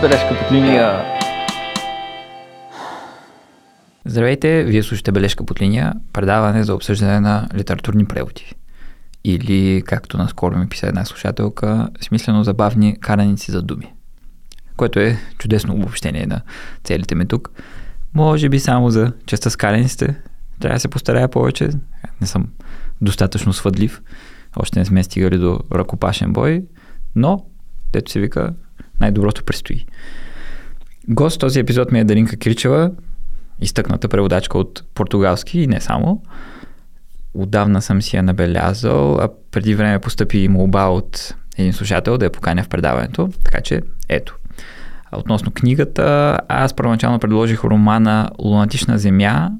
Бележка 0.00 0.38
под 0.38 0.52
линия. 0.52 1.04
Здравейте, 4.04 4.64
вие 4.64 4.82
слушате 4.82 5.12
Бележка 5.12 5.44
под 5.44 5.60
линия, 5.60 5.94
предаване 6.12 6.64
за 6.64 6.74
обсъждане 6.74 7.20
на 7.20 7.48
литературни 7.54 8.04
преводи. 8.04 8.54
Или, 9.24 9.82
както 9.86 10.18
наскоро 10.18 10.58
ми 10.58 10.68
писа 10.68 10.86
една 10.86 11.04
слушателка, 11.04 11.88
смислено 12.00 12.44
забавни 12.44 13.00
караници 13.00 13.50
за 13.50 13.62
думи. 13.62 13.92
Което 14.76 15.00
е 15.00 15.18
чудесно 15.38 15.74
обобщение 15.74 16.26
на 16.26 16.40
целите 16.84 17.14
ми 17.14 17.26
тук. 17.26 17.50
Може 18.14 18.48
би 18.48 18.60
само 18.60 18.90
за 18.90 19.12
частта 19.26 19.50
с 19.50 19.56
караниците. 19.56 20.16
Трябва 20.60 20.76
да 20.76 20.80
се 20.80 20.88
постарая 20.88 21.28
повече. 21.28 21.70
Не 22.20 22.26
съм 22.26 22.48
достатъчно 23.00 23.52
свъдлив. 23.52 24.02
Още 24.56 24.78
не 24.78 24.84
сме 24.84 25.04
стигали 25.04 25.38
до 25.38 25.60
ръкопашен 25.72 26.32
бой. 26.32 26.64
Но, 27.14 27.46
дето 27.92 28.10
се 28.12 28.20
вика, 28.20 28.54
най-доброто 29.00 29.44
предстои. 29.44 29.86
Гост 31.08 31.40
този 31.40 31.60
епизод 31.60 31.92
ми 31.92 32.00
е 32.00 32.04
Даринка 32.04 32.36
Кирчева, 32.36 32.90
изтъкната 33.60 34.08
преводачка 34.08 34.58
от 34.58 34.84
португалски 34.94 35.60
и 35.60 35.66
не 35.66 35.80
само. 35.80 36.22
Отдавна 37.34 37.82
съм 37.82 38.02
си 38.02 38.16
я 38.16 38.22
набелязал, 38.22 39.14
а 39.14 39.28
преди 39.50 39.74
време 39.74 39.98
постъпи 39.98 40.48
молба 40.48 40.86
от 40.86 41.34
един 41.58 41.72
слушател 41.72 42.18
да 42.18 42.24
я 42.24 42.32
поканя 42.32 42.62
в 42.62 42.68
предаването, 42.68 43.28
така 43.44 43.60
че 43.60 43.80
ето. 44.08 44.36
Относно 45.12 45.50
книгата, 45.50 46.38
аз 46.48 46.74
първоначално 46.74 47.18
предложих 47.18 47.64
романа 47.64 48.30
Лунатична 48.38 48.98
земя 48.98 49.50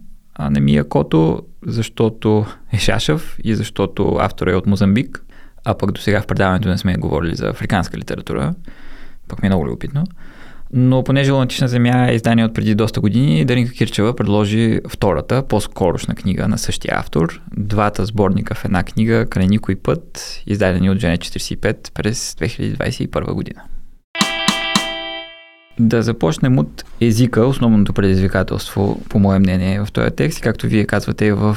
а 0.42 0.50
не 0.50 0.60
Мия 0.60 0.88
Кото, 0.88 1.42
защото 1.66 2.46
е 2.72 2.78
шашав 2.78 3.36
и 3.44 3.54
защото 3.54 4.16
автор 4.20 4.46
е 4.46 4.54
от 4.54 4.66
Мозамбик, 4.66 5.24
а 5.64 5.74
пък 5.74 5.92
до 5.92 6.00
сега 6.00 6.22
в 6.22 6.26
предаването 6.26 6.68
не 6.68 6.78
сме 6.78 6.96
говорили 6.96 7.34
за 7.34 7.48
африканска 7.48 7.98
литература 7.98 8.54
пък 9.30 9.42
ми 9.42 9.46
е 9.46 9.50
много 9.50 9.66
любопитно. 9.66 10.04
Но 10.72 11.04
понеже 11.04 11.30
Лунатична 11.30 11.68
земя 11.68 12.08
е 12.08 12.14
издание 12.14 12.44
от 12.44 12.54
преди 12.54 12.74
доста 12.74 13.00
години, 13.00 13.44
Даринка 13.44 13.72
Кирчева 13.72 14.16
предложи 14.16 14.80
втората, 14.88 15.42
по-скорошна 15.48 16.14
книга 16.14 16.48
на 16.48 16.58
същия 16.58 16.94
автор. 16.98 17.40
Двата 17.56 18.06
сборника 18.06 18.54
в 18.54 18.64
една 18.64 18.82
книга, 18.82 19.26
край 19.30 19.46
никой 19.46 19.76
път, 19.76 20.42
издадени 20.46 20.90
от 20.90 20.98
Жене 20.98 21.18
45 21.18 21.92
през 21.94 22.34
2021 22.34 23.32
година. 23.32 23.62
Да 25.78 26.02
започнем 26.02 26.58
от 26.58 26.84
езика, 27.00 27.46
основното 27.46 27.92
предизвикателство, 27.92 29.00
по 29.08 29.18
мое 29.18 29.38
мнение, 29.38 29.80
в 29.80 29.92
този 29.92 30.10
текст, 30.10 30.40
както 30.40 30.66
вие 30.66 30.84
казвате 30.84 31.32
в 31.32 31.56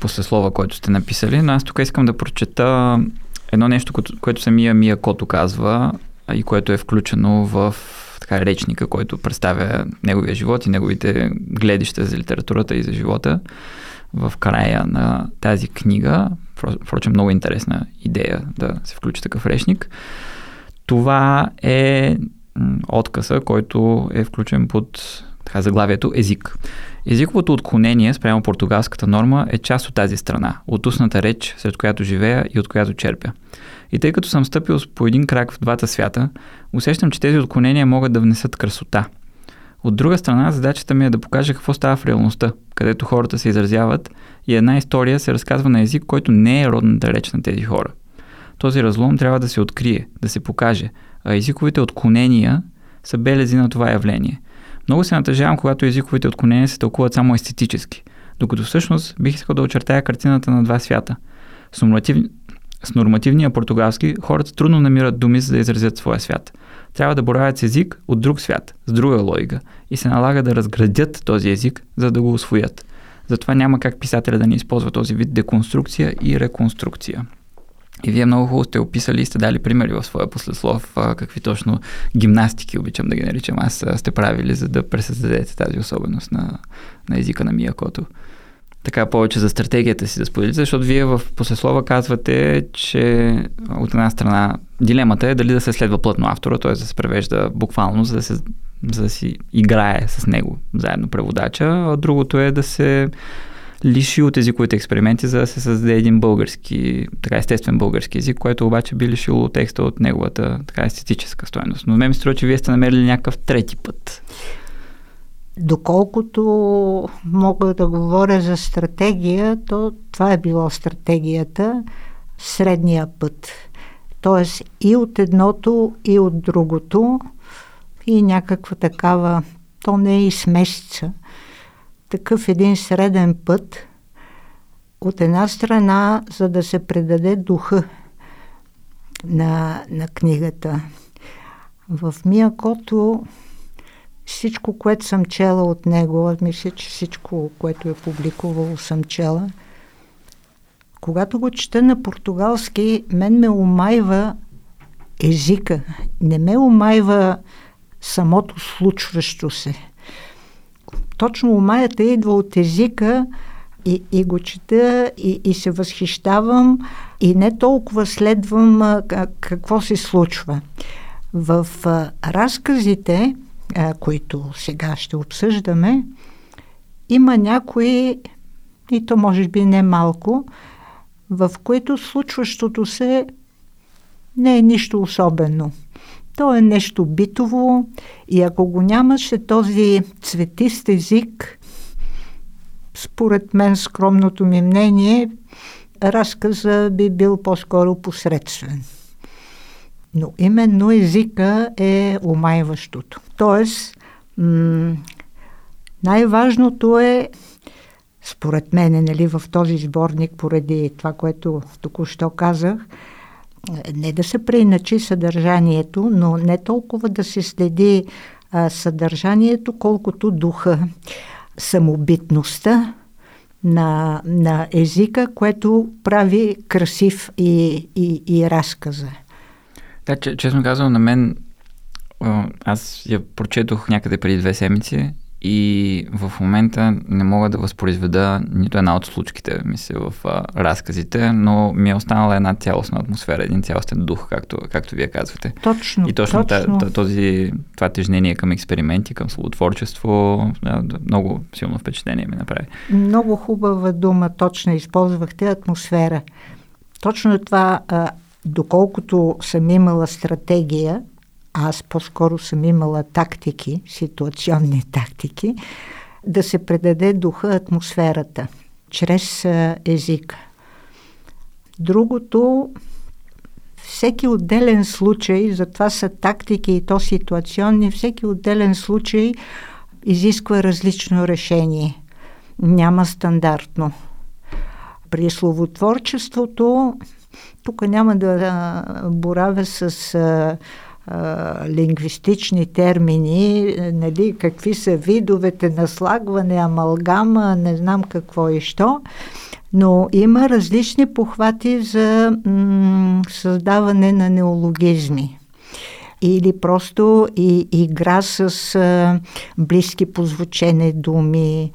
послеслова, 0.00 0.50
който 0.50 0.76
сте 0.76 0.90
написали. 0.90 1.42
Но 1.42 1.52
аз 1.52 1.64
тук 1.64 1.78
искам 1.78 2.04
да 2.04 2.16
прочета 2.16 2.98
едно 3.52 3.68
нещо, 3.68 3.92
което 4.20 4.42
самия 4.42 4.74
Мия 4.74 4.96
Кото 4.96 5.26
казва 5.26 5.92
и 6.32 6.42
което 6.42 6.72
е 6.72 6.76
включено 6.76 7.46
в 7.46 7.74
така, 8.20 8.40
речника, 8.40 8.86
който 8.86 9.18
представя 9.18 9.86
неговия 10.02 10.34
живот 10.34 10.66
и 10.66 10.70
неговите 10.70 11.30
гледища 11.40 12.04
за 12.04 12.16
литературата 12.16 12.74
и 12.74 12.82
за 12.82 12.92
живота 12.92 13.40
в 14.14 14.32
края 14.38 14.84
на 14.86 15.30
тази 15.40 15.68
книга. 15.68 16.28
Впрочем, 16.56 17.12
много 17.12 17.30
интересна 17.30 17.86
идея 18.00 18.42
да 18.58 18.80
се 18.84 18.96
включи 18.96 19.22
такъв 19.22 19.46
речник. 19.46 19.88
Това 20.86 21.50
е 21.62 22.16
откъса, 22.88 23.40
който 23.44 24.10
е 24.14 24.24
включен 24.24 24.68
под 24.68 25.22
така, 25.44 25.62
заглавието 25.62 26.12
език. 26.14 26.56
Езиковото 27.06 27.52
отклонение 27.52 28.14
спрямо 28.14 28.42
португалската 28.42 29.06
норма 29.06 29.46
е 29.50 29.58
част 29.58 29.88
от 29.88 29.94
тази 29.94 30.16
страна, 30.16 30.58
от 30.66 30.86
устната 30.86 31.22
реч, 31.22 31.54
сред 31.58 31.76
която 31.76 32.04
живея 32.04 32.46
и 32.54 32.60
от 32.60 32.68
която 32.68 32.94
черпя. 32.94 33.32
И 33.92 33.98
тъй 33.98 34.12
като 34.12 34.28
съм 34.28 34.44
стъпил 34.44 34.78
по 34.94 35.06
един 35.06 35.26
крак 35.26 35.52
в 35.52 35.60
двата 35.60 35.86
свята, 35.86 36.28
усещам, 36.72 37.10
че 37.10 37.20
тези 37.20 37.38
отклонения 37.38 37.86
могат 37.86 38.12
да 38.12 38.20
внесат 38.20 38.56
красота. 38.56 39.04
От 39.84 39.96
друга 39.96 40.18
страна, 40.18 40.52
задачата 40.52 40.94
ми 40.94 41.06
е 41.06 41.10
да 41.10 41.18
покажа 41.18 41.54
какво 41.54 41.74
става 41.74 41.96
в 41.96 42.06
реалността, 42.06 42.52
където 42.74 43.04
хората 43.04 43.38
се 43.38 43.48
изразяват 43.48 44.10
и 44.46 44.54
една 44.54 44.76
история 44.76 45.20
се 45.20 45.32
разказва 45.32 45.70
на 45.70 45.80
език, 45.80 46.04
който 46.06 46.32
не 46.32 46.62
е 46.62 46.68
родната 46.68 47.12
реч 47.14 47.32
на 47.32 47.42
тези 47.42 47.62
хора. 47.62 47.92
Този 48.58 48.82
разлом 48.82 49.18
трябва 49.18 49.40
да 49.40 49.48
се 49.48 49.60
открие, 49.60 50.08
да 50.22 50.28
се 50.28 50.40
покаже, 50.40 50.90
а 51.24 51.34
езиковите 51.34 51.80
отклонения 51.80 52.62
са 53.02 53.18
белези 53.18 53.56
на 53.56 53.68
това 53.68 53.90
явление. 53.90 54.40
Много 54.88 55.04
се 55.04 55.14
натъжавам, 55.14 55.56
когато 55.56 55.86
езиковите 55.86 56.28
отклонения 56.28 56.68
се 56.68 56.78
тълкуват 56.78 57.14
само 57.14 57.34
естетически, 57.34 58.02
докато 58.38 58.62
всъщност 58.62 59.16
бих 59.20 59.34
искал 59.34 59.54
да 59.54 59.62
очертая 59.62 60.02
картината 60.02 60.50
на 60.50 60.64
два 60.64 60.78
свята. 60.78 61.16
С, 61.72 61.82
норматив... 61.82 62.16
с 62.84 62.94
нормативния 62.94 63.50
португалски 63.50 64.14
хората 64.22 64.54
трудно 64.54 64.80
намират 64.80 65.18
думи 65.18 65.40
за 65.40 65.52
да 65.52 65.58
изразят 65.58 65.96
своя 65.96 66.20
свят. 66.20 66.52
Трябва 66.94 67.14
да 67.14 67.22
боравят 67.22 67.58
с 67.58 67.62
език 67.62 68.00
от 68.08 68.20
друг 68.20 68.40
свят, 68.40 68.74
с 68.86 68.92
друга 68.92 69.22
логика 69.22 69.60
и 69.90 69.96
се 69.96 70.08
налага 70.08 70.42
да 70.42 70.56
разградят 70.56 71.22
този 71.24 71.50
език, 71.50 71.82
за 71.96 72.10
да 72.10 72.22
го 72.22 72.32
освоят. 72.32 72.86
Затова 73.28 73.54
няма 73.54 73.80
как 73.80 74.00
писателя 74.00 74.38
да 74.38 74.46
не 74.46 74.54
използва 74.54 74.90
този 74.90 75.14
вид 75.14 75.34
деконструкция 75.34 76.14
и 76.22 76.40
реконструкция. 76.40 77.26
И 78.04 78.10
вие 78.10 78.26
много 78.26 78.46
хубаво 78.46 78.64
сте 78.64 78.78
описали 78.78 79.20
и 79.20 79.26
сте 79.26 79.38
дали 79.38 79.58
примери 79.58 79.92
в 79.92 80.02
своя 80.02 80.30
послеслов, 80.30 80.92
какви 80.94 81.40
точно 81.40 81.80
гимнастики, 82.16 82.78
обичам 82.78 83.08
да 83.08 83.16
ги 83.16 83.22
наричам 83.22 83.56
аз, 83.58 83.84
сте 83.96 84.10
правили, 84.10 84.54
за 84.54 84.68
да 84.68 84.88
пресъздадете 84.88 85.56
тази 85.56 85.78
особеност 85.78 86.32
на, 86.32 86.58
на 87.08 87.18
езика 87.18 87.44
на 87.44 87.52
Миякото. 87.52 88.06
Така 88.84 89.06
повече 89.06 89.38
за 89.38 89.48
стратегията 89.48 90.06
си 90.06 90.18
да 90.18 90.26
споделите, 90.26 90.54
защото 90.54 90.84
вие 90.84 91.04
в 91.04 91.20
послеслова 91.36 91.84
казвате, 91.84 92.66
че 92.72 93.36
от 93.80 93.90
една 93.90 94.10
страна 94.10 94.56
дилемата 94.80 95.28
е 95.28 95.34
дали 95.34 95.52
да 95.52 95.60
се 95.60 95.72
следва 95.72 95.98
плътно 95.98 96.26
автора, 96.26 96.58
т.е. 96.58 96.72
да 96.72 96.76
се 96.76 96.94
превежда 96.94 97.50
буквално, 97.54 98.04
за 98.04 98.14
да, 98.14 98.22
се, 98.22 98.34
за 98.92 99.02
да 99.02 99.10
си 99.10 99.36
играе 99.52 100.04
с 100.08 100.26
него 100.26 100.58
заедно 100.74 101.08
преводача, 101.08 101.64
а 101.64 101.96
другото 101.96 102.38
е 102.38 102.50
да 102.50 102.62
се 102.62 103.08
лиши 103.84 104.22
от 104.22 104.36
езиковите 104.36 104.76
експерименти, 104.76 105.26
за 105.26 105.38
да 105.38 105.46
се 105.46 105.60
създаде 105.60 105.94
един 105.94 106.20
български, 106.20 107.06
така 107.22 107.36
естествен 107.36 107.78
български 107.78 108.18
език, 108.18 108.38
който 108.38 108.66
обаче 108.66 108.94
би 108.94 109.08
лишило 109.08 109.48
текста 109.48 109.82
от 109.82 110.00
неговата 110.00 110.58
така 110.66 110.82
естетическа 110.82 111.46
стоеност. 111.46 111.86
Но 111.86 111.96
ме 111.96 112.08
ми 112.08 112.14
струва, 112.14 112.34
че 112.34 112.46
вие 112.46 112.58
сте 112.58 112.70
намерили 112.70 113.04
някакъв 113.04 113.38
трети 113.38 113.76
път. 113.76 114.22
Доколкото 115.58 117.08
мога 117.24 117.74
да 117.74 117.88
говоря 117.88 118.40
за 118.40 118.56
стратегия, 118.56 119.64
то 119.64 119.92
това 120.12 120.32
е 120.32 120.38
било 120.38 120.70
стратегията, 120.70 121.84
средния 122.38 123.08
път. 123.18 123.48
Тоест 124.20 124.62
и 124.80 124.96
от 124.96 125.18
едното, 125.18 125.94
и 126.04 126.18
от 126.18 126.42
другото, 126.42 127.20
и 128.06 128.22
някаква 128.22 128.76
такава, 128.76 129.42
то 129.84 129.96
не 129.96 130.16
е 130.16 130.26
и 130.26 130.30
смесица– 130.30 131.12
такъв 132.18 132.48
един 132.48 132.76
среден 132.76 133.36
път, 133.44 133.76
от 135.00 135.20
една 135.20 135.48
страна, 135.48 136.22
за 136.30 136.48
да 136.48 136.62
се 136.62 136.86
предаде 136.86 137.36
духа 137.36 137.82
на, 139.24 139.84
на 139.90 140.08
книгата. 140.08 140.80
В 141.88 142.14
Миякото 142.24 143.26
всичко, 144.26 144.78
което 144.78 145.06
съм 145.06 145.24
чела 145.24 145.62
от 145.62 145.86
него, 145.86 146.28
аз 146.28 146.40
мисля, 146.40 146.70
че 146.70 146.88
всичко, 146.88 147.50
което 147.58 147.88
е 147.88 147.94
публикувало, 147.94 148.76
съм 148.76 149.04
чела. 149.04 149.48
Когато 151.00 151.40
го 151.40 151.50
чета 151.50 151.82
на 151.82 152.02
португалски, 152.02 153.04
мен 153.12 153.38
ме 153.38 153.48
омайва 153.48 154.36
езика. 155.22 155.80
Не 156.20 156.38
ме 156.38 156.58
омайва 156.58 157.38
самото 158.00 158.60
случващо 158.60 159.50
се 159.50 159.74
точно 161.16 161.52
умаята 161.52 162.02
идва 162.02 162.34
от 162.34 162.56
езика 162.56 163.26
и, 163.84 164.02
и 164.12 164.24
го 164.24 164.38
чета 164.38 165.12
и, 165.18 165.40
и 165.44 165.54
се 165.54 165.70
възхищавам 165.70 166.78
и 167.20 167.34
не 167.34 167.58
толкова 167.58 168.06
следвам 168.06 168.82
а, 168.82 169.02
какво 169.40 169.80
се 169.80 169.96
случва. 169.96 170.60
В 171.34 171.66
а, 171.84 172.10
разказите, 172.26 173.36
а, 173.74 173.94
които 173.94 174.50
сега 174.54 174.96
ще 174.96 175.16
обсъждаме, 175.16 176.04
има 177.08 177.38
някои, 177.38 178.20
и 178.90 179.06
то 179.06 179.16
може 179.16 179.48
би 179.48 179.64
не 179.64 179.82
малко, 179.82 180.44
в 181.30 181.50
които 181.64 181.98
случващото 181.98 182.86
се 182.86 183.26
не 184.36 184.58
е 184.58 184.62
нищо 184.62 185.02
особено– 185.02 185.72
то 186.36 186.54
е 186.54 186.60
нещо 186.60 187.04
битово 187.04 187.88
и 188.28 188.42
ако 188.42 188.66
го 188.66 188.82
нямаше 188.82 189.46
този 189.46 190.00
цветист 190.22 190.88
език, 190.88 191.58
според 192.94 193.54
мен, 193.54 193.76
скромното 193.76 194.46
ми 194.46 194.62
мнение, 194.62 195.30
разказа 196.02 196.90
би 196.92 197.10
бил 197.10 197.42
по-скоро 197.42 198.02
посредствен. 198.02 198.82
Но 200.14 200.32
именно 200.38 200.90
езика 200.90 201.68
е 201.76 202.18
омайващото. 202.24 203.20
Тоест, 203.36 203.96
м- 204.38 204.96
най-важното 206.02 206.98
е, 206.98 207.28
според 208.22 208.72
мен, 208.72 209.04
нали, 209.04 209.26
в 209.26 209.42
този 209.50 209.76
сборник, 209.76 210.32
поради 210.36 210.90
това, 210.96 211.12
което 211.12 211.62
току-що 211.80 212.30
казах, 212.30 212.86
не 213.96 214.12
да 214.12 214.24
се 214.24 214.44
преиначи 214.44 215.00
съдържанието, 215.00 216.10
но 216.12 216.36
не 216.36 216.58
толкова 216.58 217.08
да 217.08 217.24
се 217.24 217.42
следи 217.42 218.04
а, 218.50 218.70
съдържанието, 218.70 219.78
колкото 219.78 220.30
духа, 220.30 220.78
самобитността 221.58 222.94
на, 223.64 224.22
на 224.24 224.68
езика, 224.72 225.26
което 225.34 225.88
прави 226.04 226.56
красив 226.68 227.30
и, 227.38 227.88
и, 227.96 228.22
и 228.26 228.50
разказа. 228.50 229.08
Да, 230.06 230.16
честно 230.36 230.62
казвам, 230.62 230.92
на 230.92 230.98
мен 230.98 231.36
аз 232.64 233.06
я 233.08 233.34
прочетох 233.36 233.88
някъде 233.88 234.16
преди 234.16 234.38
две 234.38 234.54
седмици 234.54 235.14
и 235.46 236.06
в 236.12 236.32
момента 236.40 236.96
не 237.08 237.24
мога 237.24 237.48
да 237.48 237.58
възпроизведа 237.58 238.40
нито 238.50 238.78
една 238.78 238.96
от 238.96 239.06
случките, 239.06 239.60
мисля, 239.64 240.10
в 240.10 240.24
а, 240.24 240.42
разказите, 240.56 241.32
но 241.32 241.72
ми 241.72 241.90
е 241.90 241.94
останала 241.94 242.36
една 242.36 242.54
цялостна 242.54 243.00
атмосфера, 243.00 243.44
един 243.44 243.62
цялостен 243.62 243.98
дух, 244.06 244.28
както, 244.28 244.58
както 244.72 244.94
вие 244.94 245.08
казвате. 245.08 245.52
Точно. 245.62 246.08
И 246.08 246.12
точно, 246.12 246.46
точно. 246.46 246.78
Та, 246.78 246.90
този, 246.90 247.52
това 247.76 247.88
тежнение 247.88 248.34
към 248.34 248.52
експерименти, 248.52 249.14
към 249.14 249.30
словотворчество, 249.30 250.52
много 251.10 251.44
силно 251.54 251.78
впечатление 251.78 252.26
ми 252.30 252.36
направи. 252.36 252.66
Много 252.90 253.36
хубава 253.36 253.92
дума, 253.92 254.30
точно 254.36 254.74
използвахте 254.74 255.48
атмосфера. 255.48 256.22
Точно 257.00 257.38
това, 257.38 257.80
а, 257.88 258.10
доколкото 258.44 259.36
съм 259.42 259.70
имала 259.70 260.06
стратегия, 260.06 261.02
аз 261.52 261.82
по-скоро 261.82 262.38
съм 262.38 262.64
имала 262.64 263.02
тактики, 263.02 263.82
ситуационни 263.86 264.82
тактики, 264.92 265.54
да 266.26 266.42
се 266.42 266.58
предаде 266.58 267.12
духа 267.12 267.54
атмосферата 267.54 268.46
чрез 268.90 269.44
езика. 269.84 270.36
Другото, 271.78 272.70
всеки 273.76 274.28
отделен 274.28 274.84
случай, 274.84 275.52
затова 275.52 275.90
са 275.90 276.08
тактики 276.08 276.72
и 276.72 276.86
то 276.86 277.00
ситуационни, 277.00 277.90
всеки 277.90 278.26
отделен 278.26 278.74
случай 278.74 279.32
изисква 280.04 280.62
различно 280.62 281.28
решение. 281.28 282.02
Няма 282.58 283.06
стандартно. 283.06 283.92
При 285.10 285.30
словотворчеството, 285.30 286.94
тук 287.62 287.88
няма 287.88 288.16
да 288.16 288.84
боравя 289.04 289.66
с 289.66 290.16
лингвистични 291.68 292.66
термини, 292.66 293.76
нали, 293.92 294.36
какви 294.38 294.74
са 294.74 294.96
видовете 294.96 295.70
наслагване, 295.70 296.56
амалгама, 296.56 297.56
не 297.56 297.76
знам 297.76 298.02
какво 298.02 298.48
и 298.48 298.60
що, 298.60 299.00
но 299.72 300.08
има 300.12 300.48
различни 300.48 301.14
похвати 301.14 301.82
за 301.82 302.36
м- 302.46 303.22
създаване 303.30 304.12
на 304.12 304.30
неологизми 304.30 305.38
или 306.22 306.60
просто 306.60 307.28
и 307.36 307.68
игра 307.72 308.22
с 308.22 308.40
а, 308.74 309.20
близки 309.58 310.06
по 310.06 310.24
звучене 310.24 310.92
думи. 310.92 311.72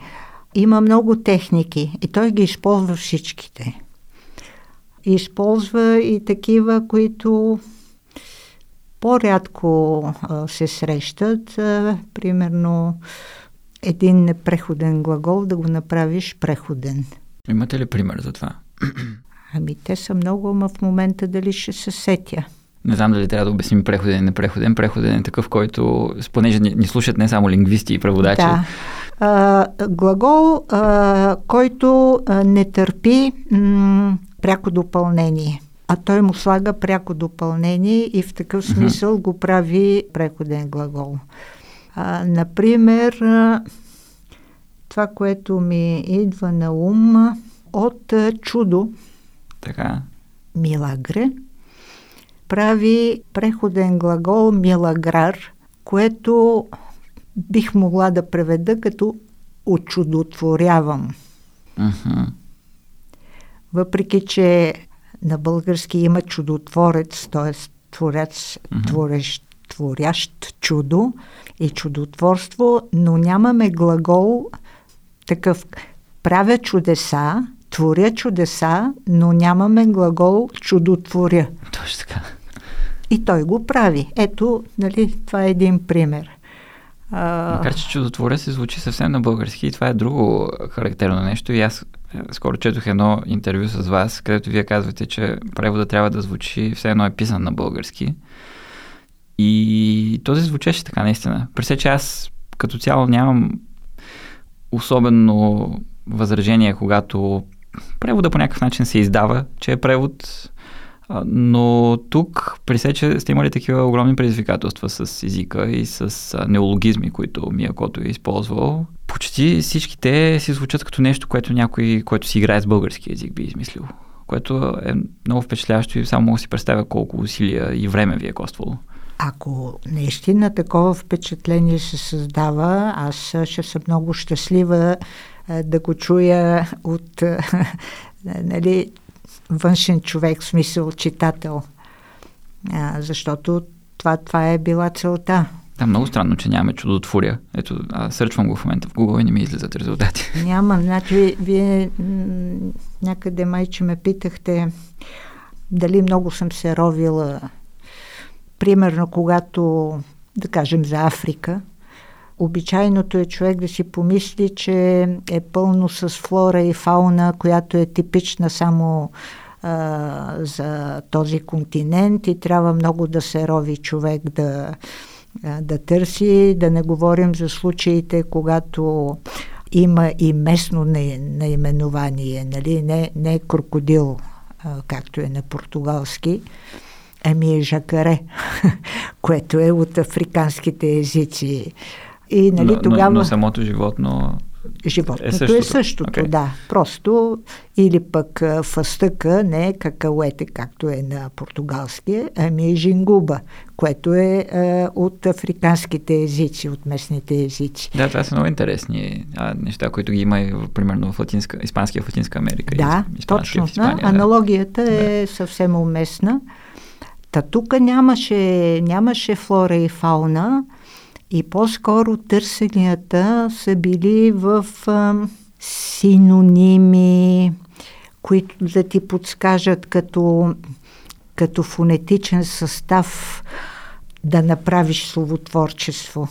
Има 0.56 0.82
много 0.82 1.16
техники 1.16 1.98
и 2.02 2.08
той 2.08 2.32
ги 2.32 2.44
използва 2.44 2.96
всичките. 2.96 3.82
Използва 5.06 6.00
и 6.00 6.26
такива, 6.26 6.88
които 6.88 7.60
по-рядко 9.00 10.02
а, 10.22 10.48
се 10.48 10.68
срещат. 10.68 11.58
А, 11.58 11.98
примерно 12.14 13.00
един 13.82 14.26
непреходен 14.26 15.04
глагол 15.04 15.46
да 15.46 15.58
го 15.58 15.68
направиш 15.68 16.38
преходен. 16.40 17.06
Имате 17.50 17.80
ли 17.80 17.86
пример 17.86 18.20
за 18.22 18.32
това? 18.32 18.50
Ами 19.54 19.76
те 19.76 19.96
са 19.96 20.14
много, 20.14 20.50
ама 20.50 20.70
в 20.70 20.82
момента 20.82 21.28
дали 21.28 21.54
ще 21.54 21.74
се 21.74 21.92
сетя. 21.92 22.46
Не 22.86 22.96
знам 22.96 23.12
дали 23.12 23.28
трябва 23.28 23.46
да 23.46 23.52
обясним 23.52 23.84
преходен 23.84 24.20
и 24.20 24.22
непреходен. 24.22 24.76
Преходен 24.76 25.16
е 25.16 25.24
такъв, 25.24 25.50
който, 25.50 26.14
понеже 26.34 26.60
ни, 26.60 26.76
ни 26.76 26.88
слушат 26.88 27.18
не 27.18 27.28
само 27.28 27.50
лингвисти 27.50 27.94
и 27.94 28.00
преводачи. 28.00 28.42
Да. 28.42 28.66
А, 29.20 29.68
глагол, 29.90 30.66
а, 30.70 31.38
който 31.48 32.20
а, 32.28 32.44
не 32.44 32.72
търпи 32.72 33.32
м- 33.52 34.18
пряко 34.42 34.72
допълнение 34.72 35.62
а 35.92 35.96
той 35.96 36.22
му 36.22 36.34
слага 36.34 36.74
пряко 36.80 37.14
допълнение 37.14 38.10
и 38.14 38.24
в 38.24 38.34
такъв 38.34 38.66
смисъл 38.66 39.18
mm-hmm. 39.18 39.22
го 39.22 39.40
прави 39.40 40.04
преходен 40.14 40.70
глагол. 40.70 41.18
А, 41.96 42.26
например, 42.26 43.14
това, 44.90 45.08
което 45.08 45.60
ми 45.60 46.00
идва 46.00 46.52
на 46.52 46.72
ум 46.72 47.38
от 47.74 48.14
чудо, 48.42 48.94
така. 49.62 50.02
милагре, 50.56 51.32
прави 52.48 53.22
преходен 53.34 54.00
глагол 54.00 54.52
милаграр, 54.52 55.38
което 55.84 56.66
бих 57.36 57.76
могла 57.76 58.12
да 58.12 58.30
преведа 58.30 58.82
като 58.82 59.16
очудотворявам. 59.66 61.10
Uh-huh. 61.80 62.28
Въпреки, 63.74 64.26
че 64.26 64.74
на 65.24 65.38
български 65.38 65.98
има 65.98 66.22
чудотворец, 66.22 67.28
т.е. 67.32 67.52
творец, 67.92 68.58
mm-hmm. 68.58 68.88
творещ, 68.88 69.44
творящ 69.70 70.56
чудо 70.62 71.14
и 71.60 71.70
чудотворство, 71.70 72.82
но 72.94 73.18
нямаме 73.18 73.70
глагол 73.70 74.50
такъв 75.28 75.66
правя 76.24 76.58
чудеса, 76.58 77.48
творя 77.70 78.14
чудеса, 78.14 78.94
но 79.08 79.34
нямаме 79.34 79.86
глагол 79.86 80.50
чудотворя. 80.62 81.48
Точно 81.72 82.00
така. 82.08 82.22
И 83.10 83.26
той 83.26 83.44
го 83.44 83.66
прави. 83.66 84.12
Ето, 84.16 84.64
нали, 84.78 85.16
това 85.26 85.44
е 85.44 85.50
един 85.50 85.88
пример. 85.88 86.30
Макар, 87.12 87.76
че 87.76 87.90
чудотворя 87.90 88.38
се 88.38 88.52
звучи 88.52 88.80
съвсем 88.80 89.12
на 89.12 89.22
български 89.22 89.68
и 89.68 89.72
това 89.72 89.88
е 89.88 89.94
друго 89.94 90.50
характерно 90.72 91.22
нещо. 91.22 91.54
И 91.54 91.62
аз 91.62 91.86
скоро 92.32 92.58
четох 92.58 92.88
едно 92.88 93.22
интервю 93.26 93.68
с 93.68 93.88
вас, 93.88 94.22
където 94.22 94.50
вие 94.50 94.64
казвате, 94.64 95.06
че 95.06 95.38
превода 95.56 95.86
трябва 95.86 96.10
да 96.10 96.22
звучи 96.22 96.72
все 96.76 96.90
едно 96.90 97.06
е 97.06 97.16
писан 97.16 97.44
на 97.44 97.52
български. 97.52 98.14
И 99.38 100.22
този 100.24 100.42
звучеше 100.42 100.84
така 100.84 101.04
наистина. 101.04 101.48
При 101.56 101.78
че 101.78 101.88
аз 101.88 102.32
като 102.58 102.78
цяло 102.78 103.08
нямам 103.08 103.52
особено 104.72 105.80
възражение, 106.08 106.74
когато 106.74 107.44
превода 108.00 108.30
по 108.30 108.38
някакъв 108.38 108.62
начин 108.62 108.86
се 108.86 109.00
издава, 109.00 109.46
че 109.60 109.72
е 109.72 109.78
превод, 109.78 110.50
но 111.26 111.98
тук 112.10 112.58
при 112.66 112.78
се, 112.78 112.94
че 112.94 113.20
сте 113.20 113.32
имали 113.32 113.52
такива 113.52 113.84
огромни 113.84 114.16
предизвикателства 114.16 114.90
с 114.90 115.24
езика 115.24 115.70
и 115.70 115.86
с 115.86 116.38
неологизми, 116.48 117.12
които 117.12 117.52
Миякото 117.52 118.02
е 118.02 118.08
използвал. 118.08 118.86
Почти 119.08 119.62
всички 119.62 119.98
те 119.98 120.40
си 120.40 120.54
звучат 120.54 120.84
като 120.84 121.02
нещо, 121.02 121.28
което 121.28 121.54
някой, 121.54 122.02
който 122.06 122.28
си 122.28 122.40
играе 122.40 122.62
с 122.62 122.68
български 122.68 123.14
език 123.14 123.34
би 123.34 123.44
измислил. 123.44 123.84
Което 124.28 124.74
е 124.86 124.94
много 125.28 125.42
впечатляващо 125.42 126.00
и 126.00 126.06
само 126.06 126.26
мога 126.26 126.36
да 126.36 126.42
си 126.42 126.48
представя 126.48 126.86
колко 126.86 127.18
усилия 127.18 127.76
и 127.76 127.88
време 127.88 128.18
ви 128.18 128.28
е 128.28 128.34
коствало. 128.34 128.78
Ако 129.18 129.80
наистина 129.92 130.56
такова 130.56 130.94
впечатление 130.94 131.80
се 131.80 131.98
създава, 131.98 132.94
аз 132.98 133.36
ще 133.46 133.64
съм 133.64 133.82
много 133.88 134.14
щастлива 134.14 134.96
да 135.64 135.80
го 135.80 135.94
чуя 135.94 136.70
от 136.84 137.24
нали, 138.44 138.92
външен 139.50 140.02
човек, 140.02 140.42
в 140.42 140.46
смисъл 140.46 140.92
читател. 140.92 141.62
А, 142.74 143.02
защото 143.02 143.62
това, 143.98 144.18
това 144.18 144.50
е 144.50 144.58
била 144.58 144.90
целта. 144.90 145.46
Да, 145.78 145.88
много 145.88 146.08
странно, 146.08 146.36
че 146.36 146.50
нямаме 146.50 146.74
чудотворя. 146.74 147.38
Ето, 147.58 147.80
аз 147.92 148.16
сърчвам 148.16 148.48
го 148.48 148.56
в 148.56 148.66
момента 148.66 148.90
в 148.90 148.94
Google 148.94 149.22
и 149.22 149.24
не 149.24 149.32
ми 149.32 149.42
излизат 149.42 149.76
резултати. 149.76 150.32
Няма. 150.46 150.82
Значи, 150.82 151.36
вие 151.40 151.90
м- 152.00 152.72
някъде 153.02 153.46
майче 153.46 153.84
ме 153.84 153.96
питахте 153.96 154.72
дали 155.72 156.02
много 156.02 156.32
съм 156.32 156.52
се 156.52 156.76
ровила. 156.76 157.42
Примерно, 158.60 159.08
когато, 159.08 159.92
да 160.38 160.48
кажем, 160.48 160.86
за 160.86 161.02
Африка, 161.02 161.62
обичайното 162.40 163.18
е 163.18 163.26
човек 163.26 163.60
да 163.60 163.68
си 163.68 163.84
помисли, 163.84 164.50
че 164.56 165.02
е 165.32 165.40
пълно 165.40 165.90
с 165.90 166.10
флора 166.10 166.62
и 166.62 166.74
фауна, 166.74 167.34
която 167.40 167.78
е 167.78 167.86
типична 167.86 168.50
само 168.50 169.12
а, 169.62 170.36
за 170.40 171.02
този 171.12 171.40
континент 171.40 172.28
и 172.28 172.40
трябва 172.40 172.74
много 172.74 173.08
да 173.08 173.22
се 173.22 173.48
рови 173.48 173.78
човек 173.78 174.22
да, 174.30 174.76
а, 175.44 175.62
да 175.62 175.86
търси, 175.86 176.56
да 176.58 176.72
не 176.72 176.82
говорим 176.82 177.36
за 177.36 177.50
случаите, 177.50 178.24
когато 178.24 179.18
има 179.72 180.12
и 180.20 180.34
местно 180.34 180.86
наименование, 181.20 182.48
нали? 182.54 182.82
не, 182.82 183.12
не 183.16 183.34
е 183.34 183.40
крокодил, 183.40 184.18
а, 184.64 184.82
както 184.88 185.22
е 185.22 185.30
на 185.30 185.42
португалски, 185.42 186.42
ами 187.24 187.56
е 187.56 187.62
жакаре, 187.62 188.20
което 189.22 189.60
е 189.60 189.72
от 189.72 189.98
африканските 189.98 190.98
езици. 190.98 191.74
И, 192.30 192.52
нали, 192.52 192.72
но, 192.76 192.82
тогава... 192.82 193.10
но, 193.10 193.20
но 193.20 193.26
самото 193.26 193.62
животно 193.62 194.38
животното 194.86 195.30
е 195.30 195.32
същото, 195.32 195.60
е 195.60 195.64
същото 195.64 196.20
okay. 196.20 196.28
да. 196.28 196.50
Просто 196.70 197.38
или 197.78 198.00
пък 198.00 198.44
фастъка 198.64 199.44
не 199.44 199.68
е 199.68 199.74
какауете, 199.74 200.46
както 200.46 200.90
е 200.90 201.02
на 201.10 201.30
португалски, 201.36 202.24
ами 202.38 202.72
е 202.72 202.76
жингуба, 202.76 203.40
което 203.78 204.14
е 204.14 204.30
е 204.30 204.88
от 204.96 205.26
африканските 205.26 206.22
езици, 206.24 206.70
от 206.70 206.86
местните 206.86 207.44
езици. 207.44 207.90
Да, 207.96 208.08
това 208.08 208.24
са 208.24 208.36
много 208.36 208.48
интересни 208.48 209.26
а, 209.38 209.54
неща, 209.60 209.90
които 209.90 210.12
ги 210.12 210.22
има 210.22 210.40
и, 210.40 210.54
примерно 210.74 211.12
в 211.12 211.20
Латинска, 211.20 211.60
Испанския 211.64 212.04
в 212.04 212.08
Латинска 212.08 212.40
Америка. 212.40 212.76
Да, 212.76 213.06
и 213.20 213.26
точно. 213.26 213.68
В 213.68 213.70
Испания, 213.70 213.98
да. 213.98 214.08
Аналогията 214.08 214.86
да. 214.86 215.12
е 215.12 215.28
съвсем 215.28 215.76
уместна. 215.76 216.42
Та 217.32 217.42
тук 217.42 217.80
нямаше, 217.80 218.82
нямаше 218.84 219.36
флора 219.36 219.76
и 219.76 219.90
фауна 219.90 220.64
и 221.32 221.44
по-скоро 221.44 222.18
търсенията 222.18 223.50
са 223.52 223.76
били 223.76 224.32
в 224.32 224.66
а, 224.88 225.16
синоними, 225.60 227.54
които 228.22 228.56
да 228.62 228.84
ти 228.84 229.08
подскажат 229.08 229.86
като, 229.86 230.56
като 231.36 231.64
фонетичен 231.64 232.46
състав 232.46 233.44
да 234.24 234.44
направиш 234.44 235.06
словотворчество 235.06 236.28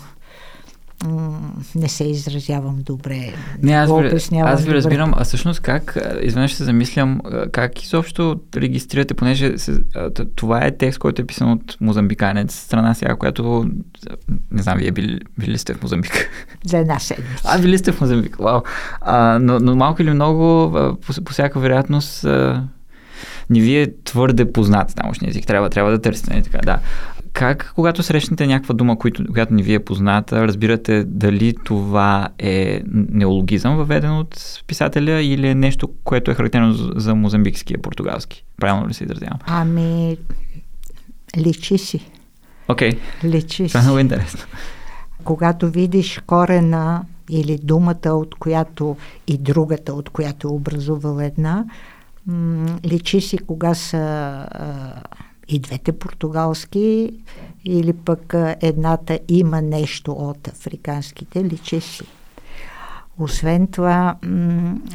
не 1.75 1.89
се 1.89 2.05
изразявам 2.05 2.79
добре. 2.83 3.33
Не, 3.63 3.73
аз, 3.73 3.91
ви, 3.91 4.39
аз 4.39 4.65
ви 4.65 4.75
разбирам, 4.75 5.15
а 5.17 5.25
всъщност 5.25 5.61
как, 5.61 5.99
изведнъж 6.23 6.55
се 6.55 6.65
замислям, 6.65 7.21
как 7.53 7.83
изобщо 7.83 8.41
регистрирате, 8.57 9.15
понеже 9.15 9.55
това 10.37 10.65
е 10.65 10.77
текст, 10.77 10.99
който 10.99 11.23
е 11.23 11.27
писан 11.27 11.53
от 11.53 11.77
мозамбиканец, 11.81 12.55
страна 12.55 12.95
сега, 12.95 13.17
която, 13.17 13.71
не 14.51 14.63
знам, 14.63 14.79
вие 14.79 14.91
били, 14.91 15.21
били 15.39 15.59
сте 15.59 15.75
в 15.75 15.83
Мозамбик? 15.83 16.31
За 16.65 16.79
една 16.79 16.99
седмица. 16.99 17.43
А, 17.45 17.59
били 17.59 17.79
сте 17.79 17.93
в 17.93 18.01
Мозамбик, 18.01 18.37
вау. 18.37 18.61
А, 19.01 19.39
но, 19.43 19.61
но 19.61 19.77
малко 19.77 20.03
или 20.03 20.11
много, 20.11 20.73
по, 21.07 21.25
по 21.25 21.33
всяка 21.33 21.61
вероятност, 21.61 22.27
не 23.51 23.61
ви 23.61 23.77
е 23.77 24.03
твърде 24.05 24.53
познат 24.53 24.97
научния 25.03 25.31
език. 25.31 25.47
Трябва, 25.47 25.71
трябва 25.71 25.91
да 25.91 26.03
търсите. 26.03 26.31
Не, 26.31 26.37
нали 26.37 26.45
така, 26.45 26.59
да. 26.65 26.79
Как, 27.39 27.73
когато 27.75 28.03
срещнете 28.03 28.47
някаква 28.47 28.75
дума, 28.75 28.99
която, 28.99 29.25
която 29.33 29.55
не 29.55 29.63
ви 29.63 29.75
е 29.75 29.79
позната, 29.79 30.47
разбирате 30.47 31.05
дали 31.05 31.55
това 31.65 32.29
е 32.39 32.83
неологизъм, 32.87 33.77
въведен 33.77 34.19
от 34.19 34.63
писателя, 34.67 35.23
или 35.23 35.49
е 35.49 35.55
нещо, 35.55 35.89
което 36.05 36.31
е 36.31 36.35
характерно 36.35 36.73
за, 36.73 36.93
за 36.97 37.15
мозамбикския 37.15 37.83
португалски? 37.83 38.45
Правилно 38.57 38.89
ли 38.89 38.95
се 38.95 39.05
изразявам? 39.05 39.39
Ами, 39.47 40.17
личи 41.37 41.79
си. 41.79 42.11
Окей. 42.69 42.93
Okay. 42.93 43.25
Личи 43.25 43.69
това 43.69 43.81
е 43.81 43.83
много 43.83 43.99
интересно. 43.99 44.41
Когато 45.25 45.71
видиш 45.71 46.21
корена 46.27 47.05
или 47.31 47.59
думата, 47.63 48.09
от 48.11 48.35
която 48.35 48.97
и 49.27 49.39
другата, 49.39 49.95
от 49.95 50.11
която 50.11 50.49
е 50.49 50.51
образувала 50.51 51.25
една, 51.25 51.65
м- 52.27 52.79
личи 52.85 53.21
си 53.21 53.39
кога 53.39 53.75
са 53.75 54.45
и 55.49 55.59
двете 55.59 55.93
португалски, 55.93 57.11
или 57.65 57.93
пък 57.93 58.35
едната 58.61 59.19
има 59.29 59.63
нещо 59.63 60.13
от 60.13 60.49
африканските, 60.49 61.45
личи 61.45 61.81
си. 61.81 62.05
Освен 63.19 63.67
това, 63.67 64.17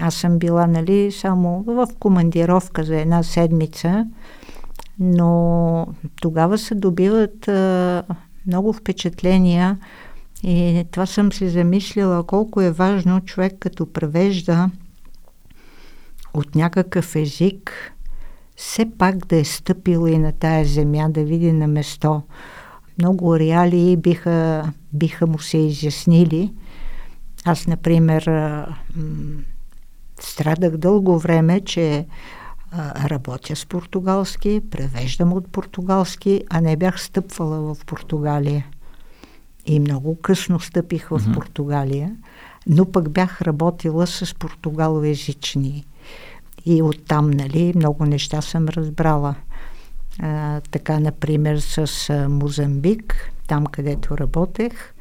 аз 0.02 0.16
съм 0.16 0.40
била 0.40 0.68
нали, 0.68 1.12
само 1.12 1.64
в 1.68 1.88
командировка 2.00 2.84
за 2.84 2.96
една 2.96 3.24
седмица, 3.24 4.08
но 5.00 5.88
тогава 6.22 6.58
се 6.58 6.76
добиват 6.76 7.48
а, 7.48 8.04
много 8.48 8.74
впечатления 8.74 9.78
и 10.44 10.86
това 10.92 11.06
съм 11.06 11.32
си 11.32 11.50
замислила 11.50 12.24
колко 12.24 12.62
е 12.62 12.72
важно 12.72 13.22
човек 13.22 13.54
като 13.60 13.94
превежда 13.94 14.70
от 16.34 16.56
някакъв 16.56 17.16
език 17.16 17.94
все 18.56 18.92
пак 18.98 19.26
да 19.26 19.36
е 19.36 19.44
стъпил 19.44 20.08
и 20.08 20.18
на 20.18 20.32
тая 20.32 20.66
земя, 20.66 21.10
да 21.10 21.24
види 21.24 21.52
на 21.52 21.68
место. 21.68 22.22
Много 22.98 23.40
реалии 23.40 23.98
биха, 23.98 24.72
биха 24.94 25.28
му 25.28 25.40
се 25.40 25.58
изяснили. 25.58 26.54
Аз, 27.46 27.68
например, 27.68 28.30
страдах 30.20 30.78
дълго 30.78 31.20
време, 31.20 31.62
че 31.62 32.06
работя 33.04 33.56
с 33.56 33.66
португалски, 33.66 34.62
превеждам 34.72 35.34
от 35.34 35.48
португалски, 35.48 36.44
а 36.50 36.62
не 36.62 36.78
бях 36.78 37.02
стъпвала 37.02 37.76
в 37.76 37.86
Португалия. 37.86 38.66
И 39.66 39.80
много 39.80 40.22
късно 40.22 40.60
стъпих 40.60 41.08
в 41.08 41.20
mm-hmm. 41.20 41.34
Португалия, 41.34 42.16
но 42.68 42.92
пък 42.92 43.10
бях 43.10 43.42
работила 43.42 44.08
с 44.08 44.36
португалоязични 44.36 45.86
и 46.65 46.82
оттам, 46.82 47.29
нали, 47.29 47.74
много 47.75 48.05
неща 48.05 48.41
съм 48.41 48.67
разбрала. 48.67 49.36
А, 50.20 50.62
така, 50.62 51.00
например, 51.00 51.58
с 51.58 52.10
а, 52.10 52.29
Мозамбик, 52.29 53.32
там 53.48 53.65
където 53.65 54.17
работех, 54.17 54.93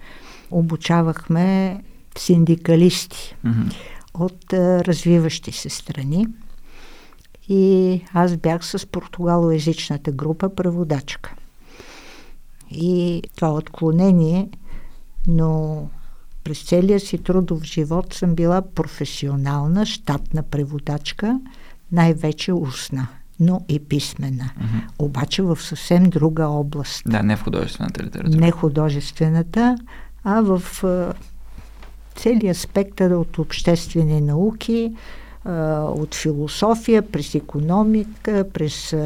обучавахме 0.50 1.80
синдикалисти 2.18 3.36
mm-hmm. 3.46 3.74
от 4.14 4.52
а, 4.52 4.84
развиващи 4.84 5.52
се 5.52 5.68
страни. 5.68 6.26
И 7.48 8.00
аз 8.14 8.36
бях 8.36 8.64
с 8.64 8.86
португалоязичната 8.86 10.12
група 10.12 10.54
преводачка. 10.54 11.34
И 12.70 13.22
това 13.36 13.52
отклонение, 13.52 14.48
но 15.26 15.88
през 16.44 16.62
целия 16.62 17.00
си 17.00 17.18
трудов 17.18 17.64
живот 17.64 18.14
съм 18.14 18.34
била 18.34 18.62
професионална, 18.74 19.86
щатна 19.86 20.42
преводачка, 20.42 21.40
най-вече 21.92 22.52
устна, 22.52 23.08
но 23.40 23.64
и 23.68 23.78
писмена. 23.78 24.44
Mm-hmm. 24.44 24.82
Обаче 24.98 25.42
в 25.42 25.58
съвсем 25.60 26.10
друга 26.10 26.46
област. 26.46 27.02
Да, 27.06 27.22
не 27.22 27.36
в 27.36 27.42
художествената 27.42 28.02
литература. 28.04 28.40
Не 28.40 28.50
художествената, 28.50 29.78
а 30.24 30.40
в 30.40 30.62
целият 32.16 32.56
спектър 32.56 33.10
от 33.10 33.38
обществени 33.38 34.20
науки, 34.20 34.92
от 35.44 36.14
философия, 36.14 37.02
през 37.02 37.34
економика, 37.34 38.44
през 38.52 38.96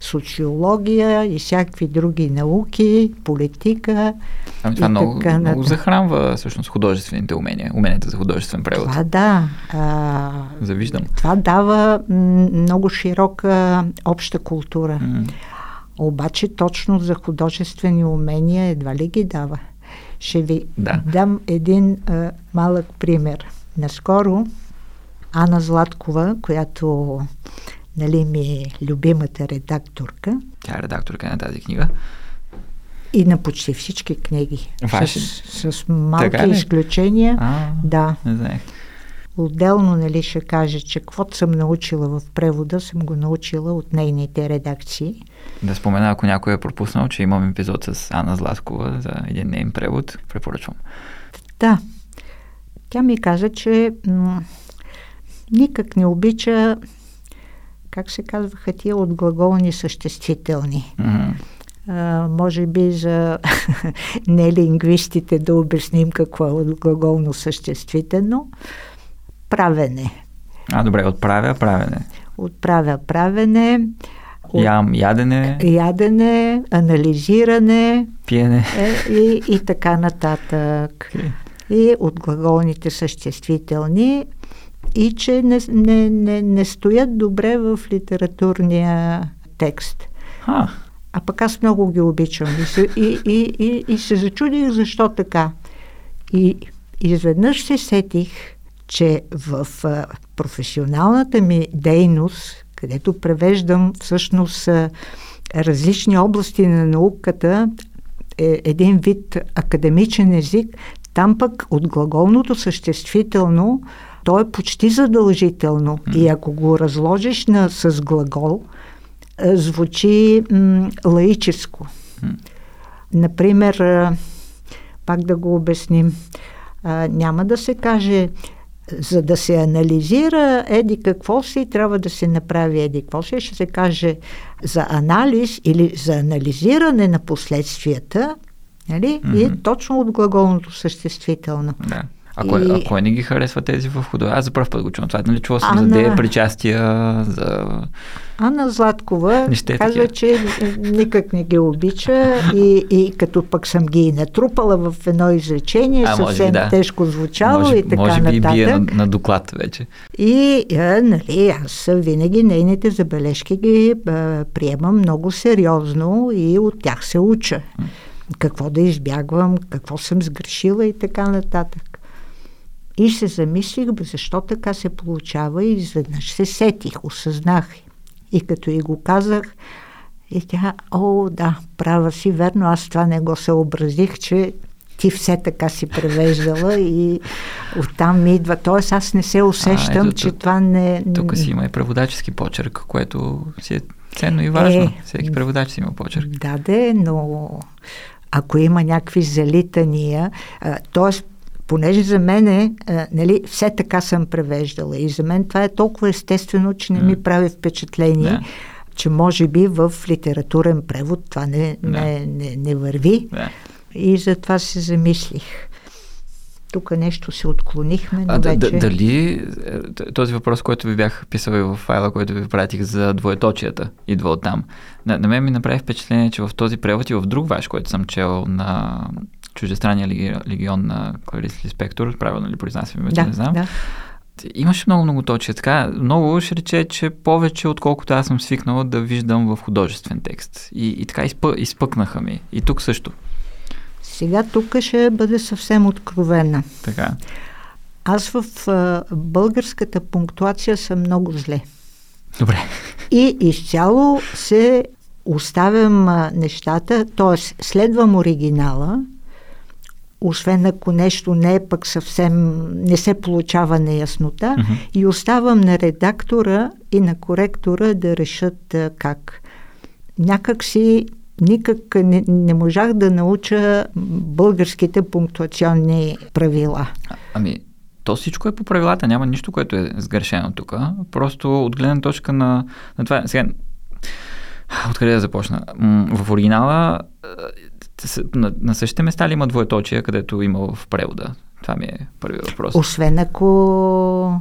социология 0.00 1.34
и 1.34 1.38
всякакви 1.38 1.86
други 1.86 2.30
науки, 2.30 3.12
политика. 3.24 4.14
Ами 4.62 4.74
това 4.74 4.88
много, 4.88 5.18
така, 5.18 5.38
много 5.38 5.62
захранва 5.62 6.36
всъщност 6.36 6.70
художествените 6.70 7.34
умения, 7.34 7.70
уменията 7.74 8.10
за 8.10 8.16
художествен 8.16 8.62
превод. 8.62 8.88
Това 8.88 9.04
да. 9.04 9.48
А, 9.72 10.30
Завиждам. 10.60 11.02
Това 11.16 11.36
дава 11.36 12.00
много 12.08 12.88
широка 12.88 13.84
обща 14.04 14.38
култура. 14.38 14.98
Mm. 15.02 15.30
Обаче 15.98 16.56
точно 16.56 16.98
за 16.98 17.14
художествени 17.14 18.04
умения 18.04 18.64
едва 18.64 18.94
ли 18.94 19.08
ги 19.08 19.24
дава. 19.24 19.58
Ще 20.20 20.42
ви 20.42 20.64
да. 20.78 21.00
дам 21.12 21.40
един 21.46 21.96
а, 22.06 22.30
малък 22.54 22.86
пример. 22.98 23.46
Наскоро 23.78 24.46
Ана 25.38 25.60
Златкова, 25.60 26.36
която 26.42 27.20
нали, 27.96 28.24
ми 28.24 28.40
е 28.40 28.84
любимата 28.84 29.48
редакторка. 29.48 30.40
Тя 30.64 30.78
е 30.78 30.82
редакторка 30.82 31.28
на 31.28 31.38
тази 31.38 31.60
книга. 31.60 31.88
И 33.12 33.24
на 33.24 33.38
почти 33.38 33.74
всички 33.74 34.16
книги. 34.16 34.72
Ваши? 34.82 35.20
С, 35.20 35.72
с 35.72 35.84
малки 35.88 36.50
изключения. 36.50 37.36
А, 37.40 37.68
да. 37.84 38.16
Не 38.24 38.36
знаех. 38.36 38.60
Отделно 39.36 39.96
нали, 39.96 40.22
ще 40.22 40.40
кажа, 40.40 40.80
че 40.80 41.00
каквото 41.00 41.36
съм 41.36 41.50
научила 41.50 42.08
в 42.08 42.22
превода, 42.34 42.80
съм 42.80 43.00
го 43.00 43.16
научила 43.16 43.72
от 43.72 43.92
нейните 43.92 44.48
редакции. 44.48 45.22
Да 45.62 45.74
спомена, 45.74 46.10
ако 46.10 46.26
някой 46.26 46.54
е 46.54 46.60
пропуснал, 46.60 47.08
че 47.08 47.22
имам 47.22 47.50
епизод 47.50 47.84
с 47.84 48.10
Ана 48.10 48.36
Златкова 48.36 49.00
за 49.00 49.12
един 49.26 49.50
нейн 49.50 49.72
превод, 49.72 50.18
препоръчвам. 50.28 50.76
Да. 51.60 51.78
Тя 52.90 53.02
ми 53.02 53.20
каза, 53.20 53.48
че 53.48 53.92
м- 54.06 54.42
никак 55.52 55.96
не 55.96 56.06
обича, 56.06 56.76
как 57.90 58.10
се 58.10 58.22
казваха 58.22 58.72
тия 58.72 58.96
от 58.96 59.14
глаголни 59.14 59.72
съществителни. 59.72 60.94
Mm-hmm. 61.00 61.32
А, 61.88 62.28
може 62.28 62.66
би 62.66 62.92
за 62.92 63.38
нелингвистите 64.28 65.38
да 65.38 65.54
обясним 65.54 66.10
какво 66.10 66.46
е 66.46 66.52
от 66.52 66.80
глаголно 66.80 67.32
съществително. 67.32 68.50
Правене. 69.50 70.10
А, 70.72 70.82
добре, 70.82 71.06
отправя 71.06 71.54
правене. 71.54 71.98
Отправя 72.38 72.98
правене. 73.06 73.80
От... 74.52 74.64
Ям, 74.64 74.94
ядене. 74.94 75.58
Ядене, 75.62 76.62
анализиране. 76.70 78.06
Пиене. 78.26 78.64
Е, 78.78 79.12
и, 79.12 79.42
и 79.48 79.64
така 79.64 79.96
нататък. 79.96 81.10
Okay. 81.14 81.32
И 81.70 81.94
от 82.00 82.20
глаголните 82.20 82.90
съществителни 82.90 84.24
и 84.94 85.12
че 85.12 85.42
не, 85.42 85.58
не, 85.68 86.10
не, 86.10 86.42
не 86.42 86.64
стоят 86.64 87.18
добре 87.18 87.58
в 87.58 87.80
литературния 87.92 89.22
текст. 89.58 90.08
А, 90.46 90.68
а 91.12 91.20
пък 91.20 91.42
аз 91.42 91.62
много 91.62 91.92
ги 91.92 92.00
обичам 92.00 92.48
и 92.62 92.64
се, 92.64 92.88
и, 92.96 93.18
и, 93.26 93.54
и, 93.58 93.84
и 93.88 93.98
се 93.98 94.16
зачудих 94.16 94.70
защо 94.70 95.08
така. 95.08 95.50
И 96.32 96.56
изведнъж 97.00 97.64
се 97.64 97.78
сетих, 97.78 98.30
че 98.88 99.22
в 99.34 99.66
професионалната 100.36 101.40
ми 101.40 101.66
дейност, 101.74 102.64
където 102.76 103.20
превеждам 103.20 103.92
всъщност 104.00 104.68
различни 105.54 106.18
области 106.18 106.66
на 106.66 106.86
науката, 106.86 107.70
е 108.38 108.60
един 108.64 108.98
вид 108.98 109.38
академичен 109.54 110.32
език, 110.32 110.76
там 111.14 111.38
пък 111.38 111.66
от 111.70 111.88
глаголното 111.88 112.54
съществително 112.54 113.82
то 114.26 114.40
е 114.40 114.50
почти 114.50 114.90
задължително. 114.90 115.98
Mm. 115.98 116.16
И 116.16 116.28
ако 116.28 116.52
го 116.52 116.78
разложиш 116.78 117.46
на, 117.46 117.70
с 117.70 118.02
глагол, 118.02 118.62
звучи 119.44 120.42
м, 120.50 120.90
лаическо. 121.06 121.86
Mm. 122.22 122.34
Например, 123.12 124.08
пак 125.06 125.20
да 125.20 125.36
го 125.36 125.54
обясним, 125.54 126.12
а, 126.82 127.08
няма 127.08 127.44
да 127.44 127.56
се 127.56 127.74
каже 127.74 128.28
за 128.98 129.22
да 129.22 129.36
се 129.36 129.56
анализира 129.56 130.64
еди 130.68 131.00
какво 131.02 131.42
си, 131.42 131.66
трябва 131.70 131.98
да 131.98 132.10
се 132.10 132.26
направи 132.26 132.80
еди 132.80 133.02
какво 133.02 133.22
си, 133.22 133.40
ще 133.40 133.54
се 133.54 133.66
каже 133.66 134.16
за 134.62 134.86
анализ 134.88 135.60
или 135.64 135.96
за 135.96 136.14
анализиране 136.14 137.08
на 137.08 137.18
последствията, 137.18 138.36
нали? 138.88 139.20
Mm-hmm. 139.24 139.58
и 139.58 139.62
точно 139.62 140.00
от 140.00 140.10
глаголното 140.10 140.72
съществително. 140.72 141.74
Да. 141.88 142.02
А 142.36 142.48
кой, 142.48 142.62
и... 142.62 142.70
а 142.70 142.84
кой 142.88 143.02
не 143.02 143.10
ги 143.10 143.22
харесва 143.22 143.62
тези 143.62 143.88
в 143.88 144.02
худо? 144.02 144.26
Аз 144.26 144.44
за 144.44 144.50
първ 144.50 144.70
път 144.70 144.82
го 144.82 144.90
чувам 144.90 145.08
това. 145.08 145.22
Нали 145.26 145.40
чувал 145.40 145.60
съм 145.60 145.78
Ана... 145.78 145.82
за 145.82 145.88
дея 145.88 146.16
причастия, 146.16 146.80
за... 147.24 147.66
Анна 148.38 148.70
Златкова 148.70 149.46
Нище 149.48 149.78
казва, 149.78 150.08
че 150.08 150.38
никак 150.78 151.32
не 151.32 151.44
ги 151.44 151.58
обича 151.58 152.34
и, 152.54 152.86
и 152.90 153.12
като 153.16 153.42
пък 153.42 153.66
съм 153.66 153.86
ги 153.86 154.12
натрупала 154.12 154.76
в 154.76 155.06
едно 155.06 155.30
изречение, 155.30 156.04
а, 156.08 156.16
съвсем 156.16 156.52
да. 156.52 156.68
тежко 156.68 157.04
звучало 157.04 157.60
може, 157.60 157.76
и 157.76 157.88
така 157.88 157.96
може 157.96 158.20
би 158.20 158.40
нататък. 158.40 158.52
бие 158.52 158.66
на, 158.66 158.86
на 158.92 159.06
доклад 159.06 159.52
вече. 159.58 159.86
И, 160.18 160.64
а, 160.72 161.00
нали, 161.02 161.54
аз 161.64 161.88
винаги 161.92 162.42
нейните 162.42 162.90
забележки 162.90 163.56
ги 163.56 163.94
а, 164.06 164.44
приемам 164.54 164.98
много 164.98 165.30
сериозно 165.30 166.30
и 166.34 166.58
от 166.58 166.74
тях 166.82 167.06
се 167.06 167.18
уча. 167.18 167.60
Какво 168.38 168.70
да 168.70 168.80
избягвам, 168.80 169.56
какво 169.70 169.98
съм 169.98 170.22
сгрешила 170.22 170.86
и 170.86 170.98
така 170.98 171.30
нататък. 171.30 171.82
И 172.98 173.10
се 173.10 173.26
замислих, 173.26 173.88
защо 174.00 174.40
така 174.40 174.74
се 174.74 174.88
получава 174.88 175.64
и 175.64 175.72
изведнъж 175.72 176.32
се 176.32 176.46
сетих, 176.46 177.04
осъзнах. 177.04 177.68
И 178.32 178.40
като 178.40 178.70
и 178.70 178.78
го 178.78 179.02
казах, 179.02 179.54
и 180.30 180.40
тя, 180.40 180.74
о, 180.90 181.28
да, 181.30 181.58
права 181.76 182.12
си, 182.12 182.30
верно, 182.30 182.66
аз 182.66 182.88
това 182.88 183.06
не 183.06 183.20
го 183.20 183.36
съобразих, 183.36 184.18
че 184.18 184.52
ти 184.96 185.10
все 185.10 185.42
така 185.42 185.68
си 185.68 185.86
превеждала 185.86 186.78
и 186.78 187.20
оттам 187.80 188.22
ми 188.22 188.34
идва. 188.34 188.56
Тоест 188.56 188.92
аз 188.92 189.14
не 189.14 189.22
се 189.22 189.42
усещам, 189.42 190.06
а, 190.06 190.08
ето, 190.08 190.12
че 190.12 190.32
това 190.32 190.60
не... 190.60 191.04
Тук 191.14 191.36
си 191.36 191.50
има 191.50 191.64
и 191.64 191.68
преводачески 191.68 192.30
почерк, 192.30 192.84
което 192.88 193.46
си 193.60 193.74
е 193.74 193.80
ценно 194.16 194.42
и 194.42 194.50
важно. 194.50 194.82
Е, 194.82 195.00
Всеки 195.04 195.32
преводач 195.32 195.70
си 195.70 195.80
има 195.80 195.92
почерк. 195.92 196.28
Да, 196.28 196.58
де, 196.58 196.94
но 196.94 197.48
ако 198.30 198.58
има 198.58 198.84
някакви 198.84 199.22
залитания, 199.22 200.30
т.е 200.92 201.35
понеже 201.66 202.02
за 202.02 202.18
мен 202.18 202.48
е, 202.48 202.74
нали, 203.12 203.40
все 203.46 203.70
така 203.76 204.00
съм 204.00 204.26
превеждала 204.26 204.98
и 204.98 205.08
за 205.08 205.22
мен 205.22 205.48
това 205.48 205.64
е 205.64 205.74
толкова 205.74 206.08
естествено, 206.08 206.74
че 206.74 206.92
не 206.92 207.02
ми 207.02 207.22
прави 207.22 207.48
впечатление, 207.48 208.30
да. 208.30 208.40
че 208.94 209.10
може 209.10 209.48
би 209.48 209.66
в 209.66 209.92
литературен 210.08 210.82
превод 210.88 211.30
това 211.30 211.46
не, 211.46 211.76
да. 211.82 211.88
не, 211.88 212.26
не, 212.26 212.56
не 212.56 212.74
върви. 212.74 213.28
Да. 213.32 213.50
И 213.94 214.16
затова 214.16 214.58
се 214.58 214.80
замислих. 214.80 215.42
Тук 216.72 216.90
нещо 216.90 217.32
се 217.32 217.48
отклонихме, 217.48 218.18
но 218.18 218.34
а, 218.34 218.38
вече... 218.38 218.56
Да, 218.56 218.78
дали 218.78 219.28
е, 219.64 220.12
този 220.12 220.32
въпрос, 220.32 220.62
който 220.62 220.86
ви 220.86 220.96
бях 220.96 221.26
писал 221.30 221.52
и 221.52 221.62
в 221.62 221.76
файла, 221.76 222.10
който 222.10 222.34
ви 222.34 222.48
пратих 222.48 222.82
за 222.82 223.14
двоеточията, 223.14 223.90
идва 224.08 224.30
от 224.30 224.42
там. 224.42 224.64
На, 225.06 225.18
на 225.18 225.28
мен 225.28 225.44
ми 225.44 225.50
направи 225.50 225.78
впечатление, 225.78 226.30
че 226.30 226.42
в 226.42 226.50
този 226.56 226.76
превод 226.76 227.10
и 227.10 227.14
в 227.14 227.22
друг 227.22 227.48
ваш, 227.48 227.68
който 227.68 227.90
съм 227.90 228.04
чел 228.04 228.44
на 228.48 229.00
чуждестранния 229.56 230.08
легион 230.48 230.86
на 230.86 231.14
Кларис 231.26 231.64
Лиспектор, 231.64 232.18
правилно 232.18 232.48
ли 232.48 232.56
произнасям 232.56 233.00
името, 233.00 233.14
да, 233.14 233.26
не 233.26 233.32
знам. 233.32 233.52
Да. 233.52 233.66
Имаше 234.54 234.84
много 234.86 235.04
много 235.04 235.22
точи. 235.22 235.54
Така, 235.54 235.90
много 235.94 236.40
ще 236.40 236.56
рече, 236.56 236.84
че 236.84 237.10
повече, 237.10 237.68
отколкото 237.68 238.14
аз 238.14 238.26
съм 238.26 238.40
свикнала 238.40 238.84
да 238.84 239.00
виждам 239.00 239.46
в 239.46 239.62
художествен 239.62 240.20
текст. 240.20 240.68
И, 240.72 240.88
и 240.88 241.06
така 241.06 241.24
изпъ, 241.24 241.54
изпъкнаха 241.56 242.20
ми. 242.20 242.40
И 242.52 242.60
тук 242.60 242.82
също. 242.82 243.12
Сега 244.02 244.42
тук 244.42 244.80
ще 244.80 245.10
бъде 245.10 245.38
съвсем 245.38 245.86
откровена. 245.86 246.62
Така. 246.82 247.10
Аз 248.04 248.28
в 248.28 248.68
а, 248.68 249.02
българската 249.12 250.00
пунктуация 250.00 250.76
съм 250.76 251.00
много 251.00 251.32
зле. 251.32 251.60
Добре. 252.38 252.58
И 253.10 253.36
изцяло 253.40 254.20
се 254.34 254.84
оставям 255.24 256.08
а, 256.08 256.30
нещата, 256.34 257.06
т.е. 257.16 257.36
следвам 257.64 258.14
оригинала, 258.14 259.04
освен 260.20 260.66
ако 260.66 260.92
нещо 260.92 261.34
не 261.34 261.54
е 261.54 261.68
пък 261.68 261.86
съвсем, 261.86 262.66
не 262.84 262.96
се 262.96 263.14
получава 263.14 263.78
неяснота, 263.78 264.56
uh-huh. 264.58 264.90
и 264.94 265.06
оставам 265.06 265.60
на 265.60 265.78
редактора 265.78 266.70
и 266.92 267.00
на 267.00 267.20
коректора 267.20 267.94
да 267.94 268.16
решат 268.16 268.76
как. 268.98 269.42
Някак 270.18 270.64
си 270.64 271.06
никак 271.40 271.78
не, 271.94 272.24
не 272.28 272.54
можах 272.54 272.92
да 272.92 273.10
науча 273.10 273.86
българските 273.96 275.02
пунктуационни 275.02 276.16
правила. 276.34 276.88
А, 277.08 277.16
ами, 277.34 277.58
то 278.04 278.16
всичко 278.16 278.48
е 278.48 278.54
по 278.54 278.64
правилата, 278.64 279.08
няма 279.08 279.26
нищо, 279.26 279.52
което 279.52 279.76
е 279.76 279.92
сгрешено 279.96 280.52
тук. 280.52 280.74
Просто 281.10 281.64
от 281.64 281.76
гледна 281.76 282.00
точка 282.00 282.32
на, 282.32 282.64
на 282.98 283.04
това. 283.04 283.22
Сега, 283.26 283.44
откъде 284.90 285.12
да 285.12 285.20
започна? 285.20 285.60
В 286.12 286.30
оригинала 286.30 287.00
на, 288.34 288.52
на 288.60 288.74
същите 288.74 289.02
места 289.02 289.28
ли 289.28 289.32
има 289.32 289.46
двоеточия, 289.46 290.02
където 290.02 290.42
има 290.42 290.74
в 290.74 290.86
превода? 290.88 291.34
Това 291.62 291.76
ми 291.76 291.84
е 291.84 292.06
първият 292.20 292.50
въпрос. 292.50 292.74
Освен 292.74 293.18
ако 293.18 294.40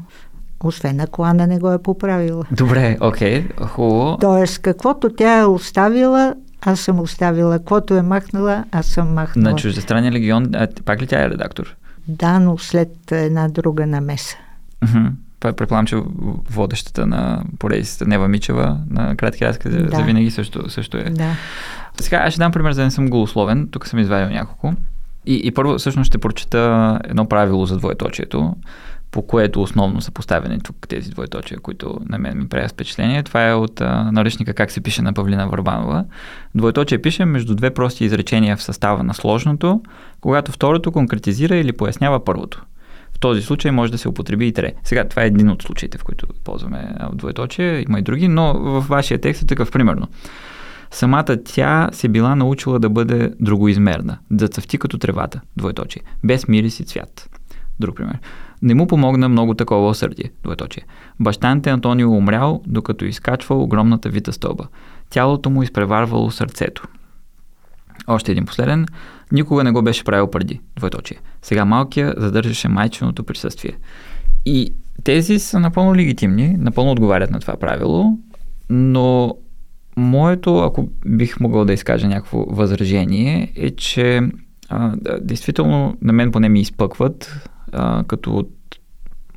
освен 0.63 0.99
ако 0.99 1.23
Ана 1.23 1.47
не 1.47 1.59
го 1.59 1.71
е 1.71 1.81
поправила. 1.83 2.45
Добре, 2.51 2.97
окей, 3.01 3.47
okay, 3.47 3.65
хубаво. 3.67 4.17
Тоест, 4.21 4.61
каквото 4.61 5.09
тя 5.09 5.39
е 5.39 5.45
оставила, 5.45 6.35
аз 6.61 6.79
съм 6.79 6.99
оставила. 6.99 7.57
Каквото 7.57 7.93
е 7.93 8.01
махнала, 8.01 8.63
аз 8.71 8.85
съм 8.85 9.13
махнала. 9.13 9.51
На 9.51 9.55
чуждестранния 9.55 10.11
легион, 10.11 10.55
а, 10.55 10.67
пак 10.85 11.01
ли 11.01 11.07
тя 11.07 11.23
е 11.23 11.29
редактор? 11.29 11.75
Да, 12.07 12.39
но 12.39 12.57
след 12.57 13.11
една 13.11 13.47
друга 13.47 13.87
намеса. 13.87 14.37
Uh-huh. 14.85 15.11
Предполагам, 15.53 15.85
че 15.85 16.01
водещата 16.49 17.05
на 17.05 17.43
поредицата 17.59 18.05
Нева 18.05 18.27
Мичева 18.27 18.77
на 18.89 19.15
кратки 19.15 19.45
разкази 19.45 19.77
да. 19.77 19.95
за 19.97 20.03
винаги 20.03 20.31
също, 20.31 20.69
също 20.69 20.97
е. 20.97 21.03
Да. 21.03 21.31
Сега 21.99 22.17
аз 22.17 22.33
ще 22.33 22.39
дам 22.39 22.51
пример, 22.51 22.71
за 22.71 22.81
да 22.81 22.85
не 22.85 22.91
съм 22.91 23.09
голословен. 23.09 23.67
Тук 23.71 23.87
съм 23.87 23.99
извадил 23.99 24.29
няколко. 24.29 24.73
И, 25.25 25.41
и 25.43 25.51
първо 25.51 25.77
всъщност 25.77 26.07
ще 26.07 26.17
прочета 26.17 26.99
едно 27.03 27.25
правило 27.25 27.65
за 27.65 27.77
двоеточието, 27.77 28.55
по 29.11 29.21
което 29.21 29.61
основно 29.61 30.01
са 30.01 30.11
поставени 30.11 30.59
тук 30.59 30.75
тези 30.87 31.09
двоеточия, 31.11 31.59
които 31.59 31.99
на 32.09 32.17
мен 32.17 32.37
ми 32.37 32.49
правят 32.49 32.71
впечатление. 32.71 33.23
Това 33.23 33.49
е 33.49 33.53
от 33.53 33.81
а, 33.81 34.11
наръчника 34.11 34.53
как 34.53 34.71
се 34.71 34.81
пише 34.81 35.01
на 35.01 35.13
Павлина 35.13 35.45
Върбанова. 35.45 36.05
Двоеточие 36.55 37.01
пише 37.01 37.25
между 37.25 37.55
две 37.55 37.69
прости 37.69 38.05
изречения 38.05 38.57
в 38.57 38.63
състава 38.63 39.03
на 39.03 39.13
сложното, 39.13 39.81
когато 40.21 40.51
второто 40.51 40.91
конкретизира 40.91 41.55
или 41.55 41.73
пояснява 41.73 42.25
първото. 42.25 42.65
В 43.15 43.19
този 43.19 43.41
случай 43.41 43.71
може 43.71 43.91
да 43.91 43.97
се 43.97 44.09
употреби 44.09 44.47
и 44.47 44.53
тре. 44.53 44.73
Сега, 44.83 45.07
това 45.07 45.23
е 45.23 45.27
един 45.27 45.49
от 45.49 45.63
случаите, 45.63 45.97
в 45.97 46.03
които 46.03 46.27
ползваме 46.43 46.95
двоеточие, 47.13 47.83
има 47.89 47.99
и 47.99 48.01
други, 48.01 48.27
но 48.27 48.53
в 48.53 48.85
вашия 48.89 49.21
текст 49.21 49.41
е 49.43 49.45
такъв 49.45 49.71
примерно. 49.71 50.07
Самата 50.91 51.37
тя 51.45 51.89
се 51.91 52.07
била 52.07 52.35
научила 52.35 52.79
да 52.79 52.89
бъде 52.89 53.33
другоизмерна, 53.39 54.17
да 54.31 54.47
цъфти 54.47 54.77
като 54.77 54.97
тревата, 54.97 55.41
двоеточие, 55.57 56.01
без 56.23 56.47
мирис 56.47 56.79
и 56.79 56.85
цвят. 56.85 57.29
Друг 57.79 57.95
пример. 57.95 58.19
Не 58.61 58.73
му 58.73 58.87
помогна 58.87 59.29
много 59.29 59.53
такова 59.53 59.87
осърдие, 59.87 60.31
двоеточие. 60.43 60.83
Бащанте 61.19 61.69
Антонио 61.69 62.11
умрял, 62.11 62.61
докато 62.67 63.05
изкачвал 63.05 63.63
огромната 63.63 64.09
вита 64.09 64.33
стълба. 64.33 64.67
Тялото 65.09 65.49
му 65.49 65.63
изпреварвало 65.63 66.31
сърцето. 66.31 66.83
Още 68.07 68.31
един 68.31 68.45
последен. 68.45 68.85
Никога 69.31 69.63
не 69.63 69.71
го 69.71 69.81
беше 69.81 70.03
правил 70.03 70.31
преди, 70.31 70.61
двоеточие. 70.75 71.17
Сега 71.41 71.65
малкия 71.65 72.13
задържаше 72.17 72.67
майченото 72.67 73.23
присъствие. 73.23 73.77
И 74.45 74.73
тези 75.03 75.39
са 75.39 75.59
напълно 75.59 75.95
легитимни, 75.95 76.55
напълно 76.59 76.91
отговарят 76.91 77.31
на 77.31 77.39
това 77.39 77.57
правило, 77.57 78.17
но 78.69 79.35
моето, 79.97 80.57
ако 80.57 80.89
бих 81.05 81.39
могъл 81.39 81.65
да 81.65 81.73
изкажа 81.73 82.07
някакво 82.07 82.45
възражение, 82.49 83.51
е, 83.55 83.71
че 83.71 84.21
а, 84.69 84.93
действително 85.21 85.97
на 86.01 86.13
мен 86.13 86.31
поне 86.31 86.49
ми 86.49 86.61
изпъкват 86.61 87.49
а, 87.71 88.03
като 88.03 88.47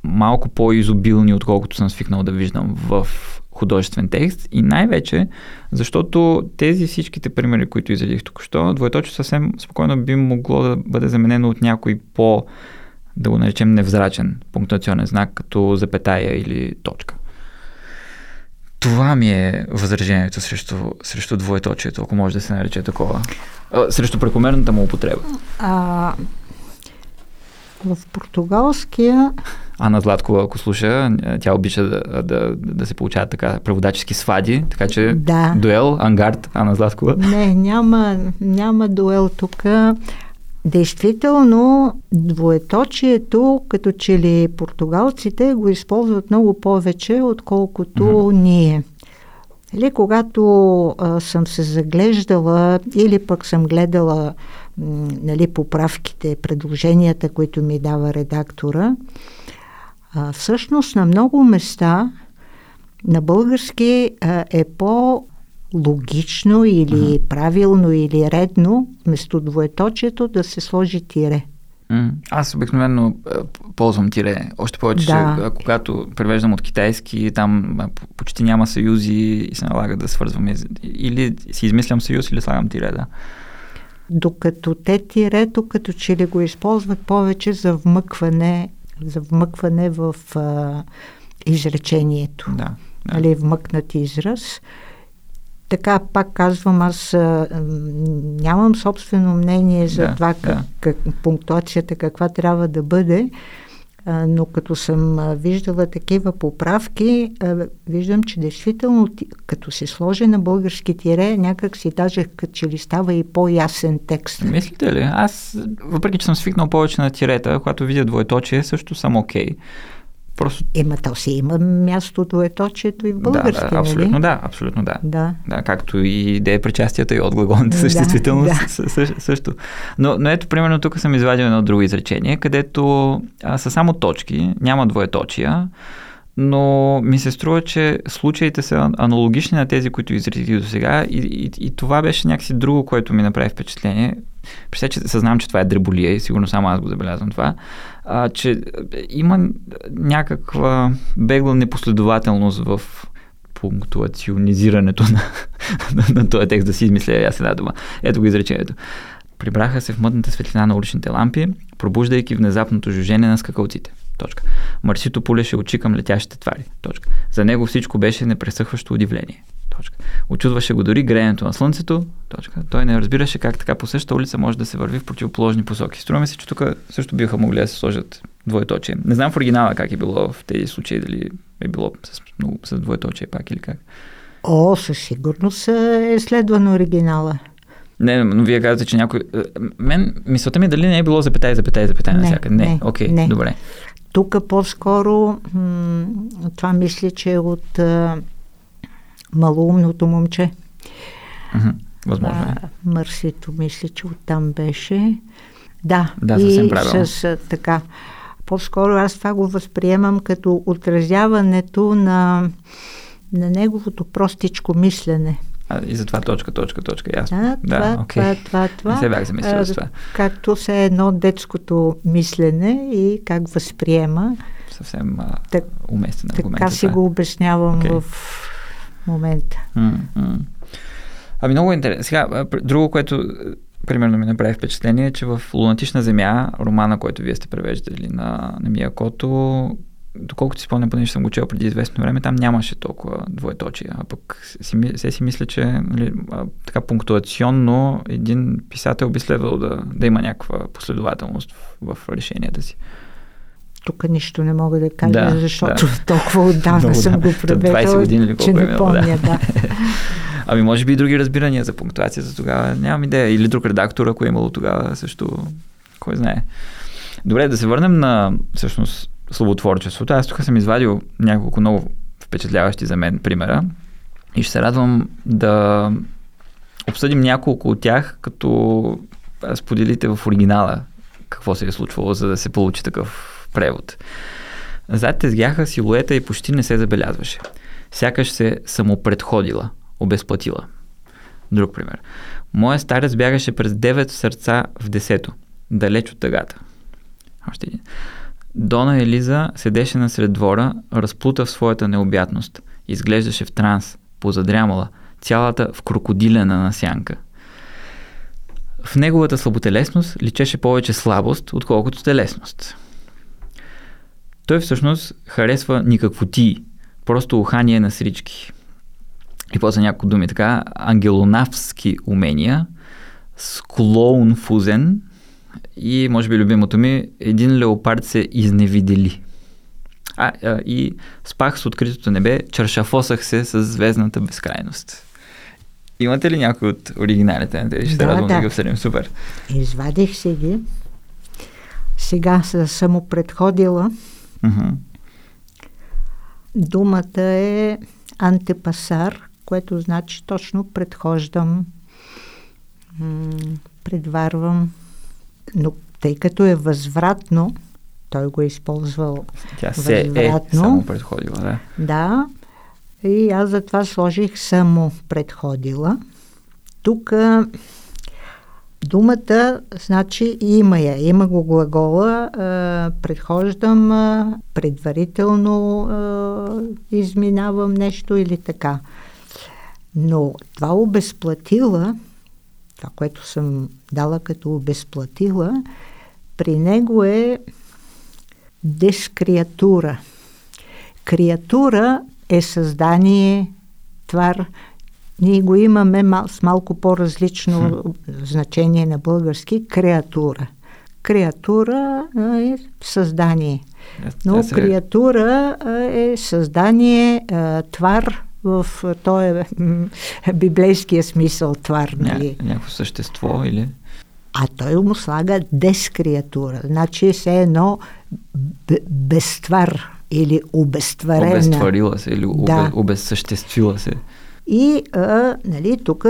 малко 0.03 0.49
по-изобилни, 0.49 1.33
отколкото 1.33 1.75
съм 1.75 1.89
свикнал 1.89 2.23
да 2.23 2.31
виждам 2.31 2.75
в 2.75 3.07
художествен 3.59 4.09
текст 4.09 4.47
и 4.51 4.61
най-вече, 4.61 5.27
защото 5.71 6.49
тези 6.57 6.87
всичките 6.87 7.29
примери, 7.29 7.69
които 7.69 7.91
изредих 7.91 8.23
тук 8.23 8.41
що, 8.41 8.73
двоеточие 8.73 9.13
съвсем 9.13 9.51
спокойно 9.57 9.97
би 9.97 10.15
могло 10.15 10.61
да 10.61 10.77
бъде 10.85 11.07
заменено 11.07 11.49
от 11.49 11.61
някой 11.61 11.99
по 12.13 12.45
да 13.17 13.29
го 13.29 13.37
наречем 13.37 13.73
невзрачен 13.73 14.39
пунктуационен 14.51 15.05
знак, 15.05 15.31
като 15.33 15.75
запетая 15.75 16.39
или 16.41 16.73
точка. 16.83 17.15
Това 18.79 19.15
ми 19.15 19.31
е 19.31 19.65
възражението 19.71 20.41
срещу, 20.41 20.75
срещу 21.03 21.37
двоеточието, 21.37 22.01
ако 22.01 22.15
може 22.15 22.33
да 22.33 22.41
се 22.41 22.53
нарече 22.53 22.81
такова. 22.81 23.21
Срещу 23.89 24.19
прекомерната 24.19 24.71
му 24.71 24.83
употреба. 24.83 25.21
А, 25.59 26.13
в 27.85 27.97
португалския... 28.13 29.33
Ана 29.79 30.01
Златкова, 30.01 30.43
ако 30.43 30.57
слуша, 30.57 31.11
тя 31.41 31.53
обича 31.53 31.83
да, 31.83 32.23
да, 32.23 32.55
да 32.55 32.85
се 32.85 32.93
получават 32.93 33.29
така 33.29 33.59
преводачески 33.63 34.13
свади, 34.13 34.65
така 34.69 34.87
че 34.87 35.13
да. 35.15 35.53
дуел, 35.57 35.97
ангард, 35.99 36.49
Ана 36.53 36.75
Златкова. 36.75 37.15
Не, 37.17 37.55
няма, 37.55 38.17
няма 38.41 38.87
дуел 38.87 39.29
тук. 39.29 39.63
Действително, 40.65 41.93
двоеточието, 42.13 43.61
като 43.69 43.91
че 43.91 44.19
ли 44.19 44.47
португалците 44.57 45.53
го 45.53 45.69
използват 45.69 46.29
много 46.29 46.59
повече, 46.59 47.21
отколкото 47.21 48.03
mm-hmm. 48.03 48.33
ние. 48.33 48.83
Или 49.73 49.91
когато 49.91 50.95
а, 50.97 51.19
съм 51.19 51.47
се 51.47 51.63
заглеждала 51.63 52.79
или 52.95 53.19
пък 53.19 53.45
съм 53.45 53.63
гледала 53.63 54.33
нали, 55.23 55.47
поправките, 55.47 56.35
предложенията, 56.41 57.29
които 57.29 57.61
ми 57.61 57.79
дава 57.79 58.13
редактора, 58.13 58.95
а, 60.13 60.33
всъщност 60.33 60.95
на 60.95 61.05
много 61.05 61.43
места 61.43 62.11
на 63.07 63.21
български 63.21 64.11
а, 64.21 64.45
е 64.51 64.63
по 64.63 65.25
логично 65.73 66.65
или 66.65 66.91
uh-huh. 66.91 67.27
правилно 67.27 67.91
или 67.91 68.31
редно 68.31 68.87
вместо 69.05 69.39
двоеточието 69.39 70.27
да 70.27 70.43
се 70.43 70.61
сложи 70.61 71.01
тире. 71.01 71.45
Mm. 71.91 72.11
Аз 72.31 72.55
обикновено 72.55 73.15
ползвам 73.75 74.09
тире. 74.09 74.49
Още 74.57 74.79
повече, 74.79 75.05
да. 75.05 75.51
когато 75.55 76.07
превеждам 76.15 76.53
от 76.53 76.61
китайски, 76.61 77.31
там 77.35 77.77
почти 78.17 78.43
няма 78.43 78.67
съюзи 78.67 79.13
и 79.51 79.55
се 79.55 79.65
налага 79.65 79.97
да 79.97 80.07
свързвам. 80.07 80.47
Или 80.83 81.35
си 81.51 81.65
измислям 81.65 82.01
съюз, 82.01 82.31
или 82.31 82.41
слагам 82.41 82.69
тире, 82.69 82.91
да. 82.91 83.05
Докато 84.11 84.75
те 84.75 85.07
тирето, 85.07 85.67
като 85.67 85.93
че 85.93 86.17
ли 86.17 86.25
го 86.25 86.41
използват 86.41 86.99
повече 86.99 87.53
за 87.53 87.75
вмъкване, 87.75 88.69
за 89.05 89.21
вмъкване 89.21 89.89
в 89.89 90.15
а, 90.35 90.83
изречението. 91.45 92.51
Да, 92.51 92.63
да. 92.63 92.75
Нали, 93.13 93.35
вмъкнат 93.35 93.95
израз. 93.95 94.61
Така, 95.69 95.99
пак 96.13 96.33
казвам, 96.33 96.81
аз 96.81 97.13
а, 97.13 97.47
нямам 98.41 98.75
собствено 98.75 99.33
мнение 99.33 99.87
за 99.87 100.01
да, 100.01 100.15
това 100.15 100.33
как, 100.33 100.41
да. 100.41 100.63
как, 100.79 100.97
пунктуацията 101.23 101.95
каква 101.95 102.29
трябва 102.29 102.67
да 102.67 102.83
бъде, 102.83 103.29
но 104.27 104.45
като 104.45 104.75
съм 104.75 105.35
виждала 105.37 105.85
такива 105.85 106.31
поправки, 106.31 107.33
виждам, 107.89 108.23
че 108.23 108.39
действително, 108.39 109.07
като 109.45 109.71
се 109.71 109.87
сложи 109.87 110.27
на 110.27 110.39
български 110.39 110.97
тире, 110.97 111.37
някак 111.37 111.77
си 111.77 111.89
даже 111.89 112.23
като 112.23 112.53
че 112.53 112.67
ли 112.67 112.77
става 112.77 113.13
и 113.13 113.23
по-ясен 113.23 113.99
текст. 114.07 114.41
Мислите 114.41 114.93
ли? 114.93 115.09
Аз, 115.13 115.57
въпреки 115.83 116.17
че 116.17 116.25
съм 116.25 116.35
свикнал 116.35 116.69
повече 116.69 117.01
на 117.01 117.09
тирета, 117.09 117.59
когато 117.59 117.85
видя 117.85 118.05
двоеточие, 118.05 118.63
също 118.63 118.95
съм 118.95 119.15
окей. 119.15 119.47
Okay 119.47 119.55
Просто... 120.39 120.63
Ема 120.75 120.97
то 120.97 121.15
си 121.15 121.31
има 121.31 121.57
място 121.59 122.25
двоеточието 122.25 123.07
и 123.07 123.13
в 123.13 123.19
български, 123.19 123.63
да, 123.63 123.69
да, 123.69 123.79
абсолютно 123.79 124.11
нали? 124.11 124.21
да, 124.21 124.39
абсолютно 124.43 124.83
да. 124.83 124.93
да. 125.03 125.33
да 125.47 125.61
както 125.61 125.97
и 125.97 126.41
е 126.45 126.59
причастията 126.59 127.15
и 127.15 127.21
от 127.21 127.35
глаголната 127.35 127.77
съществителност 127.77 128.51
да, 128.61 128.89
също, 128.89 129.21
също. 129.21 129.53
Но, 129.97 130.15
но 130.19 130.29
ето, 130.29 130.47
примерно, 130.47 130.79
тук 130.79 130.99
съм 130.99 131.15
извадил 131.15 131.43
едно 131.43 131.61
друго 131.61 131.81
изречение, 131.81 132.37
където 132.37 133.21
а, 133.43 133.57
са 133.57 133.71
само 133.71 133.93
точки, 133.93 134.53
няма 134.61 134.87
двоеточия, 134.87 135.67
но 136.39 137.01
ми 137.01 137.19
се 137.19 137.31
струва, 137.31 137.61
че 137.61 137.99
случаите 138.07 138.61
са 138.61 138.91
аналогични 138.97 139.57
на 139.57 139.65
тези, 139.65 139.89
които 139.89 140.13
изредих 140.13 140.59
до 140.59 140.67
сега 140.67 141.05
и, 141.09 141.17
и, 141.17 141.65
и 141.65 141.75
това 141.75 142.01
беше 142.01 142.27
някакси 142.27 142.53
друго, 142.53 142.85
което 142.85 143.13
ми 143.13 143.23
направи 143.23 143.49
впечатление. 143.49 144.15
Представя, 144.71 144.89
че 144.89 144.99
съзнавам, 144.99 145.39
че 145.39 145.47
това 145.47 145.59
е 145.59 145.65
дреболия 145.65 146.11
и 146.11 146.19
сигурно 146.19 146.47
само 146.47 146.69
аз 146.69 146.79
го 146.79 146.87
забелязвам 146.87 147.29
това, 147.29 147.55
а, 148.05 148.29
че 148.29 148.61
има 149.09 149.49
някаква 149.91 150.91
бегла 151.17 151.55
непоследователност 151.55 152.63
в 152.65 152.81
пунктуационизирането 153.53 155.03
на, 155.03 155.21
на, 155.95 156.03
на 156.21 156.29
този 156.29 156.47
текст, 156.47 156.67
да 156.67 156.73
си 156.73 156.85
измисля 156.85 157.13
аз 157.13 157.39
една 157.39 157.53
дума. 157.53 157.71
Ето 158.03 158.19
го 158.19 158.25
изречението. 158.25 158.73
Прибраха 159.39 159.81
се 159.81 159.93
в 159.93 159.99
мътната 159.99 160.31
светлина 160.31 160.65
на 160.65 160.75
уличните 160.75 161.09
лампи, 161.09 161.47
пробуждайки 161.77 162.35
внезапното 162.35 162.91
жужене 162.91 163.27
на 163.27 163.37
скакалците. 163.37 163.91
Точка. 164.19 164.43
Марсито 164.83 165.21
полеше 165.21 165.55
очи 165.55 165.79
към 165.79 165.95
летящите 165.95 166.39
твари. 166.39 166.63
Точка. 166.81 167.09
За 167.31 167.45
него 167.45 167.65
всичко 167.65 167.97
беше 167.97 168.25
непресъхващо 168.25 168.93
удивление. 168.93 169.43
Точка. 169.77 169.97
Очудваше 170.29 170.73
го 170.73 170.83
дори 170.83 171.03
греенето 171.03 171.45
на 171.45 171.53
слънцето. 171.53 172.05
Точка. 172.29 172.61
Той 172.69 172.85
не 172.85 172.97
разбираше 172.97 173.39
как 173.39 173.57
така 173.57 173.75
по 173.75 173.87
същата 173.87 174.15
улица 174.15 174.37
може 174.37 174.57
да 174.57 174.65
се 174.65 174.77
върви 174.77 174.99
в 174.99 175.05
противоположни 175.05 175.65
посоки. 175.65 176.01
Струва 176.01 176.19
ми 176.19 176.27
се, 176.27 176.37
че 176.37 176.47
тук 176.47 176.63
също 176.89 177.15
биха 177.15 177.37
могли 177.37 177.59
да 177.59 177.67
се 177.67 177.75
сложат 177.75 178.21
двоеточие. 178.47 178.95
Не 179.05 179.15
знам 179.15 179.31
в 179.31 179.37
оригинала 179.37 179.75
как 179.75 179.91
е 179.91 179.97
било 179.97 180.31
в 180.33 180.43
тези 180.43 180.67
случаи, 180.67 180.99
дали 180.99 181.29
е 181.61 181.67
било 181.67 181.91
с, 182.03 182.21
много, 182.39 182.59
с 182.63 182.79
двоеточие 182.79 183.27
пак 183.27 183.51
или 183.51 183.59
как. 183.59 183.77
О, 184.43 184.75
със 184.75 184.97
сигурност 184.97 185.67
е 185.67 186.17
следвано 186.19 186.73
оригинала. 186.73 187.39
Не, 187.99 188.23
но 188.23 188.43
вие 188.43 188.61
казвате, 188.61 188.85
че 188.85 188.97
някой... 188.97 189.19
Е, 189.35 189.39
мен 189.79 190.15
мисълта 190.25 190.59
ми 190.59 190.65
е 190.65 190.69
дали 190.69 190.87
не 190.87 190.97
е 190.97 191.03
било 191.03 191.21
запетай, 191.21 191.55
запетай, 191.55 191.87
запетай 191.87 192.13
на 192.13 192.23
всяка. 192.23 192.49
Не, 192.49 192.79
окей, 192.83 193.07
okay, 193.07 193.27
добре. 193.27 193.55
Тук 194.11 194.47
по-скоро 194.47 195.39
м- 195.53 196.05
това 196.55 196.73
мисля, 196.73 197.11
че 197.11 197.31
е 197.31 197.39
от 197.39 197.79
а, 197.79 198.17
малоумното 199.33 200.07
момче. 200.07 200.51
възможно 202.07 202.41
е. 202.41 202.55
Мърсито 202.85 203.53
мисля, 203.57 203.89
че 203.89 204.07
оттам 204.07 204.51
беше. 204.51 205.17
Да, 205.83 206.13
да 206.21 206.41
и 206.41 206.69
правилно. 206.69 207.05
с 207.05 207.37
така. 207.49 207.81
По-скоро 208.45 208.93
аз 208.93 209.13
това 209.13 209.33
го 209.33 209.47
възприемам 209.47 210.19
като 210.19 210.63
отразяването 210.65 211.95
на, 211.95 212.49
на 213.33 213.49
неговото 213.49 214.03
простичко 214.03 214.77
мислене. 214.77 215.39
А, 215.69 215.81
и 215.87 215.95
затова 215.95 216.21
точка, 216.21 216.51
точка, 216.51 216.81
точка, 216.81 217.11
ясно. 217.15 217.37
Да, 217.37 217.57
да 217.63 217.81
това, 217.81 218.03
okay. 218.03 218.13
това, 218.13 218.35
това, 218.45 218.67
това. 218.77 218.93
Не 218.93 218.99
се 218.99 219.09
бях 219.09 219.23
замислил 219.23 219.63
за 219.63 219.73
това. 219.75 219.87
Както 220.15 220.55
се 220.55 220.85
едно 220.85 221.11
детското 221.11 221.95
мислене 222.05 222.89
и 222.93 223.21
как 223.25 223.47
възприема. 223.47 224.37
Съвсем 224.71 225.19
а, 225.19 225.35
так, 225.51 225.63
уместен 225.91 226.29
аргумент. 226.33 226.57
Така 226.57 226.71
си 226.71 226.87
го 226.87 227.05
обяснявам 227.05 227.81
okay. 227.81 227.99
в 227.99 228.03
момента. 229.07 229.57
Mm-hmm. 229.77 230.39
Ами 231.41 231.53
много 231.53 231.73
интересно. 231.73 232.03
Сега, 232.03 232.45
друго, 232.63 232.91
което 232.91 233.23
примерно 233.87 234.17
ми 234.17 234.25
направи 234.25 234.53
впечатление, 234.53 235.05
е, 235.05 235.11
че 235.11 235.25
в 235.25 235.41
Лунатична 235.53 236.01
земя, 236.01 236.49
романа, 236.59 236.99
който 236.99 237.21
вие 237.21 237.35
сте 237.35 237.47
превеждали 237.47 238.07
на, 238.07 238.57
на 238.59 238.69
Миякото, 238.69 239.77
доколкото 240.21 240.61
си 240.61 240.65
спомням, 240.65 240.89
понеже 240.89 241.11
съм 241.11 241.23
го 241.23 241.29
чел 241.29 241.47
преди 241.47 241.67
известно 241.67 242.03
време, 242.03 242.21
там 242.21 242.35
нямаше 242.35 242.75
толкова 242.75 243.25
двоеточия. 243.29 243.95
А 243.97 244.03
пък 244.03 244.41
си, 244.61 244.77
се 244.95 245.11
си 245.11 245.23
мисля, 245.23 245.45
че 245.45 245.65
нали, 245.65 246.13
така 246.65 246.81
пунктуационно 246.81 248.01
един 248.09 248.59
писател 248.69 249.09
би 249.09 249.19
следвал 249.19 249.57
да, 249.57 249.83
да 249.93 250.07
има 250.07 250.21
някаква 250.21 250.59
последователност 250.73 251.51
в, 251.51 251.95
в 251.95 252.09
решенията 252.09 252.61
си. 252.61 252.77
Тук 253.85 254.09
нищо 254.09 254.43
не 254.43 254.53
мога 254.53 254.79
да 254.79 254.89
кажа, 254.89 255.11
да, 255.11 255.39
защото 255.39 255.85
да. 255.85 255.91
толкова 256.05 256.45
отдавна 256.45 256.79
Много, 256.79 256.95
съм 256.95 257.13
да. 257.13 257.19
го 257.19 257.33
преведала, 257.41 258.07
че 258.07 258.53
не 258.53 258.63
е 258.63 258.77
помня. 258.77 259.01
Да. 259.01 259.17
да. 259.17 259.39
ами 260.47 260.61
може 260.61 260.85
би 260.85 260.93
и 260.93 260.95
други 260.95 261.19
разбирания 261.19 261.63
за 261.63 261.73
пунктуацията 261.73 262.35
тогава. 262.35 262.75
Нямам 262.75 263.03
идея. 263.03 263.29
Или 263.29 263.47
друг 263.47 263.65
редактор, 263.65 264.07
ако 264.07 264.25
е 264.25 264.27
имало 264.27 264.49
тогава 264.49 264.95
също. 264.95 265.47
Кой 265.99 266.15
знае. 266.15 266.43
Добре, 267.25 267.47
да 267.47 267.57
се 267.57 267.67
върнем 267.67 267.99
на 267.99 268.33
всъщност 268.55 269.09
словотворчеството. 269.31 270.13
Аз 270.13 270.27
тук 270.27 270.43
съм 270.43 270.57
извадил 270.57 271.01
няколко 271.19 271.61
много 271.61 271.91
впечатляващи 272.23 272.85
за 272.85 272.95
мен 272.95 273.19
примера 273.19 273.63
и 274.35 274.43
ще 274.43 274.51
се 274.51 274.61
радвам 274.61 275.09
да 275.25 275.91
обсъдим 276.89 277.19
няколко 277.19 277.69
от 277.69 277.81
тях, 277.81 278.17
като 278.21 278.99
споделите 279.55 280.07
в 280.07 280.19
оригинала 280.27 280.81
какво 281.29 281.55
се 281.55 281.65
е 281.65 281.71
случвало, 281.71 282.13
за 282.13 282.27
да 282.27 282.37
се 282.37 282.49
получи 282.49 282.83
такъв 282.83 283.49
превод. 283.53 283.97
Зад 284.89 285.19
тезгяха 285.19 285.67
силуета 285.67 286.15
и 286.15 286.25
почти 286.25 286.51
не 286.51 286.63
се 286.63 286.77
забелязваше. 286.77 287.39
Сякаш 287.91 288.31
се 288.31 288.59
самопредходила, 288.65 289.69
обезплатила. 289.99 290.65
Друг 291.51 291.75
пример. 291.75 292.01
Моя 292.53 292.79
старец 292.79 293.15
бягаше 293.15 293.51
през 293.51 293.71
9 293.71 294.09
сърца 294.09 294.65
в 294.81 294.89
десето, 294.89 295.33
далеч 295.71 296.11
от 296.11 296.19
тъгата. 296.19 296.59
Още 297.49 297.67
един. 297.67 297.79
Дона 298.55 299.01
Елиза 299.01 299.49
седеше 299.55 299.97
насред 299.97 300.33
двора, 300.33 300.73
разплута 300.93 301.45
в 301.45 301.49
своята 301.49 301.87
необятност. 301.87 302.61
Изглеждаше 302.87 303.45
в 303.45 303.51
транс, 303.51 303.97
позадрямала, 304.19 304.89
цялата 305.21 305.69
в 305.73 305.81
крокодилена 305.81 306.63
насянка. 306.63 307.15
В 308.83 308.95
неговата 308.95 309.37
слаботелесност 309.37 310.23
личеше 310.23 310.57
повече 310.57 310.93
слабост, 310.93 311.53
отколкото 311.53 312.03
телесност. 312.03 312.75
той 314.47 314.59
всъщност 314.59 315.13
харесва 315.27 315.83
никакво 315.83 316.25
ти, 316.25 316.63
просто 317.05 317.39
ухание 317.39 317.79
на 317.79 317.91
срички. 317.91 318.51
И 319.55 319.59
после 319.59 319.81
няколко 319.81 320.07
думи 320.07 320.27
така, 320.27 320.63
ангелонавски 320.75 321.97
умения, 322.05 322.67
склоун 323.37 324.35
фузен 324.35 325.01
и 325.77 326.07
може 326.11 326.29
би 326.29 326.37
любимото 326.37 326.77
ми, 326.77 327.09
един 327.19 327.57
леопард 327.57 328.05
се 328.05 328.27
изневидели. 328.31 329.21
А, 330.17 330.31
а, 330.43 330.59
и 330.65 330.95
спах 331.25 331.59
с 331.59 331.65
откритото 331.65 332.11
небе, 332.11 332.39
чаршафосах 332.51 333.25
се 333.25 333.45
с 333.45 333.63
звездната 333.63 334.21
безкрайност. 334.21 335.05
Имате 335.99 336.31
ли 336.31 336.37
някой 336.37 336.69
от 336.69 336.91
оригиналите 336.99 337.63
на 337.63 337.69
тези? 337.69 337.87
Ще 337.87 337.97
да, 337.97 338.07
радвам 338.07 338.27
да. 338.27 338.33
да 338.33 338.39
ги 338.39 338.47
обсъдим. 338.47 338.77
Супер. 338.77 339.09
Извадих 339.55 340.15
се 340.15 340.35
ги. 340.35 340.59
Сега 341.97 342.43
съм 342.43 342.91
му 342.91 343.07
предходила. 343.09 343.91
Uh-huh. 344.43 344.73
Думата 346.55 347.21
е 347.21 347.77
антепасар, 348.17 349.29
което 349.45 349.79
значи 349.79 350.23
точно 350.25 350.71
предхождам, 350.73 351.65
предварвам. 353.83 354.71
Но 355.55 355.71
тъй 356.01 356.15
като 356.15 356.45
е 356.45 356.55
възвратно, 356.55 357.55
той 358.09 358.27
го 358.27 358.41
е 358.41 358.45
използвал 358.45 359.25
Тя 359.59 359.73
се 359.73 360.03
възвратно. 360.03 360.59
е 360.59 360.63
само 360.63 360.85
предходила, 360.85 361.35
да. 361.35 361.59
Да, 361.77 362.27
и 363.03 363.29
аз 363.29 363.49
затова 363.49 363.85
сложих 363.85 364.39
само 364.39 364.91
предходила. 365.09 365.97
Тук 366.81 367.13
думата, 368.85 369.61
значи 369.85 370.37
има 370.41 370.79
я, 370.79 371.07
има 371.07 371.27
го 371.27 371.43
глагола, 371.43 372.29
предхождам, 373.01 374.41
предварително 374.53 375.89
изминавам 376.91 377.73
нещо 377.73 378.15
или 378.15 378.37
така. 378.37 378.79
Но 379.95 380.33
това 380.55 380.73
обезплатила, 380.73 381.95
това, 382.79 382.89
което 382.95 383.27
съм 383.27 383.69
дала 383.91 384.19
като 384.19 384.55
обезплатила, 384.55 385.63
при 386.37 386.59
него 386.59 387.03
е 387.03 387.39
дескриатура. 388.63 389.99
Креатура 391.05 392.01
е 392.29 392.41
създание, 392.41 393.51
твар. 394.07 394.45
Ние 395.21 395.41
го 395.41 395.55
имаме 395.55 396.03
мал, 396.03 396.27
с 396.27 396.43
малко 396.43 396.75
по-различно 396.75 397.83
хм. 397.83 397.89
значение 398.23 398.85
на 398.85 398.97
български 398.97 399.67
креатура. 399.67 400.47
Креатура 401.01 402.07
е 402.17 402.57
създание. 402.81 403.63
Но 404.25 404.43
креатура 404.51 405.57
е 405.93 406.17
създание, 406.17 407.25
твар 407.71 408.28
в 408.43 408.65
този 409.03 409.25
е 410.27 410.33
библейския 410.33 411.03
смисъл 411.03 411.55
твар. 411.55 411.95
Нали? 411.99 412.35
Ня, 412.41 412.47
някакво 412.47 412.69
същество 412.69 413.43
или? 413.45 413.69
А 414.33 414.47
той 414.57 414.75
му 414.75 414.95
слага 414.95 415.39
дескреатура. 415.51 416.61
Значи 416.63 417.07
е 417.07 417.13
все 417.13 417.41
едно 417.41 417.79
безствар 418.89 419.91
или 420.11 420.41
обезтварена. 420.53 421.31
Обезтварила 421.31 421.97
се 421.97 422.09
или 422.09 422.25
да. 422.35 422.71
обезсъществила 422.75 423.79
се. 423.79 423.91
И 424.47 424.83
а, 424.91 425.35
нали, 425.45 425.77
тук 425.83 426.05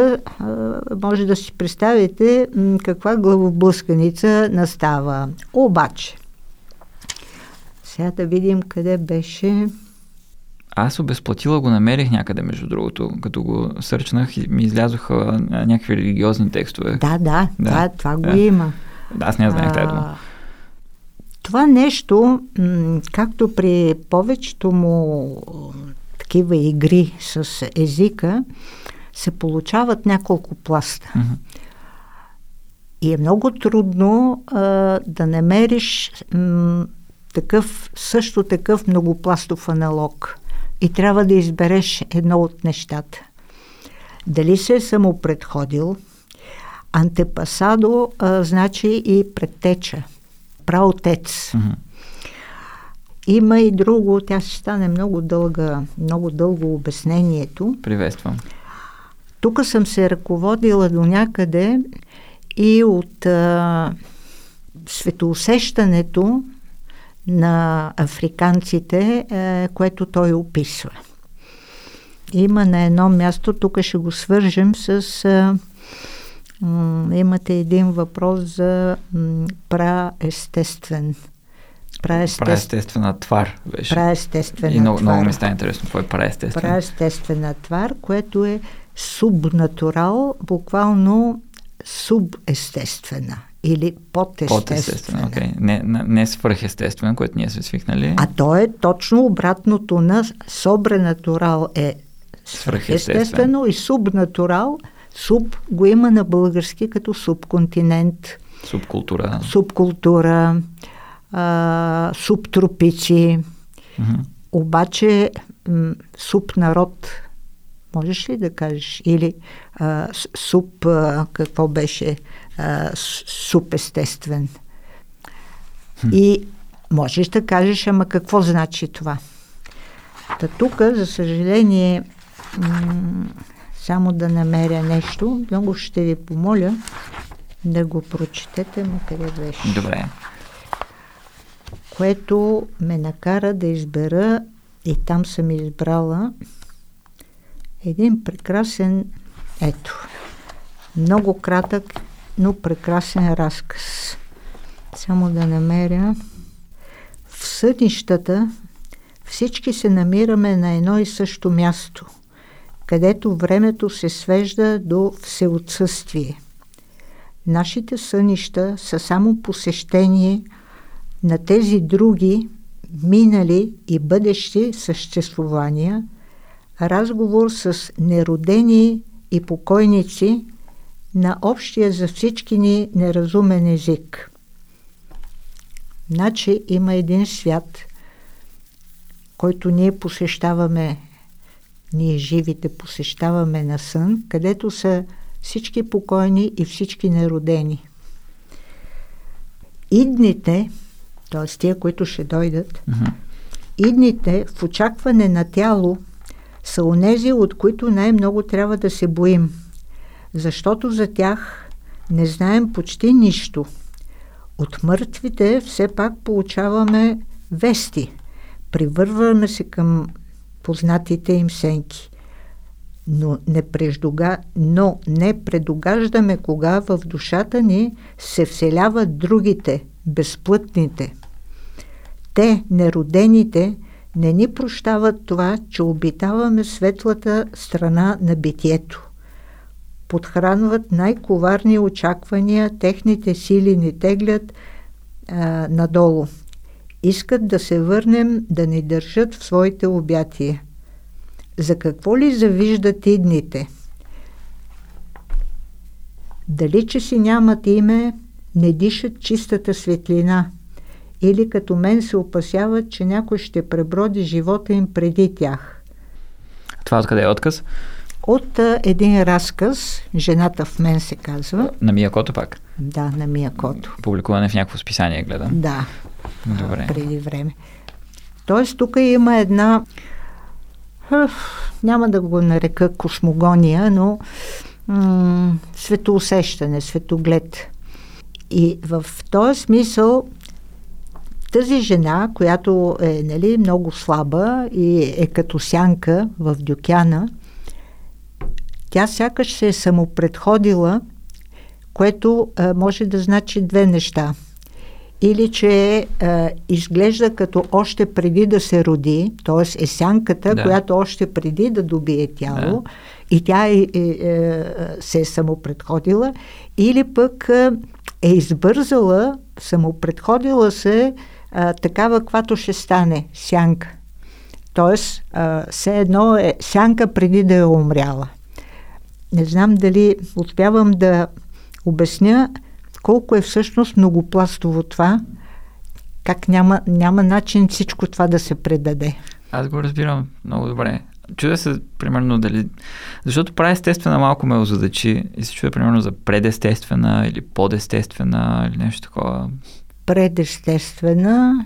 може 1.01 1.25
да 1.25 1.35
си 1.35 1.53
представите 1.53 2.47
м, 2.55 2.77
каква 2.83 3.17
главоблъсканица 3.17 4.49
настава. 4.51 5.29
Обаче, 5.53 6.15
сега 7.83 8.11
да 8.11 8.25
видим 8.25 8.61
къде 8.61 8.97
беше. 8.97 9.67
Аз 10.85 10.99
обезплатила 10.99 11.61
го 11.61 11.69
намерих 11.69 12.11
някъде, 12.11 12.41
между 12.41 12.67
другото. 12.67 13.11
Като 13.21 13.43
го 13.43 13.71
сърчнах, 13.79 14.29
ми 14.49 14.63
излязоха 14.63 15.39
някакви 15.49 15.97
религиозни 15.97 16.51
текстове. 16.51 16.97
Да, 16.97 17.17
да, 17.17 17.47
да, 17.59 17.71
да 17.71 17.89
това 17.89 18.17
да. 18.17 18.31
го 18.31 18.37
има. 18.37 18.73
Да, 19.15 19.25
аз 19.25 19.37
не 19.37 19.51
знаех 19.51 19.73
тази 19.73 19.87
дума. 19.87 20.17
Това 21.43 21.67
нещо, 21.67 22.39
както 23.11 23.55
при 23.55 23.93
повечето 24.09 24.71
му 24.71 25.35
такива 26.17 26.57
игри 26.57 27.15
с 27.19 27.65
езика, 27.75 28.43
се 29.13 29.31
получават 29.31 30.05
няколко 30.05 30.55
пласта. 30.55 31.07
Mm-hmm. 31.15 31.37
И 33.01 33.13
е 33.13 33.17
много 33.17 33.51
трудно 33.51 34.43
а, 34.47 34.59
да 35.07 35.27
намериш 35.27 36.11
м, 36.33 36.85
такъв, 37.33 37.91
също 37.95 38.43
такъв 38.43 38.87
многопластов 38.87 39.69
аналог. 39.69 40.38
И 40.81 40.93
трябва 40.93 41.25
да 41.25 41.33
избереш 41.33 42.05
едно 42.09 42.37
от 42.41 42.63
нещата. 42.63 43.19
Дали 44.27 44.57
се 44.57 44.75
е 44.75 44.81
самопредходил, 44.81 45.97
антепасадо 46.93 48.11
а, 48.19 48.43
значи 48.43 49.03
и 49.05 49.33
предтеча– 49.35 50.03
праотец. 50.69 51.51
Mm-hmm. 51.51 51.75
Има 53.27 53.59
и 53.59 53.71
друго, 53.71 54.21
тя 54.21 54.39
ще 54.39 54.55
стане 54.55 54.87
много 54.87 55.21
дълга, 55.21 55.81
много 55.97 56.31
дълго 56.31 56.75
обяснението. 56.75 57.77
Приветствам. 57.81 58.37
Тук 59.41 59.65
съм 59.65 59.85
се 59.85 60.09
ръководила 60.09 60.89
до 60.89 61.05
някъде 61.05 61.79
и 62.57 62.83
от 62.83 63.25
а, 63.25 63.93
светоусещането 64.87 66.43
на 67.29 67.93
африканците, 67.97 69.25
а, 69.31 69.67
което 69.73 70.05
той 70.05 70.33
описва. 70.33 70.89
Има 72.33 72.65
на 72.65 72.83
едно 72.83 73.09
място, 73.09 73.53
тук 73.53 73.81
ще 73.81 73.97
го 73.97 74.11
свържем 74.11 74.75
с 74.75 75.25
а, 75.25 75.55
имате 77.13 77.53
един 77.53 77.91
въпрос 77.91 78.39
за 78.39 78.97
праестествен. 79.69 81.15
Праестествен. 82.01 82.45
Праестествена 82.45 83.19
твар 83.19 83.59
беше. 83.65 83.95
Праестествена 83.95 84.73
И 84.75 84.79
много, 84.79 84.97
твар. 84.97 85.11
много 85.13 85.25
ми 85.25 85.33
става 85.33 85.51
интересно 85.51 85.81
какво 85.83 85.99
е 85.99 86.07
праестествена. 86.07 86.61
Праестествена 86.61 87.53
твар, 87.53 87.93
което 88.01 88.45
е 88.45 88.61
субнатурал, 88.95 90.35
буквално 90.43 91.41
субестествена 91.85 93.37
или 93.63 93.95
подестествена. 94.13 94.61
Подестествена, 94.61 95.29
okay. 95.29 95.59
Не, 95.59 95.81
не 96.07 96.27
свръхестествена, 96.27 97.15
което 97.15 97.37
ние 97.37 97.49
сме 97.49 97.61
свикнали. 97.61 98.13
А 98.17 98.27
то 98.35 98.55
е 98.55 98.67
точно 98.81 99.25
обратното 99.25 100.01
на 100.01 100.23
собренатурал 100.47 101.67
е 101.75 101.95
свръхестествено 102.45 103.65
и 103.65 103.73
субнатурал– 103.73 104.77
Суб 105.15 105.57
го 105.71 105.85
има 105.85 106.11
на 106.11 106.23
български 106.23 106.89
като 106.89 107.13
субконтинент. 107.13 108.27
Субкултура. 108.63 109.39
Субкултура, 109.43 110.61
а, 111.31 112.11
субтропици. 112.15 113.39
Mm-hmm. 113.99 114.19
Обаче 114.51 115.31
м, 115.67 115.95
субнарод, 116.17 117.07
можеш 117.95 118.29
ли 118.29 118.37
да 118.37 118.49
кажеш? 118.49 119.01
Или 119.05 119.33
а, 119.73 120.07
суб, 120.35 120.85
а, 120.85 121.27
какво 121.33 121.67
беше? 121.67 122.17
А, 122.59 122.91
субестествен. 122.95 124.47
Mm-hmm. 124.47 126.13
И 126.13 126.47
можеш 126.91 127.27
да 127.27 127.45
кажеш, 127.45 127.87
ама 127.87 128.05
какво 128.05 128.41
значи 128.41 128.87
това? 128.87 129.17
Та 130.39 130.47
тук, 130.47 130.81
за 130.81 131.05
съжаление, 131.05 132.03
м- 132.57 133.25
само 133.75 134.11
да 134.11 134.29
намеря 134.29 134.83
нещо. 134.83 135.45
Много 135.51 135.73
ще 135.73 136.01
ви 136.01 136.15
помоля 136.15 136.75
да 137.65 137.85
го 137.85 138.01
прочетете, 138.01 138.83
но 138.83 138.99
къде 139.07 139.31
беше. 139.31 139.73
Добре. 139.73 140.05
Което 141.97 142.67
ме 142.81 142.97
накара 142.97 143.53
да 143.53 143.67
избера 143.67 144.41
и 144.85 144.95
там 144.95 145.25
съм 145.25 145.51
избрала 145.51 146.33
един 147.85 148.23
прекрасен, 148.23 149.05
ето, 149.61 150.07
много 150.95 151.39
кратък, 151.41 152.01
но 152.39 152.53
прекрасен 152.53 153.33
разказ. 153.33 154.17
Само 154.95 155.29
да 155.29 155.47
намеря. 155.47 156.15
В 157.27 157.47
съдищата 157.47 158.51
всички 159.25 159.73
се 159.73 159.89
намираме 159.89 160.57
на 160.57 160.71
едно 160.71 160.99
и 160.99 161.05
също 161.05 161.49
място– 161.49 162.05
където 162.89 163.35
времето 163.35 163.89
се 163.89 164.09
свежда 164.09 164.79
до 164.79 165.13
всеотсъствие. 165.21 166.39
Нашите 167.47 167.97
сънища 167.97 168.75
са 168.77 168.99
само 168.99 169.41
посещение 169.41 170.43
на 171.23 171.37
тези 171.37 171.79
други, 171.79 172.49
минали 173.03 173.73
и 173.87 173.99
бъдещи 173.99 174.73
съществувания, 174.73 176.03
разговор 176.81 177.49
с 177.49 177.91
неродени 177.99 179.01
и 179.31 179.41
покойници 179.41 180.45
на 181.15 181.37
общия 181.41 181.91
за 181.91 182.07
всички 182.07 182.57
ни 182.57 182.89
неразумен 182.95 183.67
език. 183.67 184.31
Значи 186.11 186.63
има 186.67 186.93
един 186.93 187.25
свят, 187.25 187.79
който 189.37 189.71
ние 189.71 189.99
посещаваме, 189.99 190.97
ние 191.93 192.17
живите 192.17 192.77
посещаваме 192.77 193.63
на 193.63 193.79
сън, 193.79 194.23
където 194.29 194.71
са 194.71 195.03
всички 195.41 195.89
покойни 195.89 196.51
и 196.57 196.65
всички 196.65 197.09
неродени. 197.09 197.83
Идните, 199.91 200.69
т.е. 201.31 201.45
тия, 201.45 201.79
които 201.79 202.05
ще 202.05 202.23
дойдат, 202.23 202.81
uh-huh. 202.89 203.11
идните 203.77 204.45
в 204.55 204.63
очакване 204.63 205.29
на 205.29 205.51
тяло 205.51 205.97
са 206.63 206.83
онези, 206.83 207.33
от 207.33 207.53
които 207.53 207.91
най-много 207.91 208.43
трябва 208.43 208.77
да 208.77 208.89
се 208.89 209.07
боим, 209.07 209.53
защото 210.33 210.91
за 210.91 211.13
тях 211.13 211.69
не 212.11 212.25
знаем 212.25 212.73
почти 212.73 213.13
нищо. 213.13 213.65
От 214.57 214.83
мъртвите 214.83 215.61
все 215.61 215.87
пак 215.87 216.13
получаваме 216.23 217.19
вести. 217.51 218.11
Привърваме 218.71 219.47
се 219.47 219.63
към 219.63 220.07
познатите 220.63 221.33
им 221.33 221.49
сенки. 221.49 222.09
Но 223.07 223.37
не, 223.47 223.61
преждога, 223.61 224.37
но 224.55 224.99
не 225.07 225.43
предогаждаме 225.43 226.37
кога 226.37 226.79
в 226.79 226.97
душата 227.05 227.61
ни 227.61 227.95
се 228.17 228.45
вселяват 228.45 229.17
другите, 229.17 229.85
безплътните. 230.05 231.13
Те, 232.33 232.63
неродените, 232.71 233.77
не 234.15 234.33
ни 234.33 234.53
прощават 234.53 235.25
това, 235.25 235.57
че 235.69 235.83
обитаваме 235.83 236.63
светлата 236.63 237.45
страна 237.53 238.17
на 238.21 238.35
битието. 238.35 239.08
Подхранват 240.09 240.91
най-коварни 240.91 241.79
очаквания, 241.79 242.71
техните 242.79 243.35
сили 243.35 243.77
ни 243.77 243.99
теглят 243.99 244.53
а, 245.27 245.67
надолу. 245.69 246.25
Искат 247.03 247.47
да 247.47 247.59
се 247.59 247.81
върнем, 247.81 248.45
да 248.49 248.67
ни 248.67 248.81
държат 248.81 249.35
в 249.35 249.43
своите 249.43 249.87
обятия. 249.87 250.61
За 251.57 251.79
какво 251.79 252.17
ли 252.17 252.35
завиждат 252.35 253.05
идните? 253.05 253.67
Дали, 256.47 256.87
че 256.87 256.99
си 256.99 257.19
нямат 257.19 257.67
име, 257.67 258.13
не 258.55 258.73
дишат 258.73 259.19
чистата 259.19 259.73
светлина– 259.73 260.49
или 261.21 261.49
като 261.49 261.75
мен 261.75 262.01
се 262.01 262.17
опасяват, 262.17 262.89
че 262.89 263.05
някой 263.05 263.37
ще 263.37 263.69
преброди 263.69 264.23
живота 264.23 264.73
им 264.73 264.93
преди 264.93 265.35
тях. 265.35 265.83
Това 266.85 266.99
откъде 266.99 267.21
е 267.21 267.27
отказ? 267.27 267.63
От 268.29 268.59
а, 268.59 268.79
един 268.83 269.23
разказ, 269.23 270.01
Жената 270.15 270.65
в 270.65 270.79
мен 270.79 270.99
се 270.99 271.15
казва. 271.15 271.69
На 271.81 271.91
Миякото 271.91 272.33
пак? 272.33 272.59
Да, 272.79 273.11
на 273.17 273.27
Миякото. 273.27 273.95
Публикуване 274.01 274.49
в 274.49 274.53
някакво 274.53 274.77
списание, 274.77 275.23
гледам. 275.23 275.49
Да. 275.51 275.85
Добре. 276.45 276.87
А, 276.89 276.93
преди 276.93 277.17
време. 277.17 277.55
Тоест, 278.45 278.77
тук 278.77 278.95
има 278.99 279.37
една 279.37 279.83
няма 281.83 282.09
да 282.09 282.21
го 282.21 282.41
нарека 282.41 282.93
космогония, 282.93 283.91
но 283.91 284.19
м- 284.87 285.53
светоусещане, 285.75 286.81
светоглед. 286.81 287.57
И 288.51 288.79
в 288.85 289.05
този 289.31 289.59
смисъл 289.59 290.27
тази 291.51 291.81
жена, 291.81 292.29
която 292.33 292.97
е 293.01 293.21
нали, 293.23 293.57
много 293.57 293.91
слаба 293.91 294.67
и 294.71 295.13
е 295.17 295.27
като 295.27 295.59
сянка 295.59 296.29
в 296.39 296.55
дюкяна, 296.55 297.27
тя 298.89 299.07
сякаш 299.07 299.53
се 299.53 299.67
е 299.67 299.73
самопредходила, 299.73 301.01
което 301.93 302.47
а, 302.55 302.73
може 302.73 303.05
да 303.05 303.19
значи 303.19 303.61
две 303.61 303.85
неща. 303.85 304.33
Или 305.21 305.51
че 305.51 306.05
а, 306.21 306.49
изглежда 306.69 307.35
като 307.35 307.63
още 307.71 308.13
преди 308.13 308.45
да 308.45 308.59
се 308.59 308.85
роди, 308.85 309.33
т.е. 309.45 309.83
е 309.83 309.87
сянката, 309.87 310.55
да. 310.55 310.63
която 310.63 310.97
още 310.97 311.33
преди 311.33 311.69
да 311.69 311.83
добие 311.83 312.27
тяло, 312.27 312.81
да. 312.81 312.89
и 313.31 313.43
тя 313.43 313.67
е, 313.67 313.73
е, 313.73 313.87
е, 313.93 314.65
се 314.99 315.19
е 315.19 315.25
самопредходила, 315.25 316.33
или 316.77 317.03
пък 317.03 317.49
е 318.21 318.29
избързала, 318.29 319.37
самопредходила 319.59 320.71
се 320.71 321.13
а, 321.51 321.73
такава, 321.73 322.19
каквато 322.19 322.55
ще 322.55 322.73
стане 322.73 323.27
сянка. 323.33 323.95
Тоест, 324.73 325.21
а, 325.33 325.65
все 325.71 325.99
едно 325.99 326.35
е 326.35 326.53
сянка 326.59 327.13
преди 327.13 327.43
да 327.43 327.55
е 327.55 327.65
умряла. 327.65 328.27
Не 329.33 329.45
знам 329.45 329.75
дали 329.75 330.15
успявам 330.35 330.91
да 330.91 331.27
обясня 331.85 332.49
колко 333.03 333.35
е 333.35 333.41
всъщност 333.41 333.97
многопластово 333.97 334.83
това, 334.83 335.19
как 336.23 336.47
няма, 336.47 336.81
няма 336.87 337.23
начин 337.23 337.67
всичко 337.67 338.07
това 338.07 338.27
да 338.27 338.39
се 338.39 338.55
предаде. 338.55 339.15
Аз 339.51 339.67
го 339.67 339.83
разбирам 339.83 340.27
много 340.45 340.67
добре. 340.67 341.01
Чудя 341.35 341.57
се, 341.57 341.79
примерно, 341.97 342.39
дали... 342.39 342.67
Защото 343.25 343.53
прави 343.53 343.71
естествена 343.71 344.19
малко 344.19 344.47
ме 344.47 344.57
озадачи 344.57 345.23
и 345.37 345.43
се 345.43 345.53
чудя, 345.53 345.71
примерно, 345.71 346.01
за 346.01 346.11
предестествена 346.11 347.27
или 347.27 347.41
подестествена 347.41 348.69
или 348.69 348.77
нещо 348.77 349.01
такова 349.01 349.49
предестествена, 350.05 351.65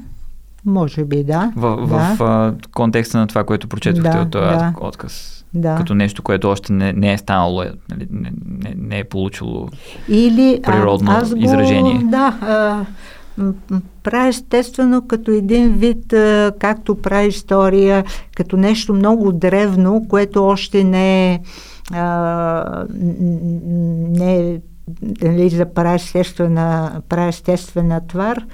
може 0.66 1.06
би 1.06 1.24
да. 1.24 1.52
В, 1.56 1.76
да. 1.76 1.86
в 1.86 2.18
в 2.18 2.54
контекста 2.74 3.18
на 3.18 3.28
това, 3.28 3.44
което 3.44 3.68
прочетохте 3.68 4.10
да, 4.10 4.22
от 4.22 4.32
този 4.32 4.48
да. 4.48 4.74
отказ. 4.82 5.46
Да. 5.54 5.76
Като 5.76 5.96
нещо, 5.96 6.24
което 6.24 6.50
още 6.50 6.74
не, 6.74 6.94
не 6.94 7.14
е 7.14 7.18
станало, 7.18 7.64
нали, 7.90 8.08
не, 8.12 8.32
не, 8.46 8.74
не 8.78 9.00
е 9.00 9.04
получило 9.04 9.68
Или, 10.10 10.60
природно 10.64 11.12
а, 11.12 11.16
аз 11.16 11.36
го, 11.36 11.44
изражение. 11.44 12.02
Да, 12.04 12.38
а, 12.42 12.86
прави 14.04 14.30
естествено 14.30 15.08
като 15.08 15.32
един 15.32 15.74
вид, 15.74 16.14
а, 16.14 16.52
както 16.60 16.96
прави 16.96 17.28
история, 17.28 18.04
като 18.36 18.58
нещо 18.58 18.94
много 18.94 19.32
древно, 19.32 20.06
което 20.10 20.46
още 20.46 20.84
не 20.84 21.34
е, 21.34 21.40
а, 21.94 22.86
не 24.10 24.36
е 24.36 24.60
нали, 25.22 25.50
за 25.50 25.74
праестествена, 25.74 27.02
праестествена 27.10 28.08
твар, 28.08 28.46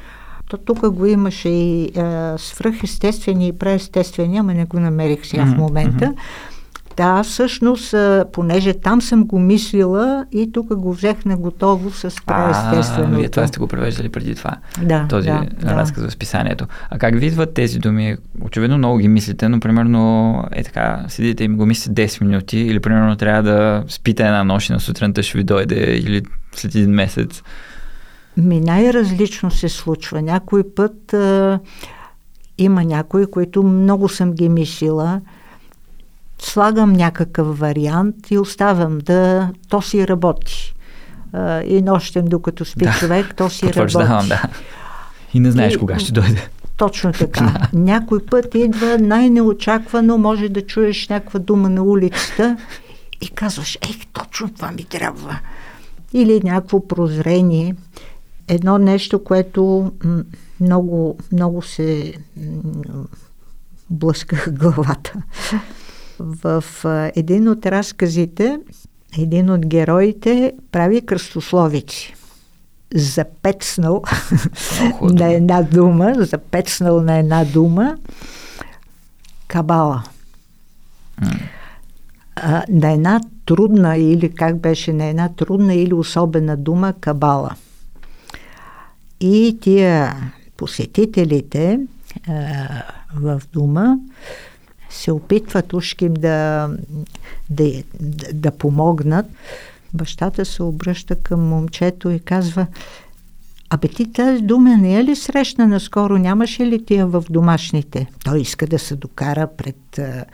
то 0.49 0.57
тук 0.57 0.89
го 0.89 1.05
имаше 1.05 1.49
и 1.49 1.91
а, 1.97 2.35
свръхестествени 2.37 3.47
и 3.47 3.53
праестествени, 3.53 4.37
ама 4.37 4.53
не 4.53 4.65
го 4.65 4.79
намерих 4.79 5.25
сега 5.25 5.43
mm-hmm. 5.43 5.55
в 5.55 5.57
момента. 5.57 6.13
Да, 6.97 7.23
всъщност, 7.23 7.95
понеже 8.33 8.73
там 8.73 9.01
съм 9.01 9.25
го 9.25 9.39
мислила 9.39 10.25
и 10.31 10.51
тук 10.51 10.75
го 10.75 10.93
взех 10.93 11.25
на 11.25 11.37
готово 11.37 11.91
с 11.91 12.15
преестествено. 12.25 13.17
Вие 13.17 13.29
това 13.29 13.47
сте 13.47 13.59
го 13.59 13.67
превеждали 13.67 14.09
преди 14.09 14.35
това, 14.35 14.55
да, 14.81 15.05
този 15.09 15.27
да, 15.27 15.45
разказ 15.63 16.05
в 16.05 16.11
списанието. 16.11 16.65
А 16.89 16.99
как 16.99 17.19
ви 17.19 17.25
идват 17.25 17.53
тези 17.53 17.79
думи? 17.79 18.17
Очевидно 18.41 18.77
много 18.77 18.97
ги 18.97 19.07
мислите, 19.07 19.49
но 19.49 19.59
примерно 19.59 20.43
е 20.51 20.63
така, 20.63 21.05
седите 21.07 21.43
и 21.43 21.47
го 21.47 21.65
мислите 21.65 22.07
10 22.07 22.23
минути 22.23 22.59
или 22.59 22.79
примерно 22.79 23.15
трябва 23.15 23.43
да 23.43 23.83
спите 23.87 24.23
една 24.23 24.43
нощ 24.43 24.69
и 24.69 24.73
на 24.73 24.79
сутринта 24.79 25.23
ще 25.23 25.37
ви 25.37 25.43
дойде 25.43 25.75
или 25.75 26.21
след 26.55 26.75
един 26.75 26.91
месец. 26.91 27.43
Ми 28.37 28.59
най-различно 28.59 29.51
се 29.51 29.69
случва. 29.69 30.21
Някой 30.21 30.63
път 30.75 31.13
а, 31.13 31.59
има 32.57 32.83
някои, 32.83 33.25
които 33.25 33.63
много 33.63 34.09
съм 34.09 34.33
ги 34.33 34.49
мислила, 34.49 35.21
слагам 36.39 36.93
някакъв 36.93 37.59
вариант 37.59 38.15
и 38.31 38.37
оставям 38.37 38.97
да 38.97 39.49
то 39.69 39.81
си 39.81 40.07
работи. 40.07 40.73
А, 41.33 41.61
и 41.63 41.81
нощем, 41.81 42.25
докато 42.25 42.65
спи 42.65 42.85
да, 42.85 42.91
човек, 42.99 43.35
то 43.35 43.49
си 43.49 43.73
работи. 43.73 44.27
да. 44.27 44.41
И 45.33 45.39
не 45.39 45.51
знаеш 45.51 45.73
и, 45.73 45.77
кога 45.77 45.99
ще 45.99 46.11
дойде. 46.11 46.49
Точно 46.77 47.11
така. 47.19 47.67
Някой 47.73 48.25
път 48.25 48.55
идва 48.55 48.97
най-неочаквано, 48.97 50.17
може 50.17 50.49
да 50.49 50.61
чуеш 50.61 51.07
някаква 51.07 51.39
дума 51.39 51.69
на 51.69 51.83
улицата 51.83 52.57
и 53.21 53.27
казваш, 53.27 53.77
ех, 53.89 53.97
точно 54.13 54.49
това 54.49 54.71
ми 54.71 54.83
трябва. 54.83 55.39
Или 56.13 56.41
някакво 56.43 56.87
прозрение. 56.87 57.75
Едно 58.49 58.77
нещо, 58.77 59.23
което 59.23 59.91
много, 60.59 61.17
много 61.31 61.61
се 61.61 62.13
блъсках 63.89 64.53
главата. 64.59 65.13
В 66.19 66.63
един 67.15 67.49
от 67.49 67.65
разказите, 67.65 68.59
един 69.17 69.49
от 69.49 69.65
героите 69.65 70.53
прави 70.71 71.05
кръстословици. 71.05 72.15
Запецнал 72.95 74.03
на 75.01 75.33
една 75.33 75.61
дума, 75.61 76.13
запецнал 76.17 77.01
на 77.01 77.17
една 77.17 77.45
дума, 77.45 77.97
кабала. 79.47 80.03
А, 82.35 82.63
на 82.69 82.91
една 82.91 83.21
трудна 83.45 83.97
или 83.97 84.31
как 84.31 84.57
беше, 84.59 84.93
на 84.93 85.05
една 85.05 85.29
трудна 85.29 85.73
или 85.73 85.93
особена 85.93 86.57
дума 86.57 86.93
кабала. 87.01 87.55
И 89.21 89.57
тия 89.61 90.15
посетителите 90.57 91.79
а, 92.27 92.33
в 93.15 93.41
дума 93.53 93.97
се 94.89 95.11
опитват 95.11 95.73
ушким 95.73 96.13
да, 96.13 96.69
да, 97.49 97.83
да, 98.33 98.51
помогнат, 98.51 99.25
бащата 99.93 100.45
се 100.45 100.63
обръща 100.63 101.15
към 101.15 101.47
момчето 101.47 102.09
и 102.09 102.19
казва 102.19 102.67
Абе 103.69 103.87
ти 103.87 104.11
тази 104.13 104.41
дума 104.41 104.77
не 104.77 104.99
е 104.99 105.03
ли 105.03 105.15
срещна 105.15 105.67
наскоро? 105.67 106.17
Нямаше 106.17 106.65
ли 106.65 106.85
тия 106.85 107.07
в 107.07 107.23
домашните? 107.29 108.07
Той 108.23 108.41
иска 108.41 108.67
да 108.67 108.79
се 108.79 108.95
докара 108.95 109.47
пред 109.57 109.99
а, 109.99 110.25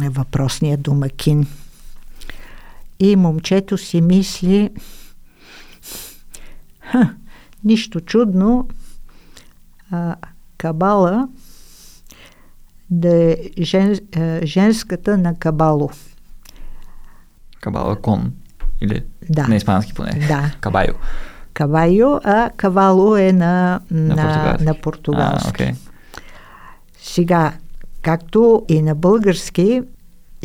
въпросния 0.00 0.76
домакин. 0.76 1.46
И 3.00 3.16
момчето 3.16 3.78
си 3.78 4.00
мисли, 4.00 4.70
Ха, 6.80 7.14
нищо 7.66 8.00
чудно, 8.00 8.68
а, 9.90 10.16
кабала 10.58 11.28
да 12.90 13.16
е 13.32 13.36
жен, 13.60 13.98
а, 14.16 14.40
женската 14.46 15.18
на 15.18 15.34
кабало. 15.34 15.90
Кабала 17.60 17.96
кон. 17.96 18.32
Или 18.80 19.04
Да. 19.30 19.48
на 19.48 19.56
испански 19.56 19.94
поне. 19.94 20.24
Да. 20.28 20.52
Кабайо. 20.60 20.94
Кавайо, 21.52 22.20
а 22.24 22.50
кавало 22.56 23.16
е 23.16 23.32
на, 23.32 23.80
на, 23.90 24.14
португалски. 24.16 24.64
на 24.64 24.80
португалски. 24.80 25.46
А, 25.46 25.50
окей. 25.50 25.72
Сега, 26.98 27.52
както 28.02 28.64
и 28.68 28.82
на 28.82 28.94
български, 28.94 29.82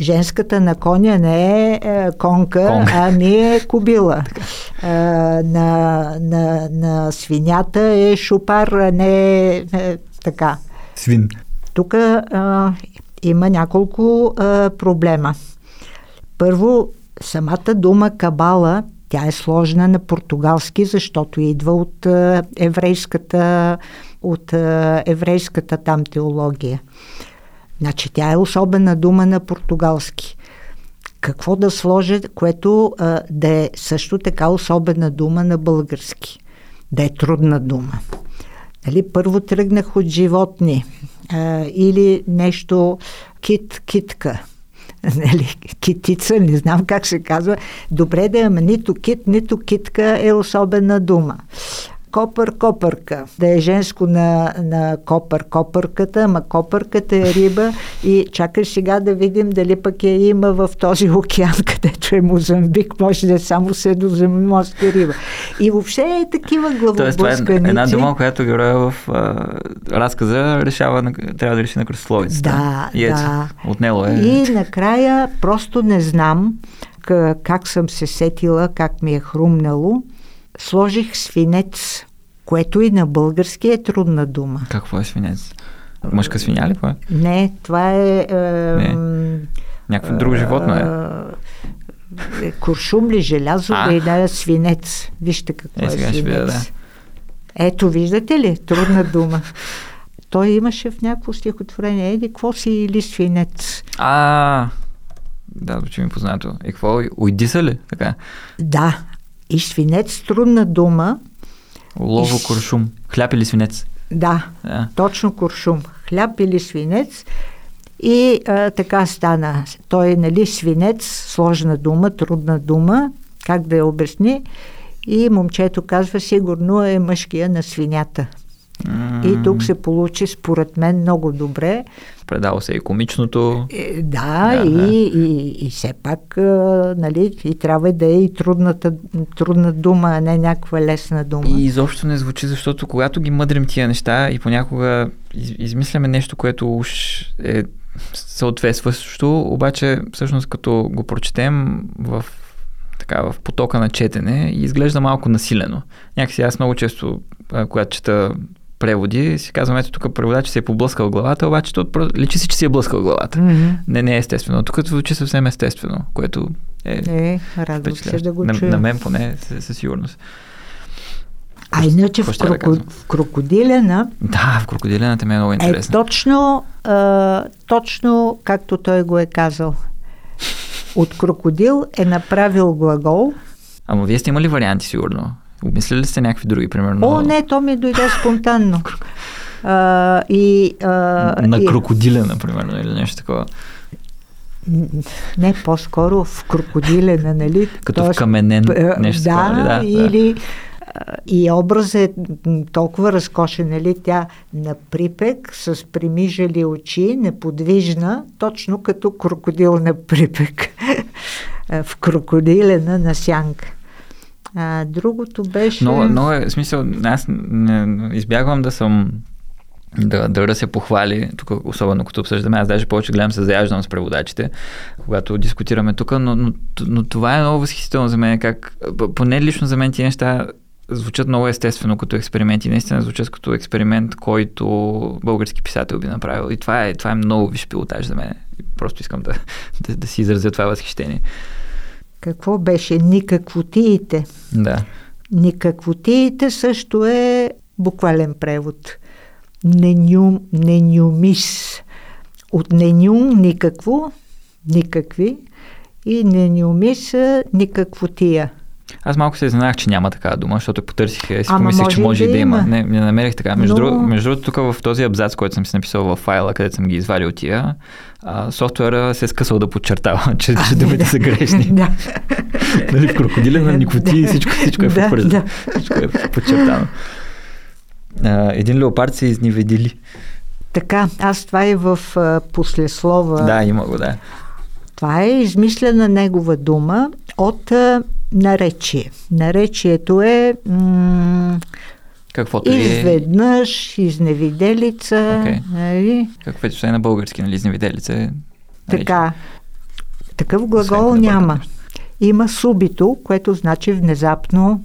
женската 0.00 0.60
на 0.60 0.74
коня 0.74 1.18
не 1.18 1.72
е, 1.72 1.80
е 1.82 2.10
конка, 2.18 2.66
Конка. 2.66 2.92
а 2.94 3.10
не 3.10 3.56
е 3.56 3.60
кобила. 3.60 4.24
На, 5.44 6.16
на, 6.20 6.68
на 6.72 7.12
свинята 7.12 7.80
е 7.80 8.16
шупар, 8.16 8.68
а 8.68 8.92
не 8.92 9.48
е, 9.48 9.64
е 9.72 9.96
така. 10.24 10.58
Свин. 10.96 11.28
Тук 11.74 11.94
има 13.22 13.50
няколко 13.50 14.34
а, 14.36 14.70
проблема. 14.78 15.34
Първо, 16.38 16.88
самата 17.20 17.74
дума 17.74 18.10
кабала, 18.18 18.82
тя 19.08 19.26
е 19.26 19.32
сложна 19.32 19.88
на 19.88 19.98
португалски, 19.98 20.84
защото 20.84 21.40
идва 21.40 21.72
от 21.72 22.06
а, 22.06 22.42
еврейската, 22.56 23.78
от 24.22 24.52
а, 24.52 25.02
еврейската 25.06 25.76
там 25.76 26.04
теология. 26.04 26.80
Значи 27.80 28.10
тя 28.12 28.32
е 28.32 28.36
особена 28.36 28.96
дума 28.96 29.26
на 29.26 29.40
португалски. 29.40 30.36
Какво 31.20 31.56
да 31.56 31.70
сложа, 31.70 32.20
което 32.34 32.94
а, 32.98 33.20
да 33.30 33.48
е 33.48 33.70
също 33.76 34.18
така 34.18 34.48
особена 34.48 35.10
дума 35.10 35.44
на 35.44 35.58
български? 35.58 36.38
Да 36.92 37.02
е 37.02 37.08
трудна 37.08 37.60
дума. 37.60 37.92
Нали, 38.86 39.02
първо 39.12 39.40
тръгнах 39.40 39.96
от 39.96 40.06
животни 40.06 40.84
а, 41.28 41.64
или 41.74 42.24
нещо 42.28 42.98
кит, 43.40 43.82
китка. 43.86 44.42
Нали, 45.16 45.56
китица, 45.80 46.40
не 46.40 46.56
знам 46.56 46.84
как 46.84 47.06
се 47.06 47.22
казва. 47.22 47.56
Добре 47.90 48.28
да 48.28 48.38
е, 48.38 48.42
ама 48.42 48.60
нито 48.60 48.94
кит, 48.94 49.26
нито 49.26 49.58
китка 49.58 50.26
е 50.26 50.32
особена 50.32 51.00
дума. 51.00 51.38
Копър, 52.12 52.58
копърка. 52.58 53.24
Да 53.38 53.48
е 53.48 53.58
женско 53.58 54.06
на, 54.06 54.54
на 54.62 54.96
копър, 55.06 55.44
копърката, 55.44 56.20
ама 56.20 56.48
копърката 56.48 57.16
е 57.16 57.34
риба 57.34 57.72
и 58.04 58.26
чакай 58.32 58.64
сега 58.64 59.00
да 59.00 59.14
видим 59.14 59.50
дали 59.50 59.76
пък 59.76 60.02
я 60.02 60.28
има 60.28 60.52
в 60.52 60.70
този 60.80 61.10
океан, 61.10 61.54
където 61.66 62.14
е 62.16 62.20
Мозамбик, 62.20 63.00
може 63.00 63.26
да 63.26 63.32
е 63.32 63.38
само 63.38 63.74
средоземноморска 63.74 64.92
риба. 64.92 65.12
И 65.60 65.70
въобще 65.70 66.02
е 66.02 66.30
такива 66.32 66.94
Тоест, 66.96 67.18
това 67.18 67.30
е 67.30 67.36
една 67.48 67.86
дума, 67.86 68.16
която 68.16 68.44
героя 68.44 68.78
в 68.78 68.94
а, 69.08 69.46
разказа 69.92 70.62
решава, 70.66 71.12
трябва 71.38 71.56
да 71.56 71.62
реши 71.62 71.78
на 71.78 71.84
кръстословицата. 71.84 72.50
Да, 72.50 72.90
и 72.94 73.04
ето, 73.04 73.16
да. 73.16 73.48
Отнело 73.68 74.06
е. 74.06 74.10
И 74.10 74.52
накрая 74.52 75.28
просто 75.40 75.82
не 75.82 76.00
знам 76.00 76.54
как 77.42 77.68
съм 77.68 77.88
се 77.88 78.06
сетила, 78.06 78.68
как 78.74 79.02
ми 79.02 79.14
е 79.14 79.20
хрумнало. 79.20 80.02
Сложих 80.58 81.16
свинец, 81.16 82.04
което 82.44 82.80
и 82.80 82.90
на 82.90 83.06
български 83.06 83.68
е 83.68 83.82
трудна 83.82 84.26
дума. 84.26 84.60
Какво 84.70 84.98
е 85.00 85.04
свинец? 85.04 85.52
Мъжка 86.12 86.38
свиня 86.38 86.68
ли? 86.68 86.74
Е? 86.88 86.94
Не, 87.10 87.52
това 87.62 87.90
е... 87.92 88.26
е 88.30 88.34
Не. 88.94 89.38
Някакво 89.88 90.16
друго 90.16 90.36
животно 90.36 90.74
е. 90.74 92.46
е, 92.46 92.50
Куршум 92.52 93.10
ли, 93.10 93.20
желязо 93.20 93.72
А. 93.76 93.92
ли, 93.92 94.00
да, 94.00 94.28
свинец. 94.28 95.08
Вижте 95.22 95.52
какво 95.52 95.82
Е, 95.82 95.86
е, 95.86 95.90
сега 95.90 96.12
ще 96.12 96.22
видя, 96.22 96.48
свинец. 96.50 96.64
да. 96.66 96.70
Ето, 97.66 97.90
виждате 97.90 98.38
ли? 98.38 98.58
Трудна 98.66 99.04
дума. 99.04 99.40
Той 100.30 100.48
имаше 100.48 100.90
в 100.90 101.02
някакво 101.02 101.32
стихотворение. 101.32 102.12
Еди, 102.12 102.28
какво 102.28 102.52
си 102.52 102.70
или 102.70 103.02
свинец? 103.02 103.82
А, 103.98 104.68
да, 105.54 105.78
звучи 105.78 106.00
ми 106.00 106.08
познато. 106.08 106.56
И 106.64 106.72
какво? 106.72 107.00
Уйди 107.16 107.48
са 107.48 107.62
ли? 107.62 107.78
Така. 107.88 108.14
Да, 108.60 108.98
и 109.52 109.58
свинец 109.58 110.20
трудна 110.20 110.64
дума. 110.64 111.18
Лово 112.00 112.36
И 112.36 112.42
куршум. 112.42 112.90
Хляб 113.08 113.34
или 113.34 113.44
свинец? 113.44 113.86
Да, 114.10 114.44
Да. 114.64 114.88
точно 114.96 115.32
куршум. 115.32 115.82
Хляб 116.08 116.40
или 116.40 116.58
свинец. 116.58 117.24
И 118.02 118.40
а, 118.48 118.70
така 118.70 119.06
стана. 119.06 119.64
Той, 119.88 120.16
нали, 120.16 120.46
свинец, 120.46 121.04
сложна 121.04 121.76
дума, 121.76 122.10
трудна 122.10 122.58
дума, 122.58 123.10
как 123.46 123.66
да 123.66 123.76
я 123.76 123.86
обясни. 123.86 124.42
И 125.06 125.28
момчето 125.30 125.82
казва, 125.82 126.20
сигурно 126.20 126.84
е 126.84 126.98
мъжкия 126.98 127.48
на 127.48 127.62
свинята. 127.62 128.26
И 129.24 129.42
тук 129.44 129.62
се 129.62 129.74
получи, 129.74 130.26
според 130.26 130.76
мен, 130.76 131.00
много 131.00 131.32
добре. 131.32 131.84
Предало 132.32 132.60
се 132.60 132.72
и 132.72 132.80
комичното. 132.80 133.66
Е, 133.70 134.02
да, 134.02 134.56
Да, 134.56 134.64
и, 134.66 134.70
да. 134.70 134.86
И, 134.86 135.66
и 135.66 135.70
все 135.70 135.92
пак, 136.02 136.38
а, 136.38 136.94
нали, 136.98 137.36
и 137.44 137.54
трябва 137.58 137.92
да 137.92 138.06
е 138.06 138.22
и 138.22 138.34
трудната, 138.34 138.92
трудна 139.36 139.72
дума, 139.72 140.08
а 140.12 140.20
не 140.20 140.38
някаква 140.38 140.80
лесна 140.80 141.24
дума. 141.24 141.44
И 141.48 141.64
изобщо 141.64 142.06
не 142.06 142.16
звучи, 142.16 142.46
защото 142.46 142.86
когато 142.86 143.20
ги 143.20 143.30
мъдрим 143.30 143.66
тия 143.66 143.88
неща 143.88 144.30
и 144.30 144.38
понякога 144.38 145.10
из, 145.34 145.54
измисляме 145.58 146.08
нещо, 146.08 146.36
което 146.36 146.76
уж 146.76 147.20
е 147.44 147.62
съответстващо, 148.14 149.40
обаче 149.40 149.98
всъщност 150.12 150.46
като 150.46 150.90
го 150.92 151.04
прочетем 151.04 151.84
в 151.98 152.24
така, 152.98 153.22
в 153.22 153.40
потока 153.40 153.78
на 153.78 153.88
четене 153.88 154.50
и 154.54 154.64
изглежда 154.64 155.00
малко 155.00 155.28
насилено. 155.28 155.82
Някакси 156.16 156.42
аз 156.42 156.58
много 156.58 156.74
често, 156.74 157.20
когато 157.68 157.96
чета 157.96 158.32
преводи, 158.82 159.38
си 159.38 159.52
казвам, 159.52 159.78
ето 159.78 159.90
тук 159.90 160.14
преводач 160.14 160.48
се 160.48 160.58
е 160.58 160.62
поблъскал 160.62 161.10
главата, 161.10 161.46
обаче 161.46 161.72
то 161.72 161.86
личи 162.16 162.38
си, 162.38 162.48
че 162.48 162.56
си 162.56 162.64
е 162.64 162.68
блъскал 162.68 163.02
главата. 163.02 163.40
Мгм. 163.40 163.70
Не, 163.88 164.02
не 164.02 164.14
е 164.14 164.18
естествено. 164.18 164.62
Тук 164.62 164.86
звучи 164.86 165.14
съвсем 165.14 165.46
естествено, 165.46 165.98
което 166.14 166.48
е 166.84 167.02
Е, 167.08 167.40
радвам 167.58 167.96
се 167.96 168.18
да 168.18 168.32
го 168.32 168.44
на, 168.44 168.54
чуя. 168.54 168.70
на 168.70 168.78
мен 168.78 168.98
поне 168.98 169.36
със, 169.60 169.76
сигурност. 169.76 170.18
А 171.70 171.84
иначе 171.84 172.22
в, 172.22 172.26
да 172.28 172.38
кроко, 172.38 172.58
казвам? 172.58 172.86
в 172.90 173.06
крокодилена 173.06 174.08
Да, 174.20 174.58
в 174.62 174.66
крокодилената 174.66 175.26
ми 175.26 175.34
е 175.34 175.38
много 175.38 175.52
е 175.52 175.54
интересно. 175.54 175.92
точно, 175.94 176.64
а, 176.84 177.44
точно 177.66 178.38
както 178.44 178.76
той 178.76 179.02
го 179.02 179.18
е 179.18 179.26
казал. 179.26 179.74
От 180.96 181.18
крокодил 181.18 181.84
е 181.98 182.04
направил 182.04 182.74
глагол. 182.74 183.32
Ама 183.86 184.04
вие 184.04 184.18
сте 184.18 184.30
имали 184.30 184.48
варианти, 184.48 184.86
сигурно. 184.86 185.34
Обмислили 185.64 186.00
ли 186.00 186.04
сте 186.04 186.20
някакви 186.20 186.48
други, 186.48 186.68
примерно? 186.68 187.08
О, 187.08 187.20
не, 187.20 187.46
то 187.46 187.60
ми 187.60 187.76
дойде 187.76 188.08
спонтанно. 188.20 188.82
А, 189.64 190.22
и, 190.28 190.74
а, 190.82 190.88
На 191.46 191.58
и, 191.58 191.64
примерно, 192.38 192.80
или 192.80 192.94
нещо 192.94 193.16
такова. 193.16 193.46
Не, 195.38 195.54
по-скоро 195.64 196.24
в 196.24 196.44
крокодилена, 196.44 197.34
нали? 197.34 197.68
Като 197.84 198.02
в 198.02 198.04
Тоест, 198.04 198.18
каменен, 198.18 198.64
п- 198.64 198.96
нещо 198.98 199.22
да, 199.22 199.30
такова, 199.30 199.52
нали? 199.52 199.92
Да, 199.92 199.98
да. 199.98 200.04
или 200.04 200.34
а, 200.94 201.14
и 201.26 201.50
образът 201.50 201.94
е 201.94 202.12
толкова 202.72 203.12
разкошен, 203.12 203.68
нали? 203.68 203.96
Тя 204.04 204.26
на 204.54 204.74
припек, 204.90 205.54
с 205.54 205.84
примижали 205.92 206.64
очи, 206.64 207.16
неподвижна, 207.16 208.24
точно 208.38 208.82
като 208.82 209.10
крокодил 209.10 209.78
на 209.78 209.94
припек. 210.06 210.68
А, 211.68 211.82
в 211.82 211.96
крокодилена 211.96 212.98
на 212.98 213.14
сянка. 213.14 213.72
А, 214.56 214.84
другото 214.84 215.42
беше... 215.42 215.84
Но, 215.84 216.08
но 216.08 216.32
е, 216.32 216.50
смисъл, 216.50 216.84
аз 217.04 217.26
не, 217.28 218.10
избягвам 218.16 218.62
да 218.62 218.70
съм 218.70 219.10
да, 219.98 220.28
да 220.28 220.54
се 220.54 220.66
похвали, 220.66 221.30
тук 221.36 221.50
особено 221.64 222.04
като 222.04 222.20
обсъждаме, 222.20 222.58
аз 222.58 222.68
даже 222.68 222.86
повече 222.86 223.12
гледам 223.12 223.32
се 223.32 223.42
заяждам 223.42 223.82
с 223.82 223.88
преводачите, 223.88 224.50
когато 225.04 225.38
дискутираме 225.38 225.92
тук, 225.92 226.12
но, 226.12 226.36
но, 226.36 226.52
но 226.86 227.02
това 227.02 227.36
е 227.36 227.40
много 227.40 227.60
възхитително 227.60 228.08
за 228.08 228.16
мен, 228.16 228.38
как, 228.38 228.76
поне 229.14 229.40
лично 229.40 229.66
за 229.66 229.76
мен 229.76 229.92
тия 229.92 230.04
неща 230.04 230.46
звучат 230.88 231.28
много 231.28 231.48
естествено 231.48 231.96
като 231.96 232.16
експерименти, 232.16 232.68
наистина 232.68 233.02
звучат 233.02 233.30
като 233.30 233.54
експеримент, 233.54 234.14
който 234.14 234.66
български 235.24 235.62
писател 235.62 235.98
би 235.98 236.06
направил 236.06 236.52
и 236.52 236.56
това 236.56 236.86
е, 236.86 236.94
това 236.94 237.10
е 237.10 237.14
много 237.14 237.48
виш 237.48 237.68
пилотаж 237.68 238.06
за 238.06 238.14
мен. 238.14 238.34
Просто 238.76 239.00
искам 239.00 239.22
да, 239.22 239.32
да, 239.80 239.96
да 239.96 240.06
си 240.06 240.20
изразя 240.20 240.50
това 240.50 240.64
възхищение. 240.64 241.20
Какво 242.22 242.58
беше? 242.58 242.98
Никаквотиите. 242.98 244.24
Да. 244.52 244.84
Никаквотиите 245.32 246.50
също 246.50 247.04
е 247.06 247.50
буквален 247.78 248.34
превод. 248.40 248.96
Ненюм, 249.64 250.40
ненюмис. 250.52 251.76
От 252.52 252.72
ненюм 252.72 253.28
никакво, 253.28 254.12
никакви 254.74 255.36
и 256.06 256.24
ненюмис 256.24 257.14
никаквотия. 257.52 258.52
Аз 259.02 259.16
малко 259.16 259.36
се 259.36 259.46
изненах, 259.46 259.76
че 259.76 259.90
няма 259.90 260.10
такава 260.10 260.36
дума, 260.36 260.56
защото 260.56 260.82
потърсих 260.82 261.30
и 261.30 261.44
си 261.44 261.44
Ама 261.48 261.58
помислих, 261.58 261.82
може 261.84 261.94
че 261.96 262.00
може 262.00 262.24
и 262.24 262.26
да 262.26 262.32
да 262.32 262.38
има. 262.38 262.58
има. 262.58 262.66
Не, 262.66 262.82
не 262.82 263.00
намерих 263.00 263.34
така. 263.36 263.56
Между, 263.56 263.74
Но- 263.74 263.80
друго, 263.80 264.02
между 264.02 264.30
другото, 264.30 264.52
тук 264.52 264.74
в 264.74 264.82
този 264.82 265.02
абзац, 265.02 265.34
който 265.34 265.54
съм 265.54 265.66
си 265.66 265.76
написал 265.76 266.04
в 266.04 266.16
файла, 266.16 266.54
където 266.54 266.76
съм 266.76 266.84
ги 266.84 266.96
извадил 266.96 267.32
тия, 267.32 267.74
а, 268.22 268.50
софтуера 268.50 269.14
се 269.14 269.24
е 269.24 269.28
скъсал 269.28 269.58
да 269.58 269.70
подчертава, 269.70 270.34
че, 270.38 270.54
че 270.68 270.74
думите 270.74 271.04
са 271.04 271.18
грешни. 271.18 271.64
да. 271.72 271.88
нали, 272.92 273.08
в 273.08 273.14
крокодила 273.14 273.60
на 273.60 273.72
никоти 273.72 274.18
и 274.18 274.26
всичко, 274.26 274.52
всичко 274.52 274.84
е 274.84 274.88
Да, 274.88 275.08
в 275.08 275.28
да. 275.28 275.42
Всичко 275.70 275.98
е 275.98 276.08
подчертано. 276.28 276.86
А, 278.24 278.52
един 278.54 278.78
леопард 278.78 279.14
се 279.14 279.26
изневедели. 279.26 279.94
Така, 280.72 281.08
аз 281.18 281.44
това 281.44 281.64
е 281.64 281.76
в 281.76 281.98
а, 282.16 282.40
послеслова. 282.52 283.44
Да, 283.44 283.64
има 283.64 283.84
го, 283.84 283.98
да. 283.98 284.16
Това 284.96 285.22
е 285.22 285.30
измислена 285.30 286.08
негова 286.08 286.56
дума 286.56 287.10
от 287.38 287.72
а, 287.72 288.02
наречие. 288.32 289.10
Наречието 289.30 290.22
е 290.22 290.54
м- 290.66 291.60
Каквото 292.34 292.70
е, 292.70 292.74
изведнъж, 292.74 293.98
изневиделица, 293.98 295.38
Окей. 295.40 295.58
нали? 295.72 296.28
каквото 296.44 296.76
ще 296.76 296.86
е 296.86 296.92
на 296.92 297.00
български, 297.00 297.42
нали, 297.42 297.54
изневиделица. 297.54 298.12
е 298.12 298.30
Така. 298.90 299.32
Такъв 300.36 300.66
глагол 300.66 301.14
няма. 301.14 301.60
Има 302.20 302.48
субито, 302.48 303.16
което 303.24 303.54
значи 303.54 303.92
внезапно, 303.92 304.84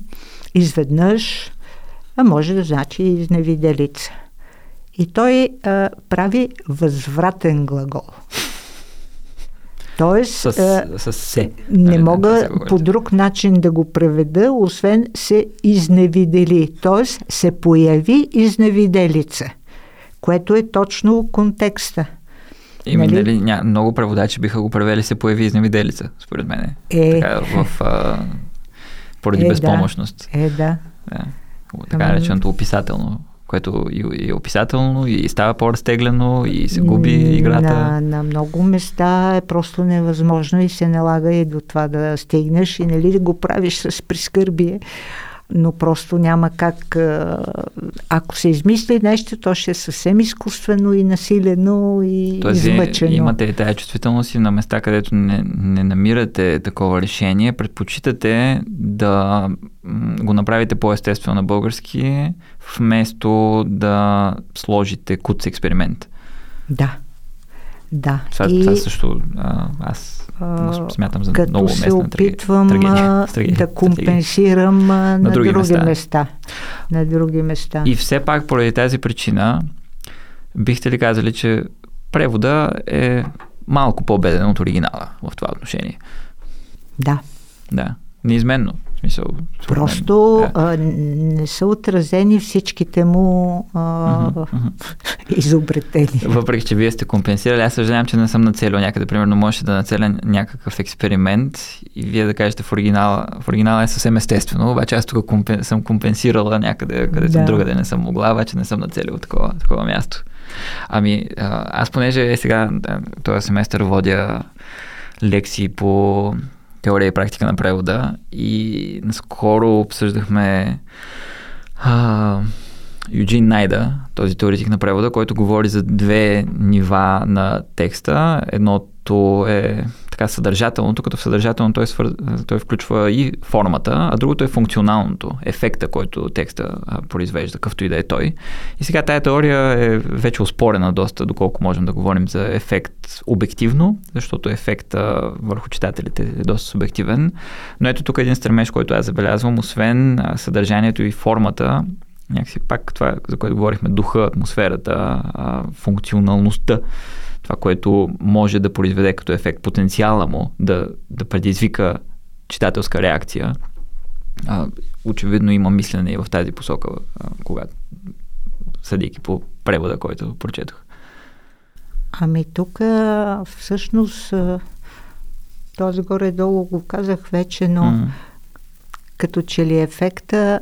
изведнъж, 0.56 1.52
а 2.16 2.24
може 2.24 2.54
да 2.54 2.64
значи 2.64 3.04
и 3.04 3.22
изневиделица. 3.22 4.12
И 4.98 5.14
той 5.14 5.50
а, 5.64 5.90
прави 6.10 6.50
възвратен 6.70 7.66
глагол. 7.66 8.02
Тоест, 9.98 10.34
С, 10.34 10.52
с 10.98 11.14
се. 11.14 11.52
не 11.70 11.84
Нали, 11.92 12.04
мога 12.04 12.50
по 12.68 12.78
друг 12.78 13.12
начин 13.12 13.54
да 13.54 13.72
го 13.72 13.92
преведа, 13.92 14.52
освен 14.52 15.06
се 15.16 15.46
изневидели. 15.64 16.70
Тоест 16.82 17.24
се 17.30 17.62
появи 17.62 18.28
изневиделица, 18.32 19.46
което 20.22 20.56
е 20.56 20.72
точно 20.72 21.30
контекста. 21.32 22.06
Ими, 22.86 23.08
нали? 23.08 23.16
нали, 23.16 23.42
ня, 23.42 23.62
много 23.64 23.94
преводачи 23.94 24.40
биха 24.40 24.62
го 24.62 24.70
превели 24.70 25.04
се 25.04 25.16
появи 25.16 25.46
изневиделица, 25.46 26.10
според 26.20 26.48
мен. 26.48 26.76
Е. 26.90 27.20
Така, 27.20 27.40
в, 27.40 27.82
а, 27.82 28.20
поради 29.22 29.42
Е, 29.44 29.46
да. 29.46 29.50
безпомощност. 29.50 30.30
Е, 30.34 30.50
да. 30.50 30.78
Да. 31.12 31.24
Така 31.90 32.08
нареченото 32.08 32.50
описателно, 32.50 33.20
което 33.48 33.86
и, 33.92 34.04
и 34.14 34.30
е 34.30 34.34
описателно, 34.34 35.08
и 35.08 35.30
става 35.30 35.54
по-разтеглено, 35.54 36.46
и 36.46 36.70
се 36.70 36.82
губи 36.82 37.14
играта. 37.14 37.74
На, 37.74 38.02
на 38.02 38.24
много 38.24 38.64
места 38.64 39.36
е 39.36 39.42
просто 39.42 39.84
невъзможно 39.84 40.62
и 40.62 40.70
се 40.70 40.88
налага 40.88 41.34
и 41.34 41.46
до 41.46 41.62
това 41.62 41.88
да 41.88 42.18
стигнеш 42.18 42.80
и 42.80 42.86
нали 42.86 43.12
да 43.12 43.20
го 43.20 43.40
правиш 43.40 43.78
с 43.78 44.02
прискърбие, 44.02 44.80
но 45.54 45.72
просто 45.72 46.18
няма 46.18 46.50
как. 46.50 46.98
Ако 48.10 48.36
се 48.36 48.50
измисли 48.50 49.00
нещо, 49.04 49.38
то 49.38 49.56
ще 49.56 49.72
е 49.72 49.74
съвсем 49.74 50.20
изкуствено 50.20 50.94
и 50.94 51.04
насилено 51.04 52.02
и 52.04 52.40
Тоест, 52.42 52.66
измъчено. 52.66 53.12
имате 53.12 53.54
тази 53.54 53.76
чувствителност 53.76 54.34
и 54.34 54.40
на 54.40 54.52
места, 54.52 54.82
където 54.82 55.16
не, 55.16 55.44
не 55.58 55.84
намирате 55.84 56.60
такова 56.60 57.02
решение, 57.02 57.52
предпочитате 57.52 58.62
да 58.68 59.50
го 60.22 60.34
направите 60.34 60.76
по-естествено 60.76 61.36
на 61.36 61.44
български, 61.44 62.34
вместо 62.78 63.64
да 63.68 64.36
сложите 64.58 65.18
куц 65.18 65.46
експеримент. 65.46 66.10
Да. 66.70 66.98
Да. 67.92 68.20
Това, 68.32 68.46
и, 68.50 68.62
това 68.62 68.76
също 68.76 69.22
а, 69.38 69.68
аз 69.80 70.27
го 70.40 70.90
смятам 70.90 71.24
за 71.24 71.34
като 71.34 71.50
много 71.50 71.70
се 71.70 71.94
опитвам 71.94 72.70
трагедия. 72.70 73.26
Трагедия. 73.34 73.68
да 73.68 73.74
компенсирам 73.74 74.92
а, 74.92 75.18
на, 75.18 75.32
други 75.32 75.50
други, 75.50 75.74
места. 75.74 75.86
места. 75.86 76.28
На 76.92 77.06
други 77.06 77.42
места. 77.42 77.84
И 77.86 77.96
все 77.96 78.20
пак 78.20 78.48
поради 78.48 78.72
тази 78.72 78.98
причина 78.98 79.62
бихте 80.56 80.92
ли 80.92 81.00
казали, 81.00 81.34
че 81.34 81.64
превода 82.12 82.72
е 82.88 83.24
малко 83.68 84.04
по-беден 84.04 84.50
от 84.50 84.60
оригинала 84.60 85.10
в 85.24 85.36
това 85.36 85.48
отношение? 85.52 86.00
Да. 87.00 87.20
Да, 87.72 87.96
неизменно. 88.24 88.74
В 88.98 89.00
смисъл, 89.00 89.26
мен. 89.34 89.48
Просто 89.68 90.38
Да. 90.56 90.62
а, 90.62 90.78
не 90.78 91.48
са 91.48 91.66
отразени 91.66 92.40
всичките 92.40 93.06
му 93.06 93.70
а, 93.74 93.80
мгм. 94.54 94.68
изобретения. 95.30 96.22
Въпреки, 96.26 96.66
че 96.66 96.76
вие 96.76 96.92
сте 96.92 97.06
компенсирали, 97.06 97.62
аз 97.62 97.74
съжалявам, 97.74 98.06
че 98.06 98.18
не 98.18 98.28
съм 98.28 98.42
нацелил 98.42 98.80
някъде. 98.80 99.06
Примерно, 99.06 99.36
можеше 99.36 99.66
да 99.66 99.74
нацеля 99.74 100.16
някакъв 100.26 100.80
експеримент 100.80 101.58
и 101.96 102.02
вие 102.06 102.26
да 102.26 102.34
кажете 102.34 102.64
в 102.64 102.72
оригинала. 102.72 103.26
В 103.40 103.48
оригинала 103.48 103.84
е 103.84 103.88
съвсем 103.88 104.18
естествено, 104.18 104.72
обаче 104.72 104.96
аз 104.96 105.06
тук 105.06 105.26
компен, 105.26 105.64
съм 105.64 105.84
компенсирала 105.84 106.60
някъде, 106.60 107.08
където 107.08 107.34
Да. 107.34 107.46
другаде 107.46 107.76
не 107.76 107.86
съм 107.86 108.00
могла, 108.00 108.32
обаче 108.32 108.58
не 108.58 108.66
съм 108.66 108.80
нацелил 108.80 109.18
такова, 109.18 109.54
такова 109.60 109.84
място. 109.86 110.24
Ами, 110.90 111.30
аз 111.66 111.90
понеже 111.92 112.38
сега, 112.38 112.70
този 113.24 113.46
семестър 113.48 113.84
водя 113.84 114.44
лекции 115.24 115.70
по 115.70 116.34
теория 116.88 117.08
и 117.08 117.12
практика 117.12 117.46
на 117.46 117.56
превода 117.56 118.16
и 118.32 119.02
наскоро 119.04 119.80
обсъждахме 119.80 120.80
а, 121.84 122.40
Юджин 123.12 123.48
Найда, 123.48 123.94
този 124.16 124.36
теоретик 124.36 124.70
на 124.70 124.78
превода, 124.78 125.12
който 125.12 125.36
говори 125.36 125.70
за 125.70 125.84
две 125.84 126.46
нива 126.60 127.24
на 127.28 127.62
текста. 127.76 128.42
Едното 129.08 129.46
е 129.50 129.86
така 130.12 130.28
съдържателното, 130.28 131.04
като 131.04 131.18
в 131.18 131.22
съдържателно 131.22 131.74
той, 131.74 131.88
свър... 131.88 132.14
той 132.48 132.60
включва 132.60 133.12
и 133.12 133.32
формата, 133.44 134.10
а 134.12 134.18
другото 134.18 134.44
е 134.44 134.48
функционалното, 134.48 135.32
ефекта, 135.44 135.88
който 135.88 136.30
текста 136.30 136.78
произвежда, 137.10 137.54
какъвто 137.58 137.86
и 137.86 137.90
да 137.90 137.98
е 137.98 138.04
той. 138.04 138.34
И 138.80 138.84
сега 138.84 139.02
тая 139.02 139.22
теория 139.22 139.60
е 139.84 139.98
вече 139.98 140.42
успорена 140.42 140.94
доста, 140.94 141.26
доколко 141.26 141.64
можем 141.64 141.86
да 141.86 141.94
говорим 141.94 142.28
за 142.28 142.48
ефект 142.48 143.22
обективно, 143.28 143.98
защото 144.16 144.50
ефекта 144.50 145.32
върху 145.44 145.70
читателите 145.70 146.24
е 146.24 146.44
доста 146.44 146.70
субективен. 146.70 147.32
Но 147.82 147.90
ето 147.90 148.04
тук 148.04 148.18
един 148.18 148.36
стремеж, 148.36 148.72
който 148.72 148.94
аз 148.94 149.06
забелязвам, 149.06 149.60
освен 149.60 150.20
съдържанието 150.36 151.04
и 151.04 151.12
формата, 151.12 151.84
някакси 152.30 152.60
пак 152.60 152.94
това, 152.94 153.16
за 153.28 153.38
което 153.38 153.56
говорихме, 153.56 153.90
духа, 153.90 154.24
атмосферата, 154.24 155.22
функционалността, 155.74 156.80
това, 157.48 157.56
което 157.56 158.10
може 158.20 158.60
да 158.60 158.74
произведе 158.74 159.14
като 159.14 159.32
ефект, 159.32 159.62
потенциала 159.62 160.28
му 160.28 160.52
да, 160.60 160.90
да 161.10 161.26
предизвика 161.26 161.98
читателска 162.48 163.02
реакция, 163.02 163.54
а, 164.48 164.68
очевидно 165.06 165.52
има 165.52 165.70
мислене 165.70 166.12
и 166.12 166.18
в 166.18 166.26
тази 166.32 166.52
посока, 166.52 166.90
а, 167.20 167.30
когато 167.44 167.76
съдейки 168.84 169.20
по 169.20 169.42
превода, 169.64 169.98
който 169.98 170.36
прочетох. 170.36 170.84
Ами 172.12 172.46
тук 172.54 172.80
всъщност 173.46 174.34
този 175.78 176.02
горе-долу 176.02 176.66
го 176.66 176.88
казах 176.88 177.28
вече, 177.30 177.68
но 177.68 177.84
М. 177.84 178.12
като 179.18 179.42
че 179.42 179.66
ли 179.66 179.80
ефекта 179.80 180.60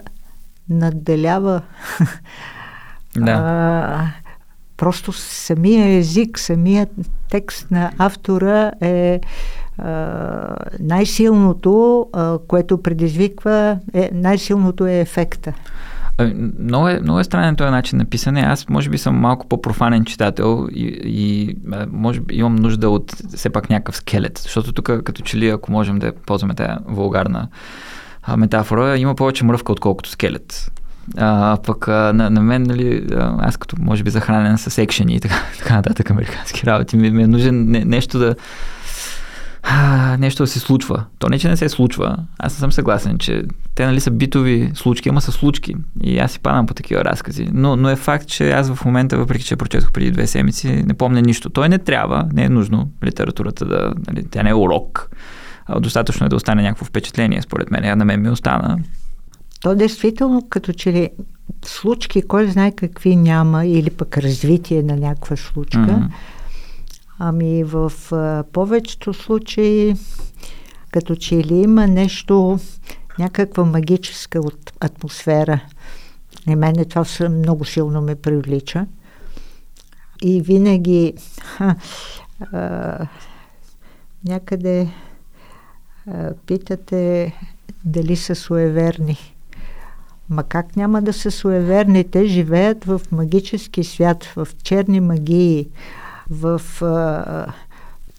надделява 0.69 1.61
Да. 3.15 3.31
а, 3.31 4.24
просто 4.77 5.11
самия 5.13 5.97
език, 5.97 6.39
самият 6.39 6.89
текст 7.29 7.71
на 7.71 7.91
автора 7.97 8.71
е 8.81 9.21
най-силното, 10.79 12.07
което 12.47 12.81
предизвиква, 12.81 13.79
е, 13.93 14.09
най-силното 14.13 14.85
е 14.85 14.99
ефекта. 14.99 15.53
Много 16.59 16.89
е, 16.89 16.99
много 16.99 17.19
е 17.19 17.23
странен 17.23 17.55
този 17.55 17.71
начин 17.71 17.97
на 17.97 18.05
писане. 18.05 18.41
Аз 18.41 18.69
може 18.69 18.89
би 18.89 18.97
съм 18.97 19.15
малко 19.15 19.47
по-профанен 19.47 20.05
читател 20.05 20.67
и, 20.71 20.99
и 21.03 21.55
може 21.91 22.19
би 22.19 22.35
имам 22.35 22.55
нужда 22.55 22.89
от 22.89 23.11
все 23.35 23.49
пак 23.49 23.69
някакъв 23.69 23.95
скелет. 23.95 24.37
Защото 24.37 24.73
тук 24.73 24.85
като 24.85 25.21
че 25.21 25.37
ли, 25.37 25.49
ако 25.49 25.71
можем 25.71 25.99
да 25.99 26.11
ползваме 26.25 26.53
тази 26.53 26.73
вулгарна 26.85 27.47
метафора, 28.37 28.97
има 28.97 29.15
повече 29.15 29.45
мръвка, 29.45 29.71
отколкото 29.71 30.09
скелет. 30.09 30.71
А, 31.17 31.57
пък 31.65 31.87
а, 31.87 32.13
на, 32.13 32.29
на 32.29 32.41
мен, 32.41 32.63
нали, 32.63 33.07
аз 33.39 33.57
като 33.57 33.75
може 33.79 34.03
би 34.03 34.09
захранен 34.09 34.57
с 34.57 34.77
екшени 34.77 35.15
и 35.15 35.19
така, 35.19 35.35
така 35.57 35.75
нататък 35.75 36.09
американски 36.09 36.65
работи, 36.65 36.97
ми, 36.97 37.11
ми 37.11 37.23
е 37.23 37.27
нужен 37.27 37.71
не, 37.71 37.85
нещо 37.85 38.19
да 38.19 38.35
а, 39.67 40.17
нещо 40.17 40.43
да 40.43 40.47
се 40.47 40.59
случва. 40.59 41.05
То 41.19 41.29
не, 41.29 41.39
че 41.39 41.49
не 41.49 41.57
се 41.57 41.69
случва. 41.69 42.17
Аз 42.39 42.53
не 42.53 42.59
съм 42.59 42.71
съгласен, 42.71 43.17
че 43.17 43.43
те 43.75 43.85
нали 43.85 43.99
са 43.99 44.11
битови 44.11 44.71
случки, 44.73 45.09
ама 45.09 45.21
са 45.21 45.31
случки. 45.31 45.75
И 46.03 46.19
аз 46.19 46.31
си 46.31 46.39
падам 46.39 46.65
по 46.65 46.73
такива 46.73 47.05
разкази. 47.05 47.49
Но, 47.53 47.75
но 47.75 47.89
е 47.89 47.95
факт, 47.95 48.27
че 48.27 48.51
аз 48.51 48.73
в 48.73 48.85
момента, 48.85 49.17
въпреки 49.17 49.43
че 49.43 49.55
прочетох 49.55 49.91
преди 49.91 50.11
две 50.11 50.27
седмици, 50.27 50.83
не 50.85 50.93
помня 50.93 51.21
нищо. 51.21 51.49
Той 51.49 51.69
не 51.69 51.77
трябва, 51.77 52.27
не 52.33 52.43
е 52.43 52.49
нужно 52.49 52.89
литературата 53.03 53.65
да... 53.65 53.93
Нали, 54.07 54.25
тя 54.31 54.43
не 54.43 54.49
е 54.49 54.55
урок. 54.55 55.09
Достатъчно 55.79 56.25
е 56.25 56.29
да 56.29 56.35
остане 56.35 56.61
някакво 56.61 56.85
впечатление, 56.85 57.41
според 57.41 57.71
мен. 57.71 57.85
А 57.85 57.95
на 57.95 58.05
мен 58.05 58.21
ми 58.21 58.29
остана. 58.29 58.77
То 59.65 59.75
действително 59.75 60.47
като 60.49 60.73
че 60.73 60.93
ли 60.93 61.09
случки, 61.65 62.21
кой 62.21 62.47
знае 62.47 62.71
какви 62.71 63.15
няма, 63.15 63.65
или 63.65 63.89
пък 63.89 64.17
развитие 64.17 64.83
на 64.83 64.95
някаква 64.95 65.35
случка, 65.35 65.79
Мгм. 65.79 66.05
Ами 67.19 67.63
в 67.63 67.93
а, 68.11 68.43
повечето 68.53 69.13
случаи 69.13 69.95
като 70.91 71.15
че 71.15 71.35
ли 71.35 71.55
има 71.55 71.87
нещо 71.87 72.59
някаква 73.19 73.65
магическа 73.65 74.41
атмосфера. 74.79 75.59
На 76.47 76.55
мене 76.55 76.85
това 76.85 77.29
много 77.29 77.65
силно 77.65 78.01
ме 78.01 78.15
привлича. 78.15 78.85
И 80.21 80.41
винаги 80.41 81.13
ха, 81.41 81.75
а, 82.53 83.07
някъде 84.27 84.87
а, 86.07 86.33
питате 86.45 87.33
дали 87.85 88.15
са 88.15 88.35
суеверни. 88.35 89.34
Ма 90.29 90.43
как 90.43 90.75
няма 90.75 91.01
да 91.01 91.13
са 91.13 91.31
суеверни? 91.31 92.03
Те 92.03 92.25
живеят 92.25 92.85
в 92.85 93.01
магически 93.11 93.83
свят, 93.83 94.23
в 94.23 94.47
черни 94.63 94.99
магии, 94.99 95.67
в 96.29 96.61
а, 96.81 97.45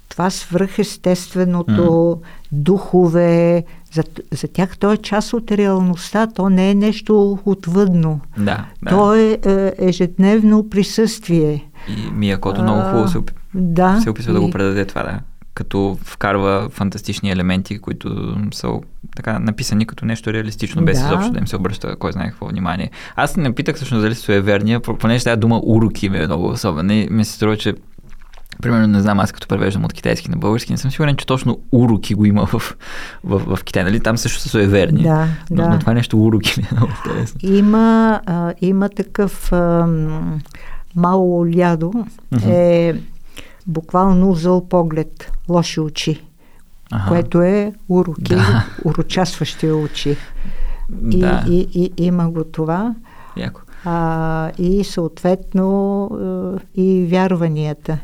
това 0.09 0.31
свръхестественото, 0.31 1.73
mm. 1.73 2.19
духове. 2.53 3.65
За, 3.93 4.03
за 4.33 4.49
тях 4.49 4.79
то 4.79 4.93
е 4.93 4.97
част 4.97 5.33
от 5.33 5.53
реалността, 5.53 6.27
то 6.27 6.51
не 6.51 6.71
е 6.71 6.75
нещо 6.75 7.39
отвъдно. 7.45 8.21
Да, 8.39 8.65
да. 8.83 8.91
То 8.91 9.15
е, 9.15 9.39
е 9.47 9.73
ежедневно 9.79 10.71
присъствие. 10.71 11.71
И 11.89 12.11
Миякото 12.13 12.63
много 12.63 12.81
хубаво 12.83 13.09
се, 13.09 13.19
да, 13.55 14.01
се 14.01 14.11
описва 14.11 14.31
и... 14.31 14.35
да 14.35 14.41
го 14.41 14.51
предаде 14.51 14.85
това, 14.85 15.03
да 15.03 15.21
като 15.57 15.99
вкарва 16.05 16.69
фантастични 16.71 17.31
елементи, 17.31 17.79
които 17.79 18.37
са 18.53 18.69
така 19.17 19.39
написани 19.39 19.87
като 19.87 20.05
нещо 20.05 20.33
реалистично, 20.33 20.85
без 20.85 21.01
да. 21.01 21.07
изобщо 21.07 21.33
да 21.33 21.39
им 21.39 21.47
се 21.47 21.57
обръща 21.57 21.97
кой 21.97 22.13
знае 22.13 22.29
какво 22.29 22.47
внимание. 22.47 22.91
Аз 23.17 23.37
не 23.37 23.55
питах 23.55 23.77
всъщност 23.77 24.03
дали 24.03 24.15
са 24.15 24.41
верния, 24.41 24.81
понеже 24.81 25.25
тази 25.25 25.41
дума 25.41 25.61
уроки 25.65 26.09
ми 26.09 26.19
е 26.19 26.27
много 26.27 26.49
особена 26.49 26.95
и 26.95 27.09
ми 27.11 27.25
се 27.25 27.33
струва, 27.33 27.57
че 27.57 27.75
Примерно, 28.63 28.87
не 28.87 29.01
знам, 29.01 29.21
аз 29.21 29.33
като 29.33 29.49
превеждам 29.49 29.85
от 29.85 29.93
китайски 29.93 30.31
на 30.31 30.37
български, 30.37 30.73
не 30.73 30.79
съм 30.79 30.91
сигурен, 30.91 31.17
че 31.17 31.27
точно 31.27 31.61
уроки 31.73 32.15
го 32.15 32.25
има 32.25 32.47
в, 32.47 32.77
в, 33.25 33.57
в 33.57 33.65
Китай. 33.65 33.85
Нали? 33.85 34.01
Там 34.01 34.19
също 34.19 34.41
са 34.41 34.49
суеверни. 34.49 35.03
Да, 35.03 35.29
но, 35.51 35.63
да. 35.63 35.69
но 35.69 35.79
това 35.79 35.93
е 35.93 35.95
нещо 35.95 36.25
уроки 36.25 36.55
ми 36.61 36.67
е 36.73 36.75
много 36.75 36.93
интересно. 37.05 37.41
Има, 37.43 38.21
а, 38.27 38.55
има 38.61 38.89
такъв 38.89 39.53
а, 39.53 39.87
мало 40.97 41.47
лядо. 41.47 41.93
Mm-hmm. 42.35 42.51
Е 42.51 43.01
буквално 43.67 44.35
зъл 44.35 44.69
поглед, 44.69 45.33
лоши 45.49 45.81
очи, 45.81 46.25
ага. 46.93 47.09
което 47.09 47.43
е 47.43 47.73
уроки, 47.89 48.35
да. 48.35 48.67
урочасващи 48.85 49.71
очи. 49.71 50.17
И, 51.11 51.21
да. 51.21 51.45
и, 51.49 51.69
и, 51.75 52.05
има 52.05 52.31
го 52.31 52.45
това. 52.45 52.95
Яко. 53.37 53.61
А, 53.85 54.51
и 54.59 54.85
съответно 54.85 56.11
и 56.75 57.07
вярванията. 57.11 57.99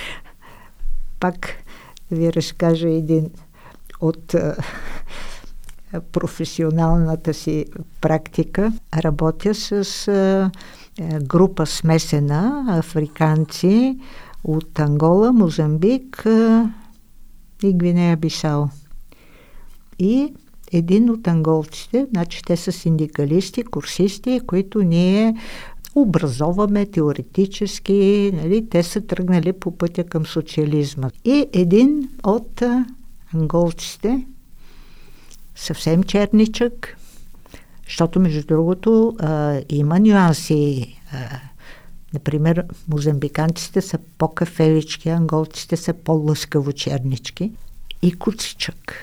Пак 1.20 1.48
ви 2.10 2.32
разкажа 2.32 2.88
един 2.88 3.30
от 4.00 4.34
професионалната 6.12 7.34
си 7.34 7.64
практика. 8.00 8.72
Работя 8.96 9.54
с 9.54 10.50
група 11.22 11.66
смесена 11.66 12.64
африканци, 12.68 13.98
от 14.44 14.78
Ангола, 14.78 15.32
Мозамбик 15.32 16.26
и 17.62 17.72
Гвинея 17.72 18.16
Бисао. 18.16 18.64
И 19.98 20.32
един 20.72 21.10
от 21.10 21.28
анголците, 21.28 22.06
значи 22.10 22.42
те 22.42 22.56
са 22.56 22.72
синдикалисти, 22.72 23.64
курсисти, 23.64 24.40
които 24.46 24.82
ние 24.82 25.34
образоваме 25.94 26.86
теоретически, 26.86 28.32
нали, 28.34 28.68
те 28.68 28.82
са 28.82 29.00
тръгнали 29.00 29.52
по 29.52 29.78
пътя 29.78 30.04
към 30.04 30.26
социализма. 30.26 31.10
И 31.24 31.46
един 31.52 32.08
от 32.24 32.62
анголците, 33.34 34.26
съвсем 35.54 36.02
черничък, 36.02 36.96
защото 37.84 38.20
между 38.20 38.46
другото 38.46 39.16
а, 39.18 39.60
има 39.68 40.00
нюанси. 40.00 40.96
А, 41.12 41.40
Например, 42.16 42.64
мозамбиканците 42.88 43.80
са 43.80 43.98
по-кафевички, 44.18 45.08
анголците 45.08 45.76
са 45.76 45.92
по-лъскаво 45.92 46.72
чернички. 46.72 47.52
И 48.02 48.12
куцичък. 48.12 48.94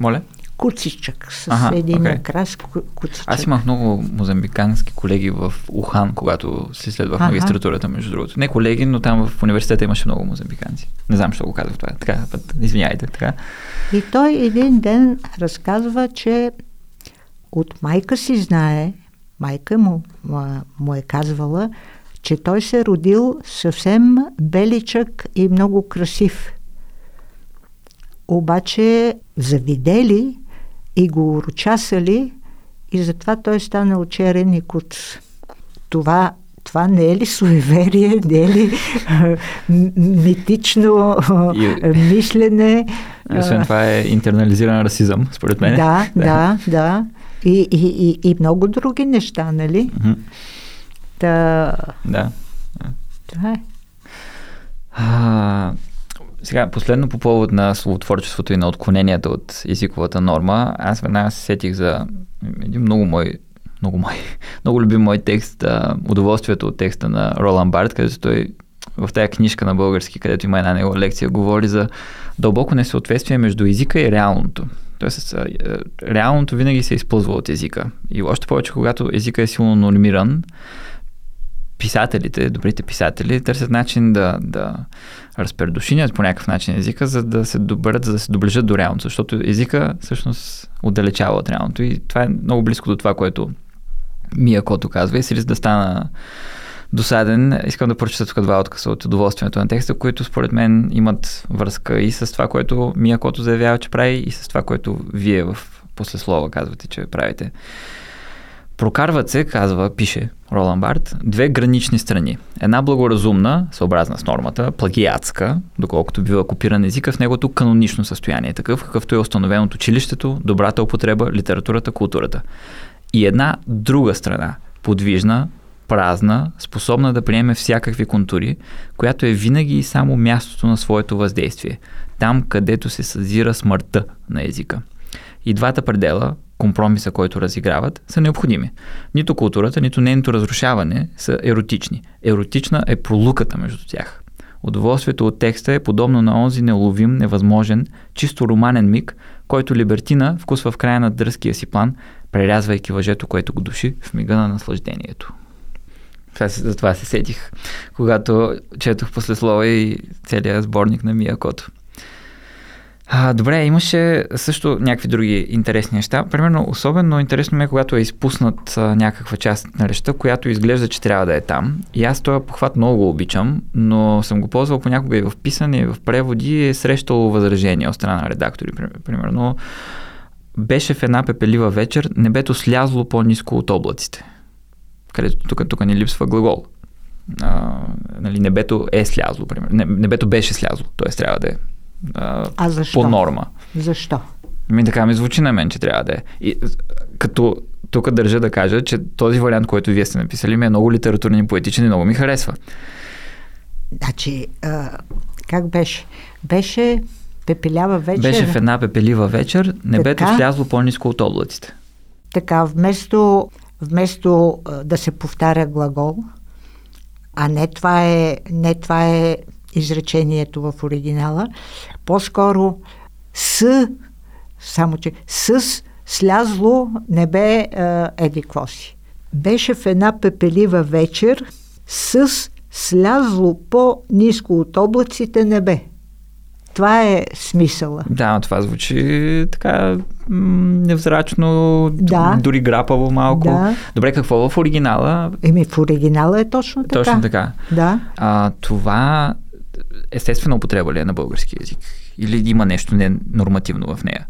Моля? 0.00 0.20
Куцичък 0.56 1.32
с 1.32 1.48
ага, 1.50 1.78
един 1.78 1.98
okay. 1.98 2.20
окрас 2.20 2.56
куцичък. 2.94 3.24
Аз 3.26 3.42
имах 3.42 3.64
много 3.64 4.04
мозамбикански 4.12 4.92
колеги 4.92 5.30
в 5.30 5.54
Ухан, 5.68 6.14
когато 6.14 6.68
си 6.72 6.92
следвах 6.92 7.20
ага. 7.20 7.28
магистратурата, 7.28 7.88
между 7.88 8.10
другото. 8.10 8.40
Не 8.40 8.48
колеги, 8.48 8.86
но 8.86 9.00
там 9.00 9.26
в 9.26 9.42
университета 9.42 9.84
имаше 9.84 10.08
много 10.08 10.24
мозамбиканци. 10.24 10.88
Не 11.08 11.16
знам, 11.16 11.30
защо 11.30 11.44
го 11.44 11.52
казах 11.52 11.78
това. 11.78 11.88
Така, 12.00 12.18
извиняйте. 12.60 13.06
Така. 13.06 13.32
И 13.92 14.02
той 14.12 14.34
един 14.34 14.80
ден 14.80 15.18
разказва, 15.38 16.08
че 16.08 16.50
от 17.52 17.82
майка 17.82 18.16
си 18.16 18.36
знае, 18.36 18.92
майка 19.40 19.78
му, 19.78 20.02
му 20.80 20.94
е 20.94 21.02
казвала, 21.02 21.70
че 22.24 22.36
той 22.36 22.62
се 22.62 22.84
родил 22.84 23.34
съвсем 23.44 24.16
беличък 24.40 25.26
и 25.34 25.48
много 25.48 25.88
красив. 25.88 26.52
Обаче 28.28 29.14
завидели 29.36 30.38
и 30.96 31.08
го 31.08 31.36
урочасали 31.36 32.32
и 32.92 33.02
затова 33.02 33.36
той 33.36 33.60
стана 33.60 33.98
очерен 33.98 34.54
и 34.54 34.60
куц. 34.60 34.96
Това, 35.88 36.32
това 36.64 36.88
не 36.88 37.12
е 37.12 37.16
ли 37.16 37.26
суеверие, 37.26 38.20
не 38.24 38.42
е 38.42 38.48
ли 38.48 38.72
митично 39.96 41.16
мислене? 41.94 42.86
И 43.34 43.38
освен 43.38 43.62
това 43.62 43.90
е 43.90 44.02
интернализиран 44.02 44.80
расизъм, 44.80 45.28
според 45.32 45.60
мен. 45.60 45.76
Да, 45.76 46.08
да, 46.16 46.58
да. 46.68 47.06
И, 47.44 47.68
и, 47.70 48.08
и, 48.08 48.30
и 48.30 48.36
много 48.40 48.68
други 48.68 49.04
неща, 49.04 49.52
нали? 49.52 49.90
Mm-hmm. 49.90 50.16
Та... 51.18 51.72
Да. 52.04 52.30
Това 53.26 53.50
е. 53.50 53.62
А, 54.92 55.72
сега, 56.42 56.70
последно 56.70 57.08
по 57.08 57.18
повод 57.18 57.52
на 57.52 57.74
словотворчеството 57.74 58.52
и 58.52 58.56
на 58.56 58.68
отклоненията 58.68 59.28
от 59.28 59.62
езиковата 59.68 60.20
норма, 60.20 60.74
аз 60.78 61.00
веднага 61.00 61.30
се 61.30 61.40
сетих 61.40 61.74
за 61.74 62.06
един 62.62 62.80
много 62.80 63.04
мой 63.04 63.34
много, 63.82 63.98
мой, 63.98 64.14
много 64.64 64.82
любим 64.82 65.00
мой 65.00 65.18
текст, 65.18 65.64
удоволствието 66.08 66.66
от 66.66 66.76
текста 66.76 67.08
на 67.08 67.34
Ролан 67.38 67.70
Барт, 67.70 67.94
където 67.94 68.18
той 68.18 68.48
в 68.96 69.12
тази 69.12 69.28
книжка 69.28 69.64
на 69.64 69.74
български, 69.74 70.18
където 70.18 70.46
има 70.46 70.58
една 70.58 70.74
негова 70.74 70.98
лекция, 70.98 71.28
говори 71.28 71.68
за 71.68 71.88
дълбоко 72.38 72.74
несъответствие 72.74 73.38
между 73.38 73.66
езика 73.66 74.00
и 74.00 74.10
реалното. 74.10 74.66
Тоест, 74.98 75.34
реалното 76.02 76.56
винаги 76.56 76.82
се 76.82 76.94
използва 76.94 77.32
от 77.32 77.48
езика. 77.48 77.90
И 78.10 78.22
още 78.22 78.46
повече, 78.46 78.72
когато 78.72 79.10
езика 79.12 79.42
е 79.42 79.46
силно 79.46 79.76
нормиран, 79.76 80.42
писателите, 81.78 82.50
добрите 82.50 82.82
писатели, 82.82 83.40
търсят 83.40 83.70
начин 83.70 84.12
да, 84.12 84.38
да 84.40 84.76
разпредушинят 85.38 86.14
по 86.14 86.22
някакъв 86.22 86.46
начин 86.46 86.76
езика, 86.76 87.06
за 87.06 87.22
да 87.22 87.44
се 87.44 87.58
добърят, 87.58 88.04
за 88.04 88.12
да 88.12 88.18
се 88.18 88.32
доближат 88.32 88.66
до 88.66 88.78
реалното, 88.78 89.02
защото 89.02 89.40
езика 89.44 89.94
всъщност 90.00 90.70
отдалечава 90.82 91.36
от 91.38 91.50
реалното 91.50 91.82
и 91.82 92.00
това 92.08 92.22
е 92.22 92.28
много 92.28 92.62
близко 92.62 92.88
до 92.88 92.96
това, 92.96 93.14
което 93.14 93.50
Мия 94.36 94.62
Кото 94.62 94.88
казва 94.88 95.18
и 95.18 95.22
се 95.22 95.34
да 95.34 95.56
стана 95.56 96.08
досаден. 96.92 97.60
Искам 97.66 97.88
да 97.88 97.94
прочета 97.94 98.26
тук 98.26 98.40
два 98.40 98.60
откъса 98.60 98.90
от 98.90 99.04
удоволствието 99.04 99.58
на 99.58 99.68
текста, 99.68 99.94
които 99.94 100.24
според 100.24 100.52
мен 100.52 100.88
имат 100.92 101.46
връзка 101.50 102.00
и 102.00 102.12
с 102.12 102.32
това, 102.32 102.48
което 102.48 102.92
Мия 102.96 103.18
Кото 103.18 103.42
заявява, 103.42 103.78
че 103.78 103.88
прави 103.88 104.24
и 104.26 104.30
с 104.30 104.48
това, 104.48 104.62
което 104.62 104.98
вие 105.14 105.44
в 105.44 105.58
послеслова 105.96 106.50
казвате, 106.50 106.88
че 106.88 107.06
правите. 107.06 107.50
Прокарват 108.76 109.30
се, 109.30 109.44
казва, 109.44 109.96
пише 109.96 110.30
Ролан 110.52 110.80
Барт, 110.80 111.16
две 111.24 111.48
гранични 111.48 111.98
страни. 111.98 112.38
Една 112.60 112.82
благоразумна, 112.82 113.66
съобразна 113.72 114.18
с 114.18 114.24
нормата, 114.24 114.72
плагиатска, 114.72 115.60
доколкото 115.78 116.22
бива 116.22 116.46
копиран 116.46 116.84
езика 116.84 117.12
в 117.12 117.18
неговото 117.18 117.52
канонично 117.52 118.04
състояние, 118.04 118.52
такъв 118.52 118.84
какъвто 118.84 119.14
е 119.14 119.18
установен 119.18 119.62
от 119.62 119.74
училището, 119.74 120.40
добрата 120.44 120.82
употреба, 120.82 121.32
литературата, 121.32 121.92
културата. 121.92 122.42
И 123.12 123.26
една 123.26 123.56
друга 123.66 124.14
страна, 124.14 124.54
подвижна, 124.82 125.48
празна, 125.88 126.52
способна 126.58 127.12
да 127.12 127.22
приеме 127.22 127.54
всякакви 127.54 128.04
контури, 128.06 128.56
която 128.96 129.26
е 129.26 129.32
винаги 129.32 129.78
и 129.78 129.82
само 129.82 130.16
мястото 130.16 130.66
на 130.66 130.76
своето 130.76 131.16
въздействие, 131.16 131.78
там 132.18 132.42
където 132.42 132.90
се 132.90 133.02
съзира 133.02 133.54
смъртта 133.54 134.04
на 134.30 134.44
езика. 134.44 134.80
И 135.44 135.54
двата 135.54 135.82
предела, 135.82 136.34
компромиса, 136.58 137.10
който 137.10 137.40
разиграват, 137.40 138.02
са 138.08 138.20
необходими. 138.20 138.70
Нито 139.14 139.34
културата, 139.34 139.80
нито 139.80 140.00
нейното 140.00 140.32
разрушаване 140.32 141.08
са 141.16 141.38
еротични. 141.42 142.02
Еротична 142.22 142.82
е 142.86 142.96
пролуката 142.96 143.58
между 143.58 143.86
тях. 143.88 144.20
Удоволствието 144.62 145.26
от 145.26 145.38
текста 145.38 145.72
е 145.72 145.80
подобно 145.80 146.22
на 146.22 146.44
онзи 146.44 146.62
неуловим, 146.62 147.16
невъзможен, 147.16 147.86
чисто 148.14 148.48
романен 148.48 148.90
миг, 148.90 149.16
който 149.48 149.74
Либертина 149.74 150.36
вкусва 150.40 150.70
в 150.70 150.76
края 150.76 151.00
на 151.00 151.10
дръзкия 151.10 151.54
си 151.54 151.66
план, 151.66 151.94
прерязвайки 152.32 152.92
въжето, 152.92 153.26
което 153.26 153.52
го 153.52 153.60
души 153.60 153.94
в 154.00 154.14
мига 154.14 154.36
на 154.36 154.48
наслаждението. 154.48 155.32
За 156.48 156.76
това 156.76 156.94
се 156.94 157.06
сетих, 157.06 157.50
когато 157.96 158.58
четох 158.78 159.12
послеслова 159.12 159.66
и 159.66 159.98
целият 160.26 160.64
сборник 160.64 161.04
на 161.04 161.14
Миякото. 161.14 161.70
А, 163.06 163.32
добре, 163.34 163.64
имаше 163.64 164.24
също 164.36 164.78
някакви 164.80 165.08
други 165.08 165.46
интересни 165.48 165.96
неща. 165.96 166.24
Примерно, 166.30 166.64
особено 166.68 167.20
интересно 167.20 167.58
ми 167.58 167.64
е, 167.64 167.68
когато 167.68 167.96
е 167.96 168.00
изпуснат 168.00 168.74
а, 168.76 168.94
някаква 168.94 169.36
част 169.36 169.78
на 169.78 169.88
речта, 169.88 170.12
която 170.12 170.48
изглежда, 170.48 170.88
че 170.88 171.00
трябва 171.00 171.26
да 171.26 171.34
е 171.34 171.40
там. 171.40 171.80
И 171.94 172.04
аз 172.04 172.20
този 172.20 172.46
похват 172.46 172.76
много 172.76 172.96
го 172.96 173.08
обичам, 173.08 173.62
но 173.74 174.22
съм 174.22 174.40
го 174.40 174.48
ползвал 174.48 174.80
понякога 174.80 175.18
и 175.18 175.22
в 175.22 175.32
писане, 175.42 175.78
и 175.78 175.86
в 175.86 175.96
преводи 176.04 176.66
е 176.66 176.74
срещал 176.74 177.16
възражения 177.16 177.88
от 177.88 177.94
страна 177.94 178.22
на 178.22 178.30
редактори. 178.30 178.70
Примерно, 179.04 179.56
беше 180.58 180.94
в 180.94 181.02
една 181.02 181.22
пепелива 181.22 181.70
вечер, 181.70 182.10
небето 182.16 182.54
слязло 182.54 183.08
по-низко 183.08 183.58
от 183.58 183.70
облаците. 183.70 184.24
Където 185.12 185.36
тук, 185.48 185.68
тук 185.68 185.86
ни 185.86 185.96
липсва 185.96 186.26
глагол. 186.26 186.64
А, 187.42 187.72
нали, 188.20 188.40
небето 188.40 188.86
е 188.92 189.04
слязло, 189.04 189.46
примерно. 189.46 189.96
Небето 189.98 190.26
беше 190.26 190.54
слязло, 190.54 190.86
т.е. 190.96 191.10
трябва 191.10 191.38
да 191.38 191.48
е 191.48 191.56
а, 192.14 192.50
а 192.56 192.68
защо? 192.68 193.02
по 193.02 193.08
норма. 193.08 193.46
Защо? 193.76 194.20
Ми 194.70 194.84
така 194.84 195.06
ми 195.06 195.14
звучи 195.14 195.40
на 195.40 195.52
мен, 195.52 195.70
че 195.70 195.78
трябва 195.78 196.04
да 196.04 196.12
е. 196.12 196.22
И, 196.40 196.58
като 197.18 197.56
тук 197.90 198.10
държа 198.10 198.40
да 198.40 198.50
кажа, 198.50 198.84
че 198.84 198.98
този 199.16 199.40
вариант, 199.40 199.66
който 199.66 199.90
вие 199.90 200.04
сте 200.04 200.18
написали, 200.18 200.56
ми 200.56 200.66
е 200.66 200.68
много 200.68 200.92
литературен 200.92 201.38
и 201.38 201.46
поетичен 201.46 201.84
и 201.84 201.88
много 201.88 202.04
ми 202.04 202.14
харесва. 202.14 202.54
Значи, 204.02 204.46
а, 204.62 204.98
как 205.48 205.68
беше? 205.68 206.06
Беше 206.44 207.02
пепелява 207.46 207.98
вечер. 207.98 208.22
Беше 208.22 208.46
в 208.46 208.56
една 208.56 208.78
пепелива 208.78 209.28
вечер, 209.28 209.74
небето 209.84 210.24
така, 210.24 210.36
слязло 210.36 210.64
по-низко 210.64 211.08
от 211.08 211.20
облаците. 211.20 211.74
Така, 212.34 212.64
вместо, 212.64 213.50
вместо 213.80 214.58
да 214.84 214.98
се 214.98 215.10
повтаря 215.10 215.66
глагол, 215.66 216.16
а 217.36 217.48
не 217.48 217.66
това 217.66 218.04
е, 218.04 218.38
не 218.50 218.74
това 218.74 219.06
е 219.08 219.36
изречението 219.74 220.62
в 220.62 220.74
оригинала, 220.82 221.46
по-скоро 222.04 222.78
с, 223.34 223.88
само 224.58 224.96
че 224.96 225.12
с 225.26 225.62
слязло 226.06 226.90
небе 227.08 227.68
еди 228.16 228.42
си. 228.66 228.96
Беше 229.32 229.74
в 229.74 229.86
една 229.86 230.20
пепелива 230.20 230.82
вечер 230.82 231.44
с 231.86 232.28
слязло 232.70 233.60
по-низко 233.70 234.60
от 234.60 234.76
облаците 234.76 235.44
небе. 235.44 235.80
Това 236.74 237.02
е 237.02 237.24
смисъла. 237.34 238.04
Да, 238.10 238.40
това 238.40 238.62
звучи 238.62 239.46
така 239.52 239.96
невзрачно, 240.28 241.90
да. 241.92 242.38
дори 242.42 242.60
грапаво 242.60 243.10
малко. 243.10 243.48
Да. 243.48 243.76
Добре, 243.94 244.12
какво 244.12 244.48
в 244.48 244.58
оригинала? 244.58 245.30
Еми, 245.42 245.64
в 245.64 245.78
оригинала 245.78 246.40
е 246.40 246.50
точно 246.50 246.82
така. 246.82 246.94
Точно 246.94 247.20
така. 247.20 247.52
Да. 247.72 248.00
А, 248.16 248.50
това 248.60 249.34
естествена 250.12 250.56
употреба 250.56 250.92
ли 250.92 250.98
е 250.98 251.04
на 251.04 251.12
български 251.12 251.56
язик? 251.60 251.78
Или 252.18 252.50
има 252.50 252.66
нещо 252.66 252.94
ненормативно 252.94 253.96
в 253.96 254.04
нея? 254.04 254.26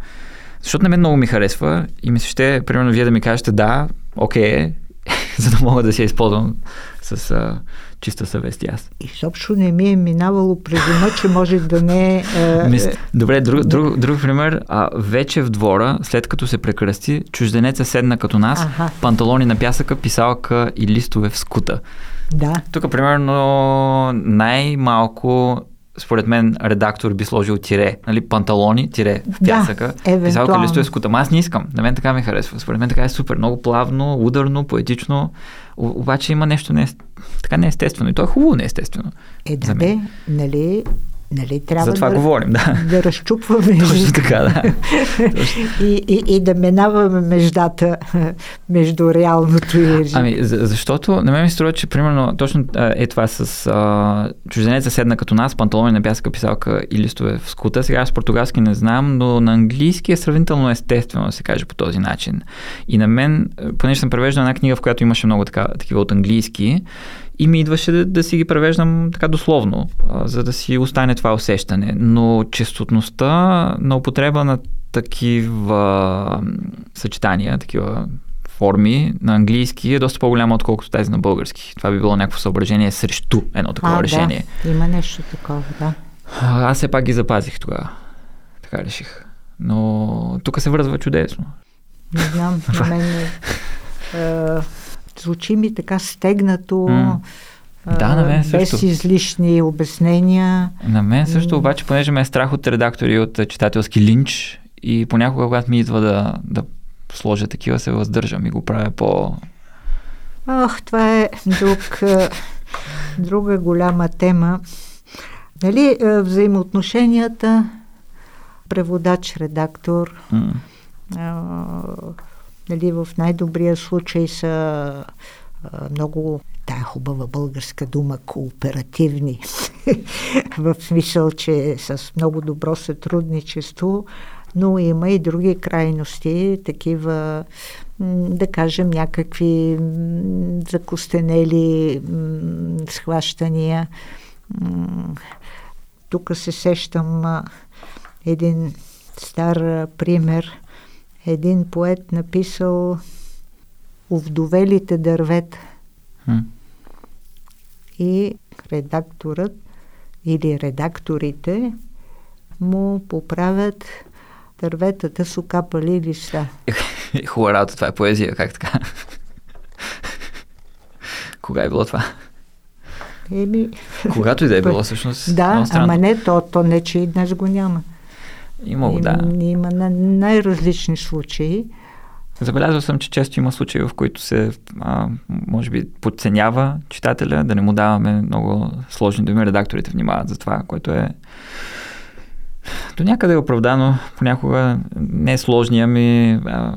Защото 0.62 0.82
на 0.82 0.88
мен 0.88 1.00
много 1.00 1.16
ми 1.16 1.26
харесва 1.26 1.86
и 2.02 2.10
ми 2.10 2.20
се 2.20 2.28
ще, 2.28 2.60
примерно, 2.66 2.92
вие 2.92 3.04
да 3.04 3.10
ми 3.10 3.20
кажете 3.20 3.52
да, 3.52 3.88
окей, 4.16 4.52
okay, 4.52 4.72
за 5.38 5.50
да 5.50 5.64
мога 5.64 5.82
да 5.82 5.92
се 5.92 6.02
използвам 6.02 6.56
с 7.02 7.30
а, 7.30 7.60
чиста 8.00 8.26
съвест 8.26 8.62
и 8.62 8.66
аз. 8.66 8.90
Изобщо 9.00 9.56
не 9.56 9.72
ми 9.72 9.88
е 9.88 9.96
минавало 9.96 10.62
през 10.62 10.80
ума, 10.88 11.10
че 11.20 11.28
може 11.28 11.58
да 11.58 11.82
не 11.82 12.16
е... 12.16 12.24
Мис... 12.68 12.88
Добре, 13.14 13.40
друг, 13.40 13.64
друг, 13.64 13.98
друг 13.98 14.20
пример. 14.20 14.60
А, 14.68 14.88
вече 14.94 15.42
в 15.42 15.50
двора, 15.50 15.98
след 16.02 16.26
като 16.26 16.46
се 16.46 16.58
прекръсти, 16.58 17.22
чужденеца 17.32 17.84
седна 17.84 18.16
като 18.16 18.38
нас, 18.38 18.62
Аха. 18.62 18.90
панталони 19.00 19.44
на 19.44 19.56
пясъка, 19.56 19.96
писалка 19.96 20.70
и 20.76 20.86
листове 20.86 21.28
в 21.30 21.38
скута. 21.38 21.80
Да. 22.34 22.52
Тук, 22.72 22.90
примерно, 22.90 24.12
най-малко 24.12 25.60
според 25.98 26.26
мен 26.26 26.56
редактор 26.64 27.14
би 27.14 27.24
сложил 27.24 27.58
тире, 27.58 27.96
нали, 28.06 28.28
панталони, 28.28 28.90
тире 28.90 29.22
в 29.32 29.46
пясъка, 29.46 29.94
да, 30.04 30.24
писалка 30.24 30.60
листове 30.62 30.84
с 30.84 30.90
кута. 30.90 31.08
Аз 31.12 31.30
не 31.30 31.38
искам. 31.38 31.66
На 31.74 31.82
мен 31.82 31.94
така 31.94 32.12
ми 32.12 32.22
харесва. 32.22 32.60
Според 32.60 32.80
мен 32.80 32.88
така 32.88 33.04
е 33.04 33.08
супер. 33.08 33.36
Много 33.36 33.62
плавно, 33.62 34.14
ударно, 34.14 34.64
поетично. 34.64 35.32
О, 35.76 35.88
обаче 35.88 36.32
има 36.32 36.46
нещо 36.46 36.72
не, 36.72 36.88
така 37.42 37.56
неестествено. 37.56 38.10
И 38.10 38.12
то 38.12 38.22
е 38.22 38.26
хубаво 38.26 38.56
неестествено. 38.56 39.12
Е, 39.46 39.56
да 39.56 39.74
бе, 39.74 39.98
нали, 40.28 40.84
Нали, 41.36 41.62
трябва 41.66 41.84
За 41.84 41.92
това 41.92 42.08
да, 42.08 42.14
говорим, 42.14 42.50
да. 42.50 42.76
Да 42.90 43.02
разчупваме. 43.02 43.78
Точно 43.78 44.12
така, 44.14 44.38
да. 44.38 44.62
и, 45.84 46.04
и, 46.08 46.22
и 46.26 46.40
да 46.40 46.54
минаваме 46.54 47.20
междата 47.20 47.96
между 48.68 49.14
реалното 49.14 49.78
и 49.78 50.04
Ами, 50.12 50.36
защото 50.40 51.22
на 51.22 51.32
мен 51.32 51.42
ми 51.42 51.50
струва, 51.50 51.72
че 51.72 51.86
примерно 51.86 52.36
точно 52.36 52.64
е 52.76 53.06
това 53.06 53.26
с 53.26 53.66
а, 53.66 54.32
чужденеца 54.50 54.90
седна 54.90 55.16
като 55.16 55.34
нас, 55.34 55.56
панталони 55.56 55.92
на 55.92 56.00
бяска 56.00 56.30
писалка 56.30 56.82
и 56.90 56.98
листове 56.98 57.38
в 57.38 57.50
скута. 57.50 57.82
Сега 57.82 58.00
аз 58.00 58.12
португалски 58.12 58.60
не 58.60 58.74
знам, 58.74 59.18
но 59.18 59.40
на 59.40 59.52
английски 59.52 60.12
е 60.12 60.16
сравнително 60.16 60.70
естествено 60.70 61.26
да 61.26 61.32
се 61.32 61.42
каже 61.42 61.64
по 61.64 61.74
този 61.74 61.98
начин. 61.98 62.42
И 62.88 62.98
на 62.98 63.06
мен, 63.06 63.50
понеже 63.78 64.00
съм 64.00 64.10
превеждал 64.10 64.42
една 64.42 64.54
книга, 64.54 64.76
в 64.76 64.80
която 64.80 65.02
имаше 65.02 65.26
много 65.26 65.44
така, 65.44 65.66
такива 65.78 66.00
от 66.00 66.12
английски, 66.12 66.82
и 67.38 67.46
ми 67.46 67.60
идваше 67.60 67.92
да, 67.92 68.06
да 68.06 68.22
си 68.22 68.36
ги 68.36 68.44
превеждам 68.44 69.10
така 69.12 69.28
дословно, 69.28 69.88
а, 70.10 70.28
за 70.28 70.44
да 70.44 70.52
си 70.52 70.78
остане 70.78 71.14
това 71.14 71.34
усещане. 71.34 71.94
Но 71.96 72.44
честотността 72.50 73.30
на 73.80 73.96
употреба 73.96 74.44
на 74.44 74.58
такива 74.92 76.42
съчетания, 76.94 77.58
такива 77.58 78.08
форми 78.48 79.14
на 79.20 79.34
английски 79.34 79.94
е 79.94 79.98
доста 79.98 80.18
по-голяма, 80.18 80.54
отколкото 80.54 80.90
тази 80.90 81.10
на 81.10 81.18
български. 81.18 81.74
Това 81.76 81.90
би 81.90 81.98
било 81.98 82.16
някакво 82.16 82.38
съображение 82.38 82.90
срещу 82.90 83.42
едно 83.54 83.72
такова 83.72 83.98
а, 83.98 84.02
решение. 84.02 84.44
Да, 84.64 84.70
има 84.70 84.88
нещо 84.88 85.22
такова, 85.22 85.62
да. 85.78 85.94
А, 86.40 86.70
аз 86.70 86.76
все 86.76 86.88
пак 86.88 87.04
ги 87.04 87.12
запазих 87.12 87.60
тогава. 87.60 87.90
Така 88.62 88.84
реших. 88.84 89.24
Но 89.60 90.40
тук 90.44 90.60
се 90.60 90.70
връзва 90.70 90.98
чудесно. 90.98 91.44
Не 92.14 92.22
знам, 92.22 92.62
на 92.80 92.86
мен 92.86 93.00
е, 94.14 94.60
звучи 95.18 95.56
ми 95.56 95.74
така 95.74 95.98
стегнато. 95.98 96.74
Mm. 96.74 97.16
Да, 97.98 98.16
на 98.16 98.22
мен 98.22 98.44
също. 98.44 98.76
Без 98.76 98.82
излишни 98.82 99.62
обяснения. 99.62 100.70
На 100.88 101.02
мен 101.02 101.26
също, 101.26 101.56
обаче, 101.56 101.84
понеже 101.84 102.12
ме 102.12 102.20
е 102.20 102.24
страх 102.24 102.52
от 102.52 102.66
редактори 102.66 103.18
от 103.18 103.48
читателски 103.48 104.00
линч 104.00 104.60
и 104.82 105.06
понякога, 105.06 105.44
когато 105.44 105.70
ми 105.70 105.78
идва 105.78 106.00
да, 106.00 106.34
да 106.44 106.62
сложа 107.12 107.46
такива, 107.46 107.78
се 107.78 107.90
въздържам 107.90 108.46
и 108.46 108.50
го 108.50 108.64
правя 108.64 108.90
по... 108.90 109.36
Ох, 110.48 110.82
това 110.82 111.20
е 111.20 111.30
друг, 111.46 112.00
друга 113.18 113.58
голяма 113.58 114.08
тема. 114.08 114.60
Нали, 115.62 115.96
взаимоотношенията 116.02 117.70
преводач-редактор 118.68 120.14
mm 120.32 120.52
нали, 122.68 122.92
в 122.92 123.08
най-добрия 123.18 123.76
случай 123.76 124.28
са 124.28 124.46
а, 125.64 125.90
много 125.90 126.40
тая 126.66 126.82
хубава 126.82 127.26
българска 127.26 127.86
дума 127.86 128.18
кооперативни, 128.26 129.40
в 130.58 130.74
смисъл, 130.80 131.30
че 131.30 131.76
с 131.78 132.12
много 132.16 132.40
добро 132.40 132.76
сътрудничество, 132.76 134.04
но 134.56 134.78
има 134.78 135.10
и 135.10 135.18
други 135.18 135.60
крайности, 135.60 136.60
такива, 136.64 137.44
да 138.28 138.46
кажем, 138.46 138.90
някакви 138.90 139.78
закостенели 140.70 142.00
схващания. 142.88 143.88
Тук 146.08 146.30
се 146.34 146.52
сещам 146.52 147.42
един 148.26 148.74
стар 149.18 149.86
пример– 149.86 150.60
един 151.26 151.70
поет 151.70 152.12
написал 152.12 152.98
Овдовелите 154.10 154.98
дървета. 154.98 155.58
Хм. 156.24 156.38
И 157.98 158.34
редакторът 158.72 159.52
или 160.24 160.60
редакторите 160.60 161.72
му 162.60 163.06
поправят 163.08 163.84
дърветата 164.60 165.24
с 165.24 165.38
окапали 165.38 166.00
листа. 166.00 166.46
Хубава 167.26 167.52
работа, 167.52 167.74
това 167.74 167.86
е 167.86 167.94
поезия, 167.94 168.34
как 168.34 168.52
така? 168.52 168.80
Кога 171.42 171.62
е 171.62 171.68
било 171.68 171.84
това? 171.84 172.04
Еми... 173.32 173.70
Когато 174.12 174.44
и 174.44 174.48
да 174.48 174.56
е 174.56 174.62
било, 174.62 174.82
всъщност. 174.82 175.36
Да, 175.36 175.66
ама 175.70 175.98
не, 175.98 176.20
то, 176.20 176.48
то 176.52 176.62
не, 176.62 176.80
че 176.80 176.98
и 176.98 177.06
днес 177.06 177.34
го 177.34 177.46
няма. 177.46 177.82
Има, 178.66 179.00
да. 179.00 179.18
Има 179.40 179.68
на 179.70 179.90
най-различни 179.90 180.96
случаи. 180.96 181.64
Забелязал 182.40 182.80
съм, 182.80 182.98
че 182.98 183.10
често 183.10 183.40
има 183.40 183.52
случаи, 183.52 183.82
в 183.82 183.90
които 183.96 184.20
се, 184.20 184.50
а, 184.80 185.08
може 185.28 185.70
би, 185.70 185.84
подценява 186.00 186.76
читателя, 186.88 187.44
да 187.44 187.54
не 187.54 187.60
му 187.60 187.72
даваме 187.72 188.22
много 188.22 188.70
сложни 188.88 189.24
думи. 189.24 189.46
Редакторите 189.46 189.90
внимават 189.90 190.28
за 190.28 190.38
това, 190.38 190.62
което 190.66 190.90
е 190.90 191.08
до 192.96 193.04
някъде 193.04 193.34
е 193.34 193.36
оправдано. 193.36 193.94
Понякога 194.16 194.78
не 194.96 195.32
е 195.32 195.38
сложни, 195.38 195.80
ами 195.80 196.32
а, 196.46 196.76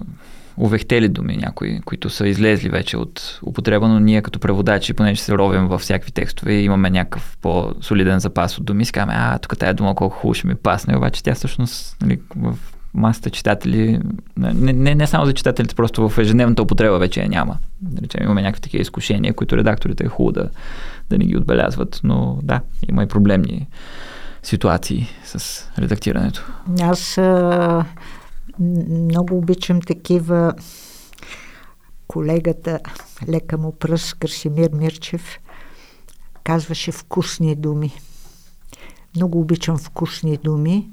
увехтели 0.58 1.10
думи 1.10 1.38
някои, 1.38 1.82
които 1.82 2.10
са 2.10 2.28
излезли 2.28 2.70
вече 2.70 2.97
от 2.97 3.39
употреба, 3.43 3.88
но 3.88 3.99
ние 3.99 4.22
като 4.22 4.39
преводачи, 4.39 4.93
понеже 4.93 5.22
се 5.22 5.34
ровим 5.34 5.68
във 5.68 5.82
всякакви 5.82 6.12
текстове 6.12 6.53
и 6.53 6.64
имаме 6.64 6.89
някакъв 6.89 7.38
по-солиден 7.41 8.20
запас 8.20 8.58
от 8.58 8.66
думи, 8.66 8.86
си 8.86 8.91
казваме, 8.91 9.14
а, 9.18 9.39
тук 9.39 9.58
тая 9.58 9.74
дума 9.74 9.95
колко 9.95 10.16
хубаво 10.16 10.34
ще 10.34 10.47
ми 10.47 10.55
пасне, 10.55 10.97
обаче 10.97 11.24
тя 11.24 11.36
всъщност 11.36 11.97
нали, 12.01 12.20
в 12.36 12.58
масата 12.93 13.30
читатели, 13.30 13.99
не, 14.38 14.74
не, 14.74 14.95
не 14.95 15.08
само 15.08 15.26
за 15.26 15.34
читателите, 15.34 15.76
просто 15.76 16.10
в 16.10 16.18
ежедневната 16.18 16.62
употреба 16.62 16.99
вече 16.99 17.22
я 17.22 17.30
няма. 17.30 17.58
Да 17.82 18.01
речем, 18.01 18.24
имаме 18.24 18.41
някакви 18.41 18.62
такива 18.62 18.82
изкушения, 18.82 19.34
които 19.34 19.58
редакторите 19.58 20.03
е 20.03 20.08
хубаво 20.08 20.32
да, 20.32 20.49
да 21.10 21.18
не 21.18 21.26
ги 21.26 21.38
отбелязват, 21.38 22.01
но 22.03 22.39
да, 22.43 22.62
има 22.89 23.03
и 23.03 23.08
проблемни 23.08 23.68
ситуации 24.43 25.08
с 25.24 25.64
редактирането. 25.80 26.45
Аз 26.82 27.20
много 28.60 29.38
обичам 29.38 29.82
такива 29.82 30.53
колегата, 32.08 32.80
лека 33.28 33.58
му 33.58 33.72
пръст, 33.72 34.14
Красимир 34.20 34.72
Мирчев, 34.72 35.39
казваше 36.43 36.91
вкусни 36.91 37.55
думи. 37.55 37.93
Много 39.16 39.39
обичам 39.39 39.78
вкусни 39.78 40.38
думи. 40.38 40.89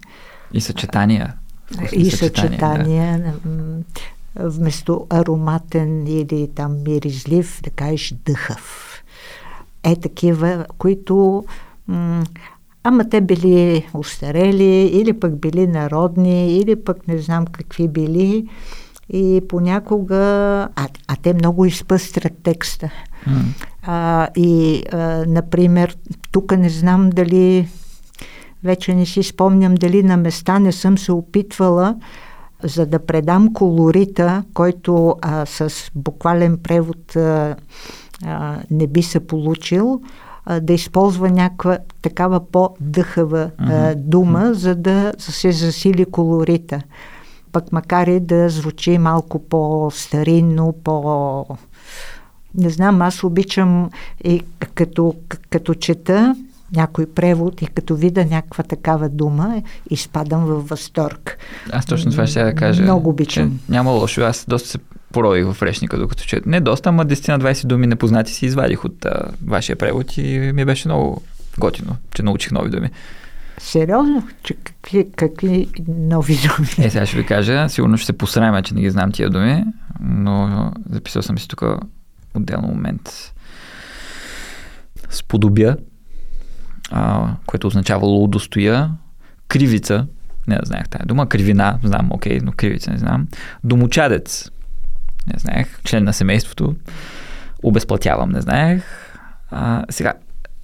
И 0.52 0.60
съчетания. 0.60 1.34
И 1.92 2.10
съчетания. 2.10 3.34
Да. 3.44 3.82
Вместо 4.36 5.06
ароматен 5.10 6.06
или 6.06 6.50
там 6.54 6.82
миризлив, 6.82 7.60
да 7.62 7.70
кажеш 7.70 8.14
дъхав. 8.24 8.94
Е 9.82 9.96
такива, 9.96 10.66
които 10.78 11.44
м- 11.88 12.24
Ама 12.86 13.08
те 13.08 13.20
били 13.20 13.86
устарели, 13.94 14.90
или 14.92 15.12
пък 15.12 15.40
били 15.40 15.66
народни, 15.66 16.56
или 16.56 16.76
пък 16.76 17.08
не 17.08 17.18
знам 17.18 17.46
какви 17.46 17.88
били. 17.88 18.48
И 19.08 19.42
понякога... 19.48 20.16
А, 20.76 20.88
а 21.08 21.16
те 21.22 21.34
много 21.34 21.64
изпъстрят 21.64 22.32
текста. 22.42 22.90
Mm. 23.28 23.64
А, 23.82 24.28
и, 24.36 24.82
а, 24.92 25.24
например, 25.26 25.96
тук 26.32 26.56
не 26.56 26.68
знам 26.68 27.10
дали... 27.10 27.68
Вече 28.64 28.94
не 28.94 29.06
си 29.06 29.22
спомням 29.22 29.74
дали 29.74 30.02
на 30.02 30.16
места 30.16 30.58
не 30.58 30.72
съм 30.72 30.98
се 30.98 31.12
опитвала 31.12 31.96
за 32.62 32.86
да 32.86 32.98
предам 32.98 33.52
колорита, 33.52 34.44
който 34.54 35.16
а, 35.22 35.46
с 35.46 35.70
буквален 35.94 36.58
превод 36.58 37.16
а, 37.16 37.56
а, 38.24 38.56
не 38.70 38.86
би 38.86 39.02
се 39.02 39.26
получил, 39.26 40.02
а, 40.46 40.60
да 40.60 40.72
използва 40.72 41.30
някаква 41.30 41.78
такава 42.02 42.50
по-дъхава 42.50 43.50
а, 43.58 43.94
дума, 43.94 44.54
за 44.54 44.74
да 44.74 45.12
се 45.18 45.52
засили 45.52 46.04
колорита. 46.04 46.82
Пък 47.52 47.72
макар 47.72 48.06
и 48.06 48.20
да 48.20 48.48
звучи 48.48 48.98
малко 48.98 49.38
по-старинно, 49.48 50.74
по... 50.84 51.46
Не 52.54 52.70
знам, 52.70 53.02
аз 53.02 53.24
обичам 53.24 53.90
и 54.24 54.42
като, 54.74 55.14
като 55.50 55.74
чета 55.74 56.36
някой 56.76 57.06
превод 57.06 57.62
и 57.62 57.66
като 57.66 57.96
видя 57.96 58.24
някаква 58.24 58.64
такава 58.64 59.08
дума, 59.08 59.62
изпадам 59.90 60.44
в 60.44 60.60
възторг. 60.60 61.38
Аз 61.72 61.86
точно 61.86 62.10
това 62.10 62.26
ще 62.26 62.44
да 62.44 62.54
кажа. 62.54 62.82
Много 62.82 63.10
обичам. 63.10 63.60
Няма 63.68 63.90
лошо. 63.90 64.20
Аз 64.20 64.44
доста 64.48 64.68
се 64.68 64.78
порових 65.14 65.46
в 65.46 65.62
речника, 65.62 65.98
докато 65.98 66.24
чет. 66.24 66.46
Не 66.46 66.60
доста, 66.60 66.88
ама 66.88 67.06
10 67.06 67.28
на 67.28 67.38
20 67.38 67.66
думи 67.66 67.86
непознати 67.86 68.32
си 68.32 68.46
извадих 68.46 68.84
от 68.84 69.04
а, 69.04 69.30
вашия 69.46 69.76
превод 69.76 70.16
и 70.16 70.52
ми 70.54 70.64
беше 70.64 70.88
много 70.88 71.22
готино, 71.58 71.96
че 72.14 72.22
научих 72.22 72.52
нови 72.52 72.70
думи. 72.70 72.90
Сериозно? 73.58 74.28
Че 74.42 74.54
какви, 74.54 75.10
какви 75.16 75.68
нови 75.88 76.34
думи? 76.34 76.86
Е, 76.86 76.90
сега 76.90 77.06
ще 77.06 77.16
ви 77.16 77.26
кажа, 77.26 77.68
сигурно 77.68 77.96
ще 77.96 78.06
се 78.06 78.12
посрамя, 78.12 78.62
че 78.62 78.74
не 78.74 78.80
ги 78.80 78.90
знам 78.90 79.12
тия 79.12 79.30
думи, 79.30 79.64
но 80.00 80.72
записал 80.90 81.22
съм 81.22 81.38
си 81.38 81.48
тук 81.48 81.62
отделно 82.34 82.68
момент. 82.68 83.32
Сподобя, 85.10 85.76
а, 86.90 87.28
което 87.46 87.66
означавало 87.66 88.24
удостоя, 88.24 88.90
кривица, 89.48 90.06
не 90.48 90.56
да 90.56 90.62
знаех 90.64 90.88
тази 90.88 91.04
дума, 91.04 91.28
кривина, 91.28 91.78
знам, 91.84 92.08
окей, 92.12 92.40
но 92.42 92.52
кривица 92.52 92.90
не 92.90 92.98
знам, 92.98 93.26
домочадец, 93.64 94.50
не 95.32 95.38
знаех, 95.38 95.82
член 95.84 96.04
на 96.04 96.12
семейството, 96.12 96.74
обезплатявам, 97.62 98.30
не 98.30 98.40
знаех. 98.40 98.82
А, 99.50 99.84
сега, 99.90 100.12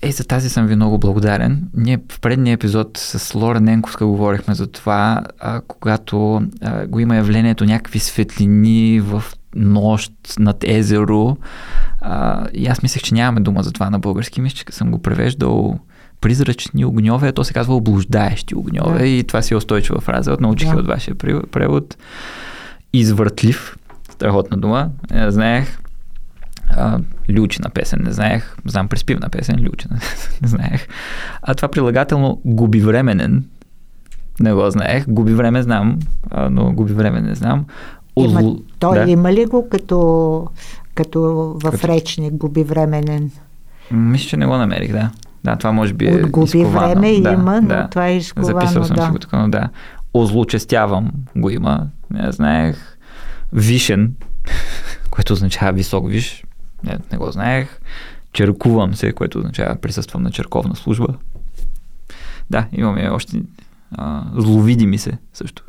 е, 0.02 0.12
за 0.12 0.24
тази 0.24 0.50
съм 0.50 0.66
ви 0.66 0.76
много 0.76 0.98
благодарен. 0.98 1.62
Ние 1.74 1.98
в 2.12 2.20
предния 2.20 2.54
епизод 2.54 2.98
с 2.98 3.34
Лора 3.34 3.60
Ненковска 3.60 4.06
говорихме 4.06 4.54
за 4.54 4.66
това, 4.66 5.22
а, 5.40 5.60
когато 5.60 6.42
а, 6.62 6.86
го 6.86 7.00
има 7.00 7.16
явлението 7.16 7.64
някакви 7.64 7.98
светлини 7.98 9.00
в 9.00 9.24
нощ 9.54 10.12
над 10.38 10.64
езеро. 10.64 11.36
А, 12.00 12.46
и 12.54 12.66
аз 12.66 12.82
мислех, 12.82 13.02
че 13.02 13.14
нямаме 13.14 13.40
дума 13.40 13.62
за 13.62 13.72
това 13.72 13.90
на 13.90 13.98
български. 13.98 14.40
Мисля, 14.40 14.56
че 14.56 14.76
съм 14.76 14.90
го 14.90 15.02
превеждал 15.02 15.78
призрачни 16.20 16.84
огньове, 16.84 17.28
а 17.28 17.32
то 17.32 17.44
се 17.44 17.52
казва 17.52 17.74
облуждаещи 17.74 18.54
огньове 18.54 18.98
да. 18.98 19.06
и 19.06 19.24
това 19.24 19.42
си 19.42 19.54
е 19.54 19.56
устойчива 19.56 20.00
фраза. 20.00 20.36
Научих 20.40 20.70
да. 20.70 20.76
от 20.76 20.86
вашия 20.86 21.14
превод. 21.50 21.96
Извъртлив, 22.92 23.76
страхотна 24.20 24.56
дума. 24.56 24.90
Не 25.10 25.30
знаех. 25.30 25.80
А, 26.70 26.98
лючина 27.30 27.70
песен 27.70 28.00
не 28.04 28.12
знаех. 28.12 28.56
Знам 28.64 28.88
преспивна 28.88 29.28
песен, 29.28 29.56
лючина 29.56 29.96
не 30.42 30.48
знаех. 30.48 30.88
А 31.42 31.54
това 31.54 31.68
прилагателно 31.68 32.40
губивременен 32.44 33.44
не 34.40 34.52
го 34.52 34.70
знаех. 34.70 35.08
Губи 35.08 35.34
време 35.34 35.62
знам, 35.62 35.98
а, 36.30 36.50
но 36.50 36.72
губи 36.72 36.92
време 36.92 37.20
не 37.20 37.34
знам. 37.34 37.64
Озл... 38.16 38.38
Има, 38.38 38.56
той 38.78 39.04
да. 39.04 39.10
има 39.10 39.32
ли 39.32 39.44
го 39.44 39.68
като, 39.68 40.46
като 40.94 41.20
в 41.64 41.70
като... 41.70 41.88
речник 41.88 42.32
губи 42.34 42.64
временен? 42.64 43.30
Мисля, 43.90 44.28
че 44.28 44.36
не 44.36 44.46
го 44.46 44.56
намерих, 44.56 44.92
да. 44.92 45.10
Да, 45.44 45.56
това 45.56 45.72
може 45.72 45.94
би 45.94 46.08
е 46.08 46.14
От 46.14 46.30
губи 46.30 46.44
изковано. 46.44 46.88
време 46.88 47.20
да, 47.20 47.32
има, 47.32 47.60
да. 47.60 47.82
но 47.82 47.88
това 47.88 48.06
е 48.06 48.16
изковано, 48.16 48.60
Записал 48.60 48.84
съм 48.84 48.96
да. 48.96 49.04
си 49.04 49.10
го 49.10 49.18
така, 49.18 49.38
но 49.38 49.48
да. 49.48 49.68
Озлочестявам 50.14 51.10
го 51.36 51.50
има. 51.50 51.86
Не 52.10 52.32
знаех. 52.32 52.89
Вишен, 53.52 54.14
което 55.10 55.32
означава 55.32 55.72
висок 55.72 56.08
виш. 56.08 56.44
Не, 56.84 56.98
не 57.12 57.18
го 57.18 57.30
знаех. 57.30 57.80
Черкувам 58.32 58.94
се, 58.94 59.12
което 59.12 59.38
означава 59.38 59.76
присъствам 59.76 60.22
на 60.22 60.30
черковна 60.30 60.76
служба. 60.76 61.06
Да, 62.50 62.66
имаме 62.72 63.10
още 63.10 63.42
а, 63.92 64.22
зловидими 64.36 64.98
се 64.98 65.18
също. 65.32 65.64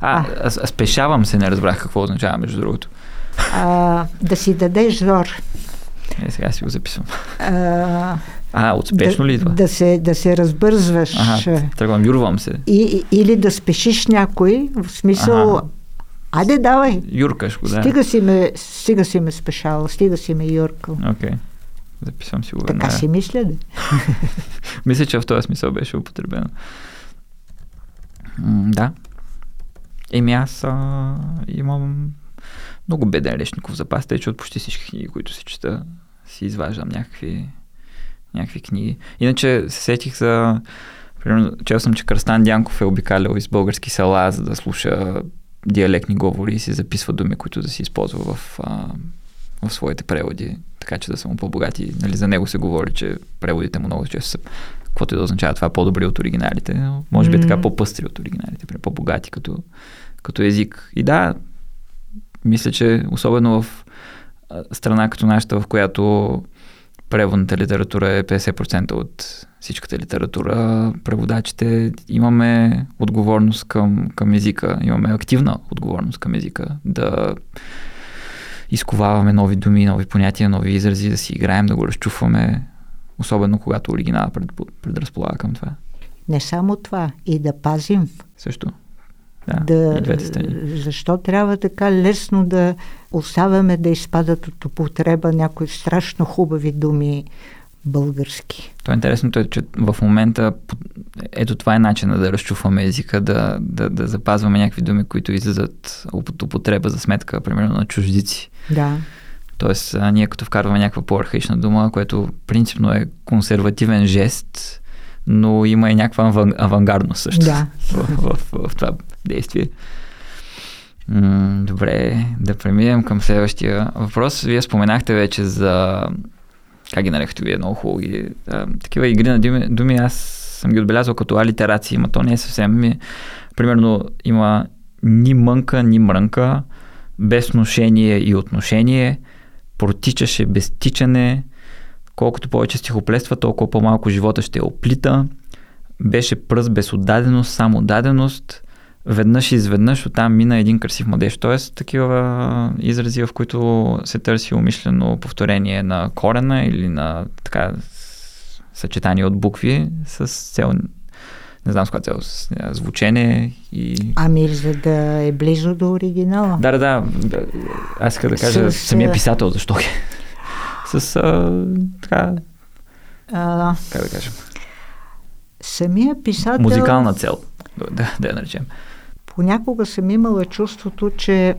А, 0.00 0.18
а. 0.18 0.24
Аз, 0.46 0.60
спешавам 0.64 1.26
се, 1.26 1.38
не 1.38 1.50
разбрах 1.50 1.82
какво 1.82 2.02
означава, 2.02 2.38
между 2.38 2.60
другото. 2.60 2.88
А, 3.52 4.06
да 4.22 4.36
си 4.36 4.54
дадеш 4.54 4.98
зор. 4.98 5.28
Е, 6.26 6.30
сега 6.30 6.52
си 6.52 6.64
го 6.64 6.70
записвам. 6.70 7.06
А, 7.38 8.16
а 8.52 8.74
успешно 8.74 9.24
да, 9.24 9.32
ли 9.32 9.38
това? 9.38 9.50
Да 9.50 9.68
се, 9.68 9.98
да 9.98 10.14
се 10.14 10.36
разбързваш. 10.36 11.16
Ага, 11.18 11.62
тръгвам, 11.76 12.04
юрвам 12.04 12.38
се. 12.38 12.52
И, 12.66 13.04
или 13.12 13.36
да 13.36 13.50
спешиш 13.50 14.06
някой, 14.06 14.68
в 14.76 14.90
смисъл, 14.90 15.58
ага. 15.58 15.66
Айде, 16.32 16.58
давай. 16.58 17.02
Юркаш 17.12 17.60
го, 17.60 17.68
да. 17.68 17.82
Стига 17.82 18.04
си 18.04 18.20
ме, 18.20 18.52
стига 18.54 19.04
си 19.04 19.20
ме 19.20 19.30
спешал, 19.30 19.88
стига 19.88 20.16
си 20.16 20.34
ме 20.34 20.44
юркал. 20.44 20.98
Окей. 21.10 21.30
Okay. 21.30 21.38
Записвам 22.06 22.44
си 22.44 22.54
го. 22.54 22.60
Така 22.60 22.90
си 22.90 23.08
мисля, 23.08 23.44
да. 23.44 23.54
мисля, 24.86 25.06
че 25.06 25.20
в 25.20 25.26
този 25.26 25.42
смисъл 25.42 25.72
беше 25.72 25.96
употребено. 25.96 26.46
М, 28.38 28.70
да. 28.70 28.92
Еми 30.12 30.32
аз 30.32 30.64
а, 30.64 31.14
имам 31.48 32.10
много 32.88 33.06
беден 33.06 33.40
лешников 33.40 33.76
запас, 33.76 34.06
тъй 34.06 34.18
че 34.18 34.30
от 34.30 34.36
почти 34.36 34.58
всички 34.58 34.90
книги, 34.90 35.08
които 35.08 35.32
си 35.32 35.44
чета, 35.44 35.84
си 36.26 36.44
изваждам 36.44 36.88
някакви, 36.88 37.48
някакви 38.34 38.60
книги. 38.60 38.98
Иначе 39.20 39.64
се 39.68 39.82
сетих 39.82 40.16
за... 40.16 40.60
Примерно, 41.24 41.56
чел 41.64 41.80
съм, 41.80 41.94
че 41.94 42.06
Кръстан 42.06 42.42
Дянков 42.42 42.80
е 42.80 42.84
обикалял 42.84 43.36
из 43.36 43.48
български 43.48 43.90
села, 43.90 44.32
за 44.32 44.42
да 44.42 44.56
слуша 44.56 45.22
диалектни 45.66 46.14
говори 46.14 46.54
и 46.54 46.58
си 46.58 46.72
записва 46.72 47.12
думи, 47.12 47.36
които 47.36 47.62
да 47.62 47.68
си 47.68 47.82
използва 47.82 48.34
в, 48.34 48.60
а, 48.62 48.86
в 49.62 49.72
своите 49.72 50.04
преводи, 50.04 50.56
така 50.80 50.98
че 50.98 51.10
да 51.10 51.16
са 51.16 51.28
му 51.28 51.36
по-богати. 51.36 51.92
Нали, 52.02 52.16
за 52.16 52.28
него 52.28 52.46
се 52.46 52.58
говори, 52.58 52.92
че 52.92 53.16
преводите 53.40 53.78
му 53.78 53.86
много 53.86 54.06
често 54.06 54.30
са 54.30 54.38
каквото 54.84 55.14
и 55.14 55.18
да 55.18 55.24
означава 55.24 55.54
това, 55.54 55.70
по-добри 55.70 56.06
от 56.06 56.18
оригиналите, 56.18 56.74
но 56.74 57.04
може 57.10 57.30
би 57.30 57.38
mm. 57.38 57.42
така 57.42 57.60
по-пъстри 57.60 58.06
от 58.06 58.18
оригиналите, 58.18 58.78
по-богати 58.78 59.30
като, 59.30 59.58
като 60.22 60.42
език. 60.42 60.90
И 60.96 61.02
да, 61.02 61.34
мисля, 62.44 62.72
че 62.72 63.04
особено 63.10 63.62
в 63.62 63.84
страна 64.72 65.10
като 65.10 65.26
нашата, 65.26 65.60
в 65.60 65.66
която 65.66 66.42
преводната 67.10 67.56
литература 67.56 68.10
е 68.10 68.22
50% 68.24 68.92
от 68.92 69.46
всичката 69.62 69.98
литература, 69.98 70.92
преводачите 71.04 71.92
имаме 72.08 72.86
отговорност 72.98 73.64
към, 73.64 74.08
към 74.14 74.32
езика, 74.32 74.78
имаме 74.82 75.12
активна 75.12 75.58
отговорност 75.70 76.18
към 76.18 76.34
езика, 76.34 76.66
да 76.84 77.34
изковаваме 78.70 79.32
нови 79.32 79.56
думи, 79.56 79.86
нови 79.86 80.06
понятия, 80.06 80.48
нови 80.48 80.72
изрази, 80.72 81.10
да 81.10 81.18
си 81.18 81.32
играем, 81.32 81.66
да 81.66 81.76
го 81.76 81.88
разчуваме, 81.88 82.62
особено 83.18 83.58
когато 83.58 83.92
оригинала 83.92 84.30
пред, 84.30 84.52
предразполага 84.82 85.38
към 85.38 85.54
това. 85.54 85.68
Не 86.28 86.40
само 86.40 86.76
това, 86.76 87.10
и 87.26 87.38
да 87.38 87.60
пазим. 87.60 88.08
Също. 88.36 88.66
Да, 89.66 89.94
и 89.98 90.00
двете 90.00 90.26
страни. 90.26 90.76
Защо 90.82 91.18
трябва 91.18 91.56
така 91.56 91.92
лесно 91.92 92.44
да 92.44 92.74
оставяме 93.12 93.76
да 93.76 93.88
изпадат 93.88 94.46
от 94.46 94.64
употреба 94.64 95.32
някои 95.32 95.68
страшно 95.68 96.24
хубави 96.24 96.72
думи 96.72 97.24
български. 97.84 98.74
То 98.84 98.92
е 98.92 98.94
интересното 98.94 99.38
е, 99.38 99.44
че 99.44 99.62
в 99.78 99.96
момента 100.02 100.52
ето 101.32 101.54
това 101.54 101.74
е 101.74 101.78
начина 101.78 102.18
да 102.18 102.32
разчуфваме 102.32 102.84
езика, 102.84 103.20
да, 103.20 103.58
да, 103.60 103.90
да 103.90 104.06
запазваме 104.06 104.58
някакви 104.58 104.82
думи, 104.82 105.04
които 105.04 105.32
излизат 105.32 106.06
от 106.12 106.42
употреба 106.42 106.88
за 106.88 106.98
сметка, 106.98 107.40
примерно 107.40 107.74
на 107.74 107.84
чуждици. 107.84 108.50
Да. 108.70 108.96
Тоест, 109.58 109.94
а, 109.94 110.10
ние 110.10 110.26
като 110.26 110.44
вкарваме 110.44 110.78
някаква 110.78 111.02
по-архаична 111.02 111.56
дума, 111.56 111.90
което 111.92 112.28
принципно 112.46 112.92
е 112.92 113.06
консервативен 113.24 114.06
жест, 114.06 114.80
но 115.26 115.64
има 115.64 115.90
и 115.90 115.94
някаква 115.94 116.24
аван, 116.24 116.52
авангардност 116.58 117.22
също 117.22 117.44
да. 117.44 117.66
в, 117.80 118.06
в, 118.06 118.38
в, 118.52 118.68
в 118.68 118.76
това 118.76 118.92
действие. 119.28 119.68
М- 121.08 121.64
добре, 121.64 122.26
да 122.40 122.54
преминем 122.54 123.02
към 123.02 123.20
следващия 123.20 123.90
въпрос. 123.94 124.42
Вие 124.42 124.62
споменахте 124.62 125.14
вече 125.14 125.44
за 125.44 126.02
как 126.92 127.04
ги 127.04 127.10
нарекате 127.10 127.44
вие, 127.44 127.56
много 127.56 127.74
хубави. 127.74 128.28
такива 128.82 129.08
игри 129.08 129.28
на 129.28 129.38
думи, 129.38 129.66
думи, 129.68 129.96
аз 129.96 130.12
съм 130.60 130.70
ги 130.70 130.80
отбелязал 130.80 131.14
като 131.14 131.36
алитерации, 131.36 131.98
но 131.98 132.08
то 132.08 132.22
не 132.22 132.32
е 132.32 132.36
съвсем. 132.36 132.80
Ми, 132.80 132.98
примерно 133.56 134.04
има 134.24 134.66
ни 135.02 135.34
мънка, 135.34 135.82
ни 135.82 135.98
мрънка, 135.98 136.62
без 137.18 137.54
ношение 137.54 138.18
и 138.28 138.34
отношение, 138.34 139.20
протичаше 139.78 140.46
без 140.46 140.70
тичане, 140.70 141.44
колкото 142.16 142.48
повече 142.48 142.78
стихоплества, 142.78 143.36
толкова 143.36 143.70
по-малко 143.70 144.10
живота 144.10 144.42
ще 144.42 144.62
оплита, 144.62 145.26
беше 146.00 146.48
пръст 146.48 146.72
без 146.72 146.92
отдаденост, 146.92 147.52
само 147.52 147.82
даденост, 147.82 148.62
веднъж 149.06 149.52
и 149.52 149.54
изведнъж 149.54 150.06
оттам 150.06 150.36
мина 150.36 150.58
един 150.58 150.78
красив 150.78 151.06
младеж. 151.06 151.38
Тоест 151.38 151.74
такива 151.74 152.72
изрази, 152.78 153.22
в 153.22 153.32
които 153.34 154.00
се 154.04 154.18
търси 154.18 154.54
умишлено 154.54 155.18
повторение 155.20 155.82
на 155.82 156.10
корена 156.14 156.64
или 156.64 156.88
на 156.88 157.26
така 157.44 157.72
съчетание 158.74 159.24
от 159.24 159.40
букви 159.40 159.88
с 160.06 160.26
цел 160.26 160.72
не 161.66 161.72
знам 161.72 161.86
с 161.86 161.90
каква 161.90 162.00
цел, 162.00 162.20
с 162.20 162.48
звучене 162.70 163.52
и... 163.72 164.12
Ами, 164.16 164.48
за 164.48 164.74
да 164.74 165.22
е 165.22 165.32
близо 165.32 165.74
до 165.74 165.92
оригинала. 165.92 166.58
Да, 166.60 166.78
да, 166.78 166.78
да. 166.78 167.46
Аз 168.00 168.14
иска 168.14 168.28
да 168.28 168.36
кажа 168.36 168.72
с, 168.72 168.76
самия 168.76 169.12
писател, 169.12 169.50
защо 169.50 169.74
е. 169.74 169.82
С 170.98 171.16
а, 171.16 171.64
така... 172.02 172.34
А, 173.32 173.74
как 173.92 174.02
да 174.02 174.08
кажем? 174.08 174.32
Самия 175.60 176.22
писател... 176.24 176.62
Музикална 176.62 177.14
цел, 177.14 177.38
да, 177.90 178.16
да 178.20 178.28
я 178.28 178.34
наречем 178.34 178.66
понякога 179.34 179.86
съм 179.86 180.10
имала 180.10 180.44
чувството, 180.44 181.10
че 181.10 181.54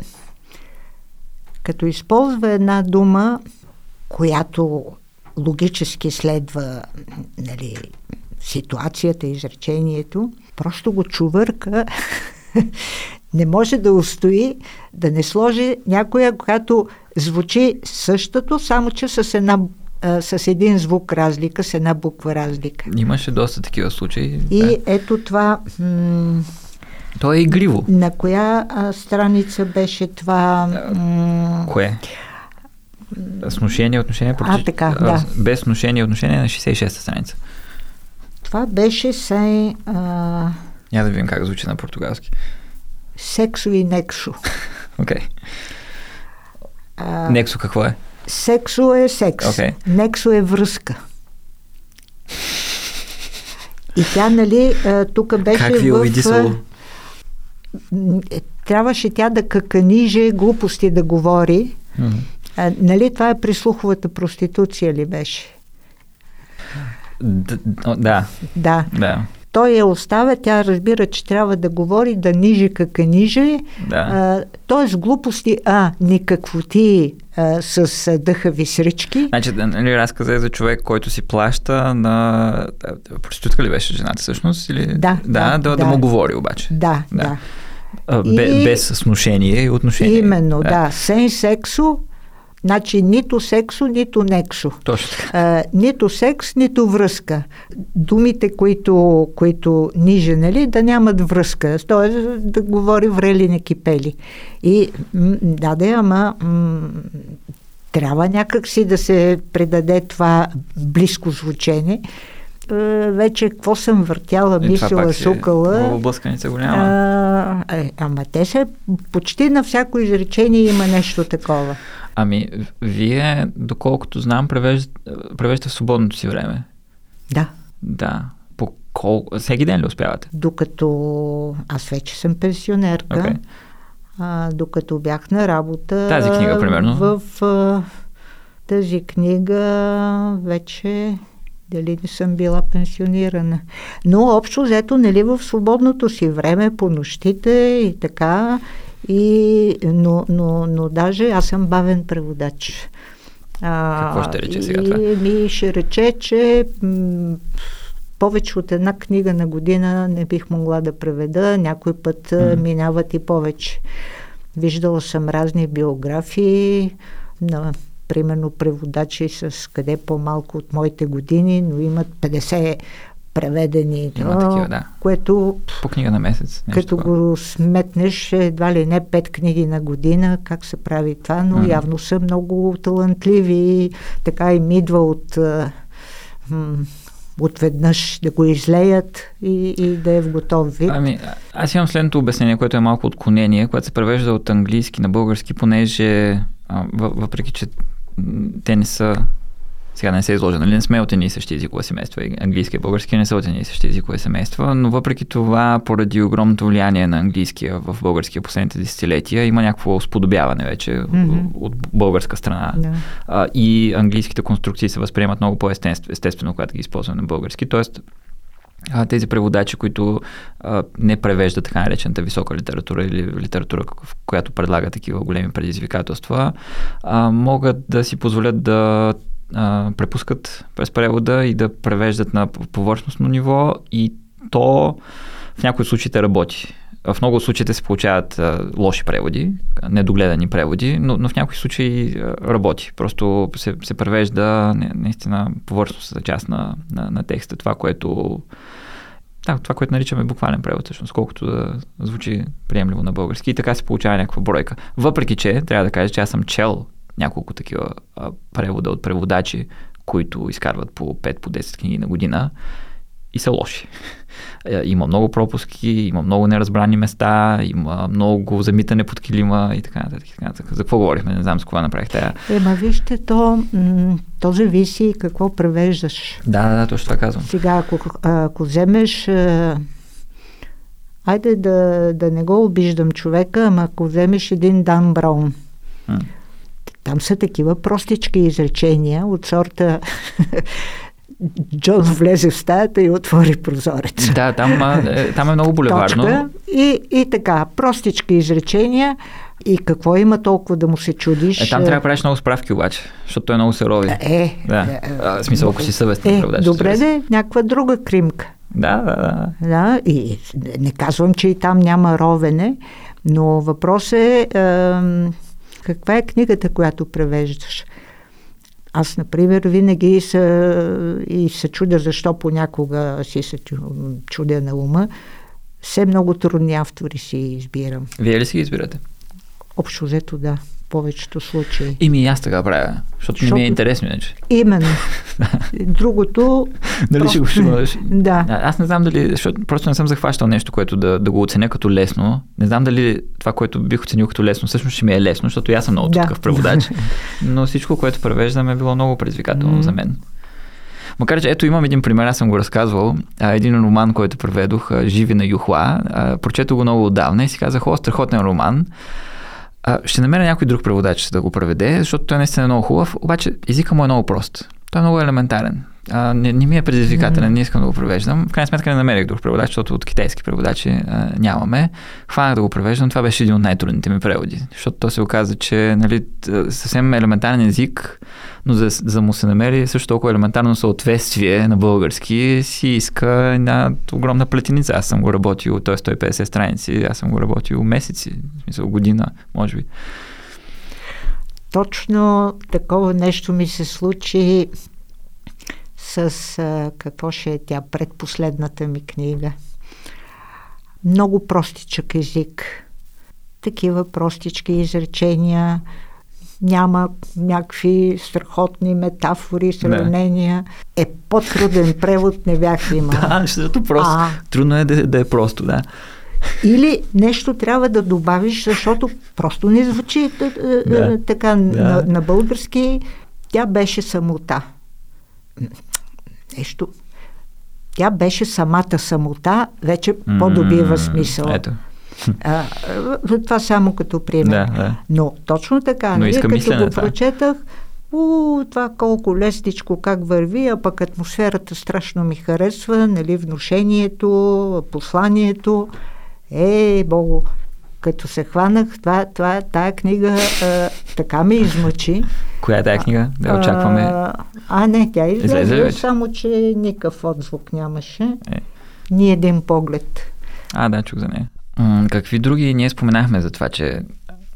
като 1.63 1.85
използва 1.85 2.49
една 2.49 2.81
дума, 2.81 3.39
която 4.09 4.85
логически 5.37 6.11
следва 6.11 6.81
нали, 7.37 7.77
ситуацията, 8.39 9.27
изречението, 9.27 10.31
просто 10.55 10.91
го 10.91 11.03
чувърка, 11.03 11.85
не 13.33 13.45
може 13.45 13.77
да 13.77 13.93
устои 13.93 14.55
да 14.93 15.11
не 15.11 15.23
сложи 15.23 15.75
някоя, 15.87 16.37
която 16.37 16.87
звучи 17.17 17.79
същото, 17.85 18.59
само 18.59 18.91
че 18.91 19.07
с 19.07 19.33
една 19.33 19.59
с 20.21 20.47
един 20.47 20.77
звук 20.77 21.13
разлика, 21.13 21.63
с 21.63 21.73
една 21.73 21.93
буква 21.93 22.35
разлика. 22.35 22.89
Имаше 22.97 23.31
доста 23.31 23.61
такива 23.61 23.91
случаи. 23.91 24.39
И 24.51 24.59
да. 24.59 24.77
ето 24.85 25.23
това 25.23 25.59
м- 25.79 26.43
то 27.19 27.33
е 27.33 27.39
игриво. 27.39 27.85
На 27.87 28.11
коя 28.11 28.65
а, 28.69 28.93
страница 28.93 29.65
беше 29.65 30.07
това? 30.07 30.67
М- 30.95 31.65
Кое? 31.69 31.97
Сношение, 33.49 33.99
отношение, 33.99 34.33
против... 34.33 34.61
А, 34.61 34.63
така, 34.63 34.89
да. 34.89 35.25
Без 35.37 35.59
сношение, 35.59 36.03
отношение 36.03 36.39
на 36.39 36.45
66-та 36.45 37.01
страница. 37.01 37.35
Това 38.43 38.65
беше 38.65 39.13
се... 39.13 39.75
А... 39.85 39.93
Няма 40.91 41.05
да 41.05 41.09
видим 41.09 41.27
как 41.27 41.45
звучи 41.45 41.67
на 41.67 41.75
португалски. 41.75 42.31
Сексо 43.17 43.69
и 43.69 43.83
нексо. 43.83 44.33
Окей. 44.97 45.17
Okay. 45.17 45.27
Нексо 47.29 47.59
какво 47.59 47.85
е? 47.85 47.95
Сексо 48.27 48.95
е 48.95 49.09
секс. 49.09 49.45
Okay. 49.45 49.73
Нексо 49.87 50.31
е 50.31 50.41
връзка. 50.41 50.95
И 53.95 54.03
тя, 54.13 54.29
нали, 54.29 54.75
тук 55.13 55.37
беше 55.37 55.57
как 55.57 55.81
ви 55.81 55.91
в... 55.91 56.03
Как 56.03 56.25
е, 56.25 56.51
трябваше 58.65 59.09
тя 59.09 59.29
да 59.29 59.47
каканиже 59.47 60.31
глупости 60.31 60.91
да 60.91 61.03
говори. 61.03 61.75
Mm-hmm. 61.99 62.11
А, 62.57 62.71
нали 62.81 63.13
това 63.13 63.29
е 63.29 63.39
прислуховата 63.39 64.09
проституция 64.09 64.93
ли 64.93 65.05
беше? 65.05 65.55
Д- 67.21 67.57
да. 67.97 68.25
Да. 68.55 68.85
да. 68.99 69.21
Той 69.51 69.69
я 69.69 69.85
оставя, 69.85 70.35
тя 70.35 70.65
разбира, 70.65 71.05
че 71.05 71.25
трябва 71.25 71.55
да 71.55 71.69
говори, 71.69 72.15
да 72.15 72.31
ниже 72.31 72.69
каканиже. 72.69 73.59
Да. 73.89 74.43
Тоест 74.67 74.97
глупости, 74.97 75.57
а, 75.65 75.91
никакво 76.01 76.61
ти 76.61 77.13
а, 77.35 77.61
с 77.61 78.17
дъхави 78.17 78.65
срички. 78.65 79.25
Значи, 79.27 79.51
нали, 79.51 79.97
разказа 79.97 80.33
е 80.33 80.39
за 80.39 80.49
човек, 80.49 80.81
който 80.83 81.09
си 81.09 81.21
плаща 81.21 81.95
на... 81.95 82.67
Проститутка 83.21 83.63
ли 83.63 83.69
беше 83.69 83.93
жената 83.93 84.21
всъщност? 84.21 84.69
Или... 84.69 84.85
Да, 84.85 84.93
да, 84.95 85.17
да, 85.25 85.57
да, 85.57 85.69
да, 85.69 85.75
да 85.75 85.85
му 85.85 85.97
говори 85.97 86.35
обаче. 86.35 86.67
Да, 86.71 87.03
да. 87.11 87.23
да. 87.23 87.37
Бе, 88.25 88.61
и... 88.61 88.63
Без 88.63 88.87
сношение 88.87 89.63
и 89.63 89.69
отношение. 89.69 90.17
Именно, 90.17 90.61
да. 90.61 90.69
да. 90.69 90.91
Сен 90.91 91.29
сексо, 91.29 91.97
значи 92.63 93.01
нито 93.01 93.39
сексо, 93.39 93.87
нито 93.87 94.23
нексо. 94.23 94.71
Точно 94.83 95.17
така. 95.17 95.37
А, 95.37 95.63
нито 95.73 96.09
секс, 96.09 96.55
нито 96.55 96.87
връзка. 96.87 97.43
Думите, 97.95 98.55
които, 98.55 99.27
които 99.35 99.91
ниже, 99.95 100.35
нали, 100.35 100.67
да 100.67 100.83
нямат 100.83 101.29
връзка. 101.29 101.77
Тоест 101.87 102.51
да 102.51 102.61
говори 102.61 103.07
врели 103.07 103.49
не 103.49 103.59
кипели. 103.59 104.13
И 104.63 104.91
да, 105.41 105.75
да, 105.75 105.89
ама 105.89 106.35
м- 106.41 106.89
трябва 107.91 108.29
някакси 108.29 108.85
да 108.85 108.97
се 108.97 109.39
предаде 109.53 110.01
това 110.01 110.47
близко 110.77 111.31
звучение. 111.31 112.01
Е, 112.71 113.11
вече 113.11 113.49
какво 113.49 113.75
съм 113.75 114.03
въртяла, 114.03 114.59
и 114.63 114.67
мислила, 114.67 115.13
сукала. 115.13 115.99
Блъсканица 115.99 116.49
голяма. 116.49 116.75
А, 117.67 117.77
е, 117.77 117.91
ама 117.97 118.25
те 118.31 118.45
се 118.45 118.65
почти 119.11 119.49
на 119.49 119.63
всяко 119.63 119.99
изречение 119.99 120.61
има 120.61 120.87
нещо 120.87 121.23
такова. 121.23 121.75
Ами, 122.15 122.47
вие, 122.81 123.47
доколкото 123.55 124.19
знам, 124.19 124.47
превеждате, 124.47 125.01
превеждате 125.37 125.69
в 125.69 125.73
свободното 125.73 126.15
си 126.15 126.27
време. 126.27 126.63
Да. 127.33 127.49
Да. 127.83 128.25
По 128.57 128.73
колко... 128.93 129.39
Всеки 129.39 129.65
ден 129.65 129.81
ли 129.81 129.85
успявате? 129.85 130.29
Докато 130.33 131.55
аз 131.67 131.89
вече 131.89 132.19
съм 132.19 132.35
пенсионерка, 132.35 133.17
okay. 133.17 133.37
а, 134.19 134.49
докато 134.53 134.99
бях 134.99 135.31
на 135.31 135.47
работа. 135.47 136.09
Тази 136.09 136.29
книга, 136.29 136.59
примерно. 136.59 136.95
В 136.95 137.41
а, 137.41 137.83
тази 138.67 139.03
книга 139.03 140.39
вече 140.43 141.17
дали 141.73 141.97
не 142.03 142.09
съм 142.09 142.35
била 142.35 142.61
пенсионирана. 142.61 143.59
Но 144.05 144.21
общо 144.27 144.63
взето, 144.63 144.97
нали, 144.97 145.23
в 145.23 145.43
свободното 145.43 146.09
си 146.09 146.29
време, 146.29 146.75
по 146.77 146.89
нощите 146.89 147.81
и 147.85 147.99
така, 147.99 148.59
и, 149.07 149.77
но, 149.83 150.25
но, 150.29 150.67
но 150.67 150.89
даже 150.89 151.29
аз 151.29 151.45
съм 151.45 151.67
бавен 151.67 152.03
преводач. 152.03 152.89
А, 153.61 154.13
Какво 154.13 154.29
ще 154.29 154.41
рече 154.41 154.61
сега 154.61 154.83
това? 154.83 154.97
И 155.03 155.15
ми 155.15 155.49
ще 155.49 155.73
рече, 155.73 156.13
че 156.19 156.65
м- 156.81 157.35
повече 158.19 158.59
от 158.59 158.71
една 158.71 158.93
книга 158.93 159.33
на 159.33 159.47
година 159.47 160.07
не 160.07 160.25
бих 160.25 160.49
могла 160.49 160.81
да 160.81 160.99
преведа, 160.99 161.57
някой 161.57 161.93
път 161.93 162.29
mm. 162.29 162.55
минават 162.55 163.13
и 163.13 163.19
повече. 163.19 163.81
Виждала 164.57 165.01
съм 165.01 165.29
разни 165.29 165.67
биографии 165.67 166.95
на 167.41 167.73
примерно 168.13 168.49
преводачи 168.49 169.29
с 169.29 169.69
къде 169.73 169.97
по-малко 169.97 170.57
от 170.57 170.73
моите 170.73 171.05
години, 171.05 171.61
но 171.61 171.79
имат 171.79 172.07
50 172.21 172.79
преведени. 173.33 174.11
Има 174.15 174.39
такива, 174.39 174.67
да. 174.69 174.83
Което... 174.99 175.59
По 175.81 175.89
книга 175.89 176.11
на 176.11 176.19
месец. 176.19 176.63
Като 176.73 176.97
такова. 176.97 177.29
го 177.29 177.37
сметнеш, 177.37 178.33
едва 178.33 178.73
ли 178.73 178.85
не 178.85 179.09
пет 179.09 179.29
книги 179.29 179.65
на 179.65 179.81
година, 179.81 180.37
как 180.43 180.65
се 180.65 180.77
прави 180.77 181.15
това, 181.23 181.43
но 181.43 181.57
mm-hmm. 181.57 181.69
явно 181.69 181.97
са 181.97 182.19
много 182.19 182.75
талантливи. 182.83 183.89
Така 184.23 184.53
им 184.53 184.71
идва 184.71 184.99
от... 184.99 185.37
отведнъж 187.41 188.19
да 188.23 188.31
го 188.31 188.45
излеят 188.45 189.21
и, 189.41 189.69
и 189.69 189.97
да 189.97 190.11
е 190.11 190.21
в 190.21 190.31
готов 190.31 190.77
вид. 190.77 190.89
Ами, 190.93 191.19
аз 191.53 191.75
имам 191.75 191.87
следното 191.87 192.19
обяснение, 192.19 192.57
което 192.57 192.77
е 192.77 192.79
малко 192.79 193.07
отклонение, 193.07 193.67
което 193.67 193.85
се 193.85 193.91
превежда 193.91 194.33
от 194.33 194.49
английски 194.49 195.01
на 195.01 195.09
български, 195.09 195.53
понеже 195.53 196.39
въпреки, 196.93 197.51
че 197.51 197.65
те 198.63 198.75
не 198.75 198.85
са 198.85 199.15
сега 199.95 200.11
не 200.11 200.23
се 200.23 200.33
изложа, 200.33 200.59
нали 200.59 200.71
не 200.71 200.81
сме 200.81 201.01
от 201.01 201.11
едни 201.11 201.25
и 201.25 201.29
същи 201.29 201.55
езикови 201.55 201.83
семейства. 201.83 202.23
Английския 202.41 202.77
и 202.77 202.81
българския 202.81 203.19
не 203.19 203.25
са 203.25 203.35
от 203.35 203.45
едни 203.45 203.59
и 203.59 203.63
същи 203.63 203.87
езикови 203.87 204.19
семейства, 204.19 204.75
но 204.75 204.89
въпреки 204.89 205.25
това, 205.25 205.79
поради 205.85 206.21
огромното 206.21 206.67
влияние 206.67 207.07
на 207.07 207.19
английския 207.19 207.79
в 207.79 207.97
българския 208.01 208.41
последните 208.41 208.79
десетилетия, 208.79 209.45
има 209.45 209.61
някакво 209.61 209.99
сподобяване 209.99 210.65
вече 210.65 210.91
mm-hmm. 210.91 211.45
от 211.53 211.75
българска 211.93 212.37
страна. 212.37 212.73
Yeah. 212.77 212.93
А, 213.27 213.47
и 213.53 213.93
английските 213.93 214.41
конструкции 214.41 214.89
се 214.89 214.99
възприемат 214.99 215.41
много 215.41 215.59
по-естествено, 215.59 216.53
когато 216.53 216.73
ги 216.73 216.79
използваме 216.79 217.21
на 217.21 217.27
български. 217.27 217.65
Тоест, 217.65 218.01
а, 218.91 219.05
тези 219.05 219.27
преводачи, 219.27 219.75
които 219.75 220.21
а, 220.59 220.83
не 220.97 221.15
превеждат 221.15 221.65
така 221.65 221.83
наречената 221.83 222.21
висока 222.21 222.55
литература 222.55 223.03
или 223.03 223.31
литература, 223.39 223.83
в 224.03 224.15
която 224.25 224.51
предлага 224.51 224.89
такива 224.89 225.19
големи 225.19 225.49
предизвикателства, 225.49 226.53
а, 227.03 227.31
могат 227.31 227.77
да 227.89 228.03
си 228.03 228.15
позволят 228.15 228.63
да 228.63 229.13
а, 229.53 229.91
препускат 229.97 230.65
през 230.75 230.91
превода 230.91 231.45
и 231.45 231.53
да 231.53 231.81
превеждат 231.81 232.33
на 232.33 232.47
повърхностно 232.47 233.27
ниво 233.27 233.73
и 233.91 234.13
то 234.51 234.97
в 235.55 235.63
някои 235.63 235.85
случаите 235.85 236.23
работи. 236.23 236.75
В 237.07 237.17
много 237.21 237.39
случаите 237.39 237.73
се 237.73 237.83
получават 237.83 238.39
а, 238.39 238.69
лоши 238.77 239.03
преводи, 239.03 239.51
недогледани 239.89 240.47
преводи, 240.47 240.99
но, 240.99 241.17
но 241.17 241.29
в 241.29 241.35
някои 241.35 241.55
случаи 241.55 242.15
работи. 242.41 242.91
Просто 242.95 243.49
се, 243.55 243.75
се 243.83 243.93
превежда 243.93 244.73
наистина 244.95 245.51
повърхностната 245.65 246.23
част 246.25 246.49
на, 246.49 246.75
на, 246.91 247.11
на 247.11 247.23
текста, 247.23 247.55
това, 247.55 247.75
което 247.75 248.39
да, 249.45 249.57
това, 249.57 249.75
което 249.75 249.93
наричаме 249.93 250.23
буквален 250.23 250.61
превод, 250.61 250.85
всъщност, 250.85 251.13
колкото 251.13 251.45
да 251.45 251.79
звучи 251.99 252.45
приемливо 252.67 253.03
на 253.03 253.11
български. 253.11 253.51
И 253.51 253.53
така 253.53 253.75
се 253.75 253.83
получава 253.83 254.17
някаква 254.17 254.41
бройка. 254.41 254.75
Въпреки, 254.97 255.35
че 255.35 255.61
трябва 255.61 255.85
да 255.85 255.91
кажа, 255.91 256.13
че 256.13 256.21
аз 256.21 256.29
съм 256.29 256.43
чел 256.43 256.85
няколко 257.17 257.53
такива 257.53 257.89
а, 258.15 258.31
превода 258.53 258.89
от 258.89 259.01
преводачи, 259.01 259.67
които 260.05 260.49
изкарват 260.49 260.91
по 260.95 261.13
5 261.13 261.39
по 261.39 261.49
10 261.49 261.79
книги 261.79 261.97
на 261.97 262.07
година 262.07 262.49
и 263.33 263.39
са 263.39 263.51
лоши. 263.51 263.87
Е, 264.65 264.81
има 264.85 265.07
много 265.07 265.31
пропуски, 265.31 265.89
има 265.89 266.21
много 266.21 266.47
неразбрани 266.47 266.97
места, 266.97 267.59
има 267.63 268.07
много 268.09 268.61
замитане 268.61 269.03
под 269.03 269.19
килима 269.19 269.71
и 269.75 269.81
така 269.81 269.99
нататък. 269.99 270.27
Така 270.29 270.45
нататък. 270.45 270.73
За 270.73 270.83
какво 270.83 270.97
говорихме? 270.97 271.33
Не 271.33 271.43
знам 271.43 271.59
с 271.59 271.65
кога 271.65 271.81
направих 271.81 272.09
тая. 272.09 272.33
Ема 272.49 272.75
вижте, 272.75 273.17
то, 273.17 273.63
то 274.39 274.51
зависи 274.51 275.13
какво 275.19 275.55
превеждаш. 275.55 276.39
Да, 276.47 276.69
да, 276.69 276.75
да, 276.75 276.87
точно 276.87 277.05
това 277.05 277.17
казвам. 277.17 277.43
Сега, 277.43 277.77
ако, 277.77 277.99
ако 278.21 278.63
вземеш 278.63 279.29
Айде 281.25 281.55
да, 281.55 282.11
да 282.13 282.31
не 282.31 282.43
го 282.43 282.65
обиждам 282.65 283.11
човека, 283.11 283.65
ама 283.65 283.83
ако 283.83 284.05
вземеш 284.05 284.51
един 284.51 284.83
Дан 284.83 285.13
Браун, 285.13 285.53
там 287.03 287.21
са 287.21 287.35
такива 287.35 287.81
простички 287.81 288.39
изречения 288.39 289.25
от 289.25 289.45
сорта 289.45 289.99
Джон 291.77 292.01
влезе 292.01 292.49
в 292.49 292.57
стаята 292.57 293.01
и 293.01 293.09
отвори 293.09 293.55
прозорец. 293.55 294.33
Да, 294.33 294.53
там, 294.53 294.71
е, 295.07 295.31
там 295.31 295.49
е 295.49 295.53
много 295.53 295.73
булеварно. 295.73 296.23
Точка. 296.23 296.49
И, 296.73 296.99
и 297.11 297.29
така, 297.29 297.65
простички 297.75 298.33
изречения. 298.33 299.17
И 299.65 299.77
какво 299.77 300.15
има 300.15 300.41
толкова 300.41 300.75
да 300.75 300.87
му 300.87 300.97
се 300.97 301.13
чудиш? 301.13 301.61
Е, 301.61 301.69
там 301.69 301.83
трябва 301.83 301.99
да 301.99 302.01
правиш 302.01 302.23
много 302.23 302.37
справки 302.37 302.73
обаче, 302.73 302.99
защото 303.25 303.45
той 303.45 303.53
е 303.53 303.57
много 303.57 303.73
се 303.73 303.85
рови. 303.85 304.09
Е, 304.21 304.57
да. 304.67 304.81
е, 304.81 304.99
а, 305.23 305.43
смисъл, 305.43 305.69
ако 305.69 305.81
си 305.81 305.91
съвестен. 305.91 306.35
Е, 306.35 306.39
преводач, 306.39 306.65
добре 306.65 306.97
да, 306.97 307.21
някаква 307.29 307.61
друга 307.61 308.03
кримка. 308.03 308.51
Да, 308.75 308.97
да, 308.97 309.15
да. 309.15 309.47
Да, 309.69 310.01
и 310.05 310.39
не 310.79 310.91
казвам, 310.91 311.33
че 311.33 311.47
и 311.47 311.59
там 311.59 311.79
няма 311.79 312.19
ровене, 312.19 312.77
но 313.25 313.61
въпрос 313.61 314.13
е, 314.13 314.47
е 314.53 314.91
каква 315.83 316.17
е 316.17 316.21
книгата, 316.21 316.69
която 316.69 317.05
превеждаш. 317.05 317.85
Аз, 318.93 319.17
например, 319.17 319.61
винаги 319.65 320.21
се, 320.21 320.39
и 321.27 321.49
се 321.49 321.67
чудя 321.67 321.99
защо 321.99 322.39
понякога 322.39 323.19
си 323.23 323.43
се 323.43 323.57
чудя 324.29 324.61
на 324.61 324.75
ума. 324.75 325.07
Все 325.81 326.05
много 326.05 326.33
трудни 326.33 326.73
автори 326.73 327.17
си 327.17 327.37
избирам. 327.37 328.07
Вие 328.19 328.39
ли 328.39 328.45
си 328.45 328.57
ги 328.57 328.61
избирате? 328.61 328.99
Общо 329.77 330.05
взето, 330.05 330.37
да 330.37 330.57
повечето 330.93 331.39
случаи. 331.39 331.97
И 331.99 332.09
ми 332.09 332.27
аз 332.27 332.41
така 332.41 332.63
правя, 332.63 333.01
защото, 333.19 333.39
защото... 333.39 333.55
не 333.55 333.59
ми 333.59 333.63
е 333.63 333.67
интересно 333.67 334.07
иначе. 334.07 334.35
Именно. 334.49 334.87
Другото... 335.79 336.67
Дали 337.11 337.29
ще 337.29 337.39
го 337.39 337.45
шумаш? 337.45 337.97
Да. 338.01 338.45
Аз 338.49 338.79
не 338.79 338.85
знам 338.85 339.03
дали, 339.03 339.29
защото 339.29 339.61
просто 339.67 339.89
не 339.89 339.95
съм 339.95 340.07
захващал 340.07 340.47
нещо, 340.47 340.71
което 340.71 340.97
да, 340.97 341.19
да 341.19 341.31
го 341.31 341.41
оценя 341.41 341.69
като 341.69 341.91
лесно. 341.91 342.41
Не 342.59 342.67
знам 342.67 342.83
дали 342.83 343.19
това, 343.39 343.53
което 343.53 343.83
бих 343.83 344.01
оценил 344.01 344.27
като 344.27 344.43
лесно, 344.43 344.67
всъщност 344.67 344.95
ще 344.95 345.05
ми 345.05 345.13
е 345.13 345.21
лесно, 345.21 345.49
защото 345.49 345.71
аз 345.71 345.85
съм 345.85 345.93
много 345.93 346.09
да. 346.09 346.21
такъв 346.21 346.39
преводач. 346.39 346.89
Но 347.41 347.65
всичко, 347.65 347.97
което 347.97 348.21
превеждам 348.21 348.69
е 348.69 348.75
било 348.75 348.95
много 348.95 349.17
предизвикателно 349.17 349.77
mm. 349.77 349.81
за 349.81 349.91
мен. 349.91 350.15
Макар 351.19 351.41
че 351.41 351.49
ето 351.49 351.65
имам 351.65 351.85
един 351.85 352.01
пример, 352.01 352.25
аз 352.25 352.37
съм 352.37 352.49
го 352.49 352.57
разказвал. 352.57 353.15
Един 353.41 353.75
роман, 353.75 354.13
който 354.13 354.37
преведох, 354.37 354.91
Живи 355.05 355.33
на 355.33 355.45
Юхла. 355.45 355.99
Прочето 356.41 356.75
го 356.75 356.81
много 356.81 357.05
отдавна 357.05 357.43
и 357.43 357.49
си 357.49 357.59
казах, 357.59 357.87
о, 357.87 357.97
страхотен 357.97 358.39
роман. 358.39 358.85
Ще 360.05 360.21
намеря 360.21 360.43
някой 360.43 360.67
друг 360.67 360.83
преводач 360.83 361.29
да 361.29 361.41
го 361.41 361.51
преведе, 361.51 361.99
защото 361.99 362.25
той 362.25 362.37
наистина 362.37 362.63
е 362.63 362.67
много 362.67 362.81
хубав, 362.81 363.15
обаче 363.21 363.55
езика 363.67 363.95
му 363.95 364.03
е 364.03 364.07
много 364.07 364.25
прост. 364.25 364.69
Той 364.91 364.99
е 364.99 365.03
много 365.03 365.21
елементарен. 365.21 365.83
А, 366.11 366.33
не, 366.33 366.53
не 366.53 366.65
ми 366.65 366.77
е 366.77 366.81
предизвикателен, 366.81 367.49
mm-hmm. 367.49 367.53
не 367.53 367.61
искам 367.61 367.81
да 367.81 367.87
го 367.87 367.93
превеждам. 367.93 368.45
В 368.49 368.51
крайна 368.51 368.67
сметка 368.67 368.89
не 368.89 368.95
намерих 368.95 369.25
друг 369.25 369.41
преводач, 369.41 369.67
защото 369.67 369.93
от 369.93 370.05
китайски 370.05 370.43
преводачи 370.43 370.89
а, 370.89 371.29
нямаме. 371.39 371.89
Хванах 372.31 372.55
да 372.55 372.61
го 372.61 372.69
превеждам, 372.69 373.09
това 373.09 373.21
беше 373.21 373.43
един 373.43 373.55
от 373.55 373.61
най-трудните 373.61 374.09
ми 374.09 374.19
преводи, 374.19 374.61
защото 374.71 374.97
то 374.97 375.09
се 375.09 375.21
оказа, 375.21 375.55
че 375.55 375.95
нали, 375.97 376.25
съвсем 376.69 377.13
елементарен 377.13 377.61
език, 377.61 378.19
но 378.65 378.73
за, 378.73 378.89
за 378.89 379.21
му 379.21 379.33
се 379.33 379.47
намери 379.47 379.87
също 379.87 380.07
толкова 380.07 380.31
елементарно 380.31 380.75
съответствие 380.75 381.67
на 381.67 381.77
български, 381.77 382.59
си 382.63 382.87
иска 382.87 383.29
една 383.55 383.91
огромна 384.13 384.45
плетеница. 384.45 384.93
Аз 384.95 385.05
съм 385.05 385.21
го 385.21 385.33
работил, 385.33 385.79
т.е. 385.79 385.97
150 385.97 386.43
страници, 386.43 387.05
аз 387.09 387.17
съм 387.17 387.29
го 387.29 387.41
работил 387.41 387.83
месеци, 387.83 388.29
в 388.29 388.63
смисъл 388.63 388.87
година, 388.87 389.25
може 389.55 389.77
би. 389.77 389.85
Точно 391.71 392.53
такова 392.71 393.13
нещо 393.13 393.53
ми 393.53 393.67
се 393.67 393.85
случи 393.85 394.67
с 396.13 396.59
а, 396.59 396.91
какво 396.97 397.31
ще 397.31 397.51
е 397.51 397.59
тя, 397.65 397.81
предпоследната 397.91 398.87
ми 398.87 399.05
книга. 399.05 399.51
Много 401.05 401.47
простичък 401.47 402.15
език. 402.15 402.63
Такива 403.61 404.11
простички 404.11 404.73
изречения, 404.73 405.81
няма 406.61 407.09
някакви 407.37 408.19
страхотни 408.23 408.95
метафори, 408.95 409.73
сравнения. 409.73 410.65
Не. 410.97 411.03
Е, 411.03 411.05
по-труден 411.29 411.93
превод 412.01 412.45
не 412.47 412.59
бях 412.59 412.91
имал. 412.91 413.21
да, 413.29 413.39
защото 413.41 413.83
просто. 413.83 414.13
А, 414.17 414.29
Трудно 414.49 414.75
е 414.75 414.85
да, 414.85 415.07
да 415.07 415.19
е 415.19 415.29
просто, 415.29 415.65
да. 415.65 415.81
Или 416.63 417.03
нещо 417.13 417.53
трябва 417.53 417.89
да 417.89 418.01
добавиш, 418.01 418.63
защото 418.65 419.09
просто 419.35 419.69
не 419.69 419.85
звучи 419.91 420.31
да, 420.87 421.19
така 421.25 421.49
да. 421.49 421.55
На, 421.55 422.03
на 422.07 422.21
български. 422.21 423.01
Тя 423.51 423.65
беше 423.65 424.01
самота 424.01 424.61
нещо. 426.57 426.87
Тя 427.95 428.11
беше 428.11 428.45
самата 428.45 428.99
самота, 428.99 429.67
вече 429.83 430.13
mm-hmm. 430.13 430.39
по-добива 430.39 430.97
смисъл. 430.97 431.45
Ето. 431.49 431.71
А, 432.43 432.63
това 433.45 433.59
само 433.59 433.95
като 433.95 434.25
пример. 434.25 434.65
Да, 434.67 434.73
да. 434.73 434.95
Но 435.09 435.33
точно 435.45 435.81
така, 435.81 436.11
Но 436.11 436.17
нали, 436.17 436.41
като 436.41 436.55
го 436.55 436.89
това. 436.89 437.01
прочетах, 437.01 437.57
у, 438.11 438.63
това 438.69 438.89
колко 438.97 439.37
лесничко 439.37 440.01
как 440.01 440.27
върви, 440.27 440.67
а 440.67 440.81
пък 440.81 441.01
атмосферата 441.01 441.75
страшно 441.75 442.23
ми 442.23 442.35
харесва, 442.35 443.07
нали, 443.07 443.37
внушението, 443.37 444.83
посланието. 444.91 445.87
Е, 446.51 447.03
Богу, 447.03 447.41
като 448.03 448.27
се 448.27 448.43
хванах, 448.43 448.87
това, 449.01 449.25
това, 449.33 449.61
тая 449.61 449.95
книга 449.95 450.37
а, 450.63 450.89
така 451.15 451.43
ме 451.43 451.55
измъчи. 451.55 452.23
Коя 452.61 452.77
е 452.77 452.83
тая 452.83 452.99
книга? 452.99 453.31
Да 453.39 453.59
очакваме. 453.59 454.01
А, 454.01 454.33
а 454.69 454.87
не, 454.87 455.11
тя 455.11 455.27
излезе, 455.27 455.61
излезе 455.61 455.91
само 455.91 456.31
че 456.31 456.73
никакъв 456.77 457.23
отзвук 457.23 457.73
нямаше. 457.73 458.37
Е. 458.51 458.57
Ни 459.11 459.31
един 459.31 459.61
поглед. 459.61 460.19
А, 460.73 460.89
да, 460.89 461.03
чух 461.03 461.19
за 461.19 461.27
нея. 461.27 461.49
М- 461.79 462.07
какви 462.11 462.39
други 462.39 462.73
ние 462.73 462.89
споменахме 462.89 463.41
за 463.41 463.51
това, 463.51 463.69
че 463.69 464.01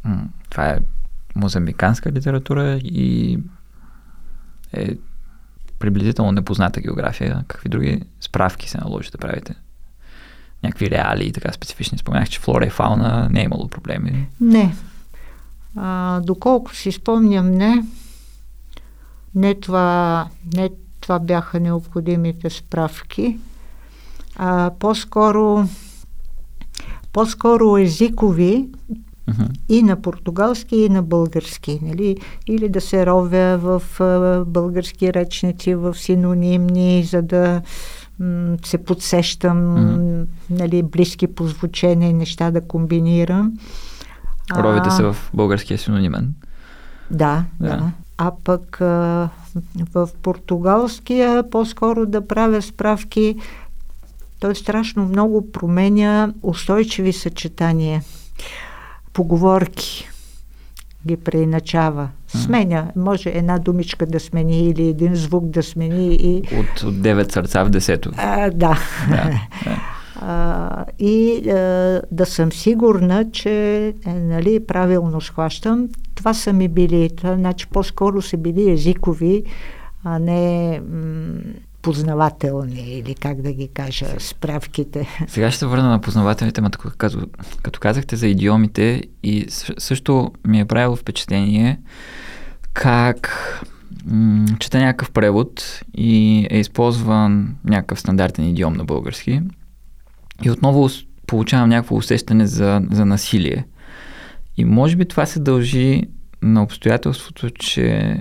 м- 0.04 0.26
това 0.50 0.70
е 0.70 0.78
мозамбиканска 1.36 2.12
литература 2.12 2.80
и 2.84 3.40
е 4.74 4.96
приблизително 5.80 6.32
непозната 6.32 6.82
география. 6.82 7.44
Какви 7.48 7.70
други 7.70 8.02
справки 8.22 8.70
се 8.70 8.78
наложи 8.78 9.12
да 9.12 9.18
правите? 9.18 9.56
Някакви 10.64 10.90
реали 10.90 11.24
и 11.24 11.32
така 11.32 11.52
специфични. 11.52 11.98
Споменах, 11.98 12.30
че 12.30 12.40
флора 12.40 12.66
и 12.66 12.70
фауна 12.70 13.30
не 13.32 13.42
е 13.42 13.44
имало 13.44 13.68
проблеми. 13.68 14.28
Не. 14.42 14.76
А, 15.76 16.20
доколко 16.20 16.76
си 16.76 16.92
спомням, 16.92 17.52
не. 17.52 17.84
Не 19.36 19.56
това, 19.56 20.28
не 20.56 20.70
това 21.02 21.20
бяха 21.20 21.60
необходимите 21.60 22.50
справки. 22.50 23.38
А, 24.36 24.72
по-скоро, 24.80 25.68
по-скоро 27.14 27.78
езикови, 27.78 28.68
Uh-huh. 29.28 29.50
И 29.70 29.84
на 29.84 30.02
португалски, 30.02 30.76
и 30.76 30.90
на 30.90 31.04
български. 31.04 31.80
Нали? 31.82 32.18
Или 32.48 32.70
да 32.70 32.82
се 32.82 33.06
ровя 33.06 33.58
в 33.58 34.02
а, 34.02 34.46
български 34.46 35.14
речници, 35.14 35.76
в 35.76 35.96
синонимни, 35.96 37.04
за 37.04 37.22
да 37.22 37.62
се 38.66 38.78
подсещам 38.78 39.58
uh-huh. 39.58 40.26
нали, 40.50 40.84
близки 40.84 41.28
по 41.28 41.48
звучение 41.48 42.14
неща 42.14 42.52
да 42.52 42.62
комбинирам. 42.62 43.54
Ровите 44.56 44.90
се 44.90 45.04
в 45.04 45.18
българския 45.34 45.78
синонимен. 45.78 46.34
Да, 47.12 47.46
да. 47.60 47.68
да. 47.68 47.92
А 48.18 48.32
пък 48.44 48.82
а, 48.82 49.30
в 49.94 50.10
португалския 50.22 51.50
по-скоро 51.50 52.06
да 52.06 52.28
правя 52.28 52.62
справки, 52.62 53.36
той 54.40 54.56
страшно 54.56 55.06
много 55.06 55.52
променя 55.52 56.34
устойчиви 56.44 57.14
съчетания, 57.14 58.04
поговорки 59.14 60.10
ги 61.08 61.18
преиначава. 61.18 62.10
Сменя. 62.28 62.92
Може 62.96 63.30
една 63.30 63.60
думичка 63.60 64.06
да 64.06 64.20
смени 64.20 64.70
или 64.70 64.88
един 64.88 65.16
звук 65.16 65.46
да 65.46 65.64
смени. 65.64 66.16
И... 66.16 66.38
От, 66.38 66.84
от 66.84 66.96
9 66.96 67.32
сърца 67.32 67.64
в 67.64 67.72
10. 67.72 68.14
А, 68.18 68.50
да. 68.50 68.80
да. 69.10 69.40
А, 70.22 70.86
и 71.00 71.50
а, 71.50 72.02
да 72.12 72.26
съм 72.26 72.52
сигурна, 72.52 73.32
че 73.32 73.86
е, 74.06 74.14
нали, 74.14 74.66
правилно 74.66 75.22
схващам. 75.22 75.90
Това 76.16 76.34
са 76.34 76.54
ми 76.54 76.68
били, 76.68 77.10
значи 77.24 77.68
по-скоро 77.68 78.22
са 78.22 78.38
били 78.38 78.72
езикови, 78.72 79.44
а 80.04 80.20
не 80.20 80.82
м- 80.92 81.40
познавателни 81.88 82.82
или 82.82 83.16
как 83.16 83.42
да 83.42 83.52
ги 83.52 83.68
кажа, 83.68 84.06
справките. 84.20 85.08
Сега 85.28 85.52
ще 85.52 85.60
се 85.60 85.66
върна 85.66 85.90
на 85.90 86.02
познавателните, 86.02 86.62
но 86.62 86.70
като, 86.70 87.28
като 87.62 87.80
казахте 87.80 88.16
за 88.16 88.28
идиомите 88.28 89.04
и 89.24 89.46
също 89.78 90.32
ми 90.48 90.60
е 90.60 90.66
правило 90.66 90.96
впечатление 90.96 91.80
как 92.74 93.30
м- 94.06 94.46
чета 94.60 94.80
някакъв 94.80 95.12
превод 95.12 95.82
и 95.98 96.48
е 96.50 96.60
използван 96.60 97.56
някакъв 97.64 98.00
стандартен 98.00 98.50
идиом 98.50 98.74
на 98.74 98.86
български 98.86 99.42
и 100.44 100.52
отново 100.52 100.90
получавам 101.28 101.70
някакво 101.70 101.96
усещане 101.96 102.48
за, 102.48 102.82
за 102.92 103.06
насилие. 103.06 103.66
И 104.58 104.66
може 104.66 104.96
би 104.96 105.06
това 105.06 105.26
се 105.26 105.40
дължи 105.40 106.04
на 106.42 106.64
обстоятелството, 106.64 107.50
че 107.50 108.18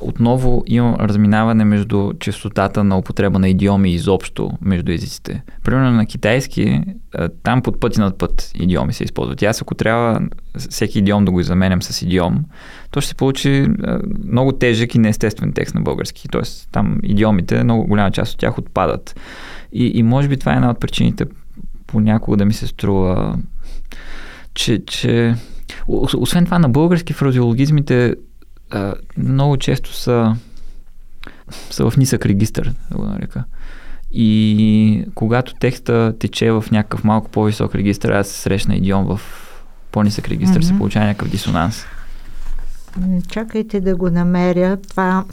отново 0.00 0.64
имам 0.66 0.94
разминаване 0.94 1.64
между 1.64 2.12
частотата 2.20 2.84
на 2.84 2.98
употреба 2.98 3.38
на 3.38 3.48
идиоми 3.48 3.90
изобщо 3.90 4.50
между 4.60 4.92
езиците. 4.92 5.42
Примерно 5.64 5.90
на 5.90 6.06
китайски, 6.06 6.82
там 7.42 7.62
под 7.62 7.80
пъти 7.80 8.00
над 8.00 8.18
път 8.18 8.50
идиоми 8.54 8.92
се 8.92 9.04
използват. 9.04 9.42
И 9.42 9.44
аз 9.44 9.62
ако 9.62 9.74
трябва 9.74 10.20
всеки 10.70 10.98
идиом 10.98 11.24
да 11.24 11.32
го 11.32 11.42
заменям 11.42 11.82
с 11.82 12.02
идиом, 12.02 12.44
то 12.90 13.00
ще 13.00 13.08
се 13.08 13.14
получи 13.14 13.66
много 14.24 14.52
тежък 14.52 14.94
и 14.94 14.98
неестествен 14.98 15.52
текст 15.52 15.74
на 15.74 15.80
български. 15.80 16.28
Тоест 16.28 16.68
там 16.72 17.00
идиомите, 17.02 17.64
много 17.64 17.86
голяма 17.86 18.10
част 18.10 18.32
от 18.32 18.38
тях 18.38 18.58
отпадат. 18.58 19.20
И, 19.72 19.86
и 19.94 20.02
може 20.02 20.28
би 20.28 20.36
това 20.36 20.52
е 20.52 20.56
една 20.56 20.70
от 20.70 20.80
причините 20.80 21.24
понякога 21.86 22.36
да 22.36 22.44
ми 22.44 22.52
се 22.52 22.66
струва, 22.66 23.38
че, 24.54 24.84
че 24.86 25.34
освен 26.16 26.44
това 26.44 26.58
на 26.58 26.68
български 26.68 27.12
фразеологизмите 27.12 28.14
а, 28.74 28.94
много 29.18 29.56
често 29.56 29.92
са, 29.92 30.36
са 31.70 31.90
в 31.90 31.96
нисък 31.96 32.26
регистър, 32.26 32.74
да 32.90 32.96
го 32.96 33.04
нарека. 33.04 33.44
И 34.12 35.04
когато 35.14 35.54
текста 35.54 36.14
тече 36.18 36.50
в 36.50 36.64
някакъв 36.70 37.04
малко 37.04 37.30
по-висок 37.30 37.74
регистър, 37.74 38.10
аз 38.10 38.28
се 38.28 38.40
срещна 38.40 38.76
идиом 38.76 39.04
в 39.04 39.20
по-нисък 39.92 40.28
регистър, 40.28 40.62
mm-hmm. 40.62 40.66
се 40.66 40.78
получава 40.78 41.06
някакъв 41.06 41.30
дисонанс. 41.30 41.84
Чакайте 43.28 43.80
да 43.80 43.96
го 43.96 44.10
намеря. 44.10 44.76
Това 44.76 45.24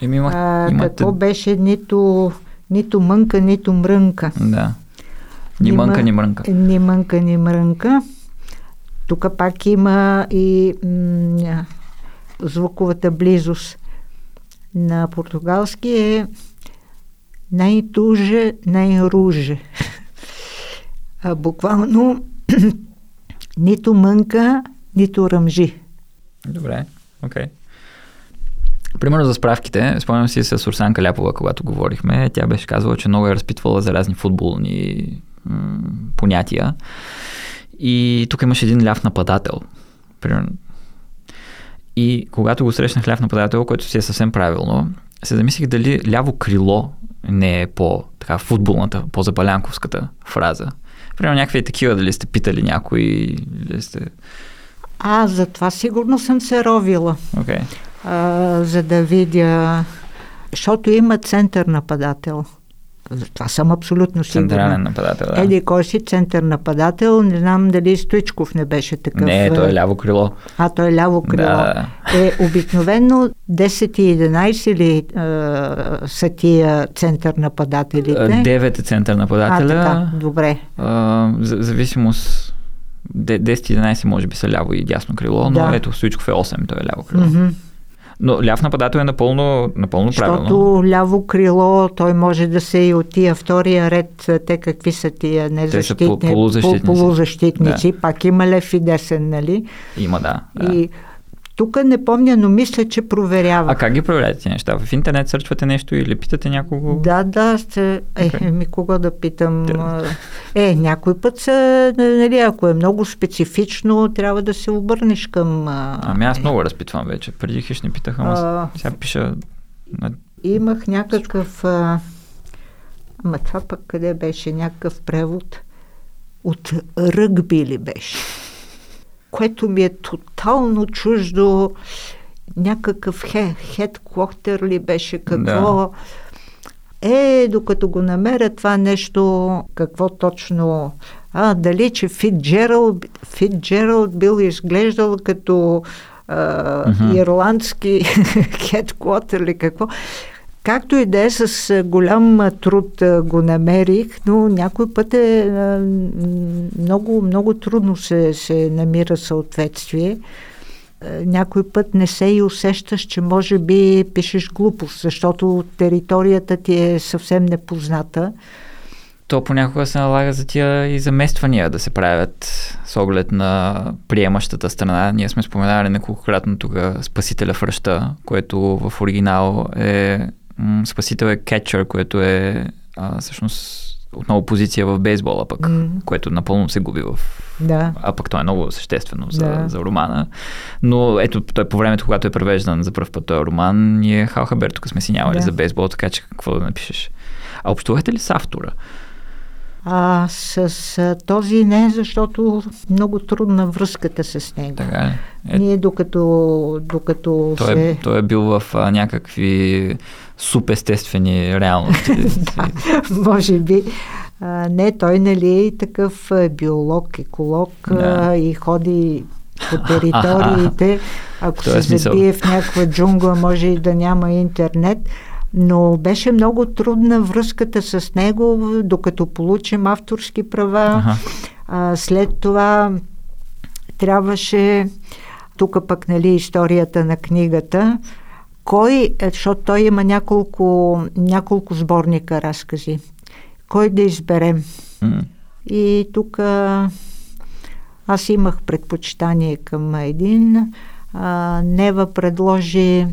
Еми, 0.00 0.16
има, 0.16 0.32
а, 0.34 0.70
имате... 0.70 0.88
какво 0.88 1.12
беше 1.12 1.56
нито, 1.56 2.32
нито 2.70 3.00
мънка, 3.00 3.40
нито 3.40 3.72
мрънка. 3.72 4.32
Да. 4.40 4.74
Ни, 5.60 5.70
ни 5.70 5.76
мънка, 5.76 6.02
ни 6.02 6.12
мрънка. 6.12 6.52
Ни 6.52 6.78
мънка, 6.78 7.20
ни 7.20 7.36
мрънка. 7.36 8.02
Тук 9.06 9.26
пак 9.38 9.66
има 9.66 10.26
и 10.30 10.74
м- 10.84 11.64
звуковата 12.42 13.10
близост 13.10 13.78
на 14.74 15.08
португалски 15.10 15.88
е 15.88 16.26
най-туже, 17.52 18.52
най-руже. 18.66 19.60
Буквално 21.36 22.24
нито 23.58 23.94
мънка, 23.94 24.62
нито 24.96 25.30
ръмжи. 25.30 25.80
Добре, 26.46 26.84
окей. 27.22 27.44
Okay. 27.44 27.50
Примерно 29.00 29.24
за 29.24 29.34
справките, 29.34 29.96
спомням 30.00 30.28
си 30.28 30.44
с 30.44 30.66
Урсан 30.66 30.94
Каляпова, 30.94 31.32
когато 31.32 31.64
говорихме, 31.64 32.30
тя 32.30 32.46
беше 32.46 32.66
казала, 32.66 32.96
че 32.96 33.08
много 33.08 33.28
е 33.28 33.34
разпитвала 33.34 33.82
за 33.82 33.92
разни 33.94 34.14
футболни 34.14 35.06
м- 35.44 35.78
понятия. 36.16 36.74
И 37.78 38.26
тук 38.30 38.42
имаше 38.42 38.66
един 38.66 38.88
ляв 38.88 39.04
нападател. 39.04 39.60
Примерно, 40.20 40.48
и 41.98 42.26
когато 42.30 42.64
го 42.64 42.72
срещнах 42.72 43.08
ляв 43.08 43.20
нападател, 43.20 43.64
който 43.64 43.84
си 43.84 43.98
е 43.98 44.02
съвсем 44.02 44.32
правилно, 44.32 44.88
се 45.24 45.36
замислих 45.36 45.66
дали 45.66 46.00
ляво 46.10 46.38
крило 46.38 46.90
не 47.28 47.62
е 47.62 47.66
по 47.66 48.04
така 48.18 48.38
футболната, 48.38 49.04
по-забалянковската 49.12 50.08
фраза. 50.26 50.66
Примерно 51.16 51.38
някакви 51.38 51.64
такива, 51.64 51.96
дали 51.96 52.12
сте 52.12 52.26
питали 52.26 52.62
някой, 52.62 53.00
или 53.00 53.82
сте... 53.82 54.00
А, 54.98 55.26
за 55.26 55.46
това 55.46 55.70
сигурно 55.70 56.18
съм 56.18 56.40
се 56.40 56.64
ровила. 56.64 57.16
Okay. 57.36 57.60
А, 58.04 58.64
за 58.64 58.82
да 58.82 59.02
видя... 59.02 59.84
Защото 60.52 60.90
има 60.90 61.18
център 61.18 61.66
нападател. 61.66 62.44
Това 63.34 63.48
съм 63.48 63.72
абсолютно 63.72 64.24
сигурна. 64.24 64.48
Централен 64.48 64.82
нападател, 64.82 65.26
да. 65.34 65.42
Еди, 65.42 65.64
кой 65.64 65.84
си 65.84 66.00
център 66.00 66.42
нападател? 66.42 67.22
Не 67.22 67.38
знам 67.38 67.68
дали 67.68 67.96
Стоичков 67.96 68.54
не 68.54 68.64
беше 68.64 68.96
такъв. 68.96 69.20
Не, 69.20 69.50
той 69.50 69.70
е 69.70 69.74
ляво 69.74 69.96
крило. 69.96 70.30
А, 70.58 70.68
той 70.68 70.88
е 70.88 70.94
ляво 70.94 71.22
крило. 71.22 71.48
Да. 71.48 71.86
Е, 72.14 72.32
обикновено 72.40 73.30
10 73.50 74.00
и 74.00 74.18
11 74.18 74.74
ли 74.74 74.96
е, 74.96 76.08
са 76.08 76.28
тия 76.28 76.86
център 76.94 77.34
нападателите? 77.36 78.20
9 78.20 78.78
е 78.78 78.82
център 78.82 79.14
нападателя. 79.14 79.74
А, 79.74 79.84
така, 79.84 80.10
добре. 80.16 80.58
А, 80.78 81.32
зависимост 81.40 82.54
10-11 83.16 84.04
може 84.04 84.26
би 84.26 84.36
са 84.36 84.48
ляво 84.48 84.74
и 84.74 84.84
дясно 84.84 85.14
крило, 85.14 85.44
но 85.44 85.50
да. 85.50 85.70
ето 85.74 85.92
Стоичков 85.92 86.28
е 86.28 86.32
8, 86.32 86.68
той 86.68 86.78
е 86.80 86.84
ляво 86.84 87.02
крило. 87.02 87.24
Mm-hmm. 87.24 87.50
Но 88.20 88.44
ляв 88.44 88.62
нападател 88.62 88.98
е 88.98 89.04
напълно, 89.04 89.72
напълно 89.76 90.08
Защото 90.08 90.26
правилно. 90.26 90.48
Защото 90.48 90.88
ляво 90.88 91.26
крило, 91.26 91.88
той 91.88 92.14
може 92.14 92.46
да 92.46 92.60
се 92.60 92.78
и 92.78 92.94
от 92.94 93.08
тия 93.08 93.34
втория 93.34 93.90
ред, 93.90 94.30
те 94.46 94.56
какви 94.56 94.92
са 94.92 95.10
тия 95.10 95.50
незащитни, 95.50 96.18
те 96.18 96.26
са 96.26 96.32
полузащитници. 96.32 96.84
полузащитници. 96.84 97.92
Да. 97.92 98.00
Пак 98.00 98.24
има 98.24 98.46
лев 98.46 98.72
и 98.74 98.80
десен, 98.80 99.28
нали? 99.28 99.66
Има, 99.98 100.20
да. 100.20 100.40
да. 100.54 100.74
И 100.74 100.88
тук 101.58 101.76
не 101.84 102.04
помня, 102.04 102.36
но 102.36 102.48
мисля, 102.48 102.88
че 102.88 103.02
проверява. 103.02 103.72
А 103.72 103.74
как 103.74 103.92
ги 103.92 104.02
проверяте 104.02 104.34
тези 104.34 104.48
неща? 104.48 104.78
В 104.78 104.92
интернет 104.92 105.28
сърчвате 105.28 105.66
нещо 105.66 105.94
или 105.94 106.14
питате 106.14 106.50
някого? 106.50 106.94
Да, 106.94 107.24
да. 107.24 107.58
Сте... 107.58 108.00
Okay. 108.14 108.48
Е, 108.48 108.50
ми 108.50 108.66
кого 108.66 108.98
да 108.98 109.20
питам? 109.20 109.66
Да. 109.66 110.04
Е, 110.54 110.74
някой 110.74 111.20
път 111.20 111.38
са, 111.38 111.92
нали, 111.98 112.38
ако 112.38 112.68
е 112.68 112.74
много 112.74 113.04
специфично, 113.04 114.14
трябва 114.14 114.42
да 114.42 114.54
се 114.54 114.70
обърнеш 114.70 115.26
към... 115.26 115.68
Ами 115.68 116.24
аз 116.24 116.40
много 116.40 116.64
разпитвам 116.64 117.06
вече. 117.06 117.32
Преди 117.32 117.62
хищ 117.62 117.84
не 117.84 117.90
питаха, 117.90 118.22
ама 118.22 118.68
сега 118.76 118.90
пиша... 119.00 119.34
Имах 120.44 120.86
някакъв... 120.86 121.64
А... 121.64 122.00
Ама 123.24 123.38
това 123.38 123.60
пък 123.60 123.80
къде 123.86 124.14
беше? 124.14 124.52
Някакъв 124.52 125.00
превод 125.00 125.60
от 126.44 126.72
ръгби 126.98 127.66
ли 127.66 127.78
беше? 127.78 128.18
Което 129.30 129.68
ми 129.68 129.84
е 129.84 129.88
тотално 129.88 130.86
чуждо. 130.86 131.70
Някакъв 132.56 133.24
хедквотер 133.74 134.62
ли 134.62 134.78
беше, 134.78 135.18
какво... 135.18 135.74
Да. 135.74 135.88
Е, 137.02 137.48
докато 137.50 137.88
го 137.88 138.02
намеря 138.02 138.50
това 138.50 138.76
нещо, 138.76 139.64
какво 139.74 140.08
точно... 140.08 140.92
А, 141.32 141.54
дали, 141.54 141.90
че 141.90 142.08
Фитджералд, 142.08 143.04
Фитджералд 143.24 144.18
бил 144.18 144.40
изглеждал 144.40 145.16
като 145.24 145.82
а, 146.28 146.36
uh-huh. 146.84 147.16
ирландски 147.16 148.04
хедквотер 148.70 149.40
или 149.40 149.58
какво. 149.58 149.86
Както 150.62 150.96
и 150.96 151.06
да 151.06 151.20
е, 151.20 151.30
с 151.30 151.82
голям 151.84 152.50
труд 152.60 153.02
го 153.22 153.42
намерих, 153.42 154.06
но 154.26 154.48
някой 154.48 154.94
път 154.94 155.14
е 155.14 155.50
много, 156.78 157.22
много 157.22 157.54
трудно 157.54 157.96
се, 157.96 158.34
се 158.34 158.70
намира 158.72 159.16
съответствие. 159.16 160.18
Някой 161.24 161.62
път 161.62 161.94
не 161.94 162.06
се 162.06 162.24
и 162.26 162.42
усещаш, 162.42 163.00
че 163.00 163.20
може 163.20 163.58
би 163.58 164.04
пишеш 164.14 164.50
глупост, 164.52 165.00
защото 165.00 165.64
територията 165.76 166.56
ти 166.56 166.74
е 166.82 166.98
съвсем 166.98 167.44
непозната. 167.44 168.32
то 169.28 169.44
понякога 169.44 169.86
се 169.86 169.98
налага 169.98 170.32
за 170.32 170.46
тия 170.46 170.86
и 170.86 171.00
замествания 171.00 171.70
да 171.70 171.78
се 171.78 171.90
правят 171.90 172.44
с 172.84 172.96
оглед 172.96 173.32
на 173.32 173.84
приемащата 174.08 174.70
страна. 174.70 175.12
Ние 175.12 175.28
сме 175.28 175.42
споменали 175.42 175.88
неколкократно 175.88 176.58
тук 176.58 176.72
Спасителя 177.02 177.54
в 177.54 177.62
ръща, 177.62 178.14
което 178.24 178.60
в 178.60 179.00
оригинал 179.00 179.66
е 179.76 180.18
м- 180.58 180.86
Спасител 180.86 181.26
е 181.26 181.36
кетчър, 181.36 181.84
което 181.84 182.22
е 182.22 182.66
а, 182.96 183.20
всъщност 183.20 183.84
отново 184.16 184.46
позиция 184.46 184.86
в 184.86 184.98
бейсбола 184.98 185.48
пък, 185.48 185.60
mm. 185.60 186.04
което 186.04 186.30
напълно 186.30 186.68
се 186.68 186.80
губи 186.80 187.02
в... 187.02 187.18
Да. 187.60 187.92
А 188.02 188.12
пък 188.12 188.30
то 188.30 188.40
е 188.40 188.42
много 188.42 188.72
съществено 188.72 189.26
за, 189.30 189.44
Да. 189.44 189.68
за 189.68 189.78
романа. 189.78 190.26
Но 190.82 191.20
ето, 191.20 191.40
той 191.40 191.68
по 191.68 191.78
времето, 191.78 192.04
когато 192.04 192.26
е 192.26 192.30
превеждан 192.30 192.82
за 192.82 192.92
първ 192.92 193.10
път 193.12 193.26
този 193.26 193.44
роман, 193.46 193.98
ние 194.00 194.26
Халхабер 194.26 194.70
тук 194.70 194.88
сме 194.88 195.00
си 195.00 195.12
нямали 195.12 195.36
Да. 195.38 195.42
за 195.42 195.52
бейсбол, 195.52 195.88
така 195.88 196.10
че 196.10 196.22
какво 196.22 196.54
да 196.54 196.64
напишеш. 196.64 197.10
А 197.64 197.70
общувате 197.70 198.12
ли 198.12 198.18
с 198.18 198.30
автора? 198.30 198.70
А 199.90 200.26
с, 200.28 200.58
а, 200.98 201.16
този 201.26 201.64
не, 201.64 201.90
защото 201.90 202.62
много 202.90 203.18
трудна 203.18 203.66
връзката 203.66 204.24
с 204.24 204.56
него. 204.56 204.76
Така 204.76 205.04
ли? 205.06 205.12
Е, 205.54 205.58
Ние 205.58 205.76
докато, 205.76 206.80
докато 206.82 207.54
той, 207.58 207.66
се... 207.66 207.90
е, 207.90 207.94
той 207.94 208.18
е 208.18 208.22
бил 208.22 208.42
в 208.42 208.62
а, 208.74 208.90
някакви 208.90 209.96
супестествени 210.38 211.60
реалности. 211.60 212.12
Може 213.10 213.58
би. 213.58 213.84
А, 214.40 214.68
не, 214.68 214.98
той 214.98 215.18
нали 215.18 215.66
е 215.66 215.76
такъв 215.76 216.30
биолог, 216.50 217.18
еколог 217.18 217.72
Да. 217.90 218.18
а, 218.20 218.36
и 218.36 218.54
ходи 218.54 219.24
по 219.70 219.82
териториите. 219.82 221.00
Ако 221.40 221.64
този 221.64 221.82
се 221.88 221.98
забие 221.98 222.32
в 222.32 222.44
някаква 222.44 222.86
джунгла, 222.86 223.34
може 223.34 223.66
и 223.66 223.78
да 223.78 223.94
няма 223.94 224.32
интернет. 224.32 224.98
Но 225.54 225.96
беше 225.96 226.32
много 226.32 226.66
трудна 226.66 227.20
връзката 227.20 227.82
с 227.82 228.14
него, 228.14 228.72
докато 228.84 229.26
получим 229.26 229.86
авторски 229.86 230.50
права. 230.50 231.02
Аха. 231.06 231.16
А, 231.66 231.96
след 231.96 232.38
това 232.40 232.92
трябваше, 233.98 234.88
тук 235.56 235.76
пък 235.88 236.08
нали, 236.08 236.28
историята 236.28 237.04
на 237.04 237.16
книгата, 237.16 237.98
кой, 238.64 239.14
защото 239.22 239.60
той 239.64 239.80
има 239.80 240.04
няколко, 240.04 241.00
няколко 241.16 241.74
сборника 241.74 242.42
разкази, 242.42 243.00
кой 243.68 243.90
да 243.90 244.02
изберем. 244.02 244.64
М. 245.02 245.20
И 245.70 246.08
тук 246.12 246.38
аз 248.06 248.28
имах 248.28 248.62
предпочитание 248.62 249.56
към 249.56 249.94
един. 249.94 250.72
А, 251.12 251.62
Нева 251.64 252.12
предложи, 252.12 253.06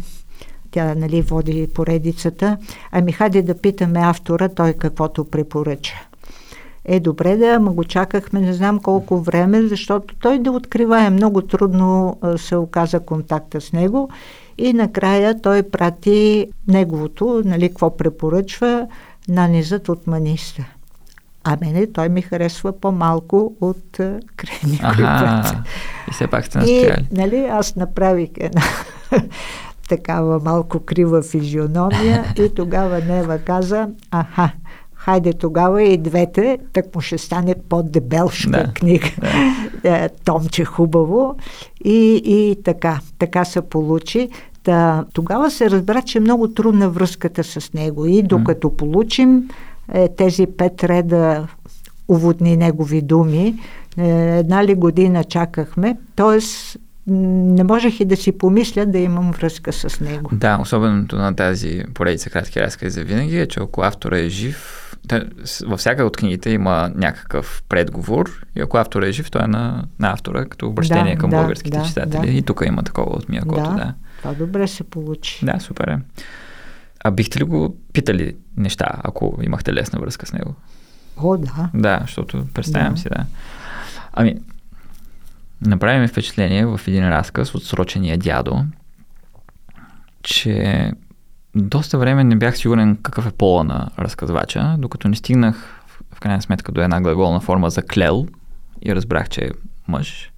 тя 0.75 0.95
нали, 0.95 1.21
води 1.21 1.67
поредицата, 1.73 2.57
ами 2.91 3.11
хайде 3.11 3.41
да 3.41 3.57
питаме 3.57 3.99
автора, 4.03 4.49
той 4.49 4.73
каквото 4.73 5.25
препоръча. 5.25 5.93
Е, 6.85 6.99
добре 6.99 7.37
да, 7.37 7.47
ама 7.47 7.71
го 7.71 7.83
чакахме 7.83 8.39
не 8.41 8.53
знам 8.53 8.79
колко 8.79 9.19
време, 9.19 9.61
защото 9.61 10.15
той 10.15 10.39
да 10.39 10.51
открива 10.51 11.01
е 11.01 11.09
много 11.09 11.41
трудно 11.41 12.17
се 12.37 12.55
оказа 12.55 12.99
контакта 12.99 13.61
с 13.61 13.73
него 13.73 14.09
и 14.57 14.73
накрая 14.73 15.41
той 15.41 15.63
прати 15.63 16.47
неговото, 16.67 17.41
нали, 17.45 17.69
какво 17.69 17.97
препоръчва, 17.97 18.87
нанизът 19.27 19.89
от 19.89 20.07
маниста. 20.07 20.65
А 21.43 21.57
мене 21.61 21.91
той 21.91 22.09
ми 22.09 22.21
харесва 22.21 22.79
по-малко 22.79 23.53
от 23.61 23.99
а, 23.99 24.19
крайния 24.35 24.79
Аха. 24.83 25.63
И 26.07 26.11
все 26.11 26.27
пак 26.27 26.45
сте 26.45 26.57
и, 26.57 26.61
настояли. 26.61 27.07
нали, 27.11 27.45
аз 27.51 27.75
направих 27.75 28.29
една 28.37 28.61
такава 29.87 30.39
малко 30.39 30.79
крива 30.79 31.21
физиономия 31.21 32.25
и 32.39 32.49
тогава 32.55 33.01
Нева 33.01 33.37
каза, 33.37 33.87
аха, 34.11 34.51
хайде 34.93 35.33
тогава 35.33 35.83
и 35.83 35.97
двете, 35.97 36.57
так 36.73 36.95
му 36.95 37.01
ще 37.01 37.17
стане 37.17 37.55
по-дебелшка 37.69 38.49
Да, 38.49 38.73
книга. 38.73 39.07
Е, 39.83 40.09
Томче 40.09 40.65
хубаво. 40.65 41.35
И, 41.83 42.21
и 42.25 42.63
така, 42.63 42.99
така 43.19 43.45
се 43.45 43.61
получи. 43.61 44.29
Та, 44.63 45.05
тогава 45.13 45.51
се 45.51 45.69
разбра, 45.69 46.01
че 46.01 46.17
е 46.17 46.21
много 46.21 46.53
трудна 46.53 46.89
връзката 46.89 47.43
с 47.43 47.73
него. 47.73 48.05
И 48.05 48.23
докато 48.23 48.75
получим 48.75 49.49
е, 49.93 50.07
тези 50.15 50.45
пет 50.45 50.83
реда 50.83 51.47
уводни 52.07 52.57
негови 52.57 53.01
думи, 53.01 53.55
е, 53.97 54.37
една 54.39 54.65
ли 54.65 54.75
година 54.75 55.23
чакахме, 55.23 55.97
т.е. 56.15 56.39
не 57.07 57.63
можех 57.63 57.99
и 57.99 58.05
да 58.05 58.17
си 58.17 58.31
помисля 58.31 58.85
да 58.85 58.97
имам 58.97 59.31
връзка 59.31 59.73
с 59.73 59.99
него. 59.99 60.29
Да, 60.33 60.57
особеното 60.61 61.15
на 61.15 61.35
тази 61.35 61.83
поредица 61.93 62.29
кратки 62.29 62.61
разкази 62.61 62.89
за 62.89 63.03
винаги 63.03 63.39
е, 63.39 63.47
че 63.47 63.59
ако 63.59 63.81
автора 63.81 64.17
е 64.19 64.29
жив, 64.29 64.81
във 65.65 65.79
всяка 65.79 66.03
от 66.05 66.17
книгите 66.17 66.49
има 66.49 66.91
някакъв 66.95 67.63
предговор 67.69 68.45
и 68.55 68.61
ако 68.61 68.77
автора 68.77 69.07
е 69.07 69.11
жив, 69.11 69.31
той 69.31 69.43
е 69.43 69.47
на, 69.47 69.85
на 69.99 70.11
автора 70.11 70.45
като 70.45 70.67
обращение 70.67 71.15
Да, 71.15 71.19
към 71.19 71.29
да, 71.29 71.37
българските 71.37 71.77
да, 71.77 71.85
читатели. 71.85 72.21
да. 72.21 72.27
И 72.27 72.41
тук 72.41 72.61
има 72.65 72.83
такова 72.83 73.11
от 73.11 73.29
Миякото, 73.29 73.61
да. 73.61 73.75
да. 73.75 73.93
това 74.17 74.33
добре 74.33 74.67
се 74.67 74.83
получи. 74.83 75.45
Да, 75.45 75.59
супер 75.59 75.87
е. 75.87 75.97
А 77.03 77.11
бихте 77.11 77.39
ли 77.39 77.43
го 77.43 77.77
питали 77.93 78.35
неща, 78.57 78.89
ако 79.03 79.39
имахте 79.41 79.73
лесна 79.73 79.99
връзка 79.99 80.25
с 80.25 80.33
него? 80.33 80.55
О, 81.17 81.37
да. 81.37 81.69
Да, 81.73 81.99
защото 82.01 82.45
представям 82.53 82.93
Да. 82.93 82.99
си, 82.99 83.09
да. 83.09 83.25
Ами, 84.13 84.35
направи 85.61 85.99
ми 85.99 86.07
впечатление 86.07 86.65
в 86.65 86.79
един 86.87 87.09
разказ 87.09 87.55
от 87.55 87.63
срочения 87.63 88.17
дядо, 88.17 88.65
че 90.23 90.91
доста 91.55 91.97
време 91.97 92.23
не 92.23 92.35
бях 92.35 92.57
сигурен 92.57 92.97
какъв 92.97 93.27
е 93.27 93.31
пола 93.31 93.63
на 93.63 93.89
разказвача, 93.99 94.75
докато 94.77 95.07
не 95.07 95.15
стигнах 95.15 95.81
в- 96.11 96.19
крайна 96.19 96.41
сметка 96.41 96.71
до 96.71 96.81
една 96.81 97.01
глаголна 97.01 97.39
форма 97.39 97.69
за 97.69 97.81
клел 97.83 98.27
и 98.81 98.95
разбрах, 98.95 99.29
че 99.29 99.41
е 99.41 99.49
мъж. 99.87 100.31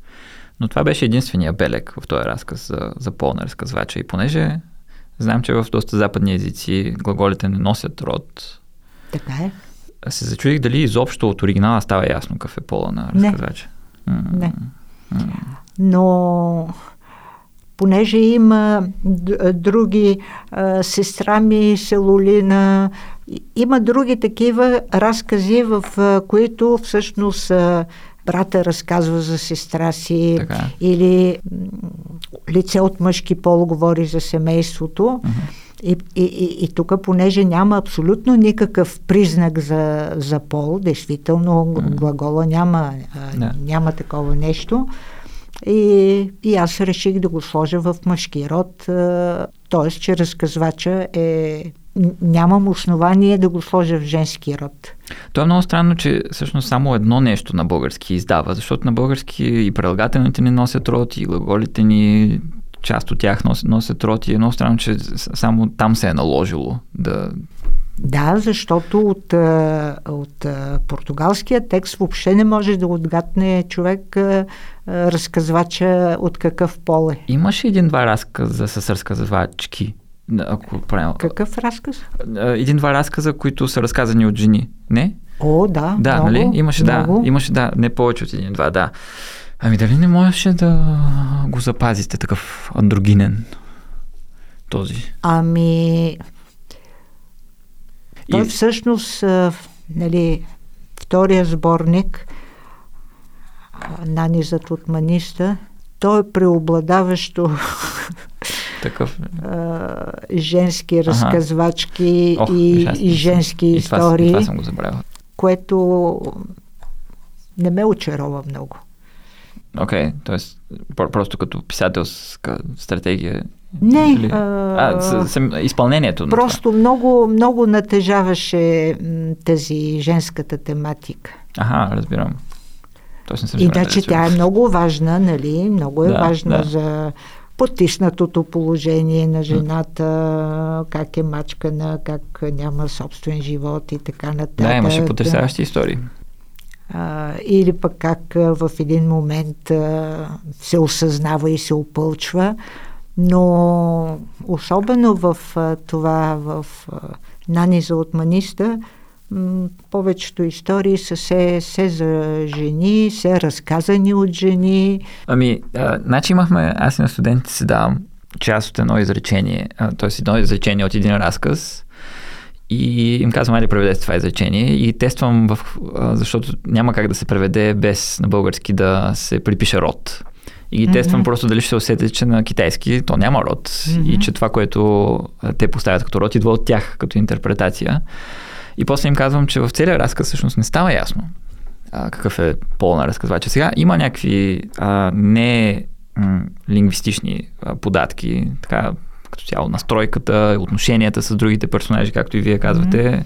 Но 0.59 0.67
това 0.67 0.83
беше 0.83 1.05
единствения 1.05 1.53
белег 1.53 1.93
в 1.93 2.07
този 2.07 2.23
разказ 2.23 2.67
за, 2.67 2.93
за 2.97 3.11
пол 3.11 3.33
на 3.33 3.41
разказвача. 3.41 3.99
И 3.99 4.07
понеже 4.07 4.59
знам, 5.19 5.41
че 5.41 5.53
в 5.53 5.65
доста 5.71 5.97
западни 5.97 6.33
езици 6.33 6.93
глаголите 6.97 7.49
не 7.49 7.57
носят 7.57 8.01
род, 8.01 8.59
Така 9.11 9.33
е. 9.33 9.51
се 10.09 10.25
зачудих 10.25 10.59
дали 10.59 10.77
изобщо 10.77 11.29
от 11.29 11.41
оригинала 11.41 11.81
става 11.81 12.09
ясно 12.09 12.35
какъв 12.35 12.57
е 12.57 12.61
пола 12.61 12.91
на 12.91 13.11
Не. 13.13 13.27
разказвача. 13.27 13.69
Не. 14.31 14.53
Но 15.79 16.67
понеже 17.77 18.17
има 18.17 18.87
други, 19.53 20.19
сестра 20.81 21.39
ми 21.39 21.77
Селолина, 21.77 22.89
има 23.55 23.79
други 23.79 24.19
такива 24.19 24.81
разкази, 24.93 25.63
в 25.63 25.83
които 26.27 26.79
всъщност 26.83 27.51
брата 28.27 28.65
разказва 28.65 29.21
за 29.21 29.37
сестра 29.37 29.91
си 29.91 30.35
Така. 30.37 30.59
или 30.81 31.37
м, 31.51 31.67
лице 32.49 32.81
от 32.81 32.99
мъжки 32.99 33.35
пол 33.35 33.65
говори 33.65 34.05
за 34.05 34.21
семейството. 34.21 35.21
И, 35.83 35.97
и, 36.15 36.23
и, 36.23 36.65
и 36.65 36.67
тук, 36.67 36.93
понеже 37.03 37.45
няма 37.45 37.77
абсолютно 37.77 38.35
никакъв 38.35 38.99
признак 39.07 39.59
за, 39.59 40.13
за 40.15 40.39
пол, 40.39 40.79
действително 40.79 41.75
глагола 41.91 42.45
няма, 42.45 42.93
а, 43.41 43.51
няма 43.65 43.91
такова 43.91 44.35
нещо. 44.35 44.87
И, 45.65 46.31
и 46.43 46.55
аз 46.55 46.81
реших 46.81 47.19
да 47.19 47.29
го 47.29 47.41
сложа 47.41 47.79
в 47.79 47.95
мъжки 48.05 48.49
род, 48.49 48.83
т.е. 49.69 49.89
че 49.89 50.17
разказвача 50.17 51.07
е... 51.13 51.63
Нямам 52.21 52.67
основание 52.67 53.37
да 53.37 53.49
го 53.49 53.61
сложа 53.61 53.99
в 53.99 54.03
женски 54.03 54.57
род. 54.57 54.93
То 55.33 55.41
е 55.41 55.45
много 55.45 55.61
странно, 55.61 55.95
че 55.95 56.23
всъщност 56.31 56.67
само 56.67 56.95
едно 56.95 57.21
нещо 57.21 57.55
на 57.55 57.65
български 57.65 58.13
издава, 58.13 58.55
защото 58.55 58.85
на 58.85 58.91
български 58.91 59.45
и 59.45 59.71
прилагателните 59.71 60.41
ни 60.41 60.51
носят 60.51 60.89
род, 60.89 61.17
и 61.17 61.25
глаголите 61.25 61.83
ни, 61.83 62.39
част 62.81 63.11
от 63.11 63.19
тях 63.19 63.43
носят, 63.43 63.69
носят 63.69 64.03
род 64.03 64.27
и 64.27 64.33
е 64.33 64.37
много 64.37 64.53
странно, 64.53 64.77
че 64.77 64.97
само 65.15 65.69
там 65.69 65.95
се 65.95 66.09
е 66.09 66.13
наложило 66.13 66.79
да... 66.93 67.29
Да, 67.99 68.33
защото 68.37 68.99
от, 68.99 69.33
от 70.09 70.45
португалския 70.87 71.67
текст 71.67 71.95
въобще 71.95 72.35
не 72.35 72.43
може 72.43 72.77
да 72.77 72.87
отгадне 72.87 73.63
човек 73.69 74.17
разказвача 74.87 76.17
от 76.19 76.37
какъв 76.37 76.79
пол 76.79 77.11
е. 77.11 77.23
Имаше 77.27 77.67
един-два 77.67 78.05
разказа 78.05 78.67
с 78.67 78.89
разказвачки, 78.89 79.95
ако 80.39 80.81
правилно. 80.81 81.15
Какъв 81.17 81.57
разказ? 81.57 82.05
Един-два 82.37 82.93
разказа, 82.93 83.33
които 83.33 83.67
са 83.67 83.81
разказани 83.81 84.25
от 84.25 84.35
жени. 84.35 84.69
Не? 84.89 85.15
О, 85.39 85.67
да. 85.67 85.97
Да, 85.99 86.13
много, 86.13 86.31
нали? 86.31 86.49
Имаше, 86.53 86.83
много. 86.83 87.21
да. 87.21 87.27
Имаше, 87.27 87.51
да. 87.51 87.71
Не 87.75 87.89
повече 87.89 88.23
от 88.23 88.33
един-два, 88.33 88.69
да. 88.69 88.89
Ами 89.59 89.77
дали 89.77 89.97
не 89.97 90.07
можеше 90.07 90.53
да 90.53 90.99
го 91.47 91.59
запазите 91.59 92.17
такъв 92.17 92.71
андрогинен 92.75 93.45
този? 94.69 95.13
Ами, 95.21 96.17
той 98.31 98.41
И- 98.41 98.49
всъщност, 98.49 99.23
нали, 99.95 100.45
втория 101.01 101.45
сборник, 101.45 102.27
Нанизът 104.07 104.71
от 104.71 104.87
маниста, 104.87 105.57
той 105.99 106.19
е 106.19 106.31
преобладаващо 106.33 107.51
Такъв. 108.81 109.19
а, 109.43 110.11
женски 110.37 111.05
разказвачки 111.05 112.37
Ох, 112.39 112.49
и, 112.53 112.85
аз 112.89 112.99
и 112.99 113.09
женски 113.09 113.67
и 113.67 113.83
това, 113.83 113.97
истории. 113.97 114.27
и 114.27 114.31
това 114.31 114.43
съм 114.43 114.57
го 114.57 114.63
което 115.37 116.21
не 117.57 117.69
ме 117.69 117.85
очарова 117.85 118.43
много. 118.49 118.77
Окей, 119.79 120.05
okay, 120.05 120.13
т.е. 120.25 121.07
просто 121.11 121.37
като 121.37 121.63
писателска 121.63 122.57
стратегия. 122.77 123.43
Не. 123.81 124.11
Или... 124.13 124.29
А, 124.33 125.01
с, 125.01 125.27
с, 125.27 125.49
изпълнението. 125.61 126.29
Просто 126.29 126.71
на 126.71 126.77
много, 126.77 127.27
много 127.27 127.67
натежаваше 127.67 128.95
тази 129.45 130.01
женската 130.01 130.57
тематика. 130.57 131.33
Ага, 131.57 131.95
разбирам. 131.95 132.35
Тоест 133.27 133.43
не 133.43 133.49
съм 133.49 133.59
Иначе 133.59 134.01
тя 134.01 134.25
е 134.25 134.29
много 134.29 134.69
важна, 134.69 135.19
нали? 135.19 135.69
Много 135.69 136.03
е 136.03 136.07
да, 136.07 136.19
важна 136.19 136.57
да. 136.57 136.63
за 136.63 137.11
потиснатото 137.57 138.43
положение 138.43 139.27
на 139.27 139.43
жената, 139.43 140.85
как 140.89 141.17
е 141.17 141.23
мачкана, 141.23 141.99
как 142.03 142.41
няма 142.41 142.89
собствен 142.89 143.41
живот 143.41 143.91
и 143.91 143.97
така 143.97 144.27
нататък. 144.27 144.67
Да, 144.67 144.73
имаше 144.73 145.05
потрясаващи 145.05 145.61
истории. 145.61 145.97
А, 146.89 147.33
или 147.45 147.73
пък 147.73 147.93
как 147.99 148.19
в 148.35 148.71
един 148.79 149.07
момент 149.07 149.71
а, 149.71 150.29
се 150.61 150.79
осъзнава 150.79 151.49
и 151.49 151.57
се 151.57 151.73
опълчва. 151.73 152.55
Но 153.17 154.19
особено 154.47 155.15
в 155.15 155.37
а, 155.55 155.75
това, 155.75 156.35
в 156.35 156.65
а, 156.91 156.99
Нани 157.49 157.81
за 157.81 157.95
отманиста, 157.95 158.79
повечето 159.91 160.43
истории 160.43 160.97
са 160.97 161.17
се, 161.17 161.61
се 161.61 161.89
за 161.89 162.43
жени, 162.47 163.11
се 163.11 163.41
разказани 163.41 164.13
от 164.13 164.31
жени. 164.31 165.01
Ами, 165.27 165.61
а, 165.75 165.99
значи 166.05 166.31
имахме, 166.31 166.73
аз 166.75 166.99
на 166.99 167.09
студентите 167.09 167.53
си 167.53 167.65
давам 167.65 167.97
част 168.39 168.69
от 168.69 168.79
едно 168.79 168.97
изречение, 168.97 169.69
т.е. 169.97 170.09
едно 170.19 170.37
изречение 170.37 170.85
от 170.85 170.95
един 170.95 171.15
разказ 171.15 171.85
и 172.69 173.15
им 173.15 173.31
казвам, 173.31 173.55
айде 173.55 173.67
преведете 173.67 174.01
това 174.01 174.15
изречение 174.15 174.73
и 174.73 174.97
тествам, 174.97 175.47
в, 175.47 175.77
защото 176.13 176.53
няма 176.67 176.93
как 176.93 177.07
да 177.07 177.15
се 177.15 177.25
преведе 177.25 177.73
без 177.73 178.19
на 178.19 178.27
български 178.27 178.73
да 178.73 179.11
се 179.15 179.39
припише 179.39 179.81
род. 179.81 180.23
И 180.71 180.77
ги 180.77 180.87
mm-hmm. 180.87 180.93
тествам 180.93 181.23
просто 181.23 181.47
дали 181.47 181.61
ще 181.61 181.69
се 181.69 181.75
усетят, 181.75 182.13
че 182.13 182.25
на 182.25 182.43
китайски 182.43 183.01
то 183.01 183.17
няма 183.17 183.41
род 183.43 183.69
mm-hmm. 183.69 184.05
и 184.05 184.19
че 184.19 184.31
това, 184.31 184.49
което 184.49 185.19
те 185.57 185.67
поставят 185.67 186.03
като 186.03 186.21
род, 186.21 186.35
идва 186.35 186.51
от 186.51 186.65
тях 186.65 186.95
като 186.97 187.17
интерпретация. 187.17 188.01
И 188.77 188.85
после 188.85 189.07
им 189.07 189.15
казвам, 189.15 189.47
че 189.47 189.59
в 189.59 189.69
целия 189.69 189.99
разказ 189.99 190.27
всъщност 190.27 190.57
не 190.57 190.63
става 190.63 190.93
ясно 190.93 191.23
а, 191.91 192.11
какъв 192.11 192.39
е 192.39 192.55
пол 192.77 192.95
на 192.95 193.07
разказвача. 193.07 193.49
Сега 193.49 193.71
има 193.75 193.97
някакви 193.97 194.61
а, 194.77 195.11
не 195.13 195.83
м- 196.17 196.41
лингвистични 196.69 197.49
а, 197.61 197.75
податки, 197.75 198.51
така 198.61 198.91
като 199.37 199.47
цяло 199.47 199.69
настройката, 199.69 200.57
отношенията 200.59 201.21
с 201.21 201.35
другите 201.35 201.67
персонажи, 201.67 202.11
както 202.11 202.37
и 202.37 202.41
вие 202.41 202.59
казвате. 202.59 202.97
Mm-hmm 202.97 203.23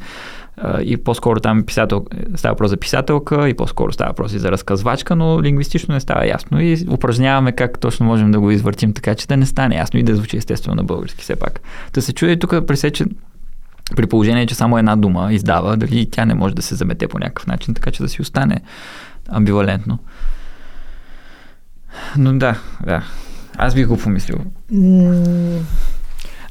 и 0.84 0.98
по-скоро 0.98 1.40
там 1.40 1.64
писател, 1.64 2.06
става 2.36 2.54
въпрос 2.54 2.70
за 2.70 2.78
писателка 2.78 3.50
и 3.50 3.54
по-скоро 3.54 3.92
става 3.92 4.10
въпрос 4.10 4.34
и 4.34 4.40
за 4.40 4.52
разказвачка, 4.52 5.16
но 5.16 5.44
лингвистично 5.44 5.94
не 5.94 6.00
става 6.00 6.28
ясно 6.28 6.62
и 6.62 6.86
упражняваме 6.90 7.52
как 7.52 7.80
точно 7.80 8.06
можем 8.06 8.32
да 8.32 8.40
го 8.40 8.52
извъртим 8.52 8.94
така, 8.94 9.16
че 9.16 9.28
да 9.28 9.38
не 9.38 9.46
стане 9.46 9.76
ясно 9.76 10.00
и 10.00 10.04
да 10.04 10.16
звучи 10.16 10.38
естествено 10.38 10.76
на 10.76 10.84
български 10.84 11.22
все 11.22 11.36
пак. 11.36 11.60
Да 11.94 12.02
се 12.02 12.14
чуе 12.14 12.40
тук 12.40 12.68
пресече 12.68 13.06
при 13.96 14.08
положение, 14.08 14.48
че 14.48 14.56
само 14.56 14.78
една 14.78 14.96
дума 14.96 15.34
издава, 15.34 15.78
дали 15.78 16.10
тя 16.12 16.26
не 16.26 16.34
може 16.34 16.56
да 16.56 16.62
се 16.62 16.76
замете 16.76 17.08
по 17.08 17.20
някакъв 17.20 17.48
начин, 17.48 17.74
така 17.74 17.92
че 17.92 18.04
да 18.04 18.10
си 18.10 18.22
остане 18.22 18.62
амбивалентно. 19.30 20.00
Но 22.18 22.34
да, 22.34 22.60
да. 22.86 23.04
Аз 23.58 23.76
бих 23.76 23.88
го 23.88 23.98
помислил. 23.98 24.38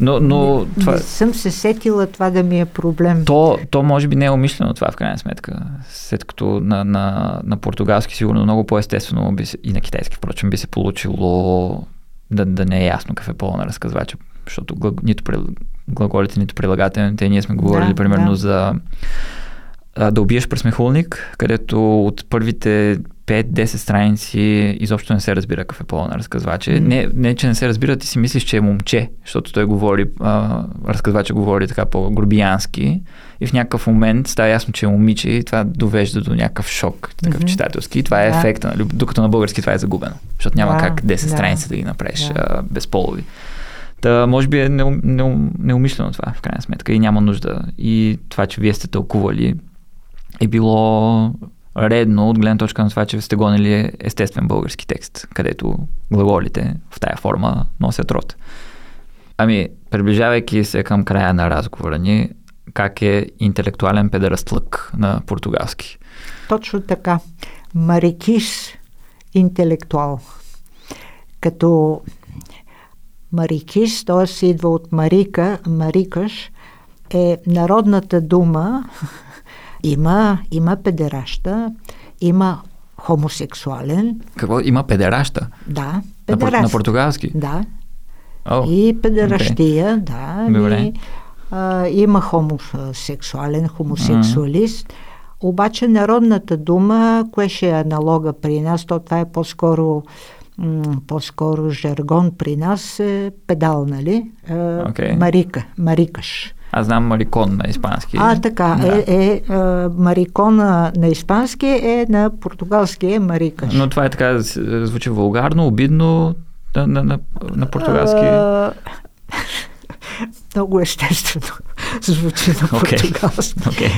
Но, 0.01 0.21
но 0.21 0.59
не, 0.59 0.67
това... 0.81 0.93
не 0.93 0.99
съм 0.99 1.35
се 1.35 1.51
сетила 1.51 2.07
това 2.07 2.31
да 2.31 2.43
ми 2.43 2.61
е 2.61 2.65
проблем. 2.65 3.25
То, 3.25 3.59
то 3.71 3.83
може 3.83 4.09
би 4.09 4.17
не 4.17 4.25
е 4.25 4.31
умишлено 4.31 4.75
това 4.75 4.91
в 4.91 4.97
крайна 4.97 5.19
сметка. 5.19 5.63
След 5.89 6.25
като 6.25 6.61
на, 6.61 6.85
на, 6.85 7.37
на 7.45 7.57
португалски 7.57 8.17
сигурно 8.17 8.43
много 8.43 8.67
по-естествено 8.67 9.33
би 9.33 9.47
се, 9.47 9.59
и 9.65 9.73
на 9.73 9.81
китайски, 9.81 10.17
впрочем, 10.17 10.51
би 10.51 10.57
се 10.57 10.67
получило 10.67 11.85
да, 12.31 12.45
да 12.45 12.65
не 12.65 12.81
е 12.81 12.87
ясно 12.87 13.15
какъв 13.15 13.35
е 13.35 13.39
пола 13.39 13.57
на 13.57 13.67
разказвача, 13.67 14.17
защото 14.47 14.75
нито 15.03 15.25
глаголите, 15.89 16.41
нито 16.41 16.55
прилагателните. 16.55 17.29
Ние 17.29 17.43
сме 17.43 17.55
говорили 17.55 17.89
да, 17.89 17.95
примерно 17.95 18.31
да. 18.31 18.37
за 18.37 18.75
да 20.13 20.23
убиеш 20.23 20.49
пресмехулник, 20.49 21.35
където 21.39 22.07
от 22.07 22.25
първите 22.31 22.99
5-10 23.31 23.65
страници 23.65 24.41
изобщо 24.81 25.15
не 25.15 25.21
се 25.21 25.37
разбира 25.37 25.61
какъв 25.61 25.81
е 25.81 25.85
пола 25.85 26.09
на 26.09 26.19
разказвача. 26.19 26.71
Mm. 26.71 26.81
Не, 26.81 27.09
не, 27.15 27.35
че 27.35 27.47
не 27.47 27.55
се 27.55 27.69
разбира, 27.69 27.97
ти 27.97 28.07
си 28.07 28.19
мислиш, 28.19 28.43
че 28.43 28.57
е 28.57 28.61
момче, 28.61 29.11
защото 29.25 29.53
той 29.53 29.65
говори, 29.65 30.07
а, 30.21 30.65
разказвача 30.89 31.35
говори 31.35 31.69
така 31.69 31.85
по-грубиянски 31.85 33.03
и 33.41 33.47
в 33.47 33.53
някакъв 33.53 33.87
момент 33.87 34.29
става 34.29 34.49
ясно, 34.49 34.73
че 34.73 34.87
е 34.87 34.89
момиче 34.89 35.31
и 35.31 35.45
това 35.45 35.65
довежда 35.65 36.21
до 36.21 36.35
някакъв 36.35 36.69
шок, 36.69 37.11
такъв 37.23 37.41
mm-hmm. 37.41 37.45
читателски. 37.49 37.99
И 37.99 38.03
това 38.03 38.23
е 38.23 38.31
да. 38.31 38.39
ефекта, 38.39 38.69
нали? 38.69 38.89
докато 38.95 39.23
на 39.23 39.29
български 39.29 39.61
това 39.61 39.73
е 39.73 39.79
загубено, 39.79 40.15
защото 40.39 40.59
няма 40.59 40.73
да, 40.73 40.79
как 40.79 41.03
10 41.03 41.07
да. 41.07 41.19
страници 41.19 41.69
да 41.69 41.77
ги 41.77 41.85
направиш 41.85 42.21
да. 42.21 42.33
а, 42.37 42.63
безполови. 42.63 43.25
Та, 44.01 44.27
може 44.27 44.49
би 44.49 44.61
е 44.61 44.69
неумишлено 44.69 46.13
това, 46.13 46.33
в 46.37 46.41
крайна 46.41 46.63
сметка, 46.63 46.93
и 46.93 46.99
няма 46.99 47.21
нужда. 47.21 47.63
И 47.79 48.19
това, 48.29 48.47
че 48.47 48.61
вие 48.61 48.75
сте 48.75 48.89
тълкували, 48.89 49.55
е 50.41 50.47
било 50.49 51.33
редно 51.79 52.31
от 52.31 52.39
гледна 52.39 52.57
точка 52.59 52.85
на 52.85 52.91
това, 52.91 53.07
че 53.07 53.21
сте 53.21 53.37
гонили 53.37 53.93
естествен 54.01 54.49
български 54.49 54.87
текст, 54.87 55.27
където 55.35 55.79
глаголите 56.13 56.77
в 56.91 57.01
тая 57.01 57.17
форма 57.17 57.67
носят 57.81 58.11
род. 58.11 58.37
Ами, 59.39 59.69
приближавайки 59.91 60.65
се 60.65 60.83
към 60.83 61.05
края 61.05 61.35
на 61.35 61.51
разговора 61.51 61.99
ни, 61.99 62.31
как 62.75 63.03
е 63.03 63.27
интелектуален 63.39 64.11
педерастлък 64.11 64.93
на 64.97 65.21
португалски? 65.27 65.99
Точно 66.49 66.81
така. 66.81 67.19
Марикис 67.75 68.69
интелектуал. 69.35 70.21
Като 71.41 72.01
Марикис, 73.33 74.05
т.е. 74.05 74.47
идва 74.47 74.69
от 74.69 74.93
Марика, 74.93 75.59
Марикаш, 75.67 76.51
е 77.11 77.39
народната 77.47 78.21
дума. 78.21 78.85
Има, 79.83 80.39
има 80.51 80.77
педераща, 80.77 81.73
има 82.21 82.61
хомосексуален. 82.97 84.21
Какво? 84.37 84.61
Има 84.61 84.83
педераща? 84.83 85.47
Да, 85.67 86.03
педераща. 86.27 86.57
На, 86.57 86.63
на 86.63 86.69
португалски? 86.69 87.33
Да. 87.35 87.65
Oh, 88.47 88.69
и 88.69 89.03
педеращия, 89.03 89.97
okay. 89.97 90.01
да. 90.01 90.47
Добре. 90.59 90.81
И, 90.81 90.93
а, 91.51 91.89
има 91.89 92.21
хомосексуален, 92.21 93.69
хомосексуалист. 93.69 94.89
Mm. 94.89 94.93
Обаче 95.41 95.89
народната 95.89 96.57
дума, 96.57 97.25
кое 97.33 97.49
ще 97.49 97.69
е 97.69 97.81
аналога 97.81 98.33
при 98.33 98.61
нас, 98.61 98.85
то 98.85 98.99
това 98.99 99.21
е 99.21 99.33
по-скоро 99.33 100.03
по-скоро 101.07 101.71
жаргон 101.71 102.33
при 102.39 102.57
нас 102.57 103.01
е 103.01 103.33
педал, 103.47 103.87
нали? 103.87 104.31
Okay. 104.49 105.17
Марика, 105.19 105.67
марикаш. 105.79 106.55
Аз 106.73 106.87
знам 106.87 107.07
марикон 107.07 107.57
на 107.65 107.71
испански. 107.71 108.17
А, 108.21 108.41
така. 108.41 108.77
Да. 108.81 108.97
Е, 108.97 109.05
е, 109.07 109.33
е, 109.33 109.55
марикона 109.89 110.93
на 110.97 111.09
испански 111.09 111.67
е 111.67 112.07
на 112.09 112.31
португалски 112.41 113.13
е 113.13 113.19
марикаш. 113.19 113.75
Но 113.75 113.89
това 113.89 114.05
е 114.05 114.11
така, 114.11 114.39
звучи 114.39 115.11
вулгарно, 115.11 115.67
обидно 115.67 116.35
на, 116.77 116.87
на, 116.87 117.03
на, 117.03 117.19
на 117.55 117.67
португалски. 117.67 118.27
А, 118.27 118.73
много 120.55 120.81
естествено 120.81 121.47
звучи 122.03 122.51
на 122.51 122.69
португалски. 122.69 123.61
Okay. 123.61 123.71
Okay. 123.71 123.91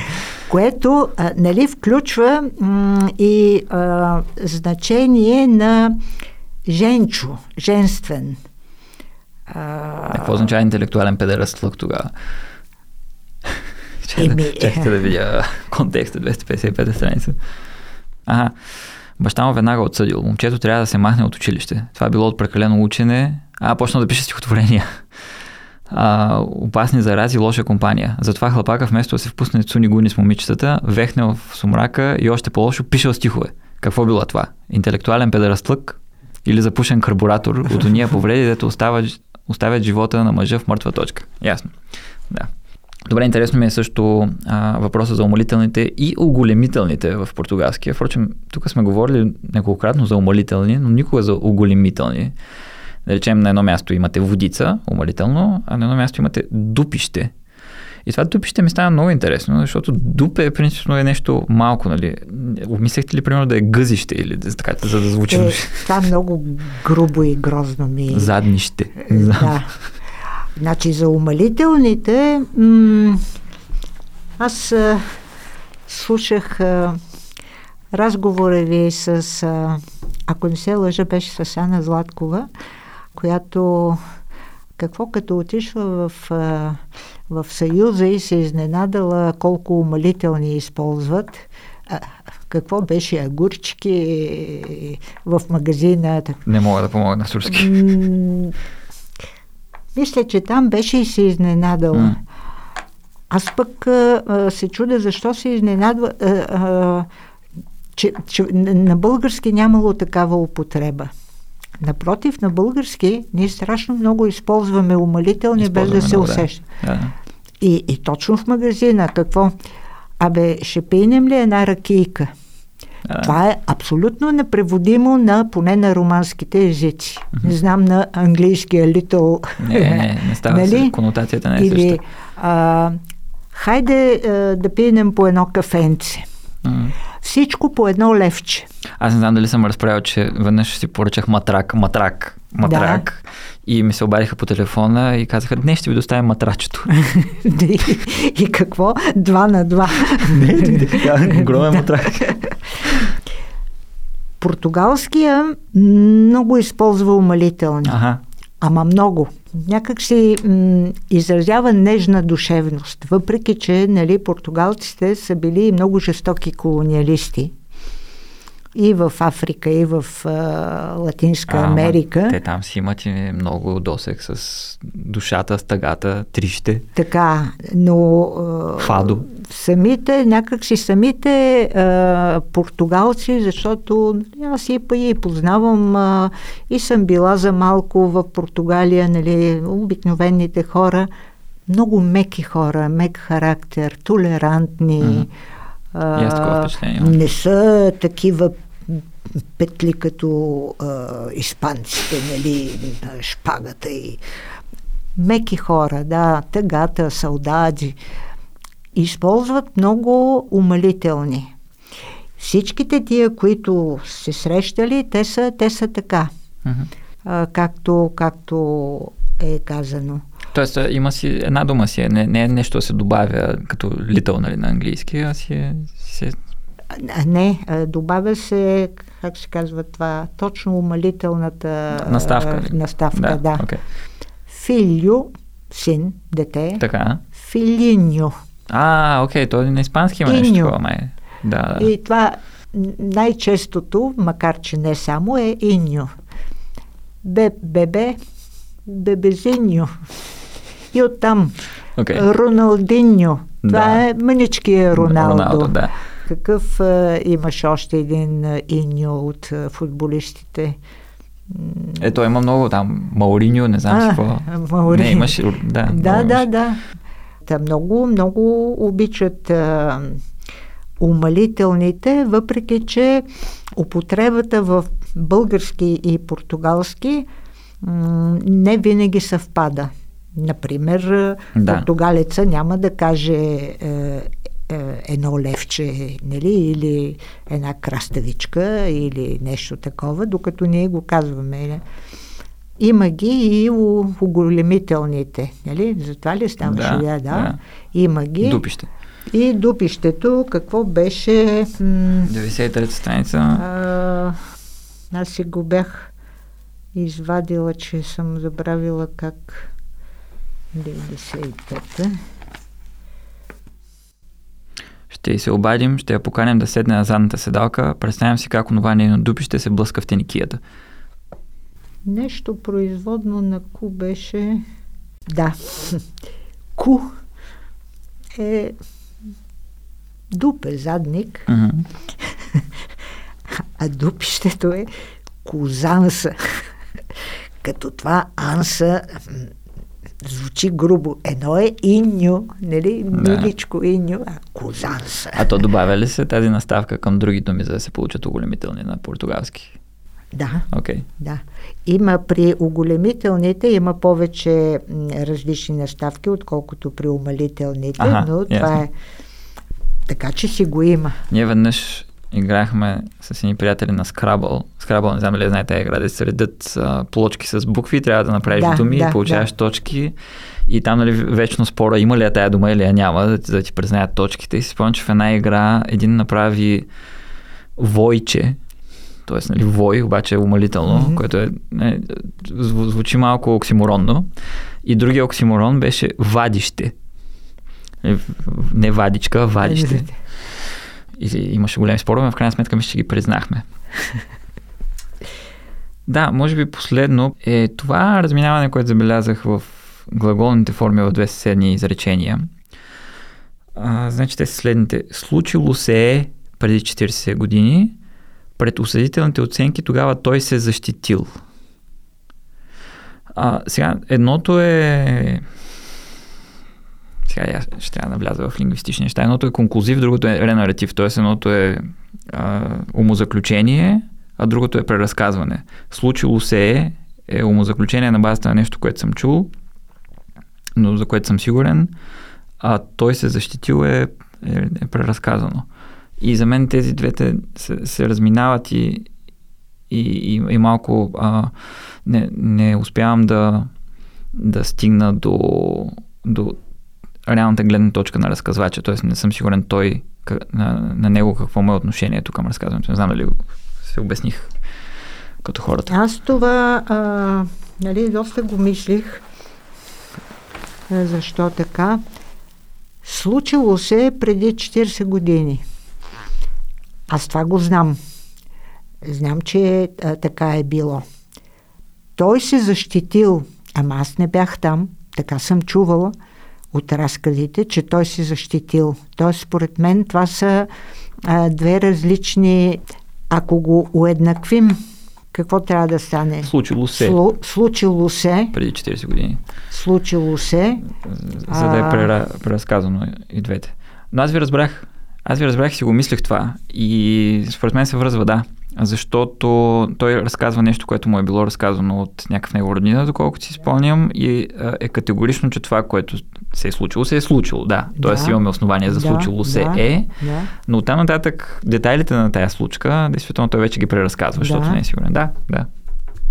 Което, 0.49 1.09
а, 1.17 1.31
нали, 1.37 1.67
включва 1.67 2.43
м- 2.61 3.09
и 3.19 3.63
а, 3.69 4.21
значение 4.43 5.47
на 5.47 5.91
женчо, 6.69 7.37
женствен. 7.57 8.35
А... 9.45 10.11
Какво 10.15 10.33
означава 10.33 10.61
интелектуален 10.61 11.17
педерастлък 11.17 11.77
тогава? 11.77 12.09
Еми... 14.17 14.43
Чакайте 14.61 14.89
да 14.89 14.97
видя 14.97 15.47
контекста, 15.69 16.19
255 16.19 16.91
страница. 16.91 17.31
Ага. 18.25 18.49
Баща 19.19 19.45
му 19.45 19.53
веднага 19.53 19.81
отсъдил. 19.81 20.21
Момчето 20.21 20.59
трябва 20.59 20.79
да 20.79 20.87
се 20.87 20.97
махне 20.97 21.23
от 21.23 21.35
училище. 21.35 21.85
Това 21.93 22.09
било 22.09 22.27
от 22.27 22.37
прекалено 22.37 22.83
учене. 22.83 23.39
А, 23.59 23.75
почна 23.75 23.99
да 23.99 24.07
пише 24.07 24.23
стихотворения. 24.23 24.85
А, 25.87 26.37
опасни 26.41 27.01
зарази, 27.01 27.37
лоша 27.37 27.63
компания. 27.63 28.17
Затова 28.21 28.51
хлапака 28.51 28.85
вместо 28.85 29.15
да 29.15 29.19
се 29.19 29.29
впусне 29.29 29.63
цуни 29.63 29.87
гуни 29.87 30.09
с 30.09 30.17
момичетата, 30.17 30.79
вехне 30.83 31.23
в 31.23 31.37
сумрака 31.53 32.17
и 32.19 32.29
още 32.29 32.49
по-лошо 32.49 32.83
пишел 32.83 33.13
стихове. 33.13 33.47
Какво 33.81 34.05
било 34.05 34.25
това? 34.25 34.45
Интелектуален 34.69 35.31
педерастлък, 35.31 35.99
или 36.45 36.61
запушен 36.61 37.01
карбуратор 37.01 37.55
от 37.55 37.83
уния 37.83 38.07
повреди, 38.07 38.45
дето 38.45 38.67
оставят, 38.67 39.05
оставят 39.47 39.83
живота 39.83 40.23
на 40.23 40.31
мъжа 40.31 40.59
в 40.59 40.67
мъртва 40.67 40.91
точка. 40.91 41.25
Ясно. 41.41 41.69
Да. 42.31 42.41
Добре, 43.09 43.25
интересно 43.25 43.59
ми 43.59 43.65
е 43.65 43.69
също 43.69 44.29
а, 44.45 44.77
въпроса 44.79 45.15
за 45.15 45.23
умалителните 45.23 45.91
и 45.97 46.15
оголемителните 46.17 47.15
в 47.15 47.29
португалския. 47.35 47.93
Впрочем, 47.93 48.29
тук 48.53 48.69
сме 48.69 48.83
говорили 48.83 49.33
неколкократно 49.53 50.05
за 50.05 50.15
умалителни, 50.15 50.77
но 50.77 50.89
никога 50.89 51.23
за 51.23 51.33
оголемителни. 51.33 52.31
Да 53.07 53.13
речем, 53.13 53.39
на 53.39 53.49
едно 53.49 53.63
място 53.63 53.93
имате 53.93 54.19
водица, 54.19 54.79
умалително, 54.91 55.63
а 55.67 55.77
на 55.77 55.85
едно 55.85 55.97
място 55.97 56.21
имате 56.21 56.43
дупище. 56.51 57.31
И 58.05 58.11
това 58.11 58.23
дупище 58.23 58.61
ми 58.61 58.69
стана 58.69 58.89
много 58.89 59.09
интересно, 59.09 59.59
защото 59.59 59.91
дупе 59.91 60.51
принципно 60.51 60.97
е 60.97 61.03
нещо 61.03 61.45
малко, 61.49 61.89
нали? 61.89 62.15
Обмислихте 62.67 63.17
ли, 63.17 63.21
примерно, 63.21 63.45
да 63.45 63.57
е 63.57 63.61
гъзище 63.61 64.15
или 64.15 64.37
да, 64.37 64.55
така, 64.55 64.87
за 64.87 65.01
да 65.01 65.09
звучи? 65.09 65.35
Е, 65.35 65.51
това 65.83 66.01
много 66.01 66.45
грубо 66.85 67.23
и 67.23 67.35
грозно 67.35 67.87
ми... 67.87 68.13
Заднище. 68.17 68.91
Е, 69.09 69.17
да. 69.17 69.67
Значи 70.57 70.93
за 70.93 71.09
умалителните, 71.09 72.41
м- 72.57 73.17
аз 74.39 74.71
а, 74.71 74.99
слушах 75.87 76.59
а, 76.59 76.93
разговора 77.93 78.63
ви 78.63 78.91
с, 78.91 79.43
а, 79.43 79.77
ако 80.27 80.47
не 80.47 80.55
се 80.55 80.75
лъжа, 80.75 81.05
беше 81.05 81.45
с 81.45 81.57
Ана 81.57 81.81
Златкова, 81.81 82.47
която 83.15 83.97
какво 84.77 85.11
като 85.11 85.37
отишла 85.37 85.85
в, 85.85 86.31
а, 86.31 86.75
в 87.29 87.45
Съюза 87.49 88.05
и 88.05 88.19
се 88.19 88.35
изненадала 88.35 89.33
колко 89.39 89.79
умалителни 89.79 90.57
използват. 90.57 91.29
Какво 92.49 92.81
беше 92.81 93.19
агурчики 93.19 94.89
в 95.25 95.41
магазина. 95.49 96.21
Не 96.47 96.59
мога 96.59 96.81
да 96.81 96.89
помогна 96.89 97.27
с 97.27 97.35
руски. 97.35 97.69
Мисля, 99.97 100.23
че 100.23 100.41
там 100.41 100.69
беше 100.69 100.97
и 100.97 101.05
се 101.05 101.21
изненадала. 101.21 101.97
Mm. 101.97 102.15
Аз 103.29 103.55
пък 103.57 103.87
а, 103.87 104.47
се 104.51 104.67
чудя 104.67 104.99
защо 104.99 105.33
се 105.33 105.49
изненадва, 105.49 106.11
а, 106.21 106.27
а, 106.27 107.05
че, 107.95 108.13
че 108.27 108.43
на 108.53 108.95
български 108.95 109.53
нямало 109.53 109.93
такава 109.93 110.35
употреба. 110.35 111.09
Напротив, 111.81 112.41
на 112.41 112.49
български 112.49 113.23
ние 113.33 113.49
страшно 113.49 113.95
много 113.95 114.25
използваме 114.25 114.97
умалителни, 114.97 115.69
без 115.69 115.89
да 115.89 116.01
се 116.01 116.17
усеща. 116.17 116.63
Да. 116.85 116.99
И, 117.61 117.83
и 117.87 117.97
точно 117.97 118.37
в 118.37 118.47
магазина 118.47 119.09
какво? 119.15 119.51
Абе, 120.19 120.57
ще 120.61 120.81
пийнем 120.81 121.27
ли 121.27 121.35
една 121.35 121.67
ракийка? 121.67 122.27
Да. 123.07 123.21
Това 123.21 123.47
е 123.47 123.57
абсолютно 123.67 124.31
непреводимо 124.31 125.17
на 125.17 125.49
поне 125.51 125.75
на 125.75 125.95
романските 125.95 126.67
езици. 126.67 127.17
Mm-hmm. 127.17 127.47
Не 127.47 127.51
знам 127.53 127.85
на 127.85 128.07
английския 128.13 128.87
little. 128.87 129.47
Не, 129.67 129.79
не, 129.79 130.21
не 130.29 130.35
става 130.35 130.57
нали? 130.57 130.85
се, 130.85 130.91
конотацията 130.91 131.49
не 131.49 131.55
е 131.55 131.59
Или, 131.59 131.89
съща. 131.89 132.03
А, 132.37 132.91
хайде 133.51 134.21
а, 134.25 134.29
да 134.55 134.75
пинем 134.75 135.15
по 135.15 135.27
едно 135.27 135.45
кафенце. 135.45 136.23
Всичко 137.21 137.73
по 137.73 137.87
едно 137.87 138.15
левче. 138.15 138.67
Аз 138.99 139.13
не 139.13 139.19
знам 139.19 139.35
дали 139.35 139.47
съм 139.47 139.65
разправил, 139.65 140.01
че 140.01 140.31
веднъж 140.39 140.77
си 140.77 140.87
поръчах 140.87 141.27
матрак, 141.27 141.73
матрак, 141.73 142.37
матрак. 142.53 143.23
Да. 143.23 143.29
И 143.67 143.83
ми 143.83 143.93
се 143.93 144.03
обадиха 144.03 144.35
по 144.35 144.45
телефона 144.45 145.17
и 145.17 145.25
казаха, 145.25 145.55
днес 145.55 145.79
ще 145.79 145.89
ви 145.89 145.95
доставим 145.95 146.25
матрачето. 146.25 146.85
и, 148.39 148.51
какво? 148.51 148.93
Два 149.15 149.47
на 149.47 149.65
два. 149.65 149.89
не, 150.39 150.53
не, 150.53 151.37
огромен 151.41 151.73
матрак. 151.73 152.11
Португалския 154.39 155.55
много 155.75 156.57
използва 156.57 157.15
умалителни. 157.15 157.89
Ага. 157.91 158.17
Ама 158.61 158.83
много. 158.83 159.27
Някак 159.67 160.01
си 160.01 160.35
м- 160.43 160.91
изразява 161.11 161.73
нежна 161.73 162.23
душевност. 162.23 163.05
Въпреки, 163.09 163.55
че 163.55 163.87
нали, 163.89 164.23
португалците 164.23 165.15
са 165.15 165.35
били 165.35 165.71
много 165.71 165.99
жестоки 165.99 166.51
колониалисти 166.51 167.51
и 168.75 168.93
в 168.93 169.13
Африка, 169.19 169.69
и 169.69 169.85
в 169.85 170.05
а, 170.25 170.95
Латинска 170.97 171.57
а, 171.57 171.65
Америка. 171.65 172.27
Те 172.29 172.39
там 172.39 172.63
си 172.63 172.79
имат 172.79 173.05
и 173.05 173.31
много 173.33 173.79
досек 173.79 174.23
с 174.23 174.77
душата, 174.95 175.59
с 175.59 175.63
тъгата, 175.63 176.25
трище. 176.31 176.81
Така, 176.95 177.51
но... 177.75 178.23
А, 178.23 178.79
Фадо. 178.79 179.19
Самите, 179.49 180.25
някак 180.25 180.65
си 180.65 180.77
самите 180.77 181.61
а, 181.61 182.41
португалци, 182.53 183.41
защото 183.41 184.21
аз 184.45 184.69
и, 184.69 184.79
и 184.93 185.13
познавам 185.21 185.95
а, 185.95 186.29
и 186.69 186.79
съм 186.79 187.05
била 187.05 187.37
за 187.37 187.51
малко 187.51 188.07
в 188.07 188.31
Португалия, 188.31 189.09
нали, 189.09 189.61
обикновените 189.65 190.63
хора, 190.63 191.07
много 191.69 192.01
меки 192.01 192.41
хора, 192.41 192.89
мек 192.89 193.17
характер, 193.17 193.97
толерантни. 194.03 195.03
Mm-hmm. 195.03 195.27
А, 195.93 196.69
не 197.01 197.27
са 197.27 197.91
такива 198.01 198.51
петли 199.57 199.93
като 199.93 200.67
а, 200.79 201.07
испанците, 201.33 202.15
нали, 202.31 202.79
шпагата 203.21 203.89
и 203.89 204.17
меки 205.17 205.55
хора, 205.55 206.03
да, 206.03 206.41
тъгата, 206.51 207.11
салдади, 207.11 207.95
използват 208.95 209.77
много 209.77 210.47
умалителни. 210.51 211.55
Всичките 212.37 213.05
тия, 213.05 213.35
които 213.35 213.99
се 214.05 214.33
срещали, 214.33 215.09
те 215.11 215.23
са, 215.23 215.51
те 215.57 215.69
са 215.69 215.87
така, 215.87 216.29
uh-huh. 216.67 216.95
а, 217.25 217.47
както, 217.53 218.11
както 218.15 218.99
е 219.39 219.59
казано. 219.59 220.19
Тоест 220.53 220.77
има 220.89 221.11
си, 221.11 221.27
една 221.27 221.65
дума 221.65 221.87
си, 221.87 222.01
е, 222.01 222.09
не, 222.09 222.27
не 222.27 222.43
е 222.43 222.47
нещо 222.47 222.77
да 222.77 222.81
се 222.81 222.93
добавя 222.93 223.55
като 223.67 223.91
литъл 224.07 224.39
нали, 224.39 224.55
на 224.55 224.69
английски, 224.69 225.17
а 225.17 225.33
си 225.33 225.53
е, 225.53 225.75
си 225.97 226.25
е 226.25 226.31
не, 227.25 227.59
добавя 227.87 228.35
се, 228.35 228.89
как 229.21 229.37
се 229.37 229.47
казва 229.47 229.83
това, 229.83 230.27
точно 230.37 230.77
умалителната 230.77 232.05
наставка. 232.09 232.61
Ли? 232.61 232.77
Наставка, 232.77 233.21
да. 233.21 233.37
да. 233.37 233.57
Okay. 233.57 233.77
Филио, 234.47 235.25
син, 235.71 236.13
дете. 236.35 236.77
Така. 236.79 237.17
Филиньо. 237.31 238.31
А, 238.69 239.23
окей, 239.23 239.47
то 239.47 239.61
на 239.63 239.81
испански 239.81 240.23
има 240.23 240.31
Иньо. 240.31 240.41
нещо 240.41 240.55
такова, 240.55 240.79
май. 240.79 240.97
Да, 241.43 241.77
да. 241.79 241.85
И 241.85 242.03
това 242.03 242.31
най-честото, 242.99 244.13
макар 244.17 244.59
че 244.59 244.77
не 244.77 244.95
само, 244.95 245.37
е 245.37 245.55
иньо. 245.59 246.07
Бе, 247.25 247.49
бебе, 247.63 248.15
бебезиньо. 248.87 249.87
И 250.93 251.03
оттам. 251.03 251.51
Okay. 251.97 252.35
Роналдиньо. 252.35 253.39
Това 253.67 253.85
да. 253.85 254.09
е 254.09 254.13
мъничкия 254.13 254.97
Роналдо. 254.97 255.33
Роналдо 255.33 255.67
да. 255.67 255.89
Какъв 256.27 256.79
а, 256.79 257.19
имаш 257.25 257.63
още 257.63 257.97
един 257.97 258.45
иньо 258.67 259.19
от 259.19 259.51
а, 259.51 259.69
футболистите? 259.69 260.77
Ето, 262.01 262.23
има 262.23 262.41
много 262.41 262.69
там. 262.69 263.09
Мауриньо, 263.15 263.67
не 263.67 263.79
знам 263.79 263.97
а, 263.99 264.07
какво. 264.07 264.37
Мауриньо. 264.75 265.03
Не, 265.03 265.11
имаш... 265.11 265.41
Да, 265.63 265.89
да, 265.93 266.23
да, 266.23 266.45
да. 266.45 266.75
Та 267.45 267.59
много, 267.59 268.07
много 268.07 268.75
обичат 268.87 269.49
а, 269.49 270.01
умалителните, 270.99 272.25
въпреки 272.27 272.85
че 272.85 273.23
употребата 273.77 274.63
в 274.63 274.85
български 275.15 275.99
и 276.03 276.17
португалски 276.17 277.25
м- 277.81 278.37
не 278.45 278.77
винаги 278.77 279.19
съвпада. 279.19 279.89
Например, 280.37 281.35
да. 281.55 281.75
португалеца 281.75 282.45
няма 282.45 282.77
да 282.77 282.89
каже 282.89 283.35
е, 283.35 283.77
е, 283.81 284.21
едно 285.07 285.39
левче, 285.39 286.17
нали, 286.23 286.53
или 286.53 287.15
една 287.49 287.73
краставичка, 287.73 288.87
или 288.89 289.39
нещо 289.41 289.77
такова, 289.77 290.25
докато 290.25 290.65
ние 290.65 290.87
го 290.87 291.01
казваме. 291.01 291.81
Има 292.79 293.09
ги 293.09 293.63
и 293.63 293.69
у, 293.69 294.05
у 294.21 294.27
големителните, 294.27 295.53
нали? 295.65 295.95
Затова 295.99 296.37
ли 296.37 296.49
ставаше? 296.49 296.89
Да, 296.89 296.97
да, 296.97 297.19
да. 297.19 297.57
Има 297.93 298.25
ги. 298.25 298.49
Дупище. 298.49 298.87
И 299.33 299.53
дупището, 299.53 300.45
какво 300.51 300.83
беше? 300.83 301.31
93-та 301.31 302.91
страница. 302.91 303.37
А, 303.37 304.33
аз 305.13 305.29
си 305.29 305.43
го 305.43 305.63
бях 305.63 306.11
извадила, 306.95 307.73
че 307.73 308.03
съм 308.03 308.39
забравила 308.39 309.07
как 309.17 309.69
95-та. 310.77 312.11
Ще 315.23 315.39
се 315.39 315.51
обадим, 315.51 315.97
ще 315.97 316.13
я 316.13 316.19
поканем 316.19 316.59
да 316.59 316.67
седне 316.67 316.95
на 316.95 317.03
задната 317.03 317.37
седалка, 317.37 317.95
представям 317.99 318.37
си 318.37 318.49
как 318.49 318.71
онова 318.71 318.95
нейно 318.95 319.17
дупи 319.17 319.43
ще 319.43 319.59
се 319.59 319.69
блъска 319.69 320.01
в 320.01 320.07
теникията. 320.07 320.59
Нещо 322.05 322.61
производно 322.61 323.41
на 323.41 323.59
Ку 323.59 323.89
беше... 323.89 324.61
Да. 325.35 325.53
Ку 326.75 326.99
е 328.37 328.71
дупе, 330.31 330.77
задник. 330.77 331.45
Mm-hmm. 331.47 331.85
а 333.79 333.89
дупището 333.89 334.67
е 334.67 334.85
козанса. 335.43 336.31
Като 337.63 337.91
това 337.91 338.25
анса 338.35 339.01
звучи 340.29 340.69
грубо. 340.69 341.15
Едно 341.23 341.57
е 341.57 341.71
иньо, 341.83 342.45
нали? 342.61 343.05
Миличко 343.11 343.79
да. 343.79 343.87
иньо, 343.87 344.19
а 344.25 344.31
козанса. 344.53 345.29
А 345.33 345.47
то 345.47 345.57
добавя 345.57 345.97
ли 345.97 346.07
се 346.07 346.25
тази 346.25 346.49
наставка 346.49 346.97
към 346.97 347.19
други 347.19 347.41
думи, 347.41 347.63
за 347.63 347.73
да 347.73 347.79
се 347.79 347.91
получат 347.91 348.25
оголемителни 348.25 348.83
на 348.83 348.97
португалски? 348.97 349.79
Да. 350.33 350.61
Okay. 350.71 351.01
Да. 351.19 351.39
Има 351.87 352.19
при 352.27 352.53
оголемителните, 352.59 353.67
има 353.67 353.99
повече 353.99 354.79
различни 355.15 355.75
наставки, 355.75 356.29
отколкото 356.29 356.91
при 356.91 357.07
умалителните, 357.07 357.97
ага, 357.99 358.25
но 358.27 358.45
това 358.45 358.57
ясно. 358.57 358.83
е 358.83 358.91
така, 360.07 360.31
че 360.31 360.47
си 360.47 360.65
го 360.65 360.81
има. 360.81 361.11
Ние 361.31 361.45
веднъж 361.45 362.05
играхме 362.33 363.01
с 363.21 363.43
едни 363.43 363.55
приятели 363.55 363.91
на 363.91 364.05
Scrabble. 364.05 364.63
Scrabble, 364.81 365.13
не 365.13 365.19
знам 365.19 365.35
ли 365.35 365.49
знаете, 365.49 365.73
игра 365.73 365.99
да 365.99 366.09
се 366.09 366.25
редят 366.25 366.73
а, 366.77 367.03
плочки 367.03 367.47
с 367.47 367.65
букви, 367.65 368.01
трябва 368.01 368.23
да 368.23 368.31
направиш 368.31 368.65
да, 368.65 368.75
думи 368.75 368.97
да, 368.97 369.07
и 369.07 369.11
получаваш 369.11 369.51
да. 369.51 369.57
точки. 369.57 370.13
И 370.67 370.81
там, 370.81 370.99
нали, 370.99 371.11
вечно 371.11 371.65
спора 371.65 371.99
има 371.99 372.17
ли 372.17 372.23
я 372.23 372.33
тая 372.33 372.49
дума 372.49 372.71
или 372.71 372.83
я 372.83 372.93
няма, 372.93 373.25
да, 373.25 373.37
да 373.37 373.63
ти 373.63 373.73
признаят 373.73 374.15
точките. 374.15 374.57
И 374.57 374.61
си 374.61 374.69
спомням, 374.69 374.93
че 374.93 375.03
в 375.03 375.09
една 375.09 375.33
игра 375.33 375.83
един 375.87 376.15
направи 376.15 376.85
Войче, 377.77 378.55
т.е. 379.25 379.37
Нали, 379.49 379.63
вой, 379.63 380.01
обаче 380.01 380.35
е 380.35 380.37
умалително, 380.37 381.01
mm-hmm. 381.01 381.15
което 381.15 381.37
е, 381.37 381.49
не, 381.71 381.99
звучи 382.59 383.17
малко 383.17 383.55
оксиморонно. 383.55 384.25
И 384.83 384.95
другия 384.95 385.25
оксиморон 385.25 385.79
беше 385.79 386.09
вадище. 386.19 386.93
Не 388.73 388.91
вадичка, 388.91 389.41
а 389.41 389.45
вадище. 389.45 390.03
И 391.23 391.53
имаше 391.53 391.79
големи 391.79 391.99
спорове, 391.99 392.31
в 392.31 392.35
крайна 392.35 392.51
сметка 392.51 392.75
мисля, 392.75 392.89
че 392.91 392.97
ги 392.97 393.07
признахме. 393.07 393.63
да, 396.07 396.31
може 396.31 396.55
би 396.55 396.71
последно 396.71 397.35
е 397.45 397.67
това 397.77 398.23
разминаване, 398.23 398.69
което 398.69 398.87
забелязах 398.87 399.43
в 399.43 399.61
глаголните 400.13 400.71
форми 400.71 401.01
в 401.01 401.11
две 401.11 401.27
съседни 401.27 401.73
изречения. 401.73 402.39
А, 403.75 404.11
значи 404.11 404.37
те 404.37 404.45
са 404.45 404.55
следните. 404.55 405.03
Случило 405.11 405.73
се 405.73 406.11
е 406.15 406.29
преди 406.59 406.79
40 406.79 407.35
години, 407.35 407.91
пред 408.57 408.79
осъдителните 408.79 409.41
оценки 409.41 409.81
тогава 409.81 410.21
той 410.21 410.41
се 410.41 410.55
е 410.55 410.59
защитил. 410.59 411.27
А, 413.35 413.61
сега, 413.67 413.95
едното 414.09 414.59
е 414.59 415.41
сега 417.33 417.61
ще 417.79 417.91
трябва 417.91 418.09
да 418.09 418.15
навляза 418.15 418.49
в 418.49 418.59
лингвистични 418.59 419.03
неща. 419.03 419.23
Едното 419.23 419.47
е 419.47 419.51
конклюзив, 419.51 419.99
другото 419.99 420.27
е 420.27 420.39
ренаратив, 420.39 420.95
т.е. 420.95 421.07
едното 421.17 421.53
е 421.53 421.77
а, 422.33 422.77
умозаключение, 422.93 424.01
а 424.37 424.45
другото 424.45 424.77
е 424.77 424.85
преразказване. 424.85 425.63
Случило 425.91 426.39
се 426.39 426.71
е, 426.71 426.91
е 427.27 427.43
умозаключение 427.43 428.11
на 428.11 428.19
базата 428.19 428.49
на 428.49 428.55
нещо, 428.55 428.79
което 428.79 428.99
съм 428.99 429.13
чул, 429.13 429.49
но 430.77 430.97
за 430.97 431.05
което 431.05 431.27
съм 431.27 431.39
сигурен, 431.39 431.89
а 432.59 432.79
той 432.95 433.15
се 433.15 433.29
защитил 433.29 433.85
е, 433.85 434.01
е, 434.01 434.07
е 434.81 434.87
преразказано. 434.87 435.63
И 436.21 436.35
за 436.35 436.45
мен 436.45 436.67
тези 436.67 436.93
двете 436.93 437.35
се, 437.55 437.85
се 437.85 438.09
разминават 438.09 438.71
и, 438.71 439.05
и, 439.91 439.99
и, 439.99 440.33
и 440.49 440.57
малко 440.57 441.11
а, 441.17 441.49
не, 442.05 442.29
не 442.37 442.75
успявам 442.75 443.21
да, 443.21 443.63
да 444.33 444.63
стигна 444.63 445.13
до, 445.13 445.39
до 446.25 446.53
реалната 447.29 447.63
гледна 447.63 447.91
точка 447.91 448.19
на 448.19 448.29
разказвача. 448.29 448.81
Тоест 448.81 449.03
не 449.03 449.15
съм 449.15 449.33
сигурен 449.33 449.63
той 449.63 450.01
на, 450.53 450.93
на 450.95 451.09
него 451.09 451.35
какво 451.35 451.61
му 451.61 451.73
е 451.73 451.75
отношението 451.75 452.31
към 452.31 452.47
разказването. 452.47 452.91
Не 452.91 452.95
знам 452.95 453.09
дали 453.09 453.27
се 453.83 453.99
обясних 453.99 454.49
като 455.43 455.61
хората. 455.61 455.93
Аз 455.93 456.19
това 456.19 456.83
а, 456.87 456.97
нали, 457.81 458.09
доста 458.09 458.43
го 458.43 458.57
мислих. 458.57 459.21
Защо 460.91 461.49
така? 461.49 461.99
Случило 463.03 463.77
се 463.77 464.11
преди 464.19 464.45
40 464.45 465.03
години. 465.03 465.63
Аз 467.09 467.27
това 467.27 467.45
го 467.45 467.59
знам. 467.59 467.97
Знам, 469.07 469.41
че 469.41 469.89
а, 470.03 470.15
така 470.15 470.55
е 470.55 470.63
било. 470.63 471.01
Той 472.15 472.41
се 472.41 472.59
защитил, 472.59 473.43
ама 473.73 473.95
аз 473.95 474.17
не 474.17 474.27
бях 474.27 474.59
там, 474.59 474.89
така 475.15 475.39
съм 475.39 475.61
чувала 475.61 476.11
от 476.73 476.93
разказите, 476.93 477.65
че 477.65 477.81
той 477.81 478.05
се 478.05 478.23
защитил. 478.23 478.95
Тоест, 479.17 479.39
според 479.39 479.79
мен, 479.79 480.05
това 480.05 480.25
са 480.25 480.67
а, 481.25 481.49
две 481.49 481.81
различни... 481.81 482.79
Ако 483.29 483.59
го 483.59 483.89
уеднаквим, 483.93 484.69
какво 485.33 485.59
трябва 485.59 485.87
да 485.87 485.99
стане? 485.99 486.43
Случило 486.43 486.87
се. 486.87 487.07
Слу, 487.07 487.31
случило 487.41 488.09
се. 488.09 488.49
Преди 488.53 488.71
40 488.71 489.07
години. 489.07 489.37
Случило 489.71 490.37
се. 490.37 490.79
За 491.51 491.69
да 491.69 491.77
е 491.77 491.89
прера, 491.89 492.27
преразказано 492.43 493.07
и 493.29 493.41
двете. 493.41 493.75
Но 494.13 494.21
аз 494.21 494.31
ви 494.31 494.41
разбрах. 494.41 494.85
Аз 495.25 495.39
ви 495.39 495.45
разбрах 495.45 495.73
и 495.73 495.75
си 495.75 495.83
го 495.83 495.93
мислех 495.93 496.21
това. 496.21 496.53
И 496.73 497.45
според 497.49 497.73
мен 497.73 497.85
се 497.85 497.97
връзва, 497.97 498.25
да. 498.25 498.43
Защото 498.81 499.47
той 499.97 500.15
разказва 500.15 500.63
нещо, 500.63 500.87
което 500.87 501.09
му 501.09 501.19
е 501.19 501.23
било 501.23 501.45
разказано 501.45 502.01
от 502.01 502.23
някакъв 502.29 502.53
него 502.53 502.75
роднина, 502.75 503.05
доколкото 503.05 503.45
си 503.45 503.53
спомням, 503.53 504.09
и 504.13 504.47
е 504.79 504.87
категорично, 504.87 505.49
че 505.49 505.59
това, 505.59 505.83
което 505.83 506.17
се 506.53 506.67
е 506.67 506.71
случило, 506.71 507.05
се 507.05 507.15
е 507.15 507.21
случило, 507.21 507.65
да. 507.65 507.87
Тоест 508.01 508.25
да. 508.25 508.31
имаме 508.31 508.49
основание 508.49 508.91
за 508.91 509.01
случило 509.01 509.37
да, 509.37 509.45
се 509.45 509.63
да, 509.63 509.81
е, 509.81 510.05
да. 510.21 510.41
но 510.67 510.77
оттам 510.77 510.97
нататък 510.97 511.61
детайлите 511.65 512.13
на 512.13 512.31
тази 512.31 512.55
случка, 512.55 513.09
действително 513.11 513.49
той 513.49 513.59
вече 513.59 513.79
ги 513.79 513.85
преразказва, 513.85 514.39
да. 514.39 514.45
защото 514.45 514.71
не 514.71 514.79
е 514.79 514.83
сигурен. 514.83 515.13
Да, 515.13 515.29
да. 515.49 515.65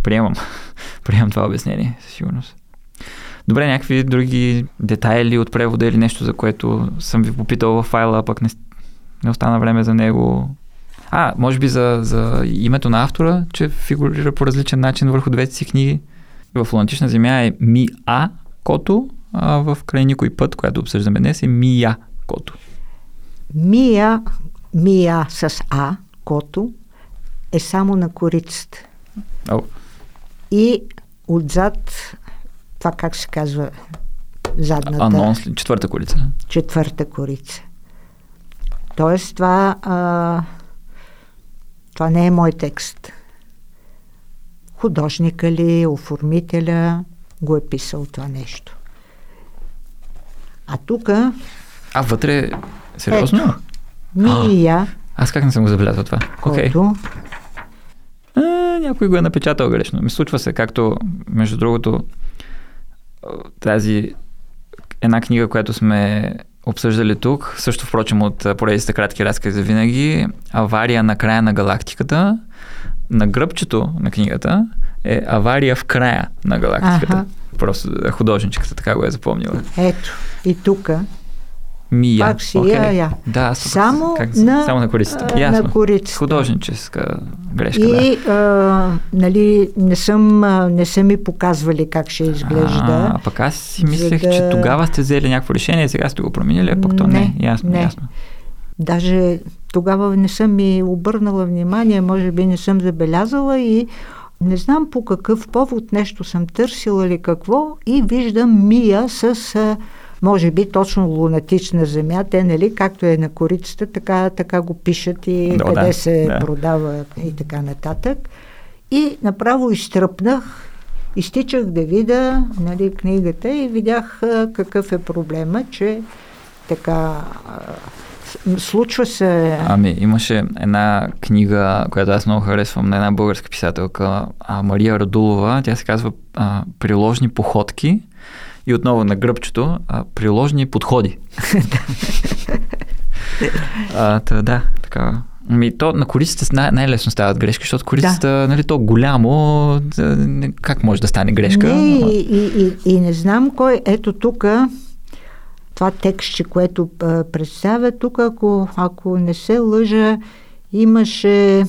Приемам. 0.02 0.35
Приемам 1.05 1.31
това 1.31 1.47
обяснение, 1.47 1.97
със 2.01 2.12
сигурност. 2.12 2.56
Добре, 3.48 3.66
някакви 3.66 4.05
други 4.05 4.64
детайли 4.81 5.39
от 5.39 5.52
превода 5.52 5.86
или 5.86 5.97
нещо, 5.97 6.24
за 6.24 6.32
което 6.32 6.89
съм 6.98 7.23
ви 7.23 7.32
попитал 7.32 7.73
във 7.73 7.86
файла, 7.86 8.19
а 8.19 8.23
пък 8.23 8.43
не, 8.43 8.48
не 9.24 9.31
остана 9.31 9.60
време 9.60 9.85
за 9.85 9.94
него. 9.94 10.56
А, 11.14 11.34
може 11.39 11.59
би 11.59 11.68
за, 11.68 11.98
за 12.02 12.43
името 12.44 12.90
на 12.90 13.05
автора, 13.05 13.44
че 13.52 13.68
фигурира 13.68 14.32
по 14.32 14.47
различен 14.47 14.80
начин 14.80 15.10
върху 15.10 15.30
двете 15.30 15.55
си 15.55 15.64
книги. 15.64 16.01
В 16.55 16.68
Лунатична 16.72 17.09
земя 17.09 17.43
е 17.43 17.52
Ми 17.60 17.89
А 18.06 18.30
Кото, 18.64 19.09
а 19.32 19.56
в 19.56 19.78
край 19.86 20.05
никой 20.05 20.30
път, 20.30 20.56
която 20.56 20.80
обсъждаме 20.80 21.20
днес, 21.20 21.43
е 21.43 21.47
Мия 21.47 21.97
Кото. 22.26 22.55
Мия, 23.55 24.22
Мия 24.74 25.26
с 25.28 25.60
А, 25.70 25.97
Кото, 26.24 26.72
е 27.52 27.60
само 27.60 27.97
на 27.97 28.09
корицата. 28.09 28.78
Oh. 29.47 29.64
И 30.51 30.82
отзад, 31.28 32.16
това 32.78 32.93
как 32.93 33.16
се 33.16 33.26
казва, 33.26 33.70
задната... 34.59 35.05
Анонс 35.05 35.47
ли? 35.47 35.55
Четвърта 35.55 35.89
корица. 35.89 36.30
Четвърта 36.48 37.05
корица. 37.05 37.62
Тоест 38.97 39.36
това, 39.36 39.76
а, 39.82 40.43
това 42.02 42.10
не 42.10 42.26
е 42.26 42.30
мой 42.30 42.52
текст. 42.52 43.12
Художника 44.76 45.52
ли, 45.52 45.86
оформителя 45.86 47.04
го 47.42 47.56
е 47.56 47.66
писал 47.66 48.06
това 48.12 48.28
нещо. 48.28 48.76
А 50.66 50.76
тук... 50.86 51.08
А 51.94 52.02
вътре... 52.02 52.50
Сериозно? 52.96 53.42
Ето, 53.42 54.48
Мия. 54.48 54.96
Аз 55.16 55.32
как 55.32 55.44
не 55.44 55.52
съм 55.52 55.62
го 55.62 55.68
забелязал 55.68 56.04
това? 56.04 56.18
Който... 56.40 56.78
Okay. 56.78 56.96
А, 58.34 58.40
някой 58.80 59.08
го 59.08 59.16
е 59.16 59.22
напечатал 59.22 59.70
грешно. 59.70 60.02
Ми 60.02 60.10
случва 60.10 60.38
се, 60.38 60.52
както, 60.52 60.96
между 61.28 61.56
другото, 61.56 62.04
тази 63.60 64.14
една 65.00 65.20
книга, 65.20 65.48
която 65.48 65.72
сме 65.72 66.34
обсъждали 66.66 67.16
тук, 67.16 67.55
също 67.59 67.86
впрочем 67.86 68.22
от 68.22 68.47
поредицата 68.59 68.93
кратки 68.93 69.24
разкази 69.24 69.55
за 69.55 69.62
винаги, 69.62 70.26
Авария 70.52 71.02
на 71.02 71.16
края 71.16 71.43
на 71.43 71.52
галактиката, 71.52 72.39
на 73.10 73.26
гръбчето 73.26 73.93
на 74.01 74.10
книгата 74.10 74.66
е 75.05 75.22
Авария 75.26 75.76
в 75.76 75.84
края 75.84 76.28
на 76.44 76.59
галактиката. 76.59 77.12
Ага. 77.12 77.24
Просто 77.59 77.90
художничката 78.10 78.74
така 78.74 78.94
го 78.94 79.05
е 79.05 79.10
запомнила. 79.10 79.62
Ето, 79.78 80.18
и 80.44 80.55
тук 80.62 80.90
Мия. 81.93 82.27
Пак 82.27 82.43
си 82.43 82.59
okay. 82.59 82.86
я, 82.86 82.93
я. 82.93 83.10
Да, 83.27 83.55
само, 83.55 84.14
как, 84.16 84.36
на, 84.36 84.64
само 84.64 84.81
на 84.81 84.89
корицата. 84.89 85.40
Ясно. 85.40 85.62
На 85.62 85.70
корицата. 85.70 86.19
Художническа 86.19 87.16
грешка, 87.55 87.82
И, 87.82 88.16
да. 88.27 88.32
а, 88.32 88.98
нали, 89.12 89.70
не 89.77 89.97
съм, 89.97 90.40
не 90.74 90.86
са 90.86 91.02
ми 91.02 91.24
показвали 91.24 91.90
как 91.90 92.10
ще 92.10 92.24
изглежда. 92.24 92.85
А, 92.89 93.12
а 93.14 93.19
пък 93.24 93.40
аз 93.40 93.55
си 93.55 93.86
мислех, 93.86 94.23
да... 94.23 94.31
че 94.31 94.48
тогава 94.51 94.86
сте 94.86 95.01
взели 95.01 95.28
някакво 95.28 95.55
решение, 95.55 95.89
сега 95.89 96.09
сте 96.09 96.23
го 96.23 96.31
променили, 96.31 96.70
а 96.70 96.81
пък 96.81 96.97
то 96.97 97.06
не. 97.06 97.19
не. 97.19 97.47
Ясно, 97.47 97.70
не. 97.70 97.82
ясно. 97.82 98.02
Даже 98.78 99.39
тогава 99.73 100.16
не 100.16 100.28
съм 100.28 100.55
ми 100.55 100.82
обърнала 100.82 101.47
внимание, 101.47 102.01
може 102.01 102.32
би 102.32 102.47
не 102.47 102.56
съм 102.56 102.81
забелязала 102.81 103.59
и 103.59 103.86
не 104.40 104.56
знам 104.56 104.89
по 104.90 105.05
какъв 105.05 105.48
повод 105.48 105.93
нещо 105.93 106.24
съм 106.24 106.47
търсила 106.47 107.06
или 107.06 107.23
какво 107.23 107.77
и 107.86 108.02
виждам 108.02 108.69
Мия 108.69 109.09
с 109.09 109.56
може 110.23 110.51
би 110.51 110.70
точно 110.70 111.07
лунатична 111.07 111.86
земя. 111.86 112.24
Те, 112.24 112.44
нали, 112.44 112.74
както 112.74 113.07
е 113.07 113.16
на 113.16 113.28
корицата, 113.28 113.86
така, 113.86 114.31
така 114.31 114.62
го 114.62 114.74
пишат 114.74 115.27
и 115.27 115.57
да, 115.57 115.65
къде 115.65 115.86
да, 115.86 115.93
се 115.93 116.27
да. 116.27 116.39
продава 116.39 117.05
и 117.24 117.36
така 117.36 117.62
нататък. 117.62 118.19
И 118.90 119.19
направо 119.23 119.70
изтръпнах, 119.70 120.70
изтичах 121.16 121.65
да 121.65 121.85
видя 121.85 122.44
нали, 122.61 122.94
книгата 122.94 123.49
и 123.55 123.69
видях 123.69 124.20
какъв 124.55 124.93
е 124.93 124.99
проблема, 124.99 125.65
че 125.70 126.01
така 126.69 127.20
случва 128.57 129.07
се. 129.07 129.59
Ами, 129.69 129.97
имаше 129.99 130.44
една 130.61 131.09
книга, 131.20 131.86
която 131.90 132.11
аз 132.11 132.27
много 132.27 132.40
харесвам, 132.40 132.89
на 132.89 132.97
една 132.97 133.12
българска 133.12 133.49
писателка, 133.49 134.27
а, 134.40 134.62
Мария 134.62 134.99
Радулова. 134.99 135.62
Тя 135.65 135.77
се 135.77 135.85
казва 135.85 136.12
а, 136.35 136.65
Приложни 136.78 137.28
походки. 137.28 138.01
И 138.66 138.74
отново 138.74 139.05
на 139.05 139.16
гръбчето, 139.16 139.78
а, 139.89 140.05
приложни 140.14 140.66
подходи. 140.66 141.18
а, 143.97 144.20
та, 144.20 144.43
да, 144.43 144.62
така. 144.82 145.22
Ми, 145.51 145.78
то 145.78 145.93
на 145.93 146.06
корицата 146.06 146.56
най- 146.56 146.70
най-лесно 146.70 147.10
стават 147.10 147.39
грешки, 147.39 147.62
защото 147.64 147.84
корицата, 147.84 148.28
да. 148.28 148.48
нали, 148.48 148.64
то 148.64 148.78
голямо, 148.78 149.80
как 150.62 150.84
може 150.84 151.01
да 151.01 151.09
стане 151.09 151.32
грешка? 151.32 151.66
Не, 151.66 151.98
и, 151.98 152.20
и, 152.20 152.62
и, 152.64 152.72
и 152.84 153.01
не 153.01 153.12
знам 153.12 153.51
кой, 153.56 153.80
ето 153.84 154.12
тук, 154.12 154.44
това 155.74 155.90
текстче, 155.90 156.44
което 156.44 156.89
а, 157.02 157.24
представя, 157.32 157.98
тук, 157.98 158.18
ако, 158.18 158.68
ако 158.76 159.18
не 159.18 159.34
се 159.34 159.59
лъжа, 159.59 160.18
имаше 160.72 161.64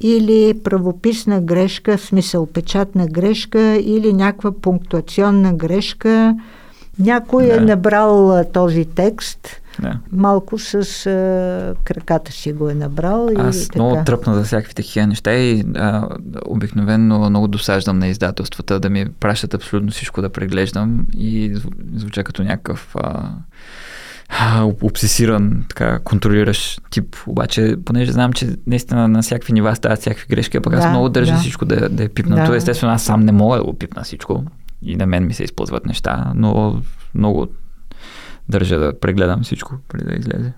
или 0.00 0.60
правописна 0.64 1.40
грешка, 1.40 1.96
в 1.96 2.00
смисъл 2.00 2.46
печатна 2.46 3.06
грешка, 3.06 3.76
или 3.76 4.12
някаква 4.12 4.52
пунктуационна 4.52 5.54
грешка. 5.54 6.36
Някой 6.98 7.44
е 7.44 7.48
да. 7.48 7.56
е 7.56 7.60
набрал 7.60 8.44
този 8.52 8.84
текст 8.84 9.60
да. 9.78 9.98
Малко 10.12 10.58
с 10.58 10.74
а, 11.06 11.74
краката 11.84 12.32
си 12.32 12.52
го 12.52 12.70
е 12.70 12.74
набрал. 12.74 13.28
Аз 13.36 13.64
и 13.64 13.68
така. 13.68 13.82
много 13.82 14.04
тръпна 14.04 14.34
за 14.34 14.44
всякакви 14.44 14.74
такива 14.74 15.06
неща 15.06 15.34
и 15.34 15.64
а, 15.76 16.08
обикновено 16.46 17.30
много 17.30 17.48
досаждам 17.48 17.98
на 17.98 18.08
издателствата 18.08 18.80
да 18.80 18.90
ми 18.90 19.06
пращат 19.20 19.54
абсолютно 19.54 19.90
всичко 19.90 20.22
да 20.22 20.28
преглеждам 20.28 21.06
и 21.18 21.54
звуча 21.94 22.24
като 22.24 22.42
някакъв 22.42 22.96
а, 22.98 23.30
обсесиран, 24.82 25.64
така, 25.68 25.98
контролираш 25.98 26.78
тип. 26.90 27.16
Обаче, 27.26 27.76
понеже 27.84 28.12
знам, 28.12 28.32
че 28.32 28.56
наистина 28.66 29.08
на 29.08 29.22
всякакви 29.22 29.52
нива 29.52 29.76
стават 29.76 30.00
всякакви 30.00 30.26
грешки, 30.30 30.56
а 30.56 30.60
пък 30.60 30.72
да, 30.72 30.78
аз 30.78 30.90
много 30.90 31.08
държа 31.08 31.32
да. 31.32 31.38
всичко 31.38 31.64
да, 31.64 31.88
да 31.88 32.04
е 32.04 32.08
пипнато. 32.08 32.50
Да. 32.50 32.56
Естествено, 32.56 32.92
аз 32.92 33.02
сам 33.02 33.20
не 33.20 33.32
мога 33.32 33.56
да 33.56 33.64
го 33.64 33.78
пипна 33.78 34.02
всичко 34.02 34.44
и 34.82 34.96
на 34.96 35.06
мен 35.06 35.26
ми 35.26 35.34
се 35.34 35.44
използват 35.44 35.86
неща, 35.86 36.32
но 36.34 36.82
много 37.14 37.46
държа 38.48 38.78
да 38.78 39.00
прегледам 39.00 39.42
всичко 39.42 39.74
преди 39.88 40.04
да 40.04 40.14
излезе. 40.14 40.52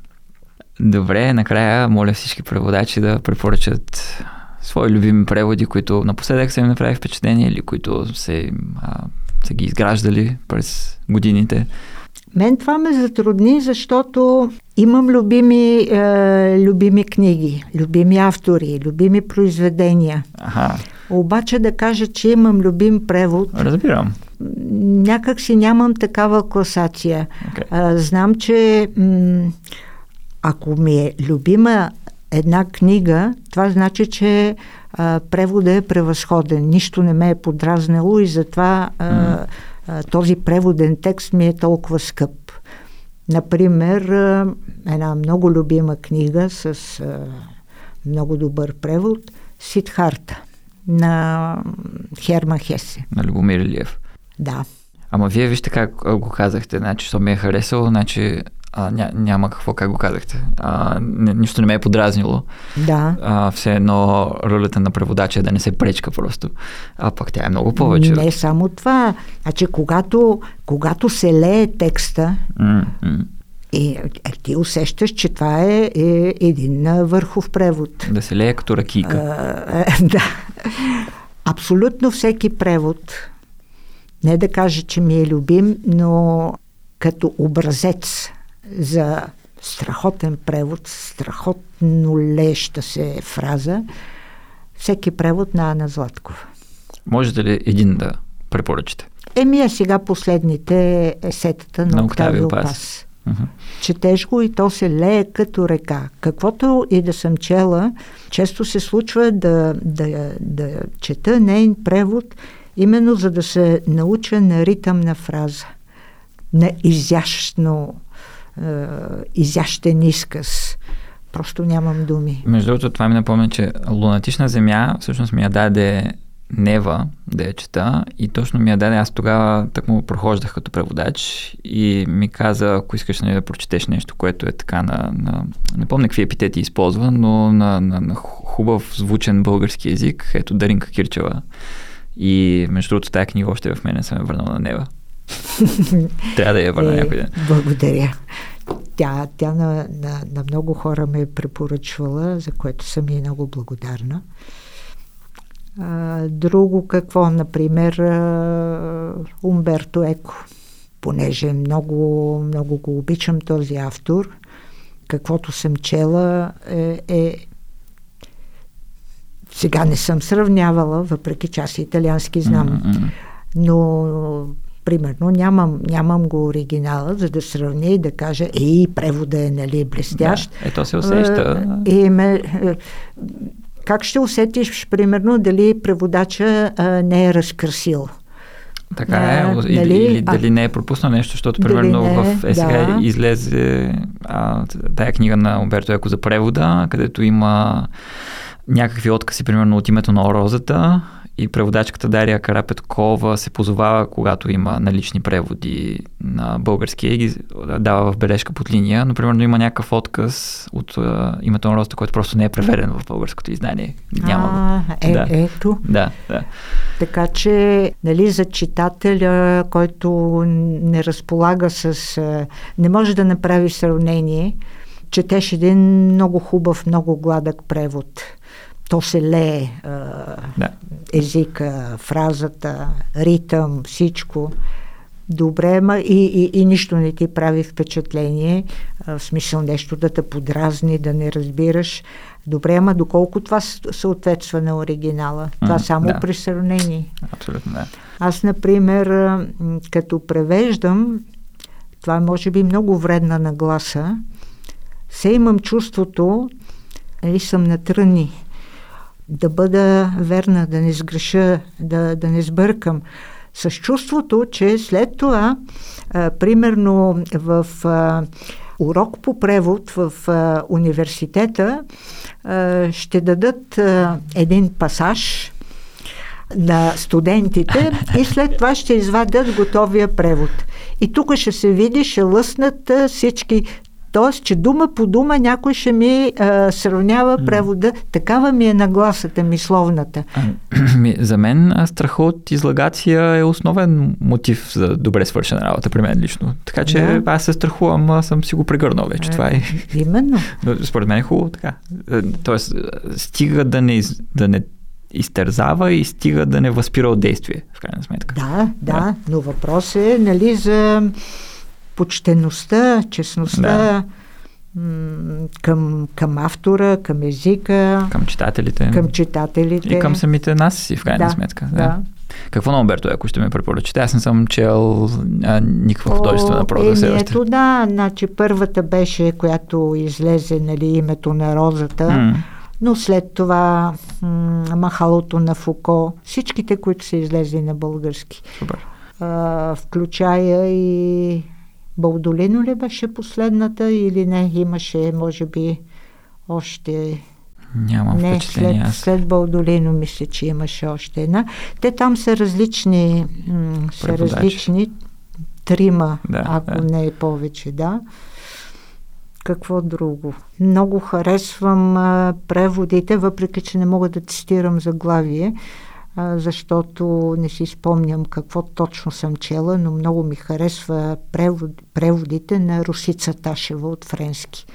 Добре, 0.80 1.32
накрая 1.32 1.88
моля 1.88 2.12
всички 2.12 2.42
преводачи 2.42 3.00
да 3.00 3.18
препоръчат 3.18 4.18
свои 4.60 4.90
любими 4.90 5.26
преводи, 5.26 5.66
които 5.66 6.04
напоследък 6.04 6.52
са 6.52 6.60
им 6.60 6.66
направи 6.66 6.94
впечатление 6.94 7.48
или 7.48 7.60
които 7.60 8.14
се, 8.14 8.50
а, 8.82 9.04
са 9.44 9.54
ги 9.54 9.64
изграждали 9.64 10.36
през 10.48 10.98
годините. 11.10 11.66
Мен 12.36 12.56
това 12.56 12.78
ме 12.78 12.92
затрудни, 12.92 13.60
защото 13.60 14.50
имам 14.76 15.08
любими, 15.08 15.78
е, 15.80 16.60
любими 16.60 17.04
книги, 17.04 17.64
любими 17.74 18.18
автори, 18.18 18.80
любими 18.84 19.20
произведения. 19.20 20.24
Ага. 20.38 20.74
Обаче 21.10 21.58
да 21.58 21.72
кажа, 21.72 22.06
че 22.06 22.28
имам 22.28 22.60
любим 22.60 23.06
превод. 23.06 23.48
Разбирам. 23.54 24.12
Някак 24.80 25.40
си 25.40 25.56
нямам 25.56 25.94
такава 25.94 26.48
класация. 26.48 27.26
Okay. 27.54 27.64
А, 27.70 27.96
знам, 27.96 28.34
че 28.34 28.88
м- 28.96 29.50
ако 30.42 30.76
ми 30.80 30.98
е 31.00 31.12
любима 31.28 31.90
една 32.30 32.64
книга, 32.64 33.34
това 33.50 33.70
значи, 33.70 34.06
че 34.06 34.56
а, 34.92 35.20
превода 35.30 35.72
е 35.72 35.80
превъзходен. 35.80 36.68
Нищо 36.68 37.02
не 37.02 37.12
ме 37.12 37.30
е 37.30 37.34
подразнало 37.34 38.18
и 38.18 38.26
затова 38.26 38.88
а, 38.98 39.12
mm. 39.12 39.46
Този 40.10 40.36
преводен 40.36 40.96
текст 41.02 41.32
ми 41.32 41.46
е 41.46 41.56
толкова 41.56 41.98
скъп. 41.98 42.52
Например, 43.28 44.02
една 44.86 45.14
много 45.14 45.52
любима 45.52 45.96
книга 45.96 46.50
с 46.50 47.00
много 48.06 48.36
добър 48.36 48.74
превод 48.74 49.18
Сидхарта 49.58 50.42
на 50.86 51.62
Херман 52.20 52.58
Хесе. 52.58 53.06
На 53.16 53.24
Любомир 53.24 53.60
Илиев. 53.60 53.98
Да. 54.38 54.64
Ама 55.10 55.28
вие 55.28 55.46
вижте 55.46 55.70
как 55.70 55.94
го 56.18 56.28
казахте, 56.28 56.78
значи, 56.78 57.06
що 57.06 57.20
ми 57.20 57.32
е 57.32 57.36
харесало, 57.36 57.86
значи 57.86 58.42
а, 58.72 58.90
ня, 58.90 59.10
няма 59.14 59.50
какво, 59.50 59.74
как 59.74 59.90
го 59.90 59.98
казахте. 59.98 60.44
А, 60.56 60.98
не, 61.02 61.34
нищо 61.34 61.60
не 61.60 61.66
ме 61.66 61.74
е 61.74 61.78
подразнило. 61.78 62.42
Да. 62.76 63.16
А, 63.22 63.50
все 63.50 63.74
едно 63.74 64.32
ролята 64.44 64.80
на 64.80 64.90
преводача 64.90 65.40
е 65.40 65.42
да 65.42 65.52
не 65.52 65.60
се 65.60 65.72
пречка 65.72 66.10
просто. 66.10 66.50
А 66.98 67.10
пък 67.10 67.32
тя 67.32 67.46
е 67.46 67.48
много 67.48 67.74
повече. 67.74 68.12
Не 68.12 68.30
само 68.30 68.68
това. 68.68 69.14
Значи, 69.42 69.66
когато, 69.66 70.40
когато 70.66 71.08
се 71.08 71.32
лее 71.32 71.66
текста, 71.66 72.36
mm-hmm. 72.60 73.24
и, 73.72 73.88
е, 73.90 74.32
ти 74.42 74.56
усещаш, 74.56 75.10
че 75.10 75.28
това 75.28 75.62
е, 75.62 75.90
е 75.94 76.34
един 76.40 77.04
върхов 77.04 77.50
превод. 77.50 78.08
Да 78.10 78.22
се 78.22 78.36
лее 78.36 78.54
като 78.54 78.76
ракийка. 78.76 79.16
А, 79.68 79.84
да. 80.02 80.22
Абсолютно 81.44 82.10
всеки 82.10 82.50
превод, 82.50 83.12
не 84.24 84.36
да 84.36 84.48
кажа, 84.48 84.82
че 84.82 85.00
ми 85.00 85.20
е 85.20 85.26
любим, 85.26 85.76
но 85.86 86.52
като 86.98 87.34
образец 87.38 88.30
за 88.78 89.22
страхотен 89.60 90.38
превод, 90.46 90.80
страхотно 90.88 92.18
леща 92.18 92.82
се 92.82 93.18
фраза, 93.22 93.82
всеки 94.78 95.10
превод 95.10 95.54
на 95.54 95.70
Ана 95.70 95.88
Златкова. 95.88 96.38
Можете 97.06 97.44
ли 97.44 97.60
един 97.66 97.96
да 97.96 98.12
препоръчате? 98.50 99.08
Еми, 99.36 99.60
а 99.60 99.68
сега 99.68 99.98
последните 99.98 101.14
есетата 101.22 101.86
на, 101.86 101.96
на 101.96 102.04
Октавио 102.04 102.48
Пас. 102.48 102.62
Пас. 102.62 103.04
Uh-huh. 103.28 103.46
Четеш 103.80 104.26
го 104.26 104.42
и 104.42 104.52
то 104.52 104.70
се 104.70 104.90
лее 104.90 105.24
като 105.24 105.68
река. 105.68 106.08
Каквото 106.20 106.86
и 106.90 107.02
да 107.02 107.12
съм 107.12 107.36
чела, 107.36 107.92
често 108.30 108.64
се 108.64 108.80
случва 108.80 109.32
да, 109.32 109.74
да, 109.82 110.32
да 110.40 110.80
чета 111.00 111.40
нейн 111.40 111.76
превод, 111.84 112.24
именно 112.76 113.14
за 113.14 113.30
да 113.30 113.42
се 113.42 113.80
науча 113.86 114.40
на 114.40 114.66
ритъм 114.66 115.00
на 115.00 115.14
фраза, 115.14 115.66
на 116.52 116.70
изящно, 116.84 117.94
е, 118.62 118.86
изящен 119.34 120.02
изказ. 120.02 120.78
Просто 121.32 121.64
нямам 121.64 122.04
думи. 122.04 122.42
Между 122.46 122.66
другото, 122.66 122.90
това 122.90 123.08
ми 123.08 123.14
напомня, 123.14 123.48
че 123.48 123.72
Лунатична 123.90 124.48
земя 124.48 124.96
всъщност 125.00 125.32
ми 125.32 125.42
я 125.42 125.50
даде 125.50 126.12
Нева 126.56 127.06
да 127.26 127.44
я 127.44 127.52
чета 127.52 128.04
и 128.18 128.28
точно 128.28 128.60
ми 128.60 128.70
я 128.70 128.76
даде. 128.76 128.96
Аз 128.96 129.10
тогава 129.10 129.68
так 129.72 129.88
му 129.88 130.02
прохождах 130.02 130.54
като 130.54 130.70
преводач 130.70 131.56
и 131.64 132.04
ми 132.08 132.28
каза, 132.28 132.74
ако 132.74 132.96
искаш 132.96 133.20
нали, 133.20 133.34
да 133.34 133.40
прочетеш 133.40 133.86
нещо, 133.86 134.14
което 134.14 134.48
е 134.48 134.52
така 134.52 134.82
на, 134.82 135.12
на 135.14 135.44
не 135.76 135.86
помня 135.86 136.08
какви 136.08 136.22
епитети 136.22 136.60
използва, 136.60 137.10
но 137.10 137.52
на, 137.52 137.80
на, 137.80 138.00
на 138.00 138.14
хубав 138.14 138.94
звучен 138.96 139.42
български 139.42 139.90
язик, 139.90 140.30
ето 140.34 140.54
Даринка 140.54 140.90
Кирчева. 140.90 141.42
И 142.16 142.66
между 142.70 142.88
другото, 142.88 143.10
тази 143.10 143.26
книга 143.26 143.50
още 143.50 143.74
в 143.74 143.84
мене 143.84 144.02
съм 144.02 144.18
е 144.18 144.24
върнал 144.24 144.46
на 144.46 144.58
Нева. 144.58 144.86
Трябва 146.36 146.52
да 146.52 146.60
я 146.60 146.72
върна 146.72 146.92
е, 146.92 146.96
някой 146.96 147.16
ден. 147.16 147.28
Благодаря. 147.48 148.16
Тя, 148.96 149.26
тя 149.36 149.54
на, 149.54 149.74
на, 149.74 150.22
на 150.32 150.44
много 150.50 150.74
хора 150.74 151.06
ме 151.06 151.20
е 151.20 151.26
препоръчвала, 151.26 152.40
за 152.40 152.52
което 152.52 152.84
съм 152.84 153.08
и 153.08 153.20
много 153.20 153.46
благодарна. 153.46 154.22
А, 155.80 156.20
друго 156.28 156.88
какво, 156.88 157.30
например, 157.30 157.94
Умберто 159.42 160.02
Еко, 160.02 160.34
понеже 161.00 161.52
много, 161.52 162.38
много 162.46 162.78
го 162.78 162.98
обичам 162.98 163.40
този 163.40 163.76
автор, 163.76 164.30
каквото 165.08 165.52
съм 165.52 165.76
чела 165.76 166.52
е, 166.66 167.00
е 167.08 167.36
сега 169.50 169.84
не 169.84 169.96
съм 169.96 170.22
сравнявала, 170.22 171.02
въпреки 171.02 171.48
че 171.48 171.60
аз 171.60 171.78
италиански 171.78 172.40
знам, 172.40 172.82
но 173.56 174.46
примерно 174.88 175.30
нямам, 175.30 175.80
нямам 175.90 176.22
го 176.22 176.44
оригинала, 176.44 177.14
за 177.14 177.30
да 177.30 177.42
сравня 177.42 177.86
и 177.86 177.98
да 177.98 178.10
кажа, 178.10 178.48
ей, 178.60 178.86
превода 178.94 179.46
е, 179.46 179.50
нали, 179.50 179.84
блестящ. 179.84 180.50
Да, 180.50 180.68
ето 180.68 180.84
се 180.84 180.96
усеща. 180.96 181.66
И 181.86 182.10
ме, 182.10 182.42
как 183.84 184.04
ще 184.04 184.18
усетиш, 184.18 184.86
примерно, 184.90 185.38
дали 185.38 185.74
преводача 185.82 186.70
а, 186.76 187.02
не 187.02 187.26
е 187.26 187.34
разкрасил? 187.34 188.08
Така 188.96 189.16
е, 189.16 189.18
а, 189.18 189.62
или, 189.66 189.76
нали? 189.78 189.94
или 189.94 190.22
дали 190.22 190.46
а, 190.46 190.50
не 190.50 190.64
е 190.64 190.68
пропуснал 190.68 191.12
нещо, 191.12 191.32
защото 191.32 191.60
примерно 191.60 192.02
не, 192.02 192.14
в 192.14 192.44
е, 192.44 192.54
сега 192.54 192.86
да. 192.86 192.98
излезе 193.00 193.94
а, 194.24 194.64
тая 194.96 195.12
книга 195.12 195.36
на 195.36 195.60
Умберто 195.62 195.92
Еко 195.92 196.08
за 196.08 196.20
превода, 196.20 196.86
където 196.90 197.22
има 197.22 197.86
някакви 198.68 199.10
откази, 199.10 199.44
примерно 199.44 199.76
от 199.76 199.88
името 199.88 200.12
на 200.12 200.24
розата 200.24 201.02
и 201.38 201.48
преводачката 201.48 202.08
Дария 202.08 202.40
Карапеткова 202.40 203.38
се 203.38 203.50
позовава, 203.50 204.10
когато 204.10 204.50
има 204.50 204.80
налични 204.80 205.20
преводи 205.20 205.98
на 206.24 206.58
български 206.58 207.08
и 207.08 207.18
ги 207.18 207.34
дава 207.78 208.12
в 208.12 208.16
бележка 208.16 208.52
под 208.52 208.70
линия, 208.70 209.04
но 209.04 209.14
примерно 209.14 209.42
има 209.42 209.58
някакъв 209.58 209.92
отказ 209.92 210.66
от 210.72 210.94
uh, 210.94 211.38
името 211.42 211.70
на 211.70 211.76
роста, 211.76 211.96
който 211.96 212.12
просто 212.12 212.38
не 212.38 212.44
е 212.44 212.48
преведен 212.48 212.90
в 212.90 213.06
българското 213.06 213.52
издание. 213.52 213.94
Няма. 214.22 214.84
А, 214.88 214.96
е, 215.08 215.12
да. 215.12 215.26
ето. 215.30 215.78
Да, 215.88 216.10
да. 216.28 216.42
Така 216.98 217.26
че, 217.26 217.92
нали, 218.04 218.30
за 218.30 218.44
читателя, 218.44 219.64
който 219.70 220.42
не 220.46 221.04
разполага 221.04 221.70
с... 221.70 222.20
не 222.78 222.88
може 222.88 223.14
да 223.14 223.24
направи 223.24 223.70
сравнение, 223.70 224.56
четеш 225.10 225.52
един 225.52 225.78
много 226.14 226.38
хубав, 226.38 226.86
много 226.86 227.16
гладък 227.16 227.56
превод 227.68 228.22
то 228.88 229.00
се 229.00 229.22
лее 229.22 229.70
да. 230.58 230.68
езика, 231.12 231.96
фразата, 231.98 232.88
ритъм, 233.16 233.82
всичко. 233.86 234.52
Добре, 235.28 235.80
ма 235.80 235.98
и, 235.98 236.26
и, 236.26 236.60
и 236.60 236.64
нищо 236.64 236.96
не 236.96 237.12
ти 237.12 237.34
прави 237.34 237.64
впечатление, 237.64 238.64
в 239.06 239.20
смисъл 239.20 239.62
нещо 239.62 239.96
да 239.96 240.08
те 240.08 240.22
подразни, 240.22 240.98
да 240.98 241.14
не 241.14 241.32
разбираш. 241.32 242.02
Добре, 242.46 242.76
ама 242.76 242.94
доколко 242.94 243.40
това 243.40 243.60
съответства 243.90 244.62
на 244.62 244.76
оригинала? 244.76 245.50
Това 245.60 245.78
mm, 245.78 245.82
само 245.82 246.06
да. 246.06 246.20
при 246.20 246.34
сравнение. 246.34 247.06
Абсолютно, 247.32 247.72
да. 247.72 247.86
Аз, 248.18 248.42
например, 248.42 249.36
като 249.90 250.26
превеждам, 250.26 251.20
това 252.00 252.16
е 252.16 252.20
може 252.20 252.50
би 252.50 252.62
много 252.62 252.98
вредна 252.98 253.38
нагласа, 253.38 254.16
се 255.10 255.32
имам 255.32 255.58
чувството, 255.58 256.50
нали 257.22 257.40
съм 257.40 257.64
на 257.64 257.78
тръни, 257.78 258.32
да 259.28 259.48
бъда 259.48 260.12
верна, 260.18 260.66
да 260.66 260.80
не 260.80 260.92
сгреша, 260.92 261.60
да, 261.80 262.16
да 262.16 262.28
не 262.28 262.42
сбъркам. 262.42 263.02
С 263.54 263.70
чувството, 263.70 264.44
че 264.50 264.78
след 264.78 265.08
това, 265.16 265.56
а, 266.10 266.30
примерно 266.30 267.24
в 267.34 267.66
а, 267.84 268.22
урок 268.78 269.18
по 269.22 269.40
превод 269.40 269.90
в 269.90 270.12
а, 270.28 270.62
университета, 270.68 271.80
а, 272.44 272.88
ще 272.92 273.20
дадат 273.20 273.78
а, 273.78 274.18
един 274.34 274.70
пасаж 274.78 275.52
на 276.56 276.92
студентите 276.96 277.90
и 278.18 278.24
след 278.24 278.56
това 278.56 278.74
ще 278.74 278.94
извадят 278.94 279.56
готовия 279.56 280.16
превод. 280.16 280.50
И 281.00 281.12
тук 281.12 281.34
ще 281.34 281.52
се 281.52 281.70
види, 281.72 282.04
ще 282.04 282.22
лъснат 282.22 282.90
всички 283.08 283.64
Тоест, 284.12 284.44
че 284.44 284.54
дума 284.54 284.88
по 284.94 285.06
дума 285.06 285.38
някой 285.38 285.74
ще 285.74 285.92
ми 285.92 286.32
а, 286.38 286.72
сравнява 286.72 287.38
превода. 287.46 287.92
Такава 288.12 288.52
ми 288.52 288.66
е 288.66 288.74
нагласата, 288.74 289.42
мисловната. 289.42 290.24
за 291.18 291.36
мен 291.36 291.74
страха 291.86 292.22
от 292.22 292.50
излагация 292.50 293.36
е 293.36 293.42
основен 293.42 294.16
мотив 294.20 294.72
за 294.72 294.96
добре 294.96 295.24
свършена 295.24 295.60
работа 295.60 295.90
при 295.90 296.02
мен 296.02 296.20
лично. 296.20 296.54
Така 296.64 296.84
че 296.84 297.00
да. 297.00 297.22
аз 297.32 297.44
се 297.44 297.52
страхувам, 297.52 298.10
а 298.10 298.22
съм 298.22 298.44
си 298.44 298.54
го 298.54 298.64
прегърнал 298.64 299.06
вече. 299.06 299.30
Това 299.30 299.48
е. 299.48 299.62
Именно. 299.94 300.38
Но 300.64 300.76
според 300.76 301.08
мен 301.08 301.18
е 301.18 301.22
хубаво 301.22 301.50
така. 301.50 301.72
Е, 302.12 302.22
тоест, 302.22 302.74
стига 303.16 303.64
да 303.64 303.82
не, 303.82 304.02
да 304.34 304.48
не 304.48 304.60
изтързава 305.12 305.92
и 305.92 306.04
стига 306.04 306.46
да 306.46 306.60
не 306.60 306.70
възпира 306.70 307.08
от 307.08 307.20
действие, 307.20 307.62
в 307.74 307.80
крайна 307.80 308.02
сметка. 308.02 308.34
Да, 308.34 308.70
да, 308.82 308.92
да. 308.92 309.14
но 309.28 309.40
въпрос 309.40 309.94
е, 309.94 310.16
нали, 310.20 310.54
за 310.54 311.02
почтеността, 311.98 313.02
честността 313.10 313.62
да. 313.62 314.04
към, 315.62 316.08
към 316.14 316.38
автора, 316.38 316.96
към 317.02 317.22
езика. 317.22 318.08
Към 318.10 318.26
читателите. 318.26 318.90
Към 318.92 319.08
читателите. 319.08 319.94
И 319.94 319.98
към 319.98 320.16
самите 320.16 320.54
нас 320.54 320.76
си, 320.76 320.96
в 320.96 321.04
крайна 321.04 321.24
да, 321.24 321.30
сметка. 321.30 321.68
Да. 321.72 321.76
да. 321.76 321.98
Какво 322.50 322.72
на 322.72 322.80
Умберто 322.80 323.08
ако 323.12 323.28
ще 323.28 323.40
ми 323.40 323.50
препоръчате? 323.50 324.00
Аз 324.00 324.14
не 324.14 324.20
съм 324.20 324.46
чел 324.46 325.08
а, 325.44 325.60
никаква 325.60 326.16
художествена 326.16 326.64
проза 326.64 326.94
все 326.94 327.10
още. 327.10 327.32
Ето 327.32 327.44
да, 327.44 327.86
значи 327.88 328.26
първата 328.26 328.82
беше, 328.82 329.32
която 329.32 329.94
излезе, 329.96 330.60
нали, 330.60 330.86
името 330.86 331.34
на 331.34 331.56
розата. 331.56 332.04
Mm. 332.04 332.34
Но 332.80 332.96
след 332.96 333.24
това 333.34 333.92
м- 334.22 334.76
Махалото 334.76 335.40
на 335.40 335.54
Фуко, 335.54 336.16
всичките, 336.24 336.76
които 336.76 337.04
са 337.04 337.16
излезли 337.16 337.62
на 337.62 337.74
български. 337.74 338.42
Супер. 338.58 338.86
А, 339.20 339.74
включая 339.74 340.68
и 340.68 341.42
Балдолино 341.98 342.62
ли 342.62 342.74
беше 342.74 343.14
последната 343.14 343.90
или 343.90 344.26
не? 344.26 344.50
Имаше, 344.54 345.12
може 345.14 345.46
би, 345.46 345.80
още... 346.48 347.22
Нямам 347.74 348.18
не, 348.18 348.34
впечатление. 348.34 348.84
След, 348.84 348.94
след 348.94 349.28
Балдолино 349.28 349.92
мисля, 349.92 350.26
че 350.26 350.46
имаше 350.46 350.86
още 350.86 351.22
една. 351.22 351.44
Те 351.80 351.90
там 351.90 352.16
са 352.16 352.36
различни, 352.36 353.26
м- 353.46 353.88
са 353.92 354.18
различни, 354.18 354.90
трима, 355.64 356.18
да, 356.28 356.42
ако 356.46 356.70
да. 356.70 356.84
не 356.84 357.06
е 357.06 357.10
повече, 357.10 357.72
да. 357.72 358.00
Какво 359.44 359.82
друго? 359.82 360.34
Много 360.60 360.98
харесвам 361.00 361.96
а, 361.96 362.34
преводите, 362.48 363.16
въпреки 363.16 363.60
че 363.60 363.78
не 363.78 363.86
мога 363.86 364.08
да 364.08 364.20
цитирам 364.20 364.80
заглавие 364.80 365.54
защото 366.18 367.34
не 367.38 367.48
си 367.48 367.66
спомням 367.66 368.24
какво 368.24 368.62
точно 368.62 369.12
съм 369.12 369.36
чела, 369.36 369.78
но 369.78 369.90
много 369.90 370.22
ми 370.22 370.36
харесва 370.36 371.16
превод, 371.32 371.70
преводите 371.94 372.58
на 372.58 372.84
Русица 372.84 373.34
Ташева 373.34 373.88
от 373.88 374.04
френски. 374.04 374.66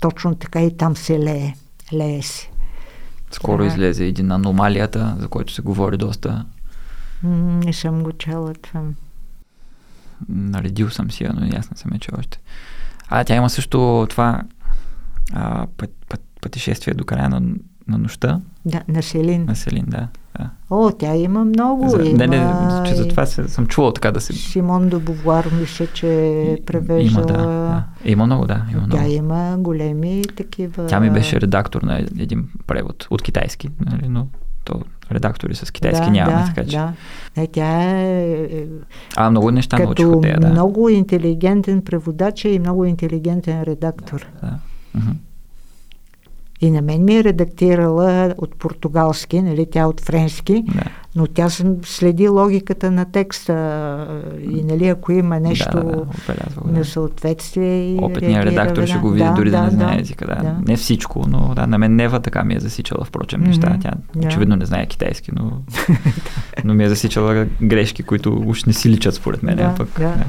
Точно 0.00 0.34
така 0.34 0.62
и 0.62 0.76
там 0.76 0.96
се 0.96 1.18
лее. 1.18 1.54
Лее 1.92 2.22
се. 2.22 2.50
Скоро 3.30 3.64
излезе 3.64 4.04
един 4.04 4.32
аномалията, 4.32 5.16
за 5.18 5.28
който 5.28 5.52
се 5.52 5.62
говори 5.62 5.96
доста. 5.96 6.46
Не 7.22 7.72
съм 7.72 8.02
го 8.02 8.12
чела 8.12 8.54
това. 8.54 8.82
Наредил 10.28 10.90
съм 10.90 11.10
си, 11.10 11.28
но 11.34 11.46
ясно 11.46 11.76
съм 11.76 11.92
е 11.94 11.98
чел 11.98 12.14
още. 12.18 12.40
А 13.08 13.24
тя 13.24 13.36
има 13.36 13.50
също 13.50 14.06
това 14.10 14.42
а, 15.32 15.66
път, 15.76 15.90
път, 16.08 16.20
пътешествие 16.40 16.94
до 16.94 17.04
края 17.04 17.28
на, 17.28 17.42
на 17.88 17.98
нощта. 17.98 18.40
Да, 18.64 18.82
на 18.88 19.02
Селин. 19.02 19.44
На 19.44 19.56
Селин, 19.56 19.84
да. 19.88 20.08
Да. 20.38 20.50
О, 20.70 20.90
тя 20.90 21.16
има 21.16 21.44
много. 21.44 21.88
За, 21.88 22.02
има... 22.02 22.18
Не, 22.18 22.26
не, 22.26 22.88
че 22.88 22.94
за 22.94 23.08
това 23.08 23.26
се, 23.26 23.48
съм 23.48 23.66
чувал 23.66 23.92
така 23.92 24.10
да 24.10 24.20
се... 24.20 24.32
Симон 24.32 24.88
де 24.88 24.98
Бувар 24.98 25.50
мисля, 25.60 25.86
че 25.86 26.08
е 26.28 26.58
превеждала... 26.66 27.26
Има, 27.26 27.38
да, 27.38 27.46
да. 27.46 27.84
Има 28.04 28.26
много, 28.26 28.46
да. 28.46 28.62
Има 28.72 28.88
тя 28.90 28.96
много. 28.96 29.12
има 29.12 29.56
големи 29.58 30.22
такива... 30.36 30.86
Тя 30.86 31.00
ми 31.00 31.10
беше 31.10 31.40
редактор 31.40 31.82
на 31.82 31.98
един 31.98 32.48
превод 32.66 33.06
от 33.10 33.22
китайски, 33.22 33.68
нали, 33.90 34.08
но 34.08 34.26
то 34.64 34.80
редактори 35.12 35.54
с 35.54 35.70
китайски 35.70 36.04
да, 36.04 36.10
няма, 36.10 36.32
да, 36.32 36.44
така 36.46 36.64
че... 36.64 36.76
Да. 36.76 36.92
Не, 37.36 37.46
тя 37.46 37.82
е... 38.00 38.48
А, 39.16 39.30
много 39.30 39.50
неща 39.50 39.76
като 39.76 39.86
научих 39.86 40.06
от 40.06 40.22
нея, 40.22 40.38
да. 40.40 40.48
много 40.48 40.88
интелигентен 40.88 41.82
преводач 41.82 42.44
и 42.44 42.58
много 42.58 42.84
интелигентен 42.84 43.62
редактор. 43.62 44.26
Да, 44.42 44.48
да. 44.48 44.58
Uh-huh. 45.00 45.14
И 46.62 46.70
на 46.70 46.82
мен 46.82 47.04
ми 47.04 47.16
е 47.16 47.24
редактирала 47.24 48.34
от 48.38 48.54
португалски, 48.54 49.42
нали, 49.42 49.66
тя 49.72 49.86
от 49.86 50.00
френски, 50.00 50.64
да. 50.74 50.82
но 51.16 51.26
тя 51.26 51.48
следи 51.84 52.28
логиката 52.28 52.90
на 52.90 53.04
текста 53.12 53.52
и 54.50 54.64
нали, 54.64 54.88
ако 54.88 55.12
има 55.12 55.40
нещо 55.40 55.70
да, 55.74 55.82
да, 55.82 56.34
да, 56.64 56.72
несъответствие. 56.72 57.98
Опитният 58.02 58.44
редактор 58.44 58.86
ще 58.86 58.98
го 58.98 59.10
види 59.10 59.24
да, 59.24 59.32
дори 59.32 59.50
да, 59.50 59.56
да 59.56 59.64
не 59.64 59.70
знае 59.70 60.00
езика. 60.00 60.26
Да. 60.26 60.34
да. 60.34 60.56
Не 60.66 60.76
всичко, 60.76 61.24
но 61.28 61.54
да, 61.54 61.66
на 61.66 61.78
мен 61.78 61.96
Нева 61.96 62.20
така 62.20 62.44
ми 62.44 62.54
е 62.54 62.60
засичала, 62.60 63.04
впрочем, 63.04 63.40
неща. 63.40 63.66
Mm-hmm. 63.66 63.82
Тя 63.82 63.92
да. 64.16 64.26
очевидно 64.26 64.56
не 64.56 64.66
знае 64.66 64.86
китайски, 64.86 65.30
но, 65.34 65.52
но 66.64 66.74
ми 66.74 66.84
е 66.84 66.88
засичала 66.88 67.46
грешки, 67.62 68.02
които 68.02 68.42
уж 68.46 68.64
не 68.64 68.72
си 68.72 68.90
личат 68.90 69.14
според 69.14 69.42
мен. 69.42 69.56
Да, 69.56 69.74
пък, 69.76 69.88
да. 69.98 70.04
Да. 70.04 70.24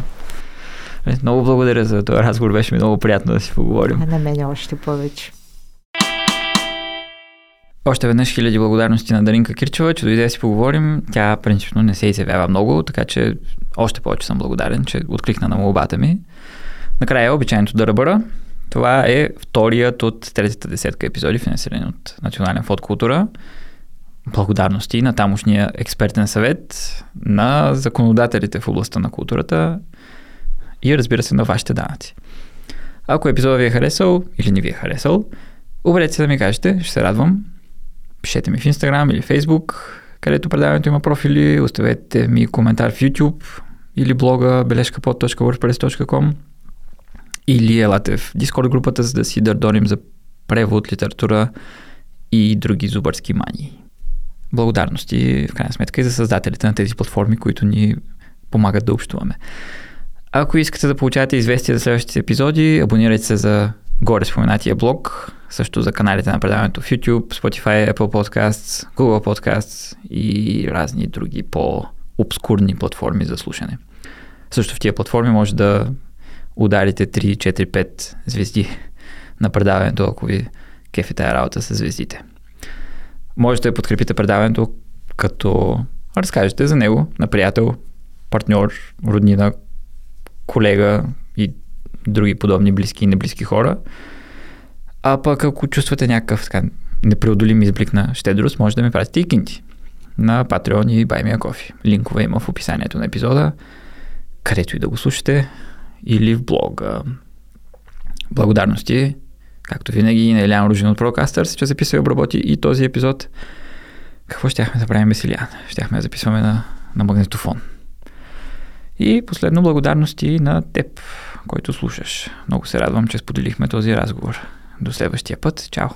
Е, 1.12 1.18
много 1.24 1.44
благодаря 1.44 1.86
за 1.86 2.04
този 2.04 2.20
разговор, 2.20 2.52
беше 2.52 2.74
ми 2.74 2.78
много 2.78 2.98
приятно 2.98 3.34
да 3.34 3.40
си 3.40 3.52
поговорим. 3.56 4.02
А 4.02 4.06
на 4.06 4.20
мен 4.20 4.46
още 4.46 4.76
повече. 4.76 5.32
Още 7.86 8.08
веднъж 8.08 8.34
хиляди 8.34 8.60
благодарности 8.60 9.14
на 9.14 9.24
Даринка 9.24 9.54
Кирчева, 9.54 9.94
че 9.94 10.06
дойде 10.06 10.24
да 10.24 10.30
си 10.30 10.40
поговорим. 10.40 11.04
Тя 11.12 11.38
принципно 11.38 11.84
не 11.84 11.96
се 11.96 12.08
изявява 12.08 12.48
много, 12.48 12.84
така 12.84 13.06
че 13.06 13.38
още 13.78 14.02
повече 14.02 14.28
съм 14.28 14.38
благодарен, 14.38 14.86
че 14.86 15.02
откликна 15.08 15.48
на 15.48 15.56
молбата 15.56 15.98
ми. 15.98 16.20
Накрая 17.00 17.34
обичайното 17.34 17.78
да 17.78 17.88
ръбъра. 17.88 18.22
Това 18.70 19.06
е 19.08 19.30
вторият 19.40 20.04
от 20.04 20.34
третата 20.34 20.68
десетка 20.68 21.08
епизоди, 21.08 21.40
финансирани 21.40 21.86
от 21.86 22.16
Национален 22.24 22.64
фонд 22.64 22.82
култура. 22.82 23.28
Благодарности 24.28 25.02
на 25.02 25.14
тамошния 25.14 25.72
експертен 25.74 26.28
съвет, 26.28 26.96
на 27.26 27.76
законодателите 27.76 28.60
в 28.60 28.68
областта 28.68 29.00
на 29.00 29.12
културата 29.12 29.80
и 30.84 30.98
разбира 30.98 31.24
се 31.24 31.36
на 31.36 31.44
вашите 31.44 31.74
данъци. 31.74 32.16
Ако 33.08 33.30
епизодът 33.30 33.60
ви 33.60 33.66
е 33.66 33.70
харесал 33.70 34.24
или 34.38 34.52
не 34.52 34.62
ви 34.62 34.70
е 34.70 34.74
харесал, 34.74 35.26
обадете 35.84 36.14
се 36.14 36.22
да 36.22 36.28
ми 36.28 36.38
кажете, 36.38 36.80
ще 36.82 36.92
се 36.92 37.04
радвам 37.04 37.46
пишете 38.22 38.52
ми 38.52 38.58
в 38.58 38.64
Instagram 38.64 39.14
или 39.14 39.22
Facebook, 39.22 39.74
където 40.22 40.50
предаването 40.50 40.90
има 40.90 41.00
профили, 41.00 41.62
оставете 41.62 42.28
ми 42.28 42.48
коментар 42.48 42.92
в 42.92 43.00
YouTube 43.00 43.44
или 43.96 44.14
блога 44.14 44.64
бележкапод.wordpress.com 44.68 46.34
или 47.48 47.80
елате 47.80 48.18
в 48.18 48.34
Discord 48.34 48.70
групата, 48.70 49.04
за 49.04 49.14
да 49.14 49.26
си 49.26 49.42
дърдоним 49.42 49.88
за 49.88 49.98
превод, 50.48 50.92
литература 50.92 51.50
и 52.32 52.56
други 52.56 52.88
зубърски 52.88 53.34
мании. 53.34 53.78
благодарности, 54.54 55.48
в 55.52 55.54
крайна 55.54 55.74
сметка, 55.74 56.02
и 56.02 56.04
за 56.04 56.12
създателите 56.12 56.68
на 56.68 56.74
тези 56.74 56.96
платформи, 56.96 57.38
които 57.38 57.66
ни 57.66 57.96
помагат 58.52 58.86
да 58.86 58.94
общуваме. 58.94 59.36
Ако 60.32 60.58
искате 60.58 60.88
да 60.88 60.96
получавате 60.96 61.38
известия 61.38 61.76
за 61.76 61.84
следващите 61.84 62.20
епизоди, 62.20 62.80
абонирайте 62.80 63.24
се 63.24 63.38
за 63.38 63.72
горе 64.02 64.26
споменатия 64.26 64.76
блог, 64.76 65.32
също 65.52 65.82
за 65.82 65.92
каналите 65.92 66.32
на 66.32 66.40
предаването 66.40 66.82
в 66.82 66.90
YouTube, 66.90 67.34
Spotify, 67.34 67.94
Apple 67.94 68.12
Podcasts, 68.12 68.88
Google 68.96 69.26
Podcasts 69.26 69.98
и 70.10 70.68
разни 70.72 71.08
други 71.08 71.44
по-обскурни 71.44 72.76
платформи 72.76 73.26
за 73.26 73.38
слушане. 73.38 73.78
Също 74.52 74.76
в 74.76 74.80
тия 74.80 74.96
платформи 74.96 75.30
може 75.30 75.56
да 75.56 75.88
ударите 76.56 77.08
3, 77.08 77.36
4, 77.36 77.66
5 77.66 78.16
звезди 78.26 78.70
на 79.42 79.50
предаването, 79.50 80.04
ако 80.04 80.26
ви 80.26 80.48
кефи 80.92 81.14
тая 81.14 81.34
работа 81.34 81.62
с 81.62 81.76
звездите. 81.76 82.24
Можете 83.38 83.70
да 83.70 83.74
подкрепите 83.74 84.14
предаването, 84.14 84.74
като 85.18 85.80
разкажете 86.18 86.68
за 86.68 86.76
него 86.76 87.12
на 87.20 87.28
приятел, 87.28 87.76
партньор, 88.30 88.74
роднина, 89.08 89.54
колега 90.46 91.04
и 91.38 91.54
други 92.08 92.36
подобни 92.36 92.72
близки 92.72 93.04
и 93.04 93.08
неблизки 93.08 93.44
хора. 93.44 93.78
А 95.04 95.22
пък 95.22 95.44
ако 95.44 95.68
чувствате 95.68 96.08
някакъв 96.08 96.44
така 96.44 96.64
непреодолим 97.04 97.62
изблик 97.62 97.94
на 97.94 98.10
щедрост, 98.14 98.60
може 98.60 98.76
да 98.76 98.84
ми 98.84 98.92
пратите 98.92 99.20
и 99.20 99.28
кинти 99.28 99.64
на 100.18 100.46
Patreon 100.46 100.92
и 100.92 101.06
Баймия 101.06 101.40
Кофи. 101.40 101.74
Линкове 101.86 102.24
има 102.24 102.40
в 102.40 102.50
описанието 102.50 102.98
на 102.98 103.06
епизода, 103.06 103.52
където 104.44 104.76
и 104.76 104.80
да 104.80 104.90
го 104.90 104.98
слушате, 104.98 105.50
или 106.06 106.36
в 106.36 106.44
блога. 106.44 107.02
Благодарности, 108.32 109.16
както 109.64 109.92
винаги, 109.92 110.34
на 110.34 110.42
Илян 110.42 110.68
Ружин 110.68 110.88
от 110.88 111.00
Procasters, 111.00 111.58
че 111.58 111.66
записва 111.66 111.98
и 111.98 112.00
обработи 112.00 112.38
и 112.46 112.58
този 112.58 112.84
епизод. 112.84 113.28
Какво 114.28 114.50
щяхме 114.50 114.80
да 114.80 114.88
правим 114.88 115.10
без 115.10 115.24
Илян? 115.24 115.48
Щяхме 115.70 115.98
да 115.98 116.02
записваме 116.02 116.42
на, 116.42 116.64
на 116.96 117.04
магнитофон. 117.04 117.62
И 119.00 119.22
последно 119.28 119.62
благодарности 119.62 120.40
на 120.40 120.62
теб, 120.74 121.02
който 121.48 121.74
слушаш. 121.74 122.30
Много 122.48 122.66
се 122.66 122.80
радвам, 122.80 123.08
че 123.08 123.18
споделихме 123.18 123.68
този 123.68 123.96
разговор. 123.96 124.40
До 124.82 124.94
следващия 124.94 125.38
път. 125.38 125.68
Чао! 125.72 125.90